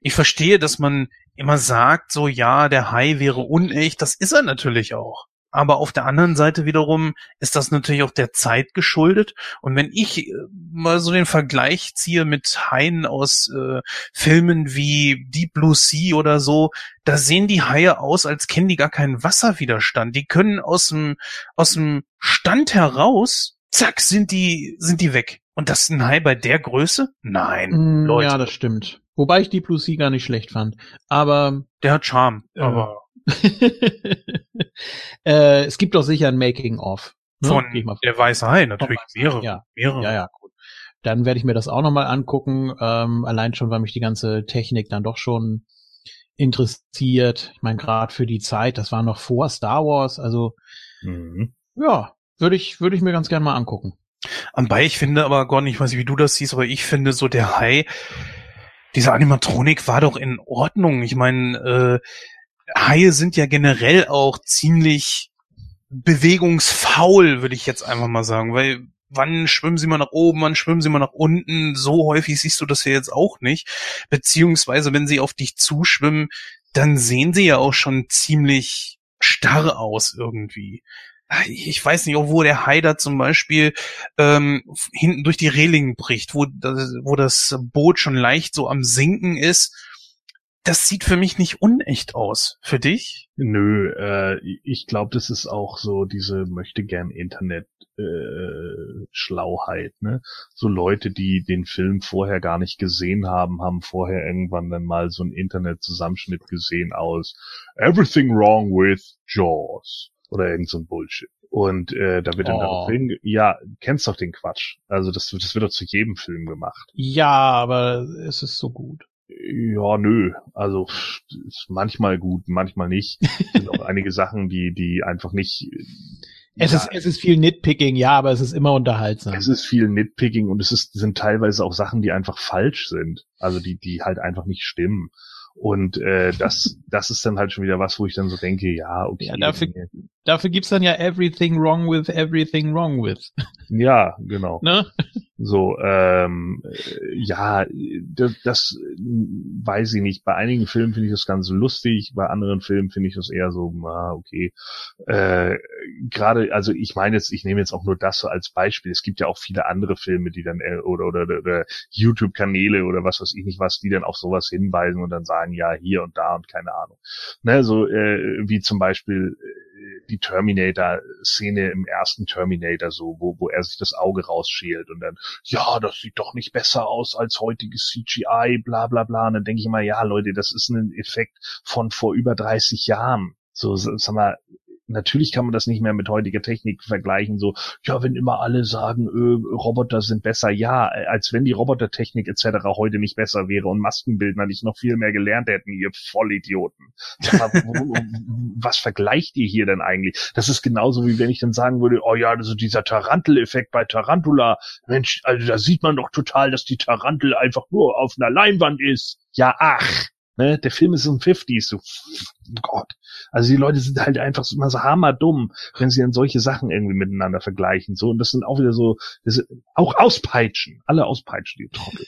Ich 0.00 0.12
verstehe, 0.14 0.58
dass 0.58 0.78
man 0.78 1.08
immer 1.34 1.58
sagt, 1.58 2.12
so 2.12 2.28
ja, 2.28 2.68
der 2.68 2.92
Hai 2.92 3.18
wäre 3.18 3.40
unecht, 3.40 4.02
das 4.02 4.14
ist 4.14 4.32
er 4.32 4.42
natürlich 4.42 4.94
auch. 4.94 5.26
Aber 5.52 5.76
auf 5.76 5.92
der 5.92 6.06
anderen 6.06 6.34
Seite 6.34 6.64
wiederum 6.64 7.14
ist 7.38 7.54
das 7.56 7.70
natürlich 7.70 8.02
auch 8.02 8.10
der 8.10 8.32
Zeit 8.32 8.74
geschuldet. 8.74 9.34
Und 9.60 9.76
wenn 9.76 9.90
ich 9.92 10.26
äh, 10.26 10.32
mal 10.72 10.98
so 10.98 11.12
den 11.12 11.26
Vergleich 11.26 11.94
ziehe 11.94 12.24
mit 12.24 12.70
Haien 12.70 13.06
aus 13.06 13.50
äh, 13.54 13.80
Filmen 14.14 14.74
wie 14.74 15.26
Deep 15.28 15.52
Blue 15.52 15.74
Sea 15.74 16.16
oder 16.16 16.40
so, 16.40 16.70
da 17.04 17.18
sehen 17.18 17.48
die 17.48 17.62
Haie 17.62 17.98
aus, 17.98 18.24
als 18.26 18.46
kennen 18.46 18.68
die 18.68 18.76
gar 18.76 18.90
keinen 18.90 19.22
Wasserwiderstand. 19.22 20.16
Die 20.16 20.24
können 20.24 20.58
aus 20.58 20.88
dem, 20.88 21.16
aus 21.54 21.72
dem 21.72 22.02
Stand 22.18 22.74
heraus, 22.74 23.58
zack, 23.70 24.00
sind 24.00 24.30
die, 24.30 24.76
sind 24.78 25.00
die 25.00 25.12
weg. 25.12 25.40
Und 25.54 25.68
das 25.68 25.82
ist 25.82 25.90
ein 25.90 26.06
Hai 26.06 26.20
bei 26.20 26.34
der 26.34 26.58
Größe? 26.58 27.12
Nein, 27.20 27.70
mm, 27.70 28.06
Leute. 28.06 28.28
Ja, 28.28 28.38
das 28.38 28.50
stimmt. 28.50 29.02
Wobei 29.16 29.42
ich 29.42 29.50
Deep 29.50 29.66
Blue 29.66 29.78
Sea 29.78 29.96
gar 29.96 30.08
nicht 30.08 30.24
schlecht 30.24 30.52
fand. 30.52 30.76
Aber. 31.08 31.62
Der 31.82 31.92
hat 31.92 32.06
Charme, 32.06 32.44
äh, 32.54 32.60
aber 32.60 33.01
äh, 35.24 35.64
es 35.64 35.78
gibt 35.78 35.94
doch 35.94 36.02
sicher 36.02 36.28
ein 36.28 36.38
Making-of. 36.38 37.14
Ne? 37.40 37.48
Von 37.48 37.64
der 38.04 38.18
Weiße 38.18 38.48
Hai, 38.48 38.66
natürlich. 38.66 38.98
Mehrere. 39.14 39.42
Ja. 39.42 39.64
mehrere. 39.74 40.02
Ja, 40.02 40.12
ja, 40.12 40.28
gut. 40.40 40.52
Dann 41.02 41.24
werde 41.24 41.38
ich 41.38 41.44
mir 41.44 41.54
das 41.54 41.68
auch 41.68 41.82
nochmal 41.82 42.06
angucken. 42.06 42.72
Ähm, 42.80 43.24
allein 43.24 43.54
schon, 43.54 43.70
weil 43.70 43.80
mich 43.80 43.92
die 43.92 44.00
ganze 44.00 44.46
Technik 44.46 44.88
dann 44.88 45.02
doch 45.02 45.16
schon 45.16 45.64
interessiert. 46.36 47.52
Ich 47.54 47.62
meine, 47.62 47.76
gerade 47.76 48.12
für 48.12 48.26
die 48.26 48.38
Zeit, 48.38 48.78
das 48.78 48.92
war 48.92 49.02
noch 49.02 49.18
vor 49.18 49.48
Star 49.48 49.84
Wars, 49.84 50.18
also 50.18 50.54
mhm. 51.02 51.54
ja, 51.74 52.14
würde 52.38 52.56
ich, 52.56 52.80
würde 52.80 52.96
ich 52.96 53.02
mir 53.02 53.12
ganz 53.12 53.28
gerne 53.28 53.44
mal 53.44 53.54
angucken. 53.54 53.94
Anbei, 54.52 54.84
ich 54.84 54.98
finde 54.98 55.24
aber, 55.24 55.46
Gordon, 55.46 55.66
ich 55.66 55.80
weiß 55.80 55.90
nicht, 55.90 55.98
wie 55.98 56.04
du 56.04 56.16
das 56.16 56.34
siehst, 56.34 56.52
aber 56.52 56.64
ich 56.64 56.84
finde 56.84 57.12
so 57.12 57.28
der 57.28 57.58
Hai, 57.58 57.86
diese 58.94 59.12
Animatronik 59.12 59.86
war 59.88 60.00
doch 60.00 60.16
in 60.16 60.38
Ordnung. 60.44 61.02
Ich 61.02 61.14
meine, 61.14 62.00
äh, 62.02 62.06
Haie 62.76 63.12
sind 63.12 63.36
ja 63.36 63.46
generell 63.46 64.06
auch 64.08 64.38
ziemlich 64.38 65.30
bewegungsfaul, 65.90 67.42
würde 67.42 67.54
ich 67.54 67.66
jetzt 67.66 67.82
einfach 67.82 68.08
mal 68.08 68.24
sagen, 68.24 68.54
weil 68.54 68.86
wann 69.10 69.46
schwimmen 69.46 69.76
sie 69.76 69.86
mal 69.86 69.98
nach 69.98 70.12
oben, 70.12 70.40
wann 70.40 70.56
schwimmen 70.56 70.80
sie 70.80 70.88
mal 70.88 70.98
nach 70.98 71.12
unten, 71.12 71.74
so 71.76 72.06
häufig 72.06 72.40
siehst 72.40 72.60
du 72.60 72.66
das 72.66 72.84
ja 72.84 72.92
jetzt 72.92 73.12
auch 73.12 73.40
nicht, 73.40 73.68
beziehungsweise 74.08 74.92
wenn 74.92 75.06
sie 75.06 75.20
auf 75.20 75.34
dich 75.34 75.56
zuschwimmen, 75.56 76.28
dann 76.72 76.96
sehen 76.96 77.34
sie 77.34 77.44
ja 77.44 77.58
auch 77.58 77.74
schon 77.74 78.06
ziemlich 78.08 78.98
starr 79.20 79.78
aus 79.78 80.14
irgendwie. 80.16 80.82
Ich 81.46 81.82
weiß 81.82 82.06
nicht, 82.06 82.16
wo 82.16 82.42
der 82.42 82.66
Haider 82.66 82.98
zum 82.98 83.16
Beispiel 83.16 83.72
ähm, 84.18 84.62
hinten 84.92 85.24
durch 85.24 85.36
die 85.36 85.48
Reling 85.48 85.94
bricht, 85.96 86.34
wo, 86.34 86.46
wo 87.02 87.16
das 87.16 87.56
Boot 87.60 87.98
schon 87.98 88.16
leicht 88.16 88.54
so 88.54 88.68
am 88.68 88.84
Sinken 88.84 89.36
ist 89.36 89.74
das 90.64 90.88
sieht 90.88 91.04
für 91.04 91.16
mich 91.16 91.38
nicht 91.38 91.60
unecht 91.60 92.14
aus. 92.14 92.58
Für 92.62 92.78
dich? 92.78 93.28
Nö, 93.36 93.92
äh, 93.98 94.38
ich 94.62 94.86
glaube, 94.86 95.10
das 95.12 95.30
ist 95.30 95.46
auch 95.46 95.78
so 95.78 96.04
diese 96.04 96.44
möchte 96.46 96.84
gern 96.84 97.10
Internet 97.10 97.66
äh, 97.98 99.06
Schlauheit, 99.10 99.94
ne? 100.00 100.22
So 100.54 100.68
Leute, 100.68 101.10
die 101.10 101.44
den 101.46 101.64
Film 101.64 102.00
vorher 102.00 102.40
gar 102.40 102.58
nicht 102.58 102.78
gesehen 102.78 103.26
haben, 103.26 103.60
haben 103.62 103.82
vorher 103.82 104.24
irgendwann 104.24 104.70
dann 104.70 104.84
mal 104.84 105.10
so 105.10 105.22
einen 105.22 105.32
Internet-Zusammenschnitt 105.32 106.46
gesehen 106.46 106.92
aus 106.92 107.34
Everything 107.76 108.30
Wrong 108.30 108.70
with 108.70 109.18
Jaws 109.26 110.10
oder 110.30 110.48
irgend 110.48 110.68
so 110.68 110.78
ein 110.78 110.86
Bullshit. 110.86 111.28
Und 111.50 111.92
äh, 111.92 112.22
da 112.22 112.32
wird 112.38 112.48
dann 112.48 112.56
oh. 112.56 112.60
darauf 112.60 112.90
hin, 112.90 113.18
ja, 113.22 113.58
kennst 113.80 114.06
doch 114.06 114.16
den 114.16 114.32
Quatsch. 114.32 114.78
Also 114.88 115.10
das, 115.10 115.28
das 115.28 115.54
wird 115.54 115.64
doch 115.64 115.70
zu 115.70 115.84
jedem 115.84 116.16
Film 116.16 116.46
gemacht. 116.46 116.90
Ja, 116.94 117.28
aber 117.28 118.06
es 118.26 118.42
ist 118.42 118.56
so 118.56 118.70
gut. 118.70 119.04
Ja, 119.50 119.98
nö. 119.98 120.32
Also 120.54 120.86
ist 121.46 121.66
manchmal 121.68 122.18
gut, 122.18 122.44
manchmal 122.46 122.88
nicht. 122.88 123.18
Es 123.20 123.52
sind 123.52 123.68
auch 123.68 123.80
einige 123.86 124.10
Sachen, 124.10 124.48
die, 124.48 124.72
die 124.74 125.02
einfach 125.04 125.32
nicht. 125.32 125.68
Es 126.56 126.72
ja, 126.72 126.78
ist, 126.78 126.88
es 126.92 127.06
ist 127.06 127.20
viel 127.20 127.38
Nitpicking, 127.38 127.96
ja, 127.96 128.12
aber 128.12 128.30
es 128.30 128.40
ist 128.40 128.52
immer 128.52 128.74
unterhaltsam. 128.74 129.34
Es 129.34 129.48
ist 129.48 129.64
viel 129.64 129.88
Nitpicking 129.88 130.48
und 130.48 130.60
es 130.60 130.70
ist, 130.70 130.92
sind 130.92 131.16
teilweise 131.16 131.64
auch 131.64 131.72
Sachen, 131.72 132.02
die 132.02 132.12
einfach 132.12 132.38
falsch 132.38 132.88
sind. 132.88 133.24
Also 133.38 133.58
die, 133.58 133.78
die 133.78 134.02
halt 134.02 134.18
einfach 134.18 134.44
nicht 134.44 134.62
stimmen. 134.62 135.10
Und 135.54 135.98
äh, 135.98 136.32
das, 136.32 136.78
das 136.88 137.10
ist 137.10 137.24
dann 137.24 137.38
halt 137.38 137.52
schon 137.52 137.64
wieder 137.64 137.78
was, 137.78 137.98
wo 137.98 138.06
ich 138.06 138.14
dann 138.14 138.28
so 138.28 138.36
denke, 138.36 138.68
ja, 138.68 139.06
okay. 139.06 139.26
Ja, 139.26 139.36
dafür, 139.36 139.68
dafür 140.24 140.50
gibt's 140.50 140.70
dann 140.70 140.82
ja 140.82 140.94
Everything 140.94 141.58
Wrong 141.58 141.88
with 141.90 142.08
Everything 142.08 142.74
Wrong 142.74 143.02
with. 143.02 143.32
Ja, 143.68 144.16
genau. 144.20 144.60
Ne? 144.62 144.86
So, 145.44 145.76
ähm, 145.80 146.62
ja, 147.14 147.66
das, 148.14 148.40
das 148.44 148.78
weiß 149.64 149.94
ich 149.94 150.02
nicht. 150.02 150.24
Bei 150.24 150.36
einigen 150.36 150.66
Filmen 150.68 150.94
finde 150.94 151.06
ich 151.08 151.12
das 151.12 151.26
ganz 151.26 151.50
lustig, 151.50 152.12
bei 152.14 152.26
anderen 152.26 152.60
Filmen 152.60 152.90
finde 152.90 153.08
ich 153.08 153.16
das 153.16 153.28
eher 153.28 153.50
so, 153.50 153.72
ah, 153.86 154.12
okay. 154.12 154.52
Äh, 155.06 155.58
Gerade, 156.10 156.54
also 156.54 156.72
ich 156.72 156.94
meine 156.94 157.16
jetzt, 157.16 157.32
ich 157.32 157.44
nehme 157.44 157.60
jetzt 157.60 157.72
auch 157.72 157.84
nur 157.84 157.96
das 157.96 158.18
so 158.18 158.28
als 158.28 158.50
Beispiel. 158.50 158.92
Es 158.92 159.02
gibt 159.02 159.18
ja 159.20 159.26
auch 159.26 159.38
viele 159.38 159.66
andere 159.66 159.96
Filme, 159.96 160.30
die 160.30 160.44
dann 160.44 160.60
äh, 160.60 160.78
oder 160.78 161.06
oder, 161.06 161.22
oder, 161.22 161.38
oder 161.38 161.64
YouTube-Kanäle 161.90 162.84
oder 162.84 163.02
was 163.02 163.20
weiß 163.20 163.34
ich 163.36 163.44
nicht 163.44 163.58
was, 163.58 163.80
die 163.80 163.90
dann 163.90 164.04
auf 164.04 164.16
sowas 164.16 164.48
hinweisen 164.48 165.02
und 165.02 165.10
dann 165.10 165.24
sagen, 165.24 165.52
ja, 165.54 165.72
hier 165.72 166.02
und 166.04 166.16
da 166.16 166.36
und 166.36 166.46
keine 166.48 166.72
Ahnung. 166.72 166.98
Ne, 167.42 167.64
so 167.64 167.86
äh, 167.88 168.48
wie 168.48 168.60
zum 168.60 168.78
Beispiel 168.78 169.36
äh, 169.40 169.62
die 170.08 170.18
Terminator-Szene 170.18 171.70
im 171.70 171.86
ersten 171.86 172.26
Terminator 172.26 172.90
so, 172.90 173.16
wo, 173.18 173.36
wo 173.38 173.48
er 173.48 173.62
sich 173.62 173.78
das 173.78 173.92
Auge 173.94 174.26
rausschält 174.26 174.90
und 174.90 175.00
dann, 175.00 175.16
ja, 175.44 175.78
das 175.80 176.00
sieht 176.00 176.18
doch 176.18 176.34
nicht 176.34 176.52
besser 176.52 176.86
aus 176.86 177.14
als 177.14 177.40
heutiges 177.40 177.90
CGI, 177.92 178.62
bla 178.64 178.86
bla 178.86 179.04
bla. 179.04 179.28
Und 179.28 179.34
dann 179.34 179.44
denke 179.44 179.60
ich 179.60 179.66
immer, 179.66 179.80
ja, 179.80 180.02
Leute, 180.02 180.32
das 180.32 180.52
ist 180.54 180.68
ein 180.70 180.92
Effekt 180.96 181.38
von 181.64 181.90
vor 181.90 182.14
über 182.14 182.34
30 182.34 182.86
Jahren. 182.86 183.34
So, 183.52 183.76
sag 183.76 184.14
mal, 184.14 184.38
natürlich 184.86 185.32
kann 185.32 185.44
man 185.44 185.52
das 185.52 185.66
nicht 185.66 185.82
mehr 185.82 185.92
mit 185.92 186.08
heutiger 186.08 186.42
Technik 186.42 186.82
vergleichen, 186.82 187.38
so, 187.38 187.54
ja, 187.84 188.02
wenn 188.02 188.16
immer 188.16 188.40
alle 188.40 188.64
sagen, 188.64 189.08
öh, 189.08 189.38
Roboter 189.54 190.00
sind 190.00 190.22
besser, 190.22 190.50
ja, 190.50 190.86
als 190.86 191.32
wenn 191.32 191.44
die 191.44 191.52
Robotertechnik 191.52 192.28
etc. 192.28 192.64
heute 192.76 192.98
nicht 192.98 193.16
besser 193.16 193.48
wäre 193.48 193.68
und 193.68 193.78
Maskenbildner 193.78 194.46
nicht 194.46 194.64
noch 194.64 194.76
viel 194.76 194.96
mehr 194.96 195.12
gelernt 195.12 195.48
hätten, 195.48 195.72
ihr 195.72 195.90
Vollidioten. 196.10 196.92
was 198.60 198.78
vergleicht 198.78 199.36
ihr 199.36 199.46
hier 199.46 199.66
denn 199.66 199.80
eigentlich? 199.80 200.30
Das 200.34 200.48
ist 200.48 200.62
genauso 200.62 201.06
wie 201.06 201.18
wenn 201.18 201.30
ich 201.30 201.40
dann 201.40 201.52
sagen 201.52 201.80
würde, 201.80 202.00
oh 202.04 202.14
ja, 202.14 202.30
also 202.30 202.54
dieser 202.54 202.84
Tarantel-Effekt 202.84 203.70
bei 203.70 203.84
Tarantula, 203.84 204.58
Mensch, 204.86 205.20
also 205.24 205.46
da 205.46 205.58
sieht 205.58 205.82
man 205.82 205.96
doch 205.96 206.10
total, 206.10 206.50
dass 206.50 206.64
die 206.64 206.76
Tarantel 206.76 207.34
einfach 207.34 207.64
nur 207.70 207.98
auf 207.98 208.14
einer 208.18 208.30
Leinwand 208.30 208.80
ist. 208.80 209.18
Ja, 209.32 209.54
ach, 209.58 210.08
Ne, 210.42 210.58
der 210.58 210.72
Film 210.72 210.92
ist 210.94 211.04
so 211.04 211.12
ein 211.12 211.20
50s, 211.20 211.68
so 211.68 211.78
Gott. 212.62 212.92
Also 213.30 213.50
die 213.50 213.56
Leute 213.56 213.78
sind 213.78 214.00
halt 214.00 214.18
einfach 214.18 214.44
immer 214.52 214.70
so 214.70 214.80
hammerdumm, 214.80 215.52
wenn 215.78 215.88
sie 215.88 216.00
dann 216.00 216.12
solche 216.12 216.40
Sachen 216.40 216.70
irgendwie 216.70 216.96
miteinander 216.96 217.40
vergleichen. 217.40 217.94
So, 217.94 218.10
und 218.10 218.18
das 218.18 218.30
sind 218.30 218.44
auch 218.44 218.58
wieder 218.58 218.72
so, 218.72 218.96
das 219.24 219.46
auch 219.74 219.94
auspeitschen. 219.94 220.82
Alle 220.84 221.06
auspeitschen, 221.06 221.64
die 221.64 221.76
Trottel. 221.76 222.06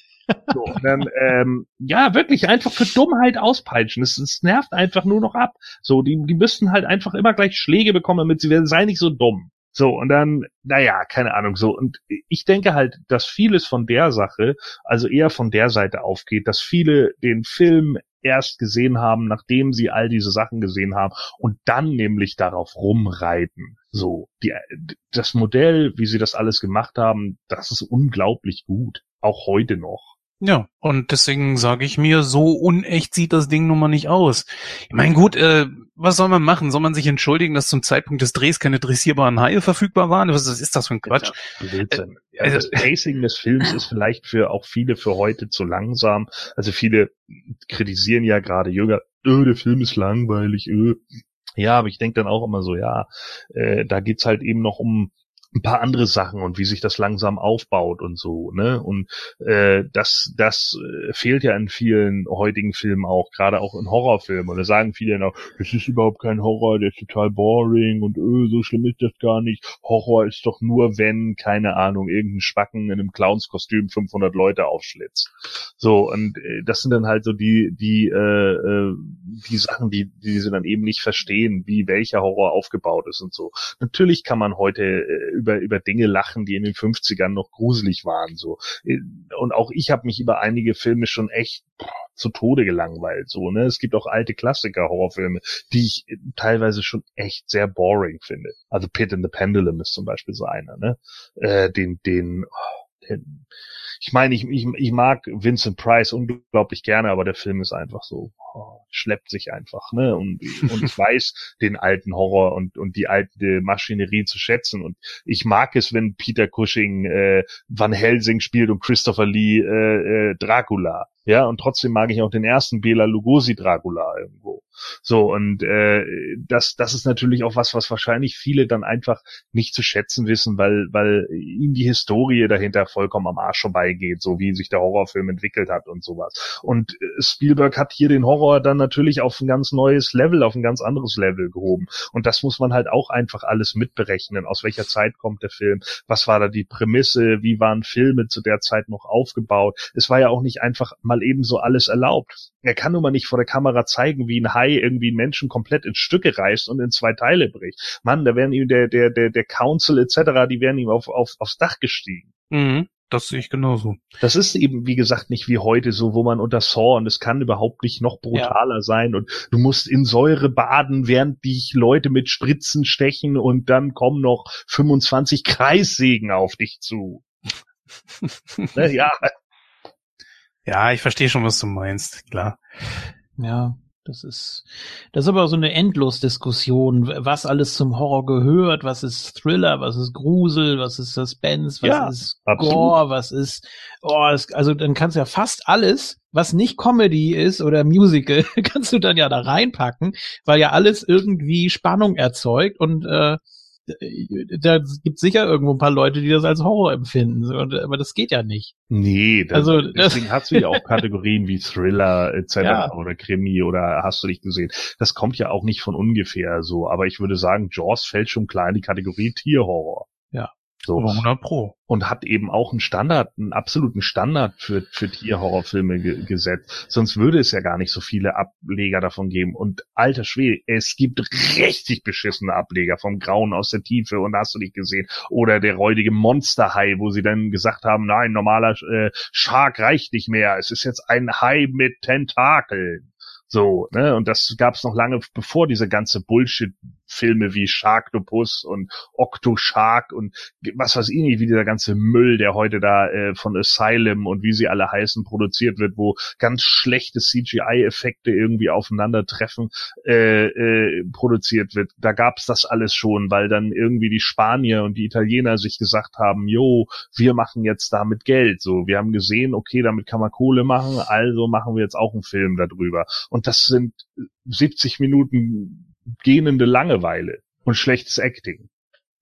So, 0.53 0.65
und 0.65 0.83
dann, 0.83 1.05
ähm, 1.21 1.67
ja, 1.79 2.15
wirklich 2.15 2.49
einfach 2.49 2.73
für 2.73 2.87
Dummheit 2.87 3.37
auspeitschen. 3.37 4.03
Es, 4.03 4.19
es 4.19 4.43
nervt 4.43 4.73
einfach 4.73 5.05
nur 5.05 5.21
noch 5.21 5.35
ab. 5.35 5.53
So, 5.83 6.03
die, 6.03 6.19
die 6.27 6.35
müssten 6.35 6.73
halt 6.73 6.87
einfach 6.87 7.15
immer 7.15 7.35
gleich 7.35 7.57
Schläge 7.57 7.93
bekommen, 7.93 8.19
damit 8.19 8.41
sie 8.41 8.51
werden, 8.51 8.67
sei 8.67 8.85
nicht 8.85 8.99
so 8.99 9.11
dumm. 9.11 9.51
So, 9.71 9.91
und 9.91 10.09
dann, 10.09 10.45
naja, 10.63 11.05
keine 11.05 11.35
Ahnung, 11.35 11.57
so. 11.57 11.77
Und 11.77 11.99
ich 12.29 12.45
denke 12.45 12.75
halt, 12.75 12.97
dass 13.09 13.27
vieles 13.27 13.67
von 13.67 13.87
der 13.87 14.13
Sache, 14.13 14.55
also 14.85 15.09
eher 15.09 15.31
von 15.31 15.51
der 15.51 15.69
Seite 15.69 16.03
aufgeht, 16.03 16.49
dass 16.49 16.61
viele 16.61 17.13
den 17.23 17.45
Film 17.45 17.99
erst 18.25 18.59
gesehen 18.59 18.99
haben, 18.99 19.29
nachdem 19.29 19.73
sie 19.73 19.91
all 19.91 20.09
diese 20.09 20.31
Sachen 20.31 20.61
gesehen 20.61 20.95
haben 20.95 21.15
und 21.39 21.59
dann 21.65 21.91
nämlich 21.91 22.37
darauf 22.37 22.75
rumreiten. 22.75 23.77
So, 23.91 24.29
die, 24.43 24.53
das 25.13 25.35
Modell, 25.35 25.93
wie 25.97 26.07
sie 26.07 26.19
das 26.19 26.35
alles 26.35 26.61
gemacht 26.61 26.99
haben, 26.99 27.39
das 27.49 27.71
ist 27.71 27.83
unglaublich 27.83 28.65
gut. 28.67 29.05
Auch 29.21 29.47
heute 29.47 29.77
noch. 29.77 30.14
Ja, 30.47 30.69
und 30.79 31.11
deswegen 31.11 31.57
sage 31.57 31.87
ich 31.87 31.97
mir, 31.97 32.23
so 32.23 32.53
unecht 32.53 33.15
sieht 33.15 33.33
das 33.33 33.49
Ding 33.49 33.67
nun 33.67 33.79
mal 33.79 33.89
nicht 33.89 34.09
aus. 34.09 34.45
Ich 34.83 34.93
meine, 34.93 35.15
gut, 35.15 35.37
äh, 35.37 35.65
was 35.95 36.19
soll 36.19 36.29
man 36.29 36.43
machen? 36.43 36.71
Soll 36.71 36.83
man 36.83 36.93
sich 36.93 37.07
entschuldigen, 37.07 37.55
dass 37.55 37.69
zum 37.69 37.83
Zeitpunkt 37.83 38.21
des 38.21 38.35
Drehs 38.35 38.61
keine 38.61 38.79
dressierbaren 38.79 39.41
Haie 39.41 39.63
verfügbar 39.63 40.11
waren? 40.11 40.29
Was 40.29 40.47
ist 40.47 40.77
das 40.77 40.89
für 40.89 40.95
ein 40.95 41.01
Quatsch? 41.01 41.33
Äh, 41.63 41.87
ja, 42.33 42.51
das 42.51 42.71
Pacing 42.71 43.23
des 43.23 43.39
Films 43.39 43.73
ist 43.73 43.87
vielleicht 43.87 44.27
für 44.27 44.51
auch 44.51 44.67
viele 44.67 44.97
für 44.97 45.15
heute 45.15 45.49
zu 45.49 45.65
langsam. 45.65 46.29
Also 46.57 46.73
viele 46.73 47.13
kritisieren 47.71 48.25
ja 48.25 48.41
gerade 48.41 48.69
Jünger, 48.69 49.01
öh, 49.27 49.47
der 49.47 49.57
Film 49.57 49.81
ist 49.81 49.97
langweilig, 49.97 50.69
öh. 50.69 50.97
Ja, 51.57 51.79
aber 51.79 51.89
ich 51.89 51.97
denke 51.97 52.21
dann 52.21 52.27
auch 52.27 52.45
immer 52.45 52.63
so, 52.63 52.77
ja, 52.77 53.07
äh, 53.55 53.87
da 53.87 54.01
geht's 54.01 54.27
halt 54.27 54.43
eben 54.43 54.61
noch 54.61 54.79
um 54.79 55.11
ein 55.55 55.63
paar 55.63 55.81
andere 55.81 56.07
Sachen 56.07 56.43
und 56.43 56.59
wie 56.59 56.65
sich 56.65 56.81
das 56.81 56.99
langsam 56.99 57.39
aufbaut 57.39 58.03
und 58.03 58.19
so, 58.19 58.51
ne? 58.51 58.83
Und 58.83 59.09
äh, 59.39 59.85
das, 59.93 60.35
das 60.37 60.77
äh, 60.83 61.13
fehlt 61.13 61.45
ja 61.45 61.57
in 61.57 61.69
vielen 61.69 62.27
heutigen 62.29 62.73
Filmen 62.73 63.05
auch, 63.05 63.31
gerade 63.31 63.61
auch 63.61 63.75
in 63.75 63.89
Horrorfilmen. 63.89 64.49
Und 64.49 64.57
da 64.57 64.65
sagen 64.65 64.95
viele 64.95 65.19
noch, 65.19 65.35
das 65.59 65.73
ist 65.73 65.87
überhaupt 65.87 66.21
kein 66.21 66.43
Horror, 66.43 66.81
der 66.81 66.89
ist 66.89 66.99
total 66.99 67.31
boring 67.31 68.03
und 68.03 68.19
öh, 68.19 68.49
so 68.49 68.63
schlimm 68.63 68.85
ist 68.87 69.01
das 69.01 69.13
gar 69.21 69.43
nicht. 69.43 69.65
Horror 69.83 70.27
ist 70.27 70.45
doch 70.45 70.61
nur, 70.61 70.99
wenn, 70.99 71.37
keine 71.37 71.77
Ahnung, 71.77 72.09
irgendein 72.09 72.41
Spacken 72.41 72.87
in 72.87 72.93
einem 72.93 73.13
Clownskostüm 73.13 73.89
500 73.89 74.35
Leute 74.35 74.67
aufschlitzt. 74.67 75.33
So, 75.77 76.11
und 76.11 76.37
äh, 76.39 76.63
das 76.65 76.81
sind 76.81 76.91
dann 76.91 77.07
halt 77.07 77.25
so 77.25 77.33
die, 77.33 77.71
die, 77.79 78.09
äh, 78.09 78.19
äh, 78.19 78.95
die 79.49 79.59
Sachen, 79.59 79.91
die, 79.91 80.11
die 80.23 80.41
sie 80.41 80.51
dann 80.51 80.65
eben 80.65 80.83
nicht 80.83 81.01
verstehen, 81.01 81.63
wie 81.67 81.87
welcher 81.87 82.23
Horror 82.23 82.53
aufgebaut 82.53 83.07
ist 83.09 83.21
und 83.21 83.33
so. 83.33 83.53
Natürlich 83.79 84.25
kann 84.25 84.39
man 84.39 84.57
heute 84.57 84.83
äh, 84.83 85.44
über, 85.45 85.59
über 85.59 85.79
Dinge 85.79 86.07
lachen, 86.07 86.47
die 86.47 86.57
in 86.57 86.65
den 86.65 86.73
50ern 86.73 87.29
noch 87.29 87.51
gruselig 87.51 88.05
waren, 88.07 88.37
so. 88.37 88.59
Und 89.39 89.53
auch 89.53 89.71
ich 89.73 89.91
habe 89.91 90.07
mich 90.07 90.21
über 90.21 90.41
einige 90.41 90.75
Filme 90.75 91.07
schon 91.07 91.29
echt 91.29 91.65
zu 92.15 92.31
Tode 92.31 92.65
gelangweilt, 92.65 93.29
so, 93.29 93.51
ne. 93.51 93.65
Es 93.65 93.79
gibt 93.79 93.95
auch 93.95 94.07
alte 94.07 94.33
Klassiker-Horrorfilme, 94.35 95.41
die 95.73 95.85
ich 95.87 96.07
teilweise 96.37 96.83
schon 96.83 97.05
echt 97.15 97.51
sehr 97.51 97.69
boring 97.69 98.19
finde. 98.23 98.55
Also 98.71 98.89
Pit 98.89 99.13
in 99.13 99.23
the 99.23 99.29
Pendulum 99.29 99.81
ist 99.81 99.93
zum 99.93 100.07
Beispiel 100.07 100.35
so 100.35 100.47
einer, 100.47 100.79
ne. 100.79 100.99
Äh, 101.37 101.71
den, 101.71 102.01
den, 102.07 102.45
oh, 102.45 103.07
den 103.09 103.47
ich 104.07 104.13
meine, 104.13 104.35
ich, 104.35 104.47
ich, 104.47 104.67
ich 104.77 104.93
mag 104.93 105.25
Vincent 105.27 105.79
Price 105.79 106.13
unglaublich 106.13 106.83
gerne, 106.83 107.09
aber 107.09 107.25
der 107.25 107.35
Film 107.35 107.63
ist 107.63 107.73
einfach 107.73 108.03
so, 108.03 108.33
oh, 108.55 108.81
schleppt 108.91 109.31
sich 109.31 109.51
einfach, 109.51 109.93
ne? 109.93 110.15
Und, 110.15 110.41
und 110.71 110.83
ich 110.83 110.99
weiß 110.99 111.57
den 111.63 111.77
alten 111.77 112.15
Horror 112.15 112.55
und, 112.55 112.77
und 112.77 112.97
die 112.97 113.07
alte 113.09 113.63
Maschinerie 113.63 114.27
zu 114.27 114.39
schätzen. 114.39 114.83
Und 114.83 114.99
ich 115.25 115.47
mag 115.47 115.75
es, 115.75 115.95
wenn 115.95 116.17
Peter 116.17 116.49
Cushing 116.49 117.07
äh, 117.07 117.45
Van 117.69 117.95
Helsing 117.95 118.41
spielt 118.41 118.69
und 118.69 118.83
Christopher 118.83 119.25
Lee 119.25 119.61
äh, 119.61 120.33
äh, 120.33 120.35
Dracula. 120.39 121.07
Ja, 121.25 121.47
und 121.47 121.59
trotzdem 121.59 121.93
mag 121.93 122.11
ich 122.11 122.21
auch 122.23 122.31
den 122.31 122.45
ersten 122.45 122.81
Bela 122.81 123.05
Lugosi 123.05 123.55
Dracula 123.55 124.15
irgendwo. 124.19 124.63
So, 125.03 125.33
und 125.33 125.63
äh, 125.63 126.05
das, 126.39 126.75
das 126.77 126.95
ist 126.95 127.07
natürlich 127.07 127.45
auch 127.45 127.57
was, 127.57 127.75
was 127.75 127.91
wahrscheinlich 127.91 128.37
viele 128.37 128.67
dann 128.67 128.85
einfach 128.85 129.23
nicht 129.53 129.75
zu 129.75 129.83
schätzen 129.83 130.27
wissen, 130.27 130.59
weil, 130.59 130.89
weil 130.91 131.27
ihnen 131.31 131.75
die 131.75 131.85
Historie 131.85 132.49
dahinter 132.49 132.87
vollkommen 132.87 133.27
am 133.27 133.39
Arsch 133.39 133.61
vorbeigeht, 133.61 134.23
so 134.23 134.39
wie 134.39 134.55
sich 134.55 134.69
der 134.69 134.81
Horrorfilm 134.81 135.29
entwickelt 135.29 135.71
hat 135.71 135.87
und 135.87 136.03
sowas. 136.03 136.61
Und 136.63 136.95
äh, 137.01 137.23
Spielberg 137.23 137.79
hat 137.79 137.93
hier 137.93 138.09
den 138.09 138.25
Horror 138.25 138.61
dann 138.61 138.77
natürlich 138.77 139.21
auf 139.21 139.41
ein 139.41 139.47
ganz 139.47 139.73
neues 139.73 140.13
Level, 140.13 140.43
auf 140.43 140.55
ein 140.55 140.63
ganz 140.63 140.81
anderes 140.81 141.17
Level 141.17 141.51
gehoben. 141.51 141.87
Und 142.13 142.27
das 142.27 142.43
muss 142.43 142.59
man 142.59 142.73
halt 142.73 142.89
auch 142.89 143.11
einfach 143.11 143.45
alles 143.45 143.75
mitberechnen. 143.75 144.47
Aus 144.47 144.65
welcher 144.65 144.85
Zeit 144.85 145.19
kommt 145.19 145.43
der 145.43 145.51
Film? 145.51 145.81
Was 146.07 146.27
war 146.27 146.41
da 146.41 146.49
die 146.49 146.65
Prämisse? 146.65 147.43
Wie 147.43 147.61
waren 147.61 147.83
Filme 147.83 148.27
zu 148.27 148.43
der 148.43 148.61
Zeit 148.61 148.89
noch 148.89 149.05
aufgebaut? 149.05 149.93
Es 149.95 150.11
war 150.11 150.21
ja 150.21 150.29
auch 150.29 150.43
nicht 150.43 150.63
einfach 150.63 150.93
mal 151.03 151.14
eben 151.23 151.43
so 151.43 151.59
alles 151.59 151.89
erlaubt. 151.89 152.51
Er 152.63 152.75
kann 152.75 152.93
nun 152.93 153.03
mal 153.03 153.11
nicht 153.11 153.27
vor 153.27 153.39
der 153.39 153.47
Kamera 153.47 153.85
zeigen, 153.87 154.29
wie 154.29 154.41
ein 154.41 154.55
Hai 154.55 154.71
irgendwie 154.71 155.09
einen 155.09 155.17
Menschen 155.17 155.49
komplett 155.49 155.85
in 155.85 155.95
Stücke 155.95 156.37
reißt 156.37 156.69
und 156.69 156.81
in 156.81 156.91
zwei 156.91 157.13
Teile 157.13 157.49
bricht. 157.49 158.01
Mann, 158.03 158.25
da 158.25 158.35
wären 158.35 158.53
ihm 158.53 158.69
der, 158.69 158.89
der, 158.89 159.11
der, 159.11 159.31
der 159.31 159.45
Council 159.45 159.99
etc., 159.99 160.49
die 160.49 160.61
wären 160.61 160.79
ihm 160.79 160.89
auf, 160.89 161.09
auf, 161.09 161.35
aufs 161.39 161.57
Dach 161.57 161.79
gestiegen. 161.81 162.33
Mhm. 162.51 162.89
Das 163.11 163.29
sehe 163.29 163.39
ich 163.39 163.51
genauso. 163.51 163.95
Das 164.21 164.35
ist 164.35 164.57
eben, 164.57 164.87
wie 164.87 164.97
gesagt, 164.97 165.31
nicht 165.31 165.47
wie 165.47 165.59
heute 165.59 165.93
so, 165.93 166.15
wo 166.15 166.25
man 166.25 166.41
unter 166.41 166.61
Saw 166.61 166.97
und 166.97 167.07
es 167.07 167.21
kann 167.21 167.43
überhaupt 167.43 167.83
nicht 167.83 168.03
noch 168.03 168.21
brutaler 168.21 168.77
ja. 168.77 168.81
sein 168.81 169.15
und 169.15 169.31
du 169.51 169.59
musst 169.59 169.87
in 169.87 170.05
Säure 170.05 170.49
baden, 170.49 171.07
während 171.07 171.45
dich 171.45 171.73
Leute 171.75 172.11
mit 172.11 172.29
Spritzen 172.29 172.85
stechen 172.85 173.37
und 173.37 173.71
dann 173.71 173.95
kommen 173.95 174.21
noch 174.21 174.47
25 174.67 175.45
Kreissägen 175.45 176.31
auf 176.31 176.57
dich 176.57 176.79
zu. 176.81 177.23
ne, 178.75 178.93
ja. 178.93 179.13
Ja, 180.67 180.93
ich 180.93 181.03
verstehe 181.03 181.29
schon, 181.29 181.45
was 181.45 181.59
du 181.59 181.67
meinst, 181.67 182.31
klar. 182.31 182.59
Ja. 183.37 183.77
Das 184.07 184.23
ist, 184.23 184.65
das 185.13 185.25
ist 185.25 185.29
aber 185.31 185.49
so 185.49 185.57
eine 185.57 185.73
Endlos-Diskussion, 185.73 187.11
was 187.17 187.47
alles 187.47 187.73
zum 187.73 187.99
Horror 187.99 188.27
gehört, 188.27 188.85
was 188.85 189.03
ist 189.03 189.35
Thriller, 189.41 189.81
was 189.81 189.97
ist 189.97 190.13
Grusel, 190.13 190.79
was 190.79 190.99
ist 190.99 191.15
Suspense, 191.15 191.81
was 191.81 191.89
ja, 191.89 192.09
ist 192.09 192.41
absolut. 192.45 192.75
Gore, 192.75 193.09
was 193.09 193.33
ist, 193.33 193.67
oh, 194.03 194.29
es, 194.31 194.53
also 194.53 194.75
dann 194.75 194.93
kannst 194.93 195.17
du 195.17 195.21
ja 195.21 195.25
fast 195.25 195.67
alles, 195.67 196.19
was 196.33 196.53
nicht 196.53 196.77
Comedy 196.77 197.35
ist 197.35 197.63
oder 197.63 197.83
Musical, 197.83 198.45
kannst 198.63 198.93
du 198.93 198.99
dann 198.99 199.17
ja 199.17 199.31
da 199.31 199.41
reinpacken, 199.41 200.13
weil 200.45 200.61
ja 200.61 200.73
alles 200.73 201.03
irgendwie 201.03 201.71
Spannung 201.71 202.17
erzeugt 202.17 202.81
und 202.81 203.07
äh, 203.07 203.39
da 203.87 204.79
gibt 205.03 205.19
sicher 205.19 205.45
irgendwo 205.45 205.75
ein 205.75 205.79
paar 205.79 205.91
Leute, 205.91 206.21
die 206.21 206.31
das 206.31 206.45
als 206.45 206.63
Horror 206.63 206.93
empfinden, 206.93 207.53
aber 207.53 207.97
das 207.97 208.15
geht 208.15 208.31
ja 208.31 208.43
nicht. 208.43 208.75
Nee, 208.89 209.45
das, 209.45 209.59
also 209.59 209.81
deswegen 209.93 210.31
hast 210.31 210.51
du 210.51 210.61
ja 210.61 210.69
auch 210.69 210.83
Kategorien 210.85 211.47
wie 211.47 211.59
Thriller 211.59 212.33
etc. 212.35 212.57
Ja. 212.57 212.93
oder 212.95 213.15
Krimi 213.15 213.63
oder 213.63 214.01
hast 214.03 214.23
du 214.23 214.27
nicht 214.27 214.43
gesehen. 214.43 214.71
Das 214.99 215.15
kommt 215.15 215.37
ja 215.37 215.51
auch 215.51 215.65
nicht 215.65 215.83
von 215.83 215.95
ungefähr 215.95 216.63
so, 216.63 216.89
aber 216.89 217.07
ich 217.07 217.21
würde 217.21 217.37
sagen, 217.37 217.69
Jaws 217.71 218.07
fällt 218.07 218.31
schon 218.31 218.47
klar 218.47 218.69
in 218.69 218.75
die 218.75 218.81
Kategorie 218.81 219.33
Tierhorror. 219.33 220.07
Ja. 220.31 220.51
So. 220.87 220.99
100 220.99 221.41
Pro. 221.41 221.77
Und 221.87 222.09
hat 222.09 222.25
eben 222.25 222.51
auch 222.51 222.73
einen 222.73 222.81
Standard, 222.81 223.33
einen 223.39 223.53
absoluten 223.53 224.01
Standard 224.01 224.55
für, 224.59 224.83
für 224.91 225.11
Tierhorrorfilme 225.11 225.99
ge 226.01 226.25
gesetzt. 226.25 226.87
Sonst 226.89 227.17
würde 227.17 227.39
es 227.39 227.53
ja 227.53 227.61
gar 227.61 227.77
nicht 227.79 227.93
so 227.93 228.01
viele 228.01 228.37
Ableger 228.37 229.01
davon 229.01 229.29
geben. 229.29 229.55
Und 229.55 229.83
alter 229.95 230.25
Schwede, 230.25 230.63
es 230.67 230.97
gibt 230.97 231.21
richtig 231.59 232.03
beschissene 232.03 232.55
Ableger 232.55 232.97
vom 232.99 233.19
Grauen 233.19 233.53
aus 233.53 233.71
der 233.71 233.83
Tiefe 233.83 234.19
und 234.19 234.35
hast 234.35 234.55
du 234.55 234.59
nicht 234.59 234.75
gesehen. 234.75 235.07
Oder 235.29 235.61
der 235.61 235.77
räudige 235.77 236.11
Monsterhai, 236.11 236.97
wo 236.99 237.11
sie 237.11 237.23
dann 237.23 237.51
gesagt 237.51 237.85
haben, 237.85 238.07
nein, 238.07 238.33
normaler 238.33 238.75
äh, 238.91 239.11
Shark 239.33 239.79
reicht 239.79 240.13
nicht 240.13 240.29
mehr. 240.29 240.57
Es 240.59 240.71
ist 240.71 240.85
jetzt 240.85 241.09
ein 241.09 241.31
Hai 241.31 241.67
mit 241.71 242.01
Tentakeln. 242.03 243.13
So, 243.47 243.89
ne? 243.93 244.17
Und 244.17 244.27
das 244.27 244.55
gab 244.59 244.75
es 244.75 244.83
noch 244.85 244.95
lange 244.95 245.21
bevor 245.33 245.69
diese 245.69 245.89
ganze 245.89 246.23
Bullshit-Filme 247.05 247.55
wie 247.55 247.67
Sharktopus 247.67 248.65
und 248.65 248.93
Octoshark 249.13 250.13
und 250.13 250.35
was 250.75 250.97
weiß 250.97 251.09
ich 251.11 251.21
nicht, 251.23 251.41
wie 251.41 251.47
dieser 251.47 251.65
ganze 251.65 251.95
Müll, 251.95 252.39
der 252.39 252.55
heute 252.55 252.81
da 252.81 253.09
äh, 253.09 253.35
von 253.35 253.57
Asylum 253.57 254.27
und 254.27 254.43
wie 254.43 254.53
sie 254.53 254.69
alle 254.69 254.91
heißen, 254.91 255.25
produziert 255.25 255.79
wird, 255.79 255.97
wo 255.97 256.15
ganz 256.39 256.63
schlechte 256.63 257.21
CGI-Effekte 257.21 258.31
irgendwie 258.31 258.71
aufeinandertreffen, 258.71 259.69
äh, 260.07 260.47
äh, 260.47 261.05
produziert 261.13 261.75
wird. 261.75 261.93
Da 261.99 262.13
gab's 262.13 262.47
das 262.47 262.65
alles 262.65 262.95
schon, 262.95 263.31
weil 263.31 263.49
dann 263.49 263.73
irgendwie 263.73 264.11
die 264.11 264.21
Spanier 264.21 264.85
und 264.85 264.97
die 264.97 265.07
Italiener 265.07 265.59
sich 265.59 265.79
gesagt 265.79 266.17
haben, 266.19 266.49
jo, 266.49 266.87
wir 267.17 267.35
machen 267.35 267.65
jetzt 267.65 267.93
damit 267.93 268.25
Geld. 268.25 268.63
So, 268.63 268.87
wir 268.87 268.99
haben 268.99 269.13
gesehen, 269.13 269.55
okay, 269.55 269.83
damit 269.83 270.07
kann 270.07 270.21
man 270.21 270.31
Kohle 270.31 270.65
machen, 270.65 270.99
also 271.07 271.49
machen 271.49 271.75
wir 271.75 271.83
jetzt 271.83 271.95
auch 271.95 272.13
einen 272.13 272.23
Film 272.23 272.57
darüber. 272.57 273.05
Und 273.31 273.47
das 273.47 273.65
sind 273.65 273.95
70 274.47 275.01
Minuten 275.01 275.94
gähnende 276.23 276.65
Langeweile 276.65 277.41
und 277.65 277.75
schlechtes 277.75 278.19
Acting. 278.19 278.69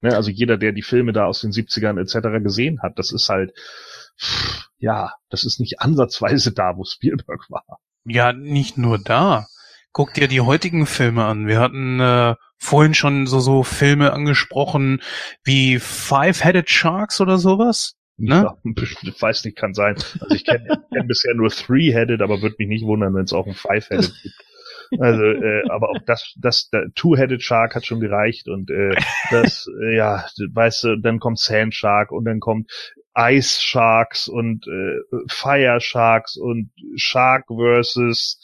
Ne, 0.00 0.16
also 0.16 0.30
jeder, 0.30 0.58
der 0.58 0.72
die 0.72 0.82
Filme 0.82 1.12
da 1.12 1.26
aus 1.26 1.40
den 1.40 1.52
70ern 1.52 2.00
etc. 2.00 2.42
gesehen 2.42 2.82
hat, 2.82 2.98
das 2.98 3.12
ist 3.12 3.28
halt, 3.28 3.52
ja, 4.78 5.12
das 5.30 5.44
ist 5.44 5.60
nicht 5.60 5.80
ansatzweise 5.80 6.52
da, 6.52 6.76
wo 6.76 6.84
Spielberg 6.84 7.48
war. 7.50 7.78
Ja, 8.04 8.32
nicht 8.32 8.76
nur 8.78 8.98
da. 8.98 9.46
Guck 9.92 10.14
dir 10.14 10.26
die 10.26 10.40
heutigen 10.40 10.86
Filme 10.86 11.24
an. 11.24 11.46
Wir 11.46 11.60
hatten 11.60 12.00
äh, 12.00 12.34
vorhin 12.58 12.94
schon 12.94 13.26
so 13.26 13.40
so 13.40 13.62
Filme 13.62 14.12
angesprochen 14.12 15.02
wie 15.44 15.78
Five-Headed 15.78 16.68
Sharks 16.68 17.20
oder 17.20 17.38
sowas. 17.38 17.94
Ne? 18.16 18.44
Ja, 18.44 18.56
ich 18.64 18.96
weiß 19.22 19.44
nicht, 19.44 19.56
kann 19.56 19.74
sein. 19.74 19.96
Also 20.20 20.34
ich 20.34 20.44
kenne 20.44 20.84
kenn 20.92 21.06
bisher 21.06 21.34
nur 21.34 21.50
Three-Headed, 21.50 22.22
aber 22.22 22.42
würde 22.42 22.56
mich 22.58 22.68
nicht 22.68 22.84
wundern, 22.84 23.14
wenn 23.14 23.24
es 23.24 23.32
auch 23.32 23.46
ein 23.46 23.54
Five-Headed 23.54 24.12
gibt. 24.22 24.41
Also, 24.98 25.22
äh, 25.22 25.62
aber 25.70 25.90
auch 25.90 25.98
das, 26.06 26.34
das, 26.36 26.68
der 26.70 26.92
Two-Headed 26.94 27.42
Shark 27.42 27.74
hat 27.74 27.86
schon 27.86 28.00
gereicht 28.00 28.48
und 28.48 28.70
äh, 28.70 28.94
das, 29.30 29.66
äh, 29.80 29.96
ja, 29.96 30.24
weißt 30.52 30.84
du, 30.84 30.96
dann 30.96 31.18
kommt 31.18 31.38
Sand 31.38 31.74
Shark 31.74 32.12
und 32.12 32.24
dann 32.24 32.40
kommt 32.40 32.70
Ice 33.16 33.60
Sharks 33.60 34.28
und 34.28 34.66
äh, 34.66 34.98
Fire 35.28 35.80
Sharks 35.80 36.36
und 36.36 36.70
Shark 36.96 37.46
versus 37.48 38.38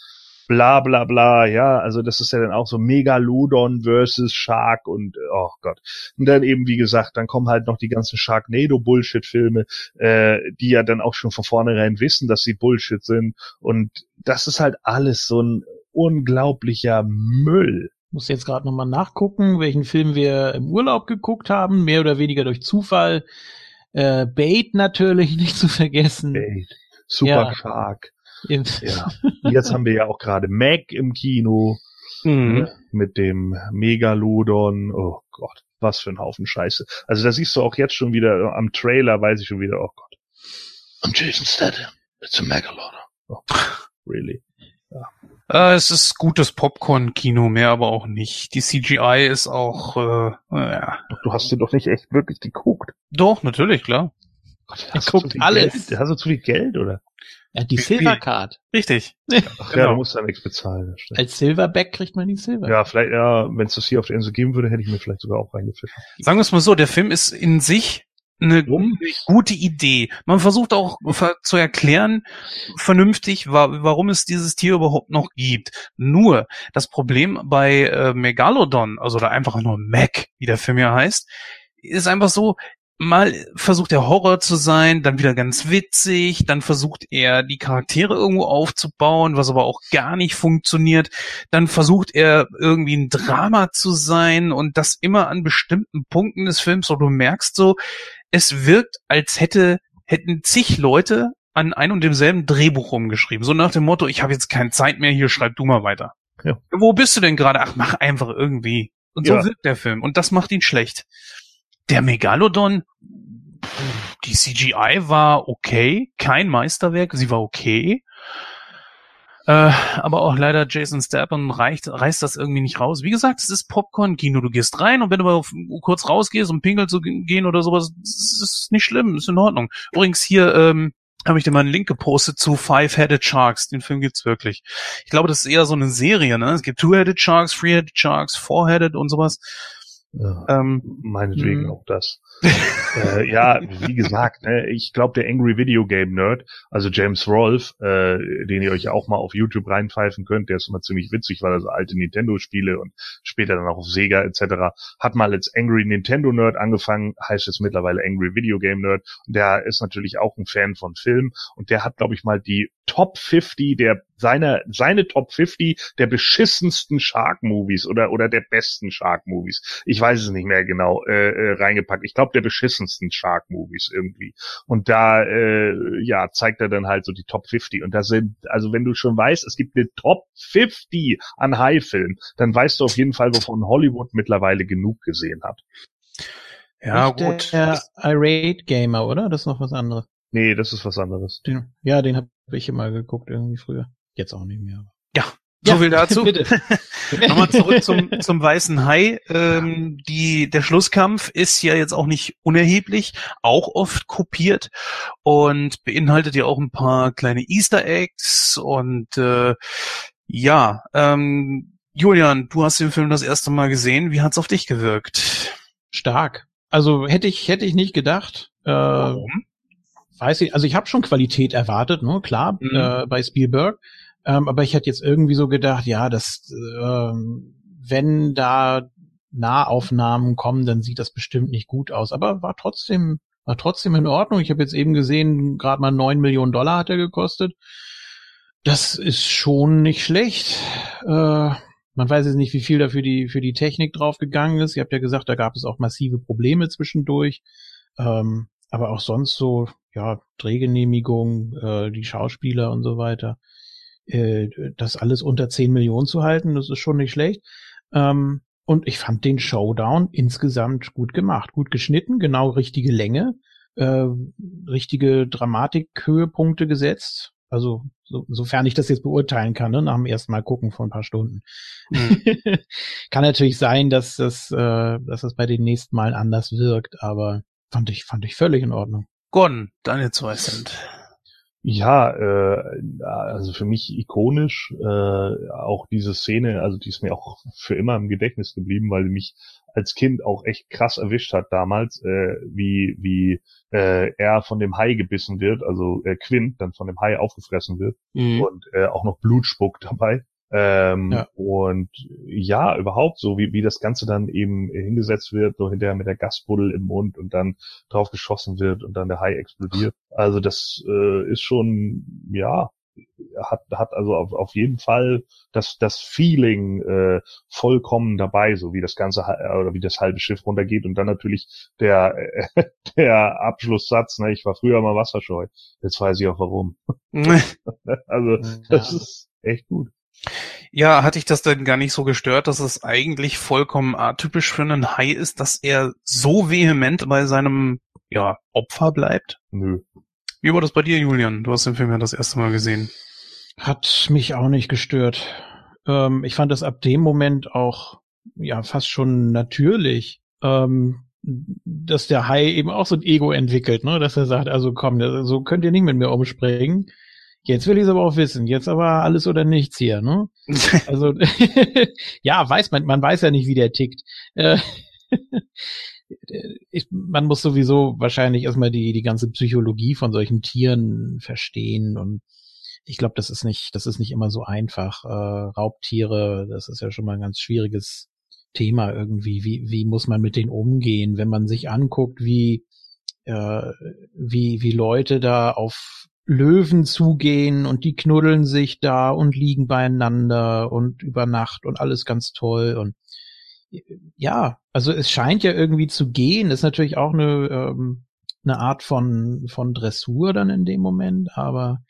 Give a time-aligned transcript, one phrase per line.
[0.49, 5.17] bla bla bla, ja, also das ist ja dann auch so Megalodon versus Shark und
[5.33, 5.81] oh Gott.
[6.17, 9.67] Und dann eben, wie gesagt, dann kommen halt noch die ganzen Sharknado-Bullshit-Filme,
[9.99, 13.37] äh, die ja dann auch schon von vornherein wissen, dass sie Bullshit sind.
[13.61, 15.65] Und das ist halt alles so ein
[15.99, 17.91] unglaublicher Müll.
[18.11, 22.45] Muss jetzt gerade nochmal nachgucken, welchen Film wir im Urlaub geguckt haben, mehr oder weniger
[22.45, 23.25] durch Zufall.
[23.93, 26.33] Äh, Bait natürlich nicht zu vergessen.
[26.33, 26.69] Bait.
[27.07, 27.55] Super ja.
[27.55, 28.13] Shark.
[28.49, 29.11] Ja.
[29.51, 31.77] Jetzt haben wir ja auch gerade Mac im Kino
[32.23, 32.55] mhm.
[32.55, 34.93] Ne, mit dem Megalodon.
[34.95, 35.65] Oh Gott.
[35.81, 36.85] was für ein Haufen Scheiße.
[37.09, 39.91] Also da siehst du auch jetzt schon wieder am Trailer, weiß ich schon wieder, oh
[39.95, 40.15] Gott.
[41.03, 41.91] I'm Jason Statham.
[42.21, 43.01] It's a Megalodon.
[43.29, 43.41] Oh,
[44.07, 44.43] really?
[44.91, 45.09] Ja.
[45.51, 48.55] Äh, es ist gutes Popcorn-Kino, mehr aber auch nicht.
[48.55, 50.99] Die CGI ist auch, äh, ja.
[51.23, 52.93] Du hast dir doch nicht echt wirklich geguckt.
[53.11, 54.13] Doch, natürlich, klar.
[54.67, 55.89] Gott, er guckt alles.
[55.89, 56.01] Geld?
[56.01, 57.01] Hast du zu viel Geld, oder?
[57.55, 58.61] Ja, die Silvercard.
[58.75, 59.17] Richtig.
[59.59, 59.85] Ach genau.
[59.85, 60.95] ja, du musst da nichts bezahlen.
[61.17, 62.69] Als Silverback kriegt man die Silver.
[62.69, 64.99] Ja, vielleicht, ja, wenn es das hier auf der Insel geben würde, hätte ich mir
[64.99, 66.03] vielleicht sogar auch reingepfiffen.
[66.19, 68.07] Sagen wir es mal so, der Film ist in sich
[68.41, 68.65] eine
[69.27, 70.11] gute Idee.
[70.27, 70.99] Man versucht auch
[71.43, 72.23] zu erklären,
[72.77, 75.91] vernünftig, warum es dieses Tier überhaupt noch gibt.
[75.97, 80.95] Nur das Problem bei äh, Megalodon, also da einfach nur Mac, wie der Film ja
[80.95, 81.29] heißt,
[81.83, 82.57] ist einfach so,
[82.99, 88.15] mal versucht er Horror zu sein, dann wieder ganz witzig, dann versucht er die Charaktere
[88.15, 91.11] irgendwo aufzubauen, was aber auch gar nicht funktioniert,
[91.53, 96.59] dann versucht er irgendwie ein Drama zu sein und das immer an bestimmten Punkten des
[96.59, 97.77] Films, wo du merkst so,
[98.31, 103.71] es wirkt, als hätte hätten zig Leute an ein und demselben Drehbuch rumgeschrieben, so nach
[103.71, 106.13] dem Motto, ich habe jetzt keine Zeit mehr, hier schreib du mal weiter.
[106.45, 106.59] Ja.
[106.71, 107.61] Wo bist du denn gerade?
[107.61, 108.93] Ach, mach einfach irgendwie.
[109.15, 109.45] Und so ja.
[109.45, 111.05] wirkt der Film und das macht ihn schlecht.
[111.91, 112.85] Der Megalodon,
[114.25, 118.03] die CGI war okay, kein Meisterwerk, sie war okay.
[119.49, 123.03] Äh, aber auch leider Jason Statham reicht, reißt das irgendwie nicht raus.
[123.03, 124.43] Wie gesagt, es ist Popcorn-Kino.
[124.43, 125.41] Du gehst rein und wenn du mal
[125.81, 129.71] kurz rausgehst, um pinkeln zu gehen oder sowas, ist nicht schlimm, ist in Ordnung.
[129.93, 130.93] Übrigens hier, ähm,
[131.27, 133.69] habe ich dir mal einen Link gepostet zu Five-Headed Sharks.
[133.69, 134.63] Den Film gibt's wirklich.
[135.07, 136.53] Ich glaube, das ist eher so eine Serie, ne?
[136.53, 139.39] Es gibt Two-Headed Sharks, Three-Headed Sharks, Four-Headed und sowas.
[140.13, 141.73] Ja, ähm, meinetwegen mh.
[141.73, 142.21] auch das.
[142.43, 147.75] Äh, ja, wie gesagt, ne, ich glaube, der Angry Video Game Nerd, also James Rolfe,
[147.81, 151.43] äh, den ihr euch auch mal auf YouTube reinpfeifen könnt, der ist immer ziemlich witzig,
[151.43, 152.93] weil er so alte Nintendo-Spiele und
[153.23, 154.75] später dann auch auf Sega etc.
[155.01, 159.03] hat mal als Angry Nintendo Nerd angefangen, heißt jetzt mittlerweile Angry Video Game Nerd.
[159.27, 162.41] Und der ist natürlich auch ein Fan von Film und der hat, glaube ich, mal
[162.41, 168.43] die Top 50 der seine seine Top 50 der beschissensten Shark Movies oder oder der
[168.51, 169.83] besten Shark Movies.
[169.85, 172.05] Ich weiß es nicht mehr genau äh, äh, reingepackt.
[172.05, 174.35] Ich glaube der beschissensten Shark Movies irgendwie.
[174.67, 178.37] Und da äh, ja zeigt er dann halt so die Top 50 und da sind
[178.49, 182.81] also wenn du schon weißt, es gibt eine Top 50 an High Film, dann weißt
[182.81, 185.61] du auf jeden Fall, wovon Hollywood mittlerweile genug gesehen hat.
[186.81, 187.53] Ja, Nicht gut.
[187.53, 189.29] Der Irate Gamer, oder?
[189.29, 190.07] Das ist noch was anderes.
[190.31, 191.43] Nee, das ist was anderes.
[191.47, 193.87] Den, ja, den habe ich immer geguckt irgendwie früher.
[194.15, 194.85] Jetzt auch nicht mehr.
[195.63, 196.25] So ja, viel dazu.
[196.25, 196.45] Bitte.
[197.27, 199.19] Nochmal zurück zum, zum weißen Hai.
[199.29, 204.69] Ähm, die, der Schlusskampf ist ja jetzt auch nicht unerheblich, auch oft kopiert
[205.23, 209.55] und beinhaltet ja auch ein paar kleine Easter Eggs und äh,
[210.27, 214.13] ja, ähm, Julian, du hast den Film das erste Mal gesehen.
[214.13, 215.57] Wie hat's auf dich gewirkt?
[215.91, 216.47] Stark.
[216.71, 218.51] Also hätte ich hätte ich nicht gedacht.
[218.65, 219.45] Äh, Warum?
[220.19, 222.75] weiß ich, also ich habe schon Qualität erwartet, ne, klar, mhm.
[222.75, 223.79] äh, bei Spielberg.
[224.29, 227.13] Ähm, aber ich hätte jetzt irgendwie so gedacht, ja, dass äh,
[227.89, 228.91] wenn da
[229.31, 232.13] Nahaufnahmen kommen, dann sieht das bestimmt nicht gut aus.
[232.13, 234.41] Aber war trotzdem, war trotzdem in Ordnung.
[234.41, 237.55] Ich habe jetzt eben gesehen, gerade mal neun Millionen Dollar hat er gekostet.
[238.65, 240.59] Das ist schon nicht schlecht.
[241.07, 241.51] Äh,
[241.95, 244.77] man weiß jetzt nicht, wie viel da für die, für die Technik draufgegangen ist.
[244.77, 247.43] Ihr habt ja gesagt, da gab es auch massive Probleme zwischendurch.
[247.99, 253.39] Ähm, aber auch sonst so, ja, Drehgenehmigung, äh, die Schauspieler und so weiter,
[254.09, 257.43] äh, das alles unter 10 Millionen zu halten, das ist schon nicht schlecht.
[257.93, 263.35] Ähm, und ich fand den Showdown insgesamt gut gemacht, gut geschnitten, genau richtige Länge,
[263.77, 264.07] äh,
[264.67, 267.33] richtige Dramatikhöhepunkte gesetzt.
[267.51, 270.87] Also so, sofern ich das jetzt beurteilen kann, ne, nach dem ersten Mal gucken vor
[270.87, 271.41] ein paar Stunden.
[271.91, 272.23] Mhm.
[273.11, 277.43] kann natürlich sein, dass das, äh, dass das bei den nächsten Malen anders wirkt, aber
[277.73, 279.07] fand ich, fand ich völlig in Ordnung.
[279.31, 280.73] Gon, deine zwei sind.
[281.71, 287.37] Ja, äh, also für mich ikonisch, äh, auch diese Szene, also die ist mir auch
[287.57, 289.35] für immer im Gedächtnis geblieben, weil sie mich
[289.75, 294.79] als Kind auch echt krass erwischt hat damals, äh, wie, wie äh, er von dem
[294.79, 298.41] Hai gebissen wird, also äh, Quint dann von dem Hai aufgefressen wird mhm.
[298.41, 300.25] und äh, auch noch Blut spuckt dabei.
[300.51, 301.29] Ähm, ja.
[301.35, 301.91] Und
[302.27, 306.17] ja, überhaupt so, wie, wie das Ganze dann eben hingesetzt wird, so hinterher mit der
[306.17, 307.57] Gasbuddel im Mund und dann
[307.91, 309.95] drauf geschossen wird und dann der Hai explodiert.
[310.11, 312.71] Also das äh, ist schon, ja,
[313.43, 315.23] hat, hat also auf, auf jeden Fall
[315.53, 320.45] das, das Feeling äh, vollkommen dabei, so wie das ganze oder wie das halbe Schiff
[320.47, 321.47] runtergeht und dann natürlich
[321.81, 322.15] der,
[322.55, 322.65] äh,
[322.97, 325.47] der Abschlusssatz, ne, ich war früher mal wasserscheu,
[325.83, 326.77] jetzt weiß ich auch warum.
[328.07, 328.37] also
[328.69, 328.97] das ja.
[328.97, 329.89] ist echt gut.
[330.71, 334.63] Ja, hatte ich das denn gar nicht so gestört, dass es eigentlich vollkommen atypisch für
[334.63, 337.81] einen Hai ist, dass er so vehement bei seinem
[338.11, 339.41] ja, Opfer bleibt?
[339.51, 339.81] Nö.
[340.41, 341.43] Wie war das bei dir, Julian?
[341.43, 342.91] Du hast den Film ja das erste Mal gesehen.
[343.59, 345.35] Hat mich auch nicht gestört.
[345.87, 348.01] Ähm, ich fand das ab dem Moment auch
[348.37, 350.21] ja fast schon natürlich.
[350.43, 353.99] Ähm, dass der Hai eben auch so ein Ego entwickelt, ne?
[353.99, 356.87] Dass er sagt, also komm, so könnt ihr nicht mit mir umspringen.
[357.49, 358.47] Jetzt will ich es aber auch wissen.
[358.47, 360.29] Jetzt aber alles oder nichts hier, ne?
[360.87, 361.15] Also
[362.23, 364.03] ja, weiß man, man weiß ja nicht, wie der tickt.
[364.35, 364.59] Äh,
[366.71, 372.21] ich, man muss sowieso wahrscheinlich erstmal die die ganze Psychologie von solchen Tieren verstehen und
[372.85, 375.05] ich glaube, das ist nicht, das ist nicht immer so einfach.
[375.05, 378.11] Äh, Raubtiere, das ist ja schon mal ein ganz schwieriges
[378.53, 379.43] Thema irgendwie.
[379.43, 382.67] Wie, wie muss man mit denen umgehen, wenn man sich anguckt, wie,
[383.25, 383.73] äh,
[384.13, 390.71] wie, wie Leute da auf Löwen zugehen und die knuddeln sich da und liegen beieinander
[390.71, 392.95] und über Nacht und alles ganz toll und
[394.17, 396.51] ja, also es scheint ja irgendwie zu gehen.
[396.51, 398.05] Das ist natürlich auch eine, ähm,
[398.45, 401.83] eine Art von, von Dressur dann in dem Moment, aber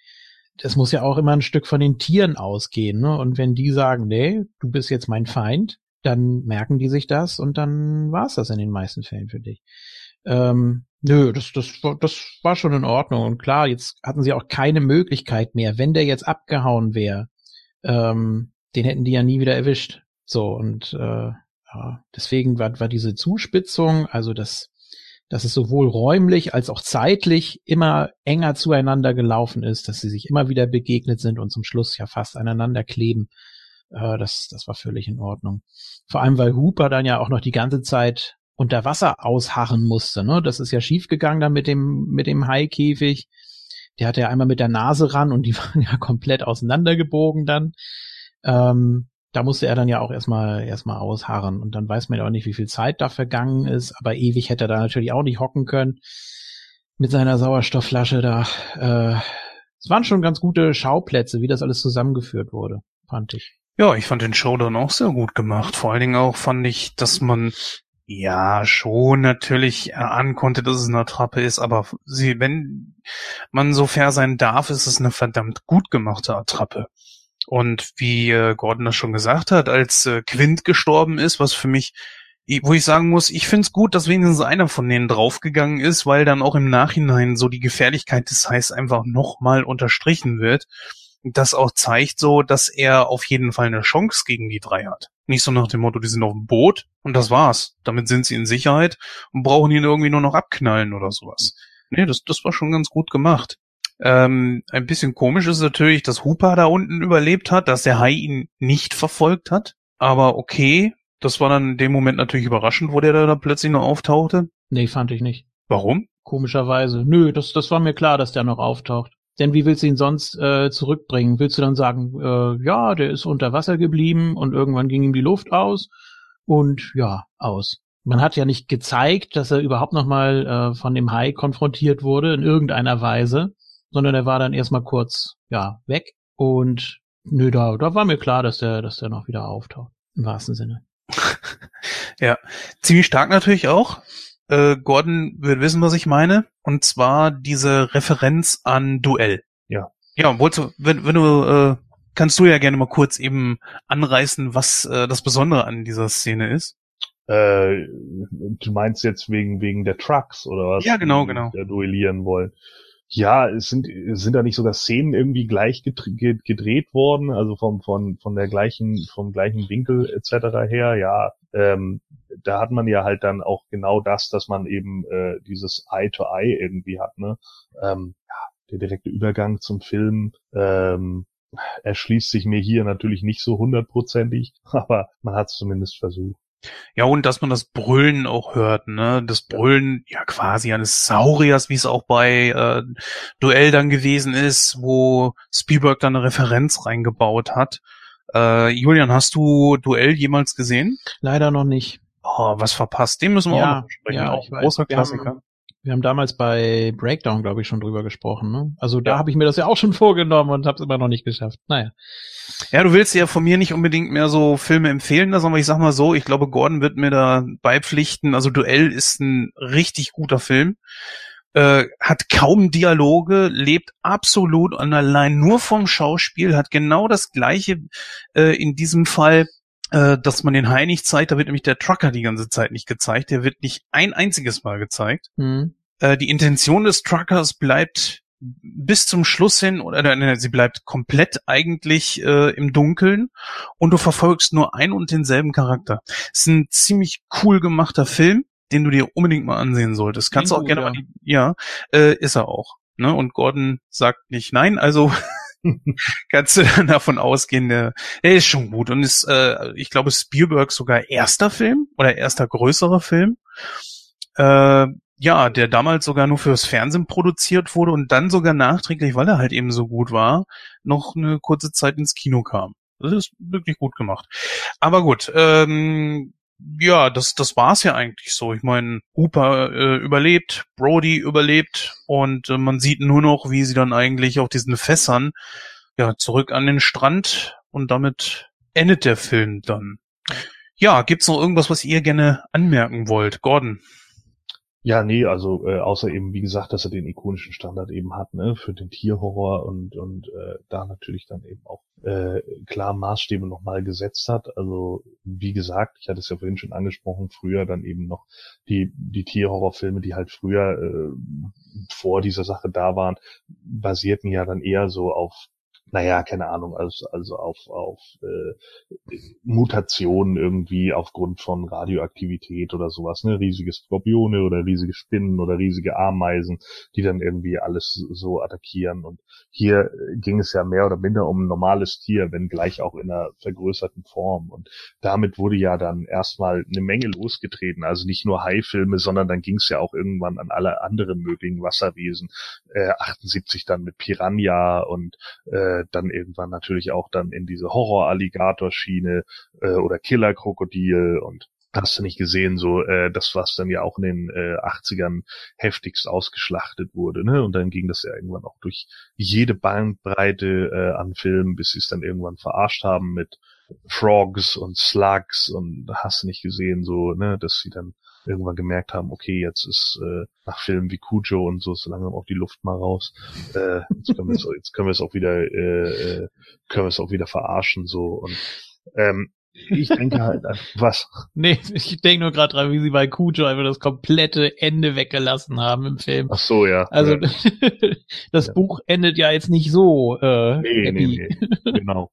[0.56, 3.16] das muss ja auch immer ein Stück von den Tieren ausgehen, ne?
[3.16, 7.39] Und wenn die sagen, nee, du bist jetzt mein Feind, dann merken die sich das
[7.39, 9.62] und dann war's das in den meisten Fällen für dich.
[10.24, 13.22] Ähm, nö, das, das, das war schon in Ordnung.
[13.22, 15.78] Und klar, jetzt hatten sie auch keine Möglichkeit mehr.
[15.78, 17.28] Wenn der jetzt abgehauen wäre,
[17.84, 20.02] ähm, den hätten die ja nie wieder erwischt.
[20.24, 21.30] So, und äh,
[21.74, 24.70] ja, deswegen war, war diese Zuspitzung, also das
[25.28, 30.28] dass es sowohl räumlich als auch zeitlich immer enger zueinander gelaufen ist, dass sie sich
[30.28, 33.28] immer wieder begegnet sind und zum Schluss ja fast aneinander kleben.
[33.90, 35.62] Äh, das, das war völlig in Ordnung.
[36.06, 40.24] Vor allem, weil Hooper dann ja auch noch die ganze Zeit unter Wasser ausharren musste.
[40.24, 40.43] Ne?
[40.43, 43.28] Das ist ja schiefgegangen dann mit dem, mit dem Haikäfig.
[44.01, 47.72] Der hatte ja einmal mit der Nase ran und die waren ja komplett auseinandergebogen dann.
[48.44, 52.26] Ähm, da musste er dann ja auch erstmal erstmal ausharren und dann weiß man ja
[52.26, 55.22] auch nicht, wie viel Zeit da vergangen ist, aber ewig hätte er da natürlich auch
[55.22, 56.01] nicht hocken können
[56.97, 58.43] mit seiner Sauerstoffflasche da.
[58.74, 59.20] Äh,
[59.78, 63.56] es waren schon ganz gute Schauplätze, wie das alles zusammengeführt wurde, fand ich.
[63.76, 65.76] Ja, ich fand den Showdown auch sehr gut gemacht.
[65.76, 67.52] Vor allen Dingen auch fand ich, dass man
[68.09, 72.94] ja schon natürlich erahnen konnte, dass es eine Attrappe ist, aber sie, wenn
[73.52, 76.86] man so fair sein darf, ist es eine verdammt gut gemachte Attrappe.
[77.47, 81.68] Und wie äh, Gordon das schon gesagt hat, als äh, Quint gestorben ist, was für
[81.68, 81.93] mich,
[82.62, 86.06] wo ich sagen muss, ich finde es gut, dass wenigstens einer von denen draufgegangen ist,
[86.06, 90.64] weil dann auch im Nachhinein so die Gefährlichkeit des Heiß einfach nochmal unterstrichen wird.
[91.24, 95.10] Das auch zeigt so, dass er auf jeden Fall eine Chance gegen die drei hat.
[95.28, 97.76] Nicht so nach dem Motto, die sind auf dem Boot und das war's.
[97.84, 98.98] Damit sind sie in Sicherheit
[99.32, 101.55] und brauchen ihn irgendwie nur noch abknallen oder sowas.
[101.90, 103.59] Nee, das, das war schon ganz gut gemacht.
[104.00, 108.12] Ähm, ein bisschen komisch ist natürlich, dass Hooper da unten überlebt hat, dass der Hai
[108.12, 109.74] ihn nicht verfolgt hat.
[109.98, 113.82] Aber okay, das war dann in dem Moment natürlich überraschend, wo der da, plötzlich noch
[113.82, 114.48] auftauchte.
[114.70, 115.46] Nee, fand ich nicht.
[115.68, 116.09] Warum?
[116.22, 117.05] Komischerweise.
[117.05, 119.12] Nö, das, das war mir klar, dass der noch auftaucht.
[119.39, 121.39] Denn wie willst du ihn sonst äh, zurückbringen?
[121.39, 125.12] Willst du dann sagen, äh, ja, der ist unter Wasser geblieben und irgendwann ging ihm
[125.12, 125.89] die Luft aus
[126.44, 127.78] und ja, aus.
[128.05, 132.35] Man hat ja nicht gezeigt, dass er überhaupt nochmal äh, von dem Hai konfrontiert wurde
[132.35, 133.55] in irgendeiner Weise
[133.90, 136.12] sondern er war dann erstmal kurz, ja, weg.
[136.36, 139.93] Und nö, da, da war mir klar, dass der, dass der noch wieder auftaucht.
[140.15, 140.85] Im wahrsten Sinne.
[142.20, 142.36] ja,
[142.82, 144.02] ziemlich stark natürlich auch.
[144.48, 146.46] Äh, Gordon wird wissen, was ich meine.
[146.62, 149.42] Und zwar diese Referenz an Duell.
[149.68, 149.90] Ja.
[150.16, 151.76] Ja, wolltest du, wenn, wenn du, äh,
[152.14, 156.52] kannst du ja gerne mal kurz eben anreißen, was äh, das Besondere an dieser Szene
[156.52, 156.76] ist.
[157.28, 157.86] Äh,
[158.30, 160.84] du meinst jetzt wegen wegen der Trucks oder was?
[160.84, 161.50] Ja, genau, genau.
[161.54, 162.52] Die duellieren wollen.
[163.10, 168.18] Ja, es sind, sind da nicht sogar Szenen irgendwie gleich gedreht worden, also vom, von,
[168.18, 170.56] von der gleichen, vom gleichen Winkel etc.
[170.68, 172.00] her, ja, ähm,
[172.42, 176.10] da hat man ja halt dann auch genau das, dass man eben äh, dieses Eye
[176.10, 177.38] to Eye irgendwie hat, ne?
[177.82, 178.34] Ähm, ja,
[178.70, 181.26] der direkte Übergang zum Film ähm,
[181.82, 186.40] erschließt sich mir hier natürlich nicht so hundertprozentig, aber man hat es zumindest versucht.
[186.96, 189.22] Ja, und dass man das Brüllen auch hört, ne?
[189.24, 192.82] Das Brüllen, ja, quasi eines Sauriers, wie es auch bei äh,
[193.38, 197.80] Duell dann gewesen ist, wo Spielberg dann eine Referenz reingebaut hat.
[198.34, 200.98] Äh, Julian, hast du Duell jemals gesehen?
[201.20, 202.00] Leider noch nicht.
[202.22, 203.22] Oh, was verpasst?
[203.22, 204.22] Den müssen wir ja, auch noch besprechen.
[204.22, 205.42] Ja, auch ein großer Klassiker.
[205.82, 208.50] Wir haben damals bei Breakdown, glaube ich, schon drüber gesprochen.
[208.50, 208.74] Ne?
[208.78, 209.18] Also da ja.
[209.18, 211.59] habe ich mir das ja auch schon vorgenommen und habe es immer noch nicht geschafft.
[211.68, 211.92] Naja.
[212.70, 215.78] Ja, du willst ja von mir nicht unbedingt mehr so Filme empfehlen, aber ich sag
[215.78, 218.34] mal so, ich glaube, Gordon wird mir da beipflichten.
[218.34, 220.76] Also Duell ist ein richtig guter Film.
[221.59, 227.80] Äh, hat kaum Dialoge, lebt absolut und allein nur vom Schauspiel, hat genau das gleiche
[228.35, 229.48] äh, in diesem Fall,
[229.90, 232.70] äh, dass man den Hai nicht zeigt, da wird nämlich der Trucker die ganze Zeit
[232.70, 235.30] nicht gezeigt, der wird nicht ein einziges Mal gezeigt.
[235.35, 235.74] Mhm.
[235.98, 241.40] Äh, die Intention des Truckers bleibt bis zum Schluss hin oder äh, sie bleibt komplett
[241.47, 243.30] eigentlich äh, im Dunkeln
[243.78, 246.02] und du verfolgst nur ein und denselben Charakter.
[246.32, 250.31] Es ist ein ziemlich cool gemachter Film, den du dir unbedingt mal ansehen solltest.
[250.31, 250.86] Kannst du auch gerne ja.
[250.86, 251.55] mal die, ja,
[251.93, 252.77] äh, ist er auch.
[252.97, 253.12] Ne?
[253.12, 255.12] Und Gordon sagt nicht nein, also
[256.31, 257.93] kannst du dann davon ausgehen, der,
[258.23, 262.47] der ist schon gut und ist, äh, ich glaube, Spielberg sogar erster Film oder erster
[262.47, 263.36] größerer Film.
[264.36, 264.86] Äh,
[265.20, 269.39] ja, der damals sogar nur fürs Fernsehen produziert wurde und dann sogar nachträglich, weil er
[269.39, 270.45] halt eben so gut war,
[270.85, 272.74] noch eine kurze Zeit ins Kino kam.
[273.01, 274.27] Das ist wirklich gut gemacht.
[274.81, 276.35] Aber gut, ähm,
[276.80, 278.52] ja, das, das war's ja eigentlich so.
[278.52, 283.74] Ich meine, Hooper äh, überlebt, Brody überlebt und äh, man sieht nur noch, wie sie
[283.74, 285.30] dann eigentlich auf diesen Fässern
[285.97, 289.98] ja zurück an den Strand und damit endet der Film dann.
[290.76, 293.80] Ja, gibt's noch irgendwas, was ihr gerne anmerken wollt, Gordon?
[294.82, 298.32] Ja, nee, also äh, außer eben, wie gesagt, dass er den ikonischen Standard eben hat,
[298.32, 303.46] ne, für den Tierhorror und und äh, da natürlich dann eben auch äh, klar Maßstäbe
[303.46, 304.56] nochmal gesetzt hat.
[304.56, 308.24] Also wie gesagt, ich hatte es ja vorhin schon angesprochen, früher dann eben noch
[308.68, 311.12] die die Tierhorrorfilme, die halt früher äh,
[311.92, 313.16] vor dieser Sache da waren,
[313.48, 315.34] basierten ja dann eher so auf
[315.90, 323.24] naja, keine Ahnung, also, also auf, auf äh, Mutationen irgendwie aufgrund von Radioaktivität oder sowas,
[323.24, 323.39] ne?
[323.39, 326.59] Riesige Skorpione oder riesige Spinnen oder riesige Ameisen,
[326.97, 329.05] die dann irgendwie alles so attackieren.
[329.05, 329.20] Und
[329.51, 333.10] hier ging es ja mehr oder minder um ein normales Tier, wenn gleich auch in
[333.10, 334.51] einer vergrößerten Form.
[334.51, 334.69] Und
[335.01, 337.85] damit wurde ja dann erstmal eine Menge losgetreten.
[337.85, 341.62] Also nicht nur Haifilme, sondern dann ging es ja auch irgendwann an alle anderen möglichen
[341.62, 342.28] Wasserwesen.
[342.74, 345.16] Äh, 78 dann mit Piranha und
[345.47, 349.24] äh, äh, dann irgendwann natürlich auch dann in diese Horror-Alligator-Schiene
[349.60, 353.98] äh, oder Killer-Krokodil und hast du nicht gesehen, so äh, das, was dann ja auch
[353.98, 355.22] in den äh, 80ern
[355.56, 357.42] heftigst ausgeschlachtet wurde, ne?
[357.42, 358.86] Und dann ging das ja irgendwann auch durch
[359.16, 363.38] jede Bandbreite äh, an Filmen, bis sie es dann irgendwann verarscht haben mit
[363.86, 367.94] Frogs und Slugs und hast du nicht gesehen, so, ne, dass sie dann
[368.28, 372.14] irgendwann gemerkt haben, okay, jetzt ist äh, nach Filmen wie Cujo und so so langsam
[372.14, 373.12] auch die Luft mal raus.
[373.55, 376.28] Äh, jetzt können wir es, jetzt können wir es auch wieder, äh, äh,
[376.68, 378.36] können wir es auch wieder verarschen so und
[378.96, 379.32] ähm,
[379.70, 380.44] ich denke halt,
[380.76, 381.09] was?
[381.34, 385.60] Nee, ich denke nur gerade dran, wie sie bei Cujo einfach das komplette Ende weggelassen
[385.60, 386.28] haben im Film.
[386.30, 386.84] Ach so, ja.
[386.90, 387.20] Also ja.
[388.32, 388.52] das ja.
[388.52, 391.06] Buch endet ja jetzt nicht so äh, nee, happy.
[391.06, 391.28] Nee,
[391.64, 391.72] nee.
[391.72, 392.10] Genau.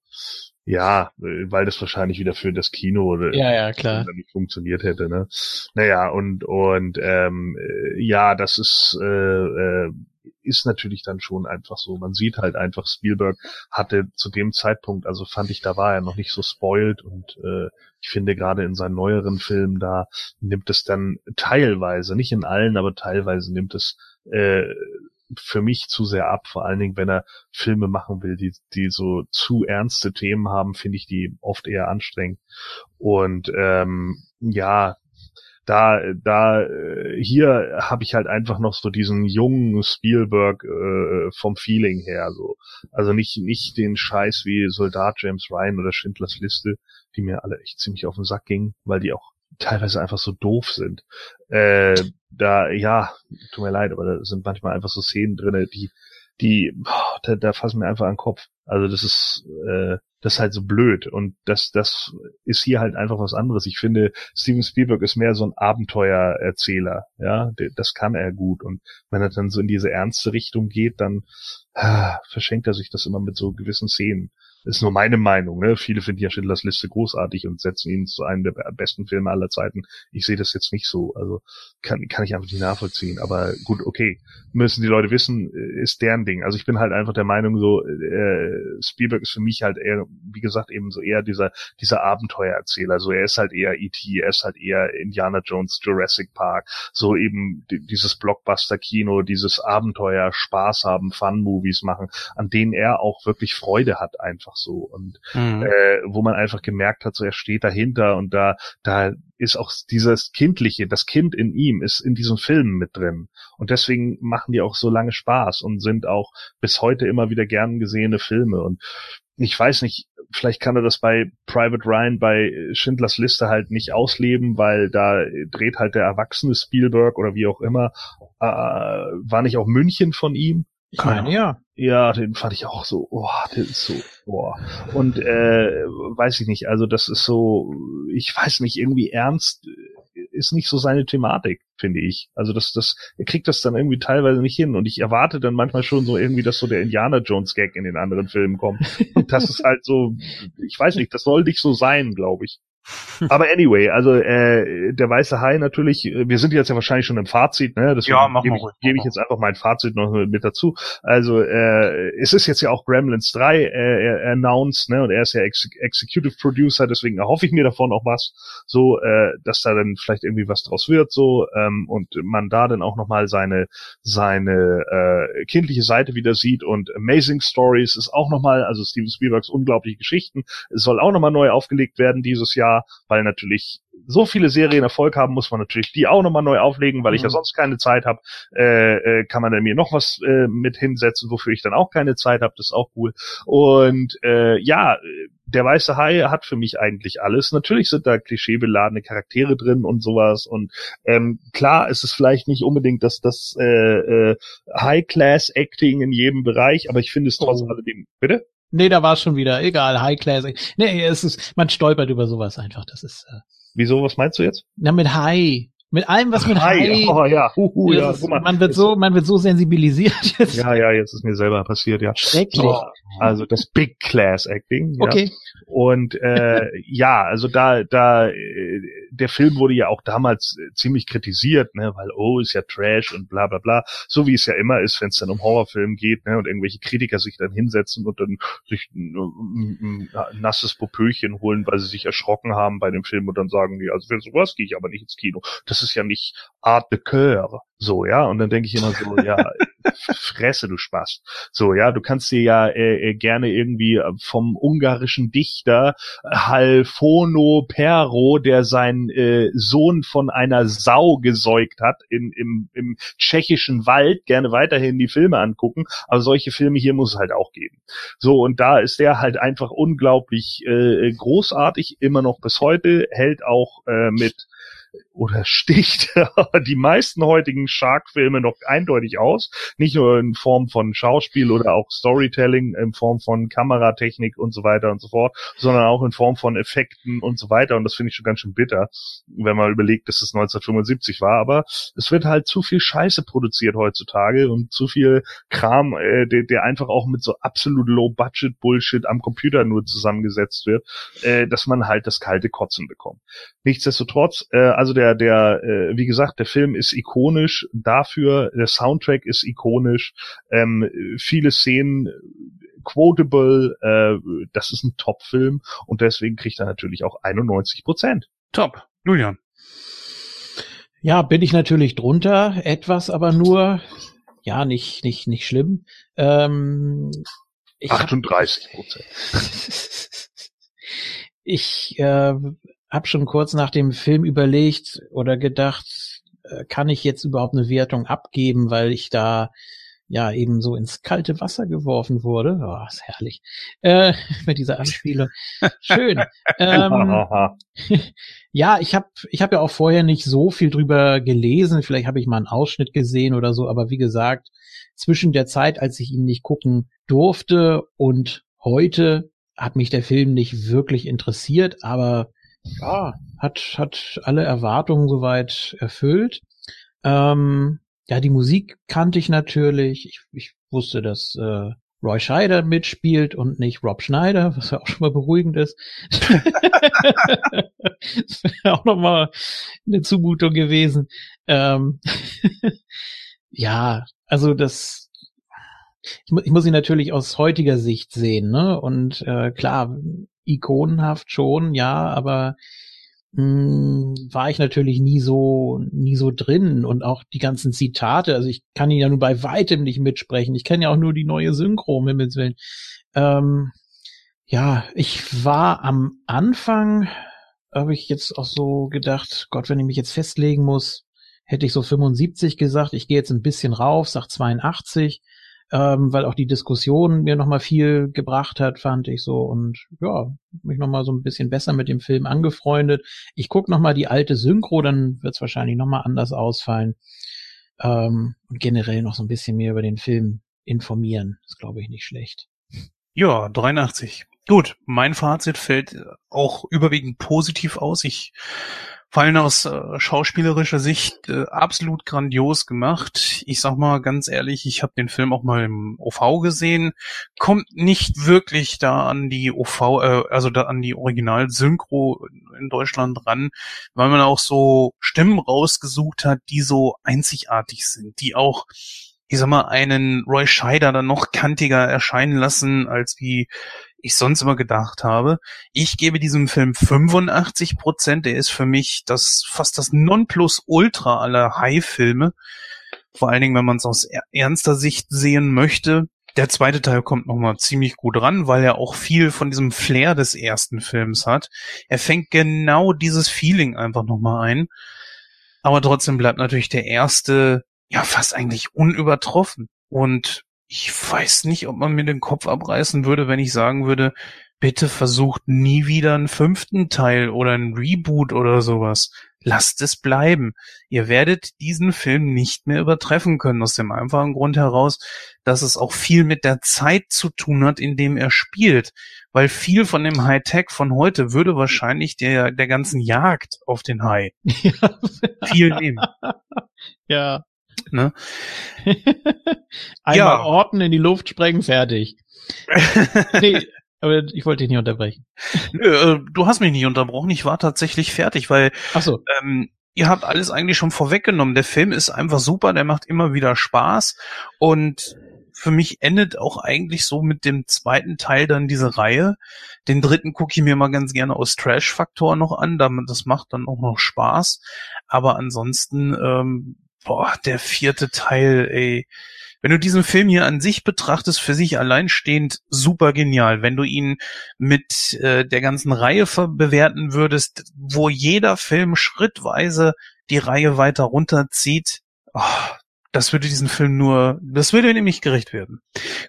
[0.66, 4.06] Ja, äh, weil das wahrscheinlich wieder für das Kino oder ja, ja, klar.
[4.14, 5.28] nicht funktioniert hätte, ne?
[5.76, 9.92] Naja, und und ähm, äh, ja, das ist äh, äh,
[10.42, 11.98] ist natürlich dann schon einfach so.
[11.98, 13.38] Man sieht halt einfach, Spielberg
[13.72, 17.38] hatte zu dem Zeitpunkt, also fand ich, da war er noch nicht so spoiled und
[17.44, 17.70] äh,
[18.02, 20.08] ich finde gerade in seinen neueren Filmen da
[20.40, 23.98] nimmt es dann teilweise, nicht in allen, aber teilweise nimmt es
[24.32, 24.64] äh,
[25.38, 28.90] für mich zu sehr ab, vor allen Dingen, wenn er Filme machen will, die, die
[28.90, 32.40] so zu ernste Themen haben, finde ich die oft eher anstrengend.
[32.98, 34.98] Und ähm, ja,
[35.66, 36.64] da, da,
[37.20, 42.56] hier habe ich halt einfach noch so diesen jungen Spielberg äh, vom Feeling her, so.
[42.92, 46.76] Also nicht, nicht den Scheiß wie Soldat James Ryan oder Schindlers Liste,
[47.16, 50.34] die mir alle echt ziemlich auf den Sack gingen, weil die auch teilweise einfach so
[50.34, 51.04] doof sind.
[51.50, 51.96] Äh,
[52.38, 53.14] da, ja,
[53.52, 55.92] tut mir leid, aber da sind manchmal einfach so Szenen drinne, die,
[56.42, 58.48] die, boah, da, da fassen mir einfach an den Kopf.
[58.66, 62.12] Also das ist, äh, das ist halt so blöd und das, das
[62.46, 63.68] ist hier halt einfach was anderes.
[63.68, 68.82] Ich finde, Steven Spielberg ist mehr so ein Abenteuererzähler, ja, das kann er gut und
[69.12, 71.24] wenn er dann so in diese ernste Richtung geht, dann
[71.76, 74.32] ah, verschenkt er sich das immer mit so gewissen Szenen
[74.66, 75.60] ist nur meine Meinung.
[75.60, 75.78] Ne?
[75.78, 79.50] Viele finden ja Schindlers Liste großartig und setzen ihn zu einem der besten Filme aller
[79.50, 79.84] Zeiten.
[80.12, 81.14] Ich sehe das jetzt nicht so.
[81.14, 81.42] Also
[81.82, 83.20] kann, kann ich einfach nicht nachvollziehen.
[83.20, 84.20] Aber gut, okay.
[84.54, 86.44] Müssen die Leute wissen, äh, ist deren Ding.
[86.44, 90.06] Also ich bin halt einfach der Meinung, so äh, Spielberg ist für mich halt eher,
[90.34, 93.00] wie gesagt, eben so eher dieser, dieser Abenteuererzähler.
[93.00, 96.70] So er ist halt eher E.T., er ist halt eher Indiana Jones, Jurassic Park.
[96.92, 103.54] So eben dieses Blockbuster-Kino, dieses Abenteuer, Spaß haben, Fun-Movies machen, an denen er auch wirklich
[103.54, 104.90] Freude hat einfach einfach so.
[104.92, 105.64] Und mhm.
[105.64, 109.72] äh, wo man einfach gemerkt hat, so er steht dahinter und da, da ist auch
[109.90, 113.28] dieses Kindliche, das Kind in ihm ist in diesem Film mit drin.
[113.58, 117.46] Und deswegen machen die auch so lange Spaß und sind auch bis heute immer wieder
[117.46, 118.62] gern gesehene Filme.
[118.62, 118.82] Und
[119.38, 123.94] ich weiß nicht, vielleicht kann er das bei Private Ryan bei Schindlers Liste halt nicht
[123.94, 127.92] ausleben, weil da dreht halt der erwachsene Spielberg oder wie auch immer.
[128.40, 130.66] Äh, war nicht auch München von ihm?
[130.98, 131.60] Ich meine, ja.
[131.76, 133.94] Ja, den fand ich auch so, oh, der ist so,
[134.26, 134.56] boah.
[134.94, 137.74] Und äh, weiß ich nicht, also das ist so,
[138.14, 139.68] ich weiß nicht, irgendwie ernst
[140.32, 142.30] ist nicht so seine Thematik, finde ich.
[142.36, 144.76] Also das, das, er kriegt das dann irgendwie teilweise nicht hin.
[144.76, 147.84] Und ich erwarte dann manchmal schon so irgendwie, dass so der Indiana Jones Gag in
[147.84, 148.80] den anderen Filmen kommt.
[149.16, 150.16] Und das ist halt so,
[150.66, 152.60] ich weiß nicht, das soll nicht so sein, glaube ich.
[153.30, 157.18] Aber anyway, also äh, der weiße Hai natürlich, äh, wir sind jetzt ja wahrscheinlich schon
[157.18, 157.96] im Fazit, ne?
[157.96, 160.76] Deswegen ja, gebe ich, geb ich jetzt einfach mein Fazit noch mit dazu.
[161.02, 165.04] Also äh, es ist jetzt ja auch Gremlins 3 äh, announced, ne?
[165.04, 168.34] Und er ist ja Ex Executive Producer, deswegen erhoffe ich mir davon auch was,
[168.68, 172.68] so, äh, dass da dann vielleicht irgendwie was draus wird, so ähm, und man da
[172.68, 173.68] dann auch nochmal seine
[174.02, 179.50] seine äh, kindliche Seite wieder sieht und Amazing Stories ist auch nochmal, also Steven Spielbergs
[179.50, 182.75] unglaubliche Geschichten, es soll auch nochmal neu aufgelegt werden dieses Jahr
[183.08, 187.04] weil natürlich so viele Serien Erfolg haben, muss man natürlich die auch nochmal neu auflegen,
[187.04, 187.16] weil mhm.
[187.16, 187.34] ich ja mhm.
[187.34, 188.20] sonst keine Zeit habe.
[188.56, 191.90] Äh, äh, kann man dann mir noch was äh, mit hinsetzen, wofür ich dann auch
[191.90, 192.54] keine Zeit habe.
[192.58, 193.14] Das ist auch cool.
[193.46, 194.98] Und äh, ja,
[195.48, 197.52] der weiße Hai hat für mich eigentlich alles.
[197.52, 200.46] Natürlich sind da klischeebeladene Charaktere drin und sowas.
[200.46, 200.72] Und
[201.06, 204.36] ähm, klar ist es vielleicht nicht unbedingt das, das äh, äh,
[204.76, 207.68] High-Class-Acting in jedem Bereich, aber ich finde es trotz oh.
[207.70, 208.08] alledem.
[208.20, 208.46] Bitte?
[208.72, 209.62] Nee, da war es schon wieder.
[209.62, 210.46] Egal, High Class.
[210.78, 212.86] Nee, es ist, man stolpert über sowas einfach.
[212.86, 213.26] Das ist.
[213.30, 213.40] Äh,
[213.74, 214.66] Wieso, was meinst du jetzt?
[214.76, 215.68] Na, mit High.
[215.92, 216.82] Mit allem, was mit High.
[216.82, 217.52] High oh, ja.
[217.56, 218.12] Uhu, ja.
[218.12, 220.58] Ist, man wird so, man wird so sensibilisiert jetzt.
[220.66, 222.12] Ja, ja, jetzt ist mir selber passiert, ja.
[222.16, 222.66] Schrecklich.
[222.66, 222.82] Oh,
[223.20, 224.96] also das Big Class Acting.
[224.96, 225.06] Ja.
[225.06, 225.32] Okay.
[225.66, 228.82] Und äh, ja, also da, da, äh,
[229.16, 233.14] der Film wurde ja auch damals äh, ziemlich kritisiert, ne, weil oh, ist ja Trash
[233.14, 233.84] und bla bla bla.
[234.08, 236.80] So wie es ja immer ist, wenn es dann um Horrorfilm geht, ne, und irgendwelche
[236.80, 238.38] Kritiker sich dann hinsetzen und dann
[238.68, 239.16] sich ein,
[240.14, 243.80] ein, nasses Popöchen holen, weil sie sich erschrocken haben bei dem Film und dann sagen
[243.80, 245.42] die, also für sowas gehe ich aber nicht ins Kino.
[245.66, 247.62] Das ist ja nicht Art de Coeur.
[247.78, 249.38] So, ja, und dann denke ich immer so, ja,
[249.94, 251.22] Fresse, du Spaß.
[251.52, 258.40] So, ja, du kannst dir ja äh, äh, gerne irgendwie vom ungarischen Dichter Halfono Pero,
[258.40, 264.52] der seinen äh, Sohn von einer Sau gesäugt hat in, im, im tschechischen Wald, gerne
[264.52, 265.86] weiterhin die Filme angucken.
[266.08, 267.78] Aber solche Filme hier muss es halt auch geben.
[268.20, 273.44] So, und da ist der halt einfach unglaublich äh, großartig, immer noch bis heute, hält
[273.44, 274.48] auch äh, mit
[275.16, 276.14] oder sticht
[276.68, 279.50] die meisten heutigen Shark-Filme noch eindeutig aus.
[279.78, 284.64] Nicht nur in Form von Schauspiel oder auch Storytelling, in Form von Kameratechnik und so
[284.64, 287.78] weiter und so fort, sondern auch in Form von Effekten und so weiter.
[287.78, 288.90] Und das finde ich schon ganz schön bitter,
[289.28, 291.40] wenn man überlegt, dass es 1975 war.
[291.40, 291.64] Aber
[291.96, 296.64] es wird halt zu viel Scheiße produziert heutzutage und zu viel Kram, äh, der, der
[296.64, 300.86] einfach auch mit so absolut Low-Budget-Bullshit am Computer nur zusammengesetzt wird,
[301.22, 303.22] äh, dass man halt das kalte Kotzen bekommt.
[303.64, 308.68] Nichtsdestotrotz, äh, also der der, der, äh, wie gesagt, der Film ist ikonisch dafür, der
[308.68, 310.14] Soundtrack ist ikonisch,
[310.52, 312.08] ähm, viele Szenen
[312.84, 318.30] quotable, äh, das ist ein Top-Film und deswegen kriegt er natürlich auch 91 Prozent.
[318.52, 318.84] Top.
[319.06, 319.38] Julian.
[321.02, 323.82] Ja, bin ich natürlich drunter, etwas aber nur,
[324.42, 325.86] ja, nicht, nicht, nicht schlimm.
[326.18, 327.12] Ähm,
[327.88, 329.06] 38 Prozent.
[331.44, 332.34] ich äh,
[332.90, 337.70] habe schon kurz nach dem Film überlegt oder gedacht, äh, kann ich jetzt überhaupt eine
[337.70, 339.52] Wertung abgeben, weil ich da
[340.08, 342.60] ja eben so ins kalte Wasser geworfen wurde.
[342.62, 343.42] Oh, ist herrlich.
[343.82, 344.14] Äh,
[344.46, 345.30] mit dieser Anspielung.
[345.82, 346.24] Schön.
[346.60, 347.26] ähm,
[348.52, 351.82] ja, ich habe ich hab ja auch vorher nicht so viel drüber gelesen.
[351.82, 353.68] Vielleicht habe ich mal einen Ausschnitt gesehen oder so.
[353.68, 354.50] Aber wie gesagt,
[354.96, 360.34] zwischen der Zeit, als ich ihn nicht gucken durfte und heute hat mich der Film
[360.34, 361.84] nicht wirklich interessiert.
[361.84, 362.32] Aber
[362.82, 366.42] ja, hat, hat alle Erwartungen soweit erfüllt.
[367.04, 370.06] Ähm, ja, die Musik kannte ich natürlich.
[370.08, 371.72] Ich, ich wusste, dass äh,
[372.04, 375.76] Roy Scheider mitspielt und nicht Rob Schneider, was ja auch schon mal beruhigend ist.
[376.12, 376.44] das
[378.64, 379.32] wäre auch nochmal
[379.88, 381.08] eine Zumutung gewesen.
[381.48, 382.00] Ähm,
[383.50, 385.10] ja, also das,
[386.26, 388.80] ich, mu ich muss ihn natürlich aus heutiger Sicht sehen, ne?
[388.80, 389.98] Und äh, klar,
[390.46, 392.56] ikonenhaft schon, ja, aber
[393.34, 398.36] mh, hm, war ich natürlich nie so, nie so drin und auch die ganzen Zitate,
[398.36, 400.56] also ich kann ihn ja nur bei weitem nicht mitsprechen.
[400.56, 402.56] Ich kenne ja auch nur die neue Synchro, um Himmels Willen.
[403.14, 403.72] Ähm,
[404.46, 407.08] ja, ich war am Anfang,
[407.74, 411.06] habe ich jetzt auch so gedacht, Gott, wenn ich mich jetzt festlegen muss,
[411.46, 412.94] hätte ich so 75 gesagt.
[412.94, 415.22] Ich gehe jetzt ein bisschen rauf, sag 82.
[415.72, 419.42] ähm, weil auch die Diskussion mir nochmal viel gebracht hat, fand ich so.
[419.42, 420.32] Und ja,
[420.64, 423.06] mich nochmal so ein bisschen besser mit dem Film angefreundet.
[423.36, 426.96] Ich guck nochmal die alte Synchro, dann wird's wahrscheinlich nochmal anders ausfallen.
[427.80, 431.38] Ähm, und generell noch so ein bisschen mehr über den Film informieren.
[431.46, 432.48] ist, glaube ich, nicht schlecht.
[433.14, 434.26] Ja, 83.
[434.48, 435.96] Gut, mein Fazit fällt
[436.30, 438.04] auch überwiegend positiv aus.
[438.04, 438.34] Ich
[439.10, 443.44] fallen aus äh, schauspielerischer Sicht äh, absolut grandios gemacht.
[443.46, 446.92] Ich sag mal ganz ehrlich, ich habe den Film auch mal im OV gesehen.
[447.40, 452.28] Kommt nicht wirklich da an die OV, äh, also da an die Original-Synchro
[452.60, 453.50] in Deutschland ran,
[453.94, 458.66] weil man auch so Stimmen rausgesucht hat, die so einzigartig sind, die auch
[459.28, 463.48] ich sag mal, einen Roy Scheider dann noch kantiger erscheinen lassen, als wie
[464.06, 465.40] ich sonst immer gedacht habe.
[465.74, 468.28] Ich gebe diesem Film 85 Prozent.
[468.28, 472.34] Der ist für mich das fast das Nonplusultra aller High-Filme.
[473.16, 476.08] Vor allen Dingen, wenn man es aus ernster Sicht sehen möchte.
[476.38, 480.14] Der zweite Teil kommt nochmal ziemlich gut ran, weil er auch viel von diesem Flair
[480.14, 481.50] des ersten Films hat.
[481.88, 484.68] Er fängt genau dieses Feeling einfach nochmal ein.
[485.64, 489.68] Aber trotzdem bleibt natürlich der erste ja fast eigentlich unübertroffen.
[489.90, 494.14] Und ich weiß nicht, ob man mir den Kopf abreißen würde, wenn ich sagen würde,
[494.60, 499.12] bitte versucht nie wieder einen fünften Teil oder ein Reboot oder sowas.
[499.42, 500.54] Lasst es bleiben.
[500.90, 504.98] Ihr werdet diesen Film nicht mehr übertreffen können, aus dem einfachen Grund heraus,
[505.44, 508.92] dass es auch viel mit der Zeit zu tun hat, in dem er spielt.
[509.32, 514.02] Weil viel von dem Hightech von heute würde wahrscheinlich der, der ganzen Jagd auf den
[514.02, 515.00] High ja.
[515.44, 516.04] viel nehmen.
[517.08, 517.44] Ja,
[517.92, 518.14] Ne?
[520.04, 520.40] Einmal ja.
[520.44, 522.18] orten, in die Luft sprengen, fertig.
[523.42, 523.68] nee,
[524.02, 525.26] aber ich wollte dich nicht unterbrechen.
[525.74, 527.30] Nö, äh, du hast mich nicht unterbrochen.
[527.30, 529.24] Ich war tatsächlich fertig, weil Ach so.
[529.42, 531.56] ähm, ihr habt alles eigentlich schon vorweggenommen.
[531.56, 534.18] Der Film ist einfach super, der macht immer wieder Spaß
[534.60, 535.16] und
[535.58, 539.36] für mich endet auch eigentlich so mit dem zweiten Teil dann diese Reihe.
[539.88, 543.54] Den dritten gucke ich mir mal ganz gerne aus Trash-Faktor noch an, damit das macht
[543.54, 544.60] dann auch noch Spaß.
[545.08, 546.76] Aber ansonsten ähm,
[547.06, 549.08] boah, der vierte Teil, ey.
[549.62, 553.62] Wenn du diesen Film hier an sich betrachtest, für sich alleinstehend, super genial.
[553.64, 554.18] Wenn du ihn
[554.60, 559.94] mit äh, der ganzen Reihe bewerten würdest, wo jeder Film schrittweise
[560.30, 562.02] die Reihe weiter runterzieht,
[562.34, 562.42] oh,
[563.16, 565.80] das würde diesen Film nur, das würde nämlich gerecht werden.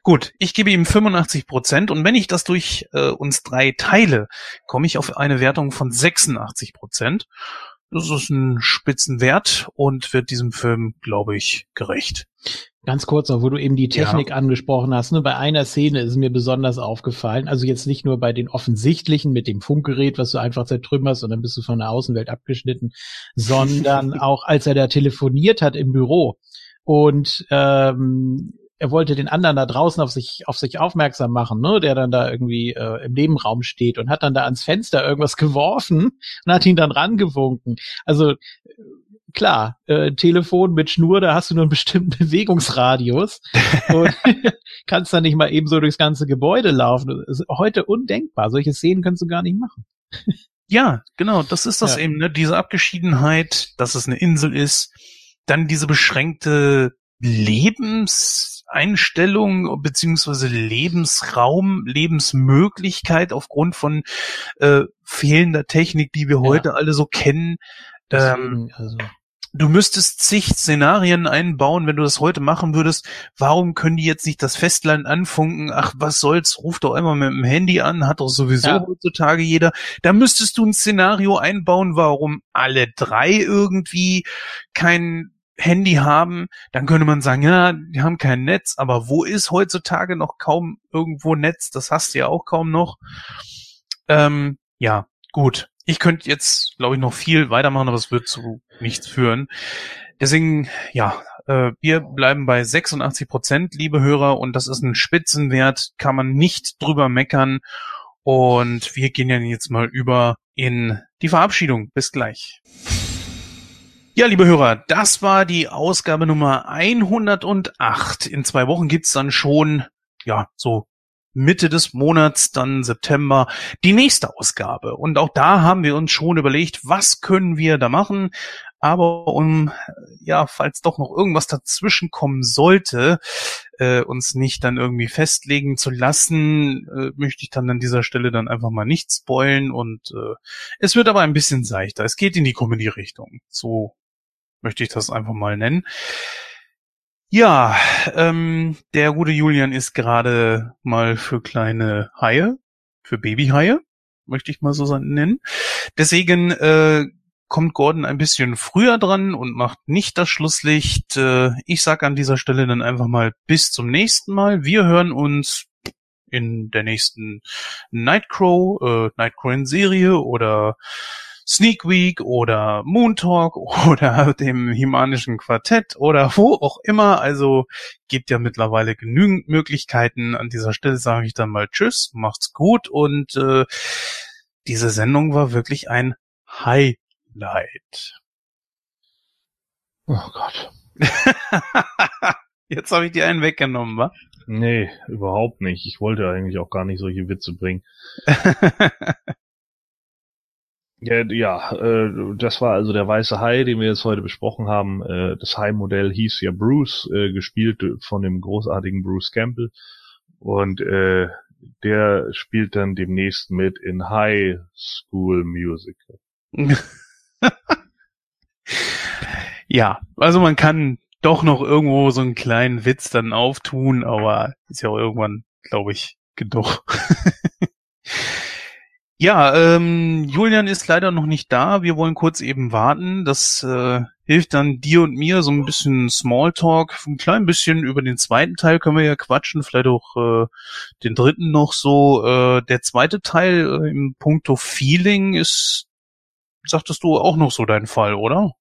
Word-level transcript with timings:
Gut, 0.05 0.32
ich 0.39 0.55
gebe 0.55 0.70
ihm 0.70 0.86
85 0.86 1.47
Prozent 1.47 1.90
und 1.90 2.05
wenn 2.05 2.15
ich 2.15 2.28
das 2.28 2.44
durch 2.44 2.86
äh, 2.93 3.09
uns 3.09 3.43
drei 3.43 3.74
teile, 3.77 4.28
komme 4.66 4.86
ich 4.86 4.97
auf 4.97 5.16
eine 5.16 5.40
Wertung 5.40 5.73
von 5.73 5.90
86 5.90 6.73
Prozent. 6.73 7.27
Das 7.97 8.10
ist 8.10 8.28
ein 8.28 8.59
Spitzenwert 8.60 9.68
und 9.74 10.12
wird 10.12 10.28
diesem 10.28 10.52
Film, 10.52 10.97
glaube 11.01 11.35
ich, 11.35 11.66
gerecht. 11.74 12.27
Ganz 12.85 13.06
kurz 13.06 13.31
noch, 13.31 13.40
wo 13.40 13.48
du 13.48 13.56
eben 13.56 13.74
die 13.74 13.89
Technik 13.89 14.28
ja. 14.28 14.36
angesprochen 14.36 14.93
hast. 14.93 15.12
Ne? 15.12 15.23
Bei 15.23 15.39
einer 15.39 15.64
Szene 15.64 16.02
ist 16.02 16.16
mir 16.16 16.31
besonders 16.31 16.77
aufgefallen. 16.77 17.48
Also 17.48 17.64
jetzt 17.64 17.86
nicht 17.86 18.05
nur 18.05 18.20
bei 18.20 18.35
den 18.35 18.51
offensichtlichen 18.51 19.32
mit 19.32 19.47
dem 19.47 19.62
Funkgerät, 19.62 20.18
was 20.18 20.31
du 20.31 20.39
einfach 20.39 20.66
zertrümmerst 20.66 21.24
und 21.24 21.31
dann 21.31 21.40
bist 21.40 21.56
du 21.56 21.62
von 21.62 21.78
der 21.78 21.89
Außenwelt 21.89 22.28
abgeschnitten, 22.28 22.93
sondern 23.35 24.12
auch 24.20 24.44
als 24.44 24.66
er 24.66 24.74
da 24.74 24.89
telefoniert 24.89 25.62
hat 25.62 25.74
im 25.74 25.93
Büro 25.93 26.36
und 26.85 27.47
ähm, 27.51 28.52
er 28.78 28.90
wollte 28.90 29.15
den 29.15 29.28
anderen 29.28 29.57
da 29.57 29.66
draußen 29.66 30.03
auf 30.03 30.11
sich 30.11 30.43
auf 30.47 30.59
sich 30.59 30.78
aufmerksam 30.78 31.31
machen, 31.31 31.61
ne, 31.61 31.81
der 31.81 31.94
dann 31.94 32.11
da 32.11 32.31
irgendwie 32.31 32.73
äh, 32.73 33.05
im 33.05 33.12
Nebenraum 33.12 33.62
steht 33.62 33.98
und 33.98 34.11
hat 34.11 34.23
dann 34.23 34.35
da 34.35 34.44
ans 34.44 34.65
Fenster 34.65 35.07
irgendwas 35.07 35.36
geworfen 35.36 36.19
und 36.44 36.53
hat 36.53 36.66
ihn 36.66 36.77
dann 36.77 36.93
rangewunken. 36.93 37.77
Also 38.05 38.35
klar, 39.32 39.78
äh, 39.86 40.12
Telefon 40.12 40.74
mit 40.74 40.90
Schnur, 40.90 41.20
da 41.20 41.35
hast 41.35 41.51
du 41.51 41.55
nur 41.55 41.62
einen 41.62 41.70
bestimmten 41.70 42.11
Bewegungsradius 42.19 43.40
und 43.89 44.15
kannst 44.86 45.12
dann 45.12 45.23
nicht 45.23 45.36
mal 45.36 45.53
eben 45.53 45.66
so 45.66 45.81
durchs 45.81 45.98
ganze 45.98 46.27
Gebäude 46.27 46.70
laufen. 46.70 47.24
Das 47.27 47.40
ist 47.40 47.48
heute 47.48 47.85
undenkbar. 47.85 48.51
Solche 48.51 48.74
Szenen 48.74 49.03
kannst 49.03 49.23
du 49.23 49.27
gar 49.27 49.43
nicht 49.43 49.59
machen. 49.59 49.85
ja, 50.69 51.03
genau, 51.16 51.43
das 51.43 51.66
ist 51.66 51.82
das 51.82 51.97
ja. 51.97 52.03
eben, 52.03 52.16
ne? 52.19 52.31
Diese 52.31 52.57
Abgeschiedenheit, 52.57 53.69
dass 53.78 53.94
es 53.94 54.07
eine 54.07 54.19
Insel 54.19 54.55
ist, 54.55 54.93
dann 55.47 55.69
diese 55.69 55.86
beschränkte 55.86 56.93
Lebens 57.20 58.55
Einstellung 58.66 59.82
beziehungsweise 59.82 60.48
Lebensraum, 60.48 61.84
Lebensmöglichkeit 61.86 63.32
aufgrund 63.32 63.76
von 63.76 64.02
äh, 64.60 64.82
fehlender 65.05 65.66
Technik, 65.66 66.12
die 66.12 66.28
wir 66.28 66.36
ja. 66.36 66.43
heute 66.43 66.74
alle 66.74 66.93
so 66.93 67.06
kennen. 67.06 67.56
Ähm, 68.10 68.70
also. 68.74 68.98
Du 69.59 69.70
müsstest 69.70 70.20
zig 70.20 70.48
Szenarien 70.48 71.26
einbauen, 71.26 71.86
wenn 71.86 71.97
du 71.97 72.02
das 72.02 72.20
heute 72.20 72.40
machen 72.40 72.74
würdest. 72.74 73.09
Warum 73.38 73.72
können 73.72 73.97
die 73.97 74.05
jetzt 74.05 74.26
nicht 74.26 74.43
das 74.43 74.55
Festland 74.55 75.06
anfunken? 75.06 75.72
Ach, 75.72 75.94
was 75.97 76.20
soll's? 76.20 76.59
Ruf 76.59 76.78
doch 76.78 76.93
einmal 76.93 77.16
mit 77.16 77.30
dem 77.30 77.44
Handy 77.44 77.80
an, 77.80 78.06
hat 78.06 78.20
doch 78.20 78.28
sowieso 78.28 78.68
ja. 78.68 78.84
heutzutage 78.86 79.43
jeder. 79.43 79.72
Da 80.02 80.12
müsstest 80.12 80.59
du 80.59 80.66
ein 80.66 80.74
Szenario 80.74 81.38
einbauen, 81.38 81.97
warum 81.97 82.43
alle 82.52 82.88
drei 82.97 83.32
irgendwie 83.32 84.24
kein 84.74 85.30
Handy 85.58 85.94
haben, 85.94 86.46
dann 86.72 86.86
könnte 86.86 87.06
man 87.06 87.22
sagen, 87.22 87.42
ja, 87.42 87.72
die 87.72 88.02
haben 88.02 88.18
kein 88.18 88.44
Netz, 88.44 88.74
aber 88.76 89.08
wo 89.08 89.24
ist 89.24 89.50
heutzutage 89.50 90.16
noch 90.16 90.38
kaum 90.38 90.78
irgendwo 90.92 91.34
Netz? 91.34 91.70
Das 91.70 91.90
hast 91.90 92.14
du 92.14 92.18
ja 92.18 92.26
auch 92.26 92.44
kaum 92.44 92.70
noch. 92.70 92.98
Ähm, 94.08 94.58
ja, 94.78 95.06
gut. 95.32 95.68
Ich 95.84 95.98
könnte 95.98 96.28
jetzt, 96.28 96.76
glaube 96.78 96.96
ich, 96.96 97.00
noch 97.00 97.12
viel 97.12 97.48
weitermachen, 97.48 97.88
aber 97.88 97.96
es 97.96 98.10
wird 98.10 98.28
zu 98.28 98.60
nichts 98.80 99.06
führen. 99.06 99.48
Deswegen, 100.20 100.68
ja, 100.92 101.22
äh, 101.46 101.72
wir 101.80 102.00
bleiben 102.00 102.46
bei 102.46 102.64
86 102.64 103.28
Prozent, 103.28 103.74
liebe 103.74 104.00
Hörer, 104.00 104.38
und 104.38 104.54
das 104.54 104.66
ist 104.66 104.82
ein 104.82 104.94
Spitzenwert, 104.94 105.90
kann 105.96 106.16
man 106.16 106.32
nicht 106.32 106.82
drüber 106.82 107.08
meckern. 107.08 107.60
Und 108.22 108.96
wir 108.96 109.10
gehen 109.10 109.30
ja 109.30 109.38
jetzt 109.38 109.70
mal 109.70 109.86
über 109.86 110.36
in 110.54 111.00
die 111.22 111.28
Verabschiedung. 111.28 111.90
Bis 111.94 112.10
gleich. 112.10 112.60
Ja, 114.18 114.24
liebe 114.24 114.47
Hörer, 114.47 114.82
das 114.88 115.20
war 115.20 115.44
die 115.44 115.68
Ausgabe 115.68 116.24
Nummer 116.24 116.70
108. 116.70 118.24
In 118.26 118.47
zwei 118.47 118.66
Wochen 118.66 118.88
gibt's 118.88 119.12
dann 119.12 119.30
schon, 119.30 119.84
ja, 120.24 120.48
so 120.56 120.86
Mitte 121.34 121.68
des 121.68 121.93
Monats, 121.93 122.51
dann 122.51 122.82
September, 122.82 123.47
die 123.84 123.93
nächste 123.93 124.34
Ausgabe. 124.38 124.97
Und 124.97 125.18
auch 125.18 125.28
da 125.34 125.60
haben 125.60 125.82
wir 125.82 125.94
uns 125.97 126.12
schon 126.12 126.38
überlegt, 126.38 126.80
was 126.82 127.20
können 127.20 127.59
wir 127.59 127.76
da 127.76 127.90
machen. 127.90 128.30
Aber 128.78 129.26
um, 129.26 129.70
ja, 130.20 130.47
falls 130.47 130.80
doch 130.80 130.97
noch 130.97 131.14
irgendwas 131.14 131.47
dazwischen 131.47 132.10
kommen 132.10 132.43
sollte, 132.43 133.18
äh, 133.78 134.01
uns 134.01 134.34
nicht 134.34 134.64
dann 134.64 134.78
irgendwie 134.78 135.09
festlegen 135.09 135.76
zu 135.76 135.90
lassen, 135.90 136.88
äh, 136.88 137.10
möchte 137.16 137.43
ich 137.43 137.51
dann 137.51 137.68
an 137.68 137.80
dieser 137.80 138.02
Stelle 138.02 138.30
dann 138.30 138.48
einfach 138.48 138.70
mal 138.70 138.86
nicht 138.86 139.12
spoilen 139.12 139.70
und 139.70 140.10
äh, 140.12 140.36
es 140.78 140.97
wird 140.97 141.09
aber 141.09 141.20
ein 141.20 141.34
bisschen 141.34 141.64
seichter. 141.64 142.02
Es 142.05 142.16
geht 142.16 142.34
in 142.34 142.44
die 142.44 142.55
Comedy-Richtung. 142.55 143.40
So 143.48 143.94
möchte 144.66 144.82
ich 144.82 144.88
das 144.88 145.10
einfach 145.10 145.32
mal 145.32 145.56
nennen. 145.56 145.86
Ja, 147.30 147.76
ähm, 148.14 148.76
der 148.94 149.12
gute 149.12 149.30
Julian 149.30 149.70
ist 149.70 149.94
gerade 149.94 150.74
mal 150.82 151.16
für 151.16 151.40
kleine 151.40 152.10
Haie, 152.20 152.56
für 153.05 153.16
Babyhaie, 153.16 153.78
möchte 154.26 154.51
ich 154.51 154.62
mal 154.62 154.72
so 154.72 154.98
nennen. 154.98 155.38
Deswegen 155.97 156.51
äh, 156.51 157.05
kommt 157.47 157.74
Gordon 157.74 158.05
ein 158.05 158.18
bisschen 158.18 158.56
früher 158.56 158.98
dran 158.98 159.34
und 159.34 159.55
macht 159.55 159.78
nicht 159.86 160.18
das 160.18 160.28
Schlusslicht. 160.28 161.16
Äh, 161.16 161.51
ich 161.64 161.82
sag 161.82 162.02
an 162.02 162.16
dieser 162.16 162.36
Stelle 162.36 162.66
dann 162.66 162.82
einfach 162.82 163.06
mal 163.06 163.34
bis 163.47 163.70
zum 163.70 163.88
nächsten 163.88 164.34
Mal. 164.34 164.64
Wir 164.64 164.84
hören 164.84 165.12
uns 165.12 165.66
in 166.28 166.72
der 166.72 166.82
nächsten 166.82 167.40
Nightcrow, 167.93 168.82
äh, 168.82 169.10
Nightcrow 169.16 169.52
in 169.52 169.64
Serie 169.64 170.18
oder 170.18 170.76
Sneak 171.47 171.85
Week 171.85 172.20
oder 172.20 172.82
Moon 172.85 173.14
Talk 173.14 173.56
oder 173.86 174.35
dem 174.35 174.70
Himanischen 174.70 175.39
Quartett 175.39 175.94
oder 175.97 176.36
wo 176.36 176.55
auch 176.55 176.78
immer. 176.82 177.20
Also 177.20 177.66
gibt 178.09 178.31
ja 178.31 178.39
mittlerweile 178.39 178.97
genügend 178.97 179.48
Möglichkeiten. 179.48 180.35
An 180.35 180.48
dieser 180.48 180.73
Stelle 180.73 180.97
sage 180.97 181.27
ich 181.27 181.35
dann 181.35 181.51
mal 181.51 181.68
Tschüss, 181.68 182.10
macht's 182.14 182.52
gut 182.52 182.89
und 182.89 183.36
äh, 183.36 183.64
diese 184.66 184.90
Sendung 184.90 185.35
war 185.35 185.52
wirklich 185.52 185.89
ein 185.89 186.14
Highlight. 186.48 188.20
Oh 190.06 190.31
Gott. 190.32 190.73
Jetzt 192.68 192.90
habe 192.90 193.06
ich 193.06 193.12
dir 193.12 193.27
einen 193.27 193.43
weggenommen, 193.43 193.97
wa? 193.97 194.12
Nee, 194.48 194.90
überhaupt 195.06 195.60
nicht. 195.60 195.86
Ich 195.86 196.01
wollte 196.01 196.28
eigentlich 196.28 196.59
auch 196.59 196.70
gar 196.70 196.85
nicht 196.85 196.98
solche 196.98 197.28
Witze 197.28 197.52
bringen. 197.52 197.85
ja, 201.01 201.24
ja 201.24 201.73
äh, 201.73 202.35
das 202.36 202.60
war 202.60 202.74
also 202.74 202.93
der 202.93 203.06
weiße 203.06 203.40
Hai, 203.40 203.64
den 203.64 203.81
wir 203.81 203.89
jetzt 203.89 204.05
heute 204.05 204.23
besprochen 204.23 204.68
haben. 204.68 205.02
Äh, 205.02 205.36
das 205.36 205.56
Hai-Modell 205.59 206.12
hieß 206.12 206.40
ja 206.40 206.51
Bruce, 206.52 207.09
äh, 207.12 207.32
gespielt 207.32 207.82
von 208.01 208.23
dem 208.23 208.40
großartigen 208.40 209.02
Bruce 209.02 209.31
Campbell. 209.31 209.70
Und 210.39 210.81
äh, 210.81 211.28
der 211.82 212.28
spielt 212.32 212.77
dann 212.77 212.94
demnächst 212.94 213.51
mit 213.51 213.78
in 213.78 214.09
High 214.09 214.59
School 214.74 215.44
Musical. 215.44 216.18
ja, 219.66 220.01
also 220.16 220.40
man 220.40 220.56
kann 220.56 220.98
doch 221.23 221.43
noch 221.43 221.60
irgendwo 221.60 222.10
so 222.10 222.20
einen 222.20 222.35
kleinen 222.35 222.85
Witz 222.85 223.10
dann 223.10 223.32
auftun, 223.32 224.05
aber 224.05 224.55
ist 224.68 224.82
ja 224.82 224.90
auch 224.90 224.98
irgendwann, 224.98 225.44
glaube 225.62 225.93
ich, 225.93 226.16
genug. 226.36 226.85
ja, 229.18 229.76
ähm, 229.76 230.24
Julian 230.24 230.66
ist 230.66 230.86
leider 230.88 231.10
noch 231.10 231.26
nicht 231.26 231.51
da. 231.51 231.82
Wir 231.82 231.97
wollen 231.97 232.14
kurz 232.14 232.40
eben 232.40 232.70
warten. 232.72 233.24
Das 233.24 233.62
äh, 233.62 234.02
hilft 234.24 234.52
dann 234.52 234.80
dir 234.80 235.02
und 235.02 235.14
mir 235.14 235.43
so 235.43 235.52
ein 235.52 235.64
bisschen 235.64 236.10
Smalltalk, 236.10 236.98
ein 237.06 237.16
klein 237.16 237.47
bisschen 237.47 237.84
über 237.84 238.02
den 238.02 238.18
zweiten 238.18 238.56
Teil 238.56 238.78
können 238.78 238.97
wir 238.97 239.05
ja 239.05 239.16
quatschen, 239.16 239.62
vielleicht 239.62 239.86
auch 239.86 240.16
äh, 240.16 240.47
den 241.02 241.14
dritten 241.14 241.51
noch 241.51 241.72
so. 241.72 242.26
Äh, 242.26 242.62
der 242.62 242.82
zweite 242.82 243.22
Teil 243.22 243.84
äh, 243.84 243.90
im 243.90 244.16
Punkto 244.18 244.56
Feeling 244.56 245.34
ist, 245.34 245.86
sagtest 246.66 247.02
du, 247.02 247.16
auch 247.16 247.36
noch 247.36 247.52
so 247.52 247.64
dein 247.64 247.86
Fall, 247.86 248.14
oder? 248.14 248.52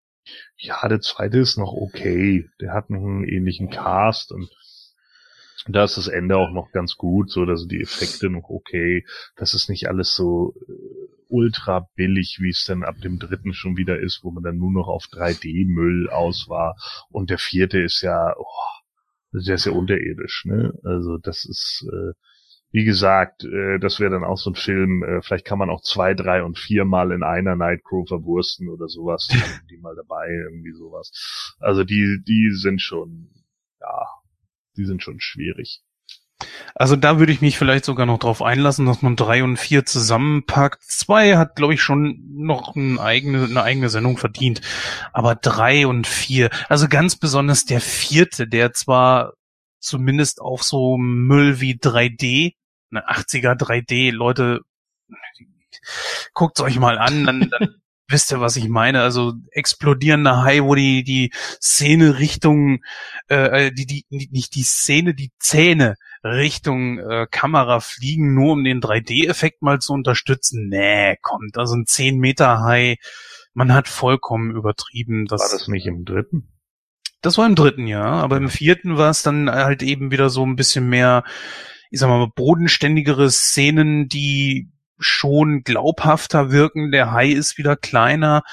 Ja, 0.57 0.87
der 0.87 1.01
zweite 1.01 1.39
ist 1.39 1.57
noch 1.57 1.73
okay. 1.73 2.49
Der 2.61 2.73
hat 2.73 2.89
noch 2.89 3.03
einen 3.03 3.25
ähnlichen 3.25 3.69
Cast 3.69 4.31
und 4.31 4.49
da 5.67 5.83
ist 5.83 5.97
das 5.97 6.07
Ende 6.07 6.37
auch 6.37 6.51
noch 6.51 6.71
ganz 6.71 6.95
gut, 6.95 7.31
so 7.31 7.45
dass 7.45 7.67
die 7.67 7.81
Effekte 7.81 8.29
noch 8.29 8.49
okay. 8.49 9.05
Das 9.35 9.53
ist 9.53 9.69
nicht 9.69 9.87
alles 9.87 10.13
so 10.13 10.53
äh, 10.67 11.05
ultra 11.27 11.89
billig, 11.95 12.37
wie 12.39 12.49
es 12.49 12.65
dann 12.65 12.83
ab 12.83 12.95
dem 13.01 13.19
dritten 13.19 13.53
schon 13.53 13.77
wieder 13.77 13.99
ist, 13.99 14.23
wo 14.23 14.31
man 14.31 14.43
dann 14.43 14.57
nur 14.57 14.71
noch 14.71 14.87
auf 14.87 15.05
3D-Müll 15.05 16.09
aus 16.09 16.47
war. 16.49 16.75
Und 17.09 17.29
der 17.29 17.39
vierte 17.39 17.79
ist 17.79 18.01
ja, 18.01 18.35
oh, 18.37 18.45
der 19.33 19.55
ist 19.55 19.65
ja 19.65 19.71
unterirdisch, 19.71 20.45
ne? 20.45 20.73
Also 20.83 21.17
das 21.17 21.45
ist, 21.45 21.87
äh, 21.91 22.13
wie 22.71 22.85
gesagt, 22.85 23.43
äh, 23.43 23.79
das 23.79 23.99
wäre 23.99 24.11
dann 24.11 24.23
auch 24.23 24.37
so 24.37 24.51
ein 24.51 24.55
Film, 24.55 25.03
äh, 25.03 25.21
vielleicht 25.21 25.45
kann 25.45 25.59
man 25.59 25.69
auch 25.69 25.81
zwei, 25.81 26.13
drei 26.13 26.43
und 26.43 26.59
vier 26.59 26.85
Mal 26.85 27.11
in 27.11 27.23
einer 27.23 27.55
Nightcrow 27.55 28.07
verwursten 28.07 28.69
oder 28.69 28.87
sowas, 28.87 29.27
die 29.69 29.77
mal 29.77 29.95
dabei, 29.95 30.29
irgendwie 30.29 30.73
sowas. 30.73 31.55
Also 31.59 31.83
die, 31.83 32.21
die 32.25 32.51
sind 32.51 32.81
schon, 32.81 33.29
ja, 33.81 34.05
die 34.77 34.85
sind 34.85 35.03
schon 35.03 35.19
schwierig. 35.19 35.81
Also 36.75 36.97
da 36.97 37.17
würde 37.17 37.31
ich 37.31 37.41
mich 37.41 37.57
vielleicht 37.57 37.85
sogar 37.85 38.05
noch 38.05 38.19
drauf 38.19 38.41
einlassen, 38.41 38.85
dass 38.85 39.01
man 39.01 39.15
drei 39.15 39.43
und 39.43 39.57
vier 39.57 39.85
zusammenpackt. 39.85 40.83
Zwei 40.83 41.37
hat, 41.37 41.55
glaube 41.55 41.73
ich, 41.73 41.81
schon 41.81 42.19
noch 42.35 42.75
eine 42.75 42.99
eigene, 42.99 43.45
eine 43.45 43.63
eigene 43.63 43.89
Sendung 43.89 44.17
verdient. 44.17 44.61
Aber 45.13 45.35
drei 45.35 45.87
und 45.87 46.07
vier, 46.07 46.49
also 46.67 46.89
ganz 46.89 47.15
besonders 47.15 47.63
der 47.63 47.79
vierte, 47.79 48.47
der 48.47 48.73
zwar 48.73 49.33
zumindest 49.79 50.41
auf 50.41 50.63
so 50.63 50.97
Müll 50.97 51.61
wie 51.61 51.75
3D 51.75 52.55
eine 52.95 53.07
80er 53.09 53.57
3D, 53.57 54.11
Leute, 54.11 54.61
guckt's 56.33 56.61
euch 56.61 56.79
mal 56.79 56.97
an, 56.97 57.25
dann, 57.25 57.49
dann 57.49 57.75
wisst 58.07 58.31
ihr, 58.31 58.39
was 58.39 58.55
ich 58.55 58.67
meine. 58.67 59.01
Also 59.01 59.33
explodierender 59.51 60.43
Hai, 60.43 60.61
wo 60.61 60.75
die 60.75 61.03
die 61.03 61.31
Szene 61.61 62.19
Richtung, 62.19 62.79
äh, 63.27 63.71
die 63.71 63.85
die 63.85 64.05
nicht 64.09 64.55
die 64.55 64.63
Szene, 64.63 65.13
die 65.13 65.31
Zähne 65.39 65.95
Richtung 66.23 66.99
äh, 66.99 67.27
Kamera 67.29 67.79
fliegen, 67.79 68.33
nur 68.33 68.53
um 68.53 68.63
den 68.63 68.81
3D-Effekt 68.81 69.61
mal 69.61 69.79
zu 69.79 69.93
unterstützen. 69.93 70.69
Nee, 70.69 71.17
kommt, 71.21 71.57
also 71.57 71.75
ein 71.75 71.85
10 71.85 72.17
Meter 72.17 72.61
Hai, 72.61 72.97
man 73.53 73.73
hat 73.73 73.87
vollkommen 73.87 74.55
übertrieben. 74.55 75.25
Das, 75.25 75.41
war 75.41 75.49
das 75.51 75.67
nicht 75.67 75.85
im 75.85 76.05
dritten? 76.05 76.51
Das 77.21 77.37
war 77.37 77.45
im 77.45 77.55
dritten 77.55 77.87
Jahr, 77.87 78.23
aber 78.23 78.37
im 78.37 78.49
vierten 78.49 78.97
war 78.97 79.09
es 79.09 79.23
dann 79.23 79.49
halt 79.49 79.81
eben 79.81 80.11
wieder 80.11 80.29
so 80.29 80.45
ein 80.45 80.55
bisschen 80.55 80.87
mehr 80.89 81.23
ich 81.91 81.99
sag 81.99 82.09
mal, 82.09 82.27
bodenständigere 82.35 83.31
Szenen, 83.31 84.09
die 84.09 84.69
schon 84.97 85.63
glaubhafter 85.63 86.51
wirken. 86.51 86.91
Der 86.91 87.11
Hai 87.11 87.29
ist 87.29 87.57
wieder 87.57 87.75
kleiner. 87.75 88.43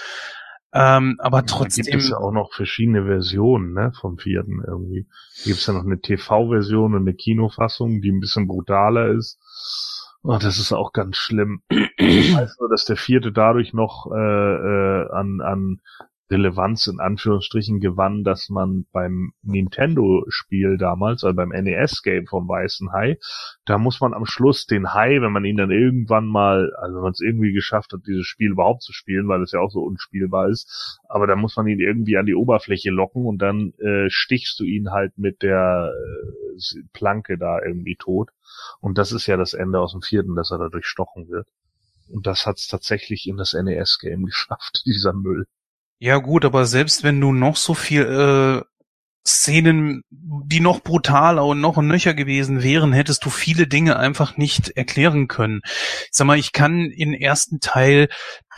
Ähm, 0.75 1.17
aber 1.19 1.45
trotzdem. 1.45 1.85
Da 1.85 1.91
gibt 1.91 2.03
es 2.05 2.11
ja 2.11 2.17
auch 2.17 2.33
noch 2.33 2.53
verschiedene 2.55 3.05
Versionen, 3.05 3.75
ne, 3.75 3.93
vom 4.01 4.17
vierten 4.19 4.63
irgendwie. 4.67 5.07
Da 5.39 5.45
gibt 5.45 5.59
es 5.59 5.67
ja 5.67 5.75
noch 5.75 5.85
eine 5.85 6.01
TV-Version 6.01 6.95
und 6.95 7.03
eine 7.03 7.15
Kinofassung, 7.15 8.01
die 8.01 8.11
ein 8.11 8.21
bisschen 8.21 8.49
brutaler 8.49 9.09
ist. 9.09 9.39
Oh, 10.23 10.39
das 10.41 10.59
ist 10.59 10.73
auch 10.73 10.93
ganz 10.93 11.17
schlimm. 11.17 11.63
Ich 11.99 12.35
weiß 12.35 12.57
nur, 12.61 12.69
dass 12.71 12.85
der 12.85 12.97
vierte 12.97 13.33
dadurch 13.33 13.75
noch 13.75 14.07
äh, 14.13 14.17
äh, 14.17 15.11
an, 15.11 15.41
an 15.41 15.81
Relevanz 16.33 16.87
in 16.87 16.99
Anführungsstrichen 16.99 17.79
gewann, 17.79 18.25
dass 18.25 18.49
man 18.49 18.87
beim 18.93 19.33
Nintendo-Spiel 19.43 20.79
damals, 20.79 21.23
also 21.23 21.37
beim 21.37 21.51
NES-Game 21.51 22.27
vom 22.27 22.49
Weißen 22.49 22.93
Hai, 22.93 23.19
da 23.65 23.79
muss 23.79 24.01
man 24.01 24.15
am 24.15 24.27
Schluss 24.27 24.67
den 24.67 24.95
Hai, 24.95 25.21
wenn 25.21 25.33
man 25.33 25.45
ihn 25.45 25.59
dann 25.59 25.71
irgendwann 25.71 26.27
mal, 26.27 26.73
also 26.81 26.97
wenn 26.97 27.03
man 27.03 27.13
es 27.13 27.21
irgendwie 27.21 27.53
geschafft 27.53 27.93
hat, 27.93 28.01
dieses 28.07 28.27
Spiel 28.27 28.51
überhaupt 28.53 28.83
zu 28.83 28.93
spielen, 28.93 29.29
weil 29.29 29.43
es 29.43 29.53
ja 29.53 29.61
auch 29.61 29.71
so 29.71 29.81
unspielbar 29.81 30.49
ist, 30.49 30.99
aber 31.09 31.27
da 31.27 31.37
muss 31.37 31.57
man 31.57 31.69
ihn 31.69 31.81
irgendwie 31.81 32.17
an 32.17 32.27
die 32.27 32.35
Oberfläche 32.35 32.91
locken 32.91 33.27
und 33.27 33.39
dann 33.39 33.73
äh, 33.79 34.09
stichst 34.09 34.59
du 34.59 34.65
ihn 34.65 34.91
halt 34.91 35.19
mit 35.19 35.43
der 35.43 35.93
äh, 35.93 36.83
Planke 36.93 37.39
da 37.39 37.61
irgendwie 37.63 37.97
tot. 37.97 38.31
Und 38.81 38.99
das 38.99 39.13
ist 39.13 39.27
ja 39.27 39.37
das 39.37 39.55
Ende 39.55 39.81
aus 39.81 39.93
dem 39.93 40.03
vierten, 40.03 40.35
dass 40.35 40.51
er 40.51 40.59
da 40.59 40.69
durchstochen 40.69 41.29
wird. 41.29 41.47
Und 42.09 42.27
das 42.27 42.47
hat's 42.47 42.67
tatsächlich 42.69 43.27
in 43.27 43.37
das 43.37 43.55
NES-Game 43.55 44.25
geschafft, 44.27 44.83
dieser 44.87 45.13
Müll. 45.13 45.47
Ja 46.03 46.17
gut, 46.17 46.45
aber 46.45 46.67
selbst 46.67 47.05
wenn 47.05 47.21
du 47.21 47.33
noch 47.33 47.55
so 47.55 47.75
viel 47.75 48.03
äh, 48.03 48.65
Szenen, 49.25 50.03
die 50.11 50.59
noch 50.59 50.81
brutaler 50.81 51.45
und 51.47 51.61
noch 51.61 51.77
nöcher 51.81 52.13
gewesen 52.13 52.65
wären, 52.65 52.93
hättest 52.93 53.25
du 53.25 53.31
viele 53.31 53.69
Dinge 53.69 53.97
einfach 54.01 54.37
nicht 54.37 54.71
erklären 54.71 55.29
können. 55.29 55.61
sag 56.11 56.27
mal, 56.27 56.41
ich 56.41 56.51
kann 56.51 56.87
im 56.87 57.15
ersten 57.15 57.61
Teil 57.61 58.09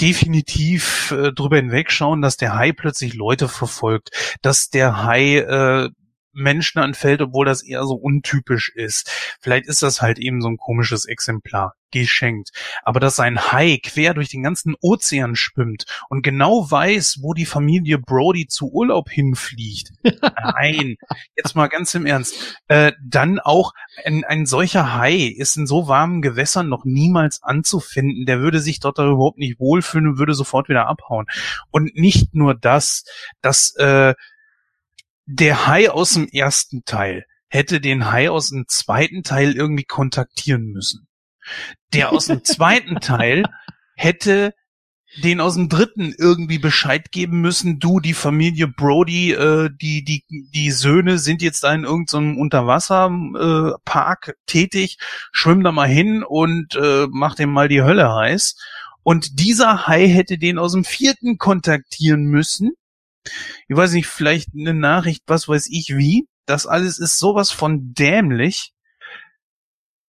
definitiv 0.00 1.10
äh, 1.10 1.32
drüber 1.32 1.56
hinwegschauen, 1.56 2.22
dass 2.22 2.38
der 2.38 2.54
Hai 2.54 2.72
plötzlich 2.72 3.12
Leute 3.12 3.48
verfolgt, 3.48 4.38
dass 4.40 4.70
der 4.70 5.04
Hai 5.04 5.36
äh, 5.36 5.90
Menschen 6.34 6.80
anfällt, 6.80 7.22
obwohl 7.22 7.46
das 7.46 7.62
eher 7.62 7.84
so 7.84 7.94
untypisch 7.94 8.70
ist. 8.74 9.10
Vielleicht 9.40 9.66
ist 9.66 9.82
das 9.82 10.02
halt 10.02 10.18
eben 10.18 10.40
so 10.40 10.48
ein 10.48 10.56
komisches 10.56 11.04
Exemplar. 11.04 11.74
Geschenkt. 11.94 12.50
Aber 12.82 12.98
dass 12.98 13.20
ein 13.20 13.52
Hai 13.52 13.78
quer 13.80 14.14
durch 14.14 14.28
den 14.28 14.42
ganzen 14.42 14.74
Ozean 14.80 15.36
schwimmt 15.36 15.84
und 16.08 16.22
genau 16.22 16.68
weiß, 16.68 17.20
wo 17.22 17.34
die 17.34 17.46
Familie 17.46 17.98
Brody 17.98 18.48
zu 18.48 18.72
Urlaub 18.72 19.10
hinfliegt. 19.10 19.92
Nein, 20.02 20.96
jetzt 21.36 21.54
mal 21.54 21.68
ganz 21.68 21.94
im 21.94 22.04
Ernst. 22.04 22.58
Äh, 22.66 22.92
dann 23.00 23.38
auch 23.38 23.74
ein, 24.04 24.24
ein 24.24 24.44
solcher 24.44 24.94
Hai 24.94 25.14
ist 25.14 25.56
in 25.56 25.68
so 25.68 25.86
warmen 25.86 26.20
Gewässern 26.20 26.68
noch 26.68 26.84
niemals 26.84 27.44
anzufinden. 27.44 28.26
Der 28.26 28.40
würde 28.40 28.58
sich 28.58 28.80
dort 28.80 28.98
überhaupt 28.98 29.38
nicht 29.38 29.60
wohlfühlen 29.60 30.08
und 30.08 30.18
würde 30.18 30.34
sofort 30.34 30.68
wieder 30.68 30.88
abhauen. 30.88 31.26
Und 31.70 31.94
nicht 31.94 32.34
nur 32.34 32.54
das, 32.56 33.04
dass 33.40 33.72
äh, 33.76 34.14
der 35.26 35.66
Hai 35.66 35.90
aus 35.90 36.14
dem 36.14 36.28
ersten 36.28 36.84
Teil 36.84 37.24
hätte 37.48 37.80
den 37.80 38.10
Hai 38.10 38.30
aus 38.30 38.50
dem 38.50 38.64
zweiten 38.68 39.22
Teil 39.22 39.54
irgendwie 39.54 39.84
kontaktieren 39.84 40.66
müssen. 40.66 41.06
Der 41.92 42.12
aus 42.12 42.26
dem 42.26 42.44
zweiten 42.44 42.96
Teil 43.00 43.44
hätte 43.96 44.54
den 45.22 45.40
aus 45.40 45.54
dem 45.54 45.68
dritten 45.68 46.12
irgendwie 46.18 46.58
Bescheid 46.58 47.12
geben 47.12 47.40
müssen, 47.40 47.78
du, 47.78 48.00
die 48.00 48.14
Familie 48.14 48.66
Brody, 48.66 49.32
äh, 49.32 49.70
die, 49.80 50.02
die, 50.02 50.24
die 50.28 50.70
Söhne 50.72 51.18
sind 51.18 51.40
jetzt 51.40 51.62
da 51.62 51.72
in 51.72 51.84
irgendeinem 51.84 52.36
Unterwasserpark 52.36 54.28
äh, 54.28 54.32
tätig, 54.46 54.98
schwimm 55.30 55.62
da 55.62 55.70
mal 55.70 55.88
hin 55.88 56.24
und 56.24 56.74
äh, 56.74 57.06
mach 57.10 57.36
dem 57.36 57.52
mal 57.52 57.68
die 57.68 57.82
Hölle 57.82 58.12
heiß. 58.12 58.56
Und 59.04 59.38
dieser 59.38 59.86
Hai 59.86 60.08
hätte 60.08 60.38
den 60.38 60.58
aus 60.58 60.72
dem 60.72 60.84
vierten 60.84 61.38
kontaktieren 61.38 62.24
müssen. 62.24 62.72
Ich 63.68 63.76
weiß 63.76 63.92
nicht, 63.92 64.06
vielleicht 64.06 64.50
eine 64.54 64.74
Nachricht, 64.74 65.22
was 65.26 65.48
weiß 65.48 65.68
ich 65.70 65.96
wie. 65.96 66.26
Das 66.46 66.66
alles 66.66 66.98
ist 66.98 67.18
sowas 67.18 67.50
von 67.50 67.94
dämlich 67.94 68.74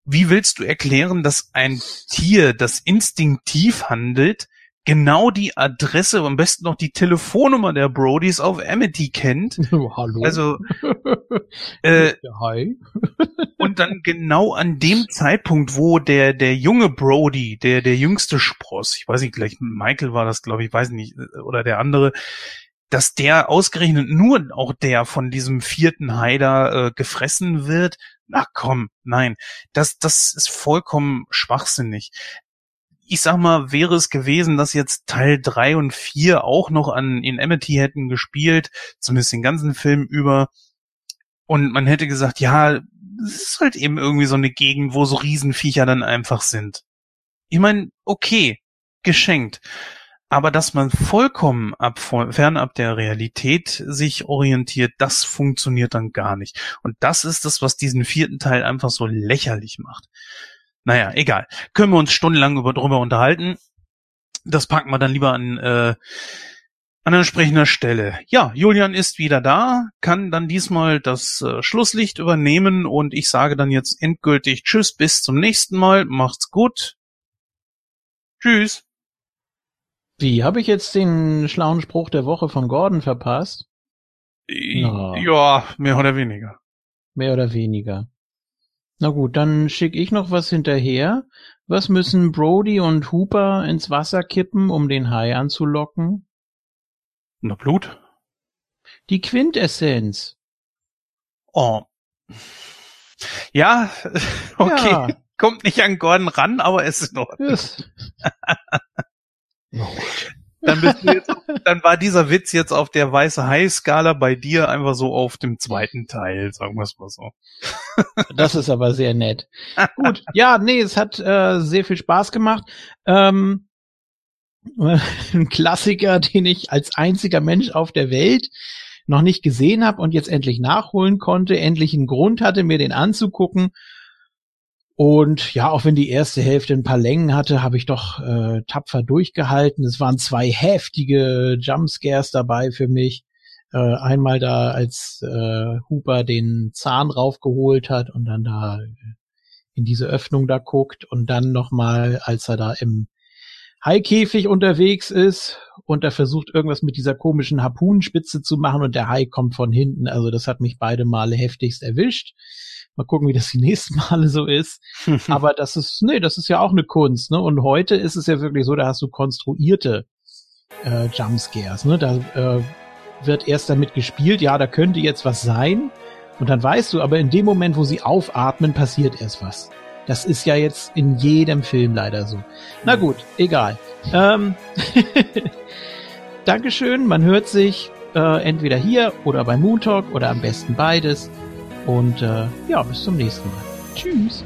wie 0.05 0.29
willst 0.29 0.59
du 0.59 0.63
erklären, 0.63 1.23
dass 1.23 1.49
ein 1.53 1.81
Tier, 2.09 2.53
das 2.53 2.79
instinktiv 2.79 3.85
handelt, 3.85 4.47
genau 4.85 5.31
die 5.31 5.57
Adresse, 5.57 6.21
am 6.21 6.37
besten 6.37 6.65
noch 6.65 6.75
die 6.75 6.91
Telefonnummer 6.91 7.73
der 7.73 7.89
Brodys 7.89 8.39
auf 8.39 8.59
Amity 8.63 9.09
kennt. 9.09 9.57
Hallo. 9.71 10.23
Also 10.23 10.59
äh, 11.81 12.13
Hi. 12.39 12.77
und 13.57 13.79
dann 13.79 14.01
genau 14.03 14.53
an 14.53 14.77
dem 14.77 15.05
Zeitpunkt, 15.09 15.75
wo 15.75 15.97
der 15.97 16.33
der 16.33 16.55
junge 16.55 16.89
Brody, 16.89 17.57
der 17.57 17.81
der 17.81 17.97
jüngste 17.97 18.37
Spross, 18.37 18.95
ich 18.97 19.07
weiß 19.07 19.21
nicht, 19.21 19.33
gleich 19.33 19.57
Michael 19.59 20.13
war 20.13 20.25
das, 20.25 20.43
glaube 20.43 20.63
ich, 20.63 20.71
weiß 20.71 20.91
nicht, 20.91 21.15
oder 21.43 21.63
der 21.63 21.79
andere, 21.79 22.11
dass 22.95 23.13
der 23.13 23.49
ausgerechnet 23.49 24.07
nur 24.07 24.47
auch 24.53 24.71
der 24.71 25.03
von 25.03 25.29
diesem 25.29 25.59
vierten 25.59 26.15
Haider 26.15 26.71
äh, 26.71 26.91
gefressen 26.95 27.67
wird, 27.67 27.97
na 28.25 28.45
komm, 28.53 28.87
nein, 29.03 29.35
das, 29.73 29.97
das 29.97 30.33
ist 30.33 30.47
vollkommen 30.49 31.25
schwachsinnig. 31.29 32.11
Ich 33.05 33.19
sag 33.19 33.35
mal, 33.35 33.73
wäre 33.73 33.95
es 33.95 34.09
gewesen, 34.09 34.55
dass 34.55 34.71
jetzt 34.71 35.07
Teil 35.07 35.41
drei 35.41 35.75
und 35.75 35.93
vier 35.93 36.45
auch 36.45 36.69
noch 36.69 36.87
an 36.87 37.21
in 37.21 37.37
Amity 37.37 37.73
hätten 37.73 38.07
gespielt, 38.07 38.69
zumindest 39.01 39.33
den 39.33 39.41
ganzen 39.41 39.75
Film 39.75 40.03
über, 40.03 40.47
und 41.47 41.73
man 41.73 41.87
hätte 41.87 42.07
gesagt, 42.07 42.39
ja, 42.39 42.79
es 43.25 43.41
ist 43.41 43.59
halt 43.59 43.75
eben 43.75 43.97
irgendwie 43.97 44.25
so 44.25 44.35
eine 44.35 44.51
Gegend, 44.51 44.93
wo 44.93 45.03
so 45.03 45.17
Riesenviecher 45.17 45.85
dann 45.85 46.01
einfach 46.01 46.39
sind. 46.39 46.83
Ich 47.49 47.59
meine, 47.59 47.89
okay, 48.05 48.59
geschenkt. 49.03 49.59
Aber 50.29 50.49
dass 50.49 50.73
man 50.73 50.89
vollkommen 50.89 51.75
ab, 51.75 51.99
fernab 51.99 52.73
der 52.73 52.97
Realität 52.97 53.69
sich 53.69 54.25
orientiert, 54.25 54.93
das 54.97 55.23
funktioniert 55.23 55.93
dann 55.93 56.11
gar 56.11 56.35
nicht. 56.35 56.77
Und 56.81 56.95
das 56.99 57.25
ist 57.25 57.45
das, 57.45 57.61
was 57.61 57.77
diesen 57.77 58.05
vierten 58.05 58.39
Teil 58.39 58.63
einfach 58.63 58.89
so 58.89 59.05
lächerlich 59.05 59.77
macht. 59.79 60.05
Naja, 60.83 61.11
egal. 61.13 61.47
Können 61.73 61.93
wir 61.93 61.99
uns 61.99 62.11
stundenlang 62.11 62.57
über, 62.57 62.73
drüber 62.73 62.99
unterhalten. 62.99 63.57
Das 64.45 64.67
packen 64.67 64.91
wir 64.91 64.99
dann 64.99 65.11
lieber 65.11 65.33
an, 65.33 65.57
äh, 65.57 65.95
an 67.03 67.13
entsprechender 67.13 67.67
Stelle. 67.67 68.19
Ja, 68.27 68.51
Julian 68.55 68.95
ist 68.95 69.19
wieder 69.19 69.41
da, 69.41 69.89
kann 70.01 70.31
dann 70.31 70.47
diesmal 70.47 70.99
das 70.99 71.41
äh, 71.41 71.61
Schlusslicht 71.61 72.17
übernehmen 72.17 72.85
und 72.87 73.13
ich 73.13 73.29
sage 73.29 73.55
dann 73.55 73.71
jetzt 73.71 74.01
endgültig 74.01 74.63
Tschüss, 74.63 74.93
bis 74.95 75.21
zum 75.21 75.39
nächsten 75.39 75.77
Mal. 75.77 76.05
Macht's 76.05 76.49
gut. 76.49 76.95
Tschüss. 78.41 78.83
Wie, 80.17 80.43
habe 80.43 80.61
ich 80.61 80.67
jetzt 80.67 80.95
den 80.95 81.49
schlauen 81.49 81.81
Spruch 81.81 82.09
der 82.09 82.25
Woche 82.25 82.47
von 82.47 82.67
Gordon 82.67 83.01
verpasst? 83.01 83.67
Na. 84.47 85.17
Ja, 85.17 85.65
mehr 85.77 85.97
oder 85.97 86.15
weniger. 86.15 86.59
Mehr 87.15 87.33
oder 87.33 87.51
weniger. 87.53 88.07
Na 88.99 89.09
gut, 89.09 89.35
dann 89.35 89.69
schicke 89.69 89.97
ich 89.97 90.11
noch 90.11 90.31
was 90.31 90.49
hinterher. 90.49 91.25
Was 91.67 91.89
müssen 91.89 92.31
Brody 92.31 92.79
und 92.79 93.11
Hooper 93.11 93.65
ins 93.65 93.89
Wasser 93.89 94.23
kippen, 94.23 94.69
um 94.69 94.87
den 94.87 95.09
Hai 95.09 95.35
anzulocken? 95.35 96.27
Na 97.41 97.55
Blut? 97.55 97.99
Die 99.09 99.19
Quintessenz. 99.19 100.37
Oh. 101.51 101.83
Ja, 103.51 103.89
okay. 104.57 104.91
Ja. 104.91 105.07
Kommt 105.37 105.65
nicht 105.65 105.81
an 105.81 105.99
Gordon 105.99 106.29
ran, 106.29 106.61
aber 106.61 106.85
es 106.85 107.01
ist 107.01 107.13
noch. 107.13 107.37
Yes. 107.39 107.83
Dann, 110.61 110.81
bist 110.81 111.03
du 111.03 111.13
jetzt, 111.13 111.31
dann 111.63 111.83
war 111.83 111.95
dieser 111.95 112.29
Witz 112.29 112.51
jetzt 112.51 112.71
auf 112.71 112.89
der 112.89 113.11
weiße 113.11 113.45
Hai-Skala 113.45 114.13
bei 114.13 114.35
dir 114.35 114.67
einfach 114.67 114.95
so 114.95 115.13
auf 115.13 115.37
dem 115.37 115.59
zweiten 115.59 116.07
Teil, 116.07 116.53
sagen 116.53 116.75
wir 116.75 116.83
es 116.83 116.97
mal 116.97 117.09
so. 117.09 117.31
Das 118.35 118.55
ist 118.55 118.69
aber 118.69 118.93
sehr 118.93 119.13
nett. 119.13 119.47
Gut, 119.95 120.23
ja, 120.33 120.57
nee, 120.57 120.79
es 120.79 120.97
hat 120.97 121.19
äh, 121.19 121.59
sehr 121.59 121.85
viel 121.85 121.97
Spaß 121.97 122.31
gemacht. 122.31 122.63
Ähm, 123.05 123.67
ein 124.79 125.49
Klassiker, 125.49 126.19
den 126.19 126.45
ich 126.45 126.71
als 126.71 126.95
einziger 126.95 127.41
Mensch 127.41 127.69
auf 127.69 127.91
der 127.91 128.09
Welt 128.09 128.49
noch 129.07 129.21
nicht 129.21 129.43
gesehen 129.43 129.85
habe 129.85 130.01
und 130.01 130.15
jetzt 130.15 130.29
endlich 130.29 130.59
nachholen 130.59 131.19
konnte, 131.19 131.59
endlich 131.59 131.93
einen 131.93 132.07
Grund 132.07 132.41
hatte, 132.41 132.63
mir 132.63 132.79
den 132.79 132.91
anzugucken 132.91 133.71
und 134.95 135.53
ja, 135.53 135.69
auch 135.69 135.83
wenn 135.83 135.95
die 135.95 136.09
erste 136.09 136.41
Hälfte 136.41 136.73
ein 136.73 136.83
paar 136.83 136.97
Längen 136.97 137.35
hatte, 137.35 137.61
habe 137.61 137.75
ich 137.75 137.85
doch 137.85 138.19
äh, 138.21 138.61
tapfer 138.67 139.03
durchgehalten. 139.03 139.83
Es 139.83 139.99
waren 139.99 140.17
zwei 140.17 140.49
heftige 140.49 141.57
Jumpscares 141.59 142.31
dabei 142.31 142.71
für 142.71 142.87
mich. 142.87 143.25
Äh, 143.73 143.77
einmal 143.77 144.39
da, 144.39 144.71
als 144.71 145.21
äh, 145.21 145.79
Hooper 145.89 146.23
den 146.23 146.71
Zahn 146.73 147.11
raufgeholt 147.11 147.89
hat 147.89 148.09
und 148.09 148.23
dann 148.23 148.45
da 148.45 148.79
in 149.73 149.83
diese 149.83 150.05
Öffnung 150.05 150.47
da 150.47 150.59
guckt 150.59 151.03
und 151.03 151.29
dann 151.29 151.51
nochmal, 151.51 152.21
als 152.23 152.47
er 152.47 152.55
da 152.55 152.71
im 152.71 153.07
Haikäfig 153.83 154.47
unterwegs 154.47 155.11
ist 155.11 155.59
und 155.83 156.05
er 156.05 156.11
versucht 156.11 156.51
irgendwas 156.53 156.81
mit 156.81 156.95
dieser 156.95 157.15
komischen 157.15 157.61
Harpunenspitze 157.61 158.41
zu 158.41 158.55
machen 158.55 158.81
und 158.81 158.95
der 158.95 159.09
Hai 159.09 159.25
kommt 159.25 159.55
von 159.55 159.73
hinten. 159.73 160.07
Also 160.07 160.31
das 160.31 160.47
hat 160.47 160.61
mich 160.61 160.77
beide 160.79 161.03
Male 161.03 161.35
heftigst 161.35 161.83
erwischt. 161.83 162.33
Mal 162.95 163.05
gucken, 163.05 163.27
wie 163.27 163.33
das 163.33 163.49
die 163.49 163.59
nächsten 163.59 163.95
Male 164.09 164.27
so 164.29 164.45
ist. 164.45 164.81
Aber 165.27 165.53
das 165.53 165.75
ist, 165.75 166.01
nee, 166.03 166.19
das 166.19 166.37
ist 166.37 166.47
ja 166.47 166.59
auch 166.59 166.71
eine 166.71 166.83
Kunst, 166.83 167.31
ne? 167.31 167.39
Und 167.39 167.61
heute 167.61 167.95
ist 167.95 168.15
es 168.15 168.27
ja 168.27 168.39
wirklich 168.39 168.65
so, 168.65 168.75
da 168.75 168.87
hast 168.87 169.01
du 169.01 169.07
konstruierte 169.07 170.05
äh, 170.83 171.07
Jumpscares, 171.07 171.85
ne? 171.85 171.97
Da 171.97 172.15
äh, 172.35 172.63
wird 173.23 173.47
erst 173.47 173.69
damit 173.69 173.93
gespielt, 173.93 174.41
ja, 174.41 174.57
da 174.57 174.67
könnte 174.67 174.99
jetzt 174.99 175.25
was 175.25 175.41
sein. 175.41 175.91
Und 176.39 176.49
dann 176.49 176.61
weißt 176.61 176.93
du, 176.93 177.01
aber 177.01 177.17
in 177.19 177.29
dem 177.29 177.45
Moment, 177.45 177.77
wo 177.77 177.83
sie 177.83 178.01
aufatmen, 178.01 178.73
passiert 178.73 179.21
erst 179.21 179.41
was. 179.41 179.69
Das 180.05 180.25
ist 180.25 180.45
ja 180.45 180.55
jetzt 180.55 180.91
in 180.95 181.17
jedem 181.17 181.63
Film 181.63 181.95
leider 181.95 182.25
so. 182.25 182.43
Na 182.83 182.95
gut, 182.95 183.15
egal. 183.37 183.77
Ähm 184.13 184.55
Dankeschön, 186.45 187.07
man 187.07 187.23
hört 187.23 187.47
sich 187.47 187.89
äh, 188.13 188.43
entweder 188.43 188.77
hier 188.77 189.13
oder 189.23 189.43
bei 189.45 189.57
Moon 189.57 189.81
Talk 189.81 190.13
oder 190.13 190.29
am 190.29 190.41
besten 190.41 190.75
beides. 190.75 191.29
Und 191.85 192.21
äh, 192.21 192.47
ja, 192.67 192.83
bis 192.83 193.03
zum 193.03 193.17
nächsten 193.17 193.47
Mal. 193.49 193.63
Tschüss. 193.95 194.43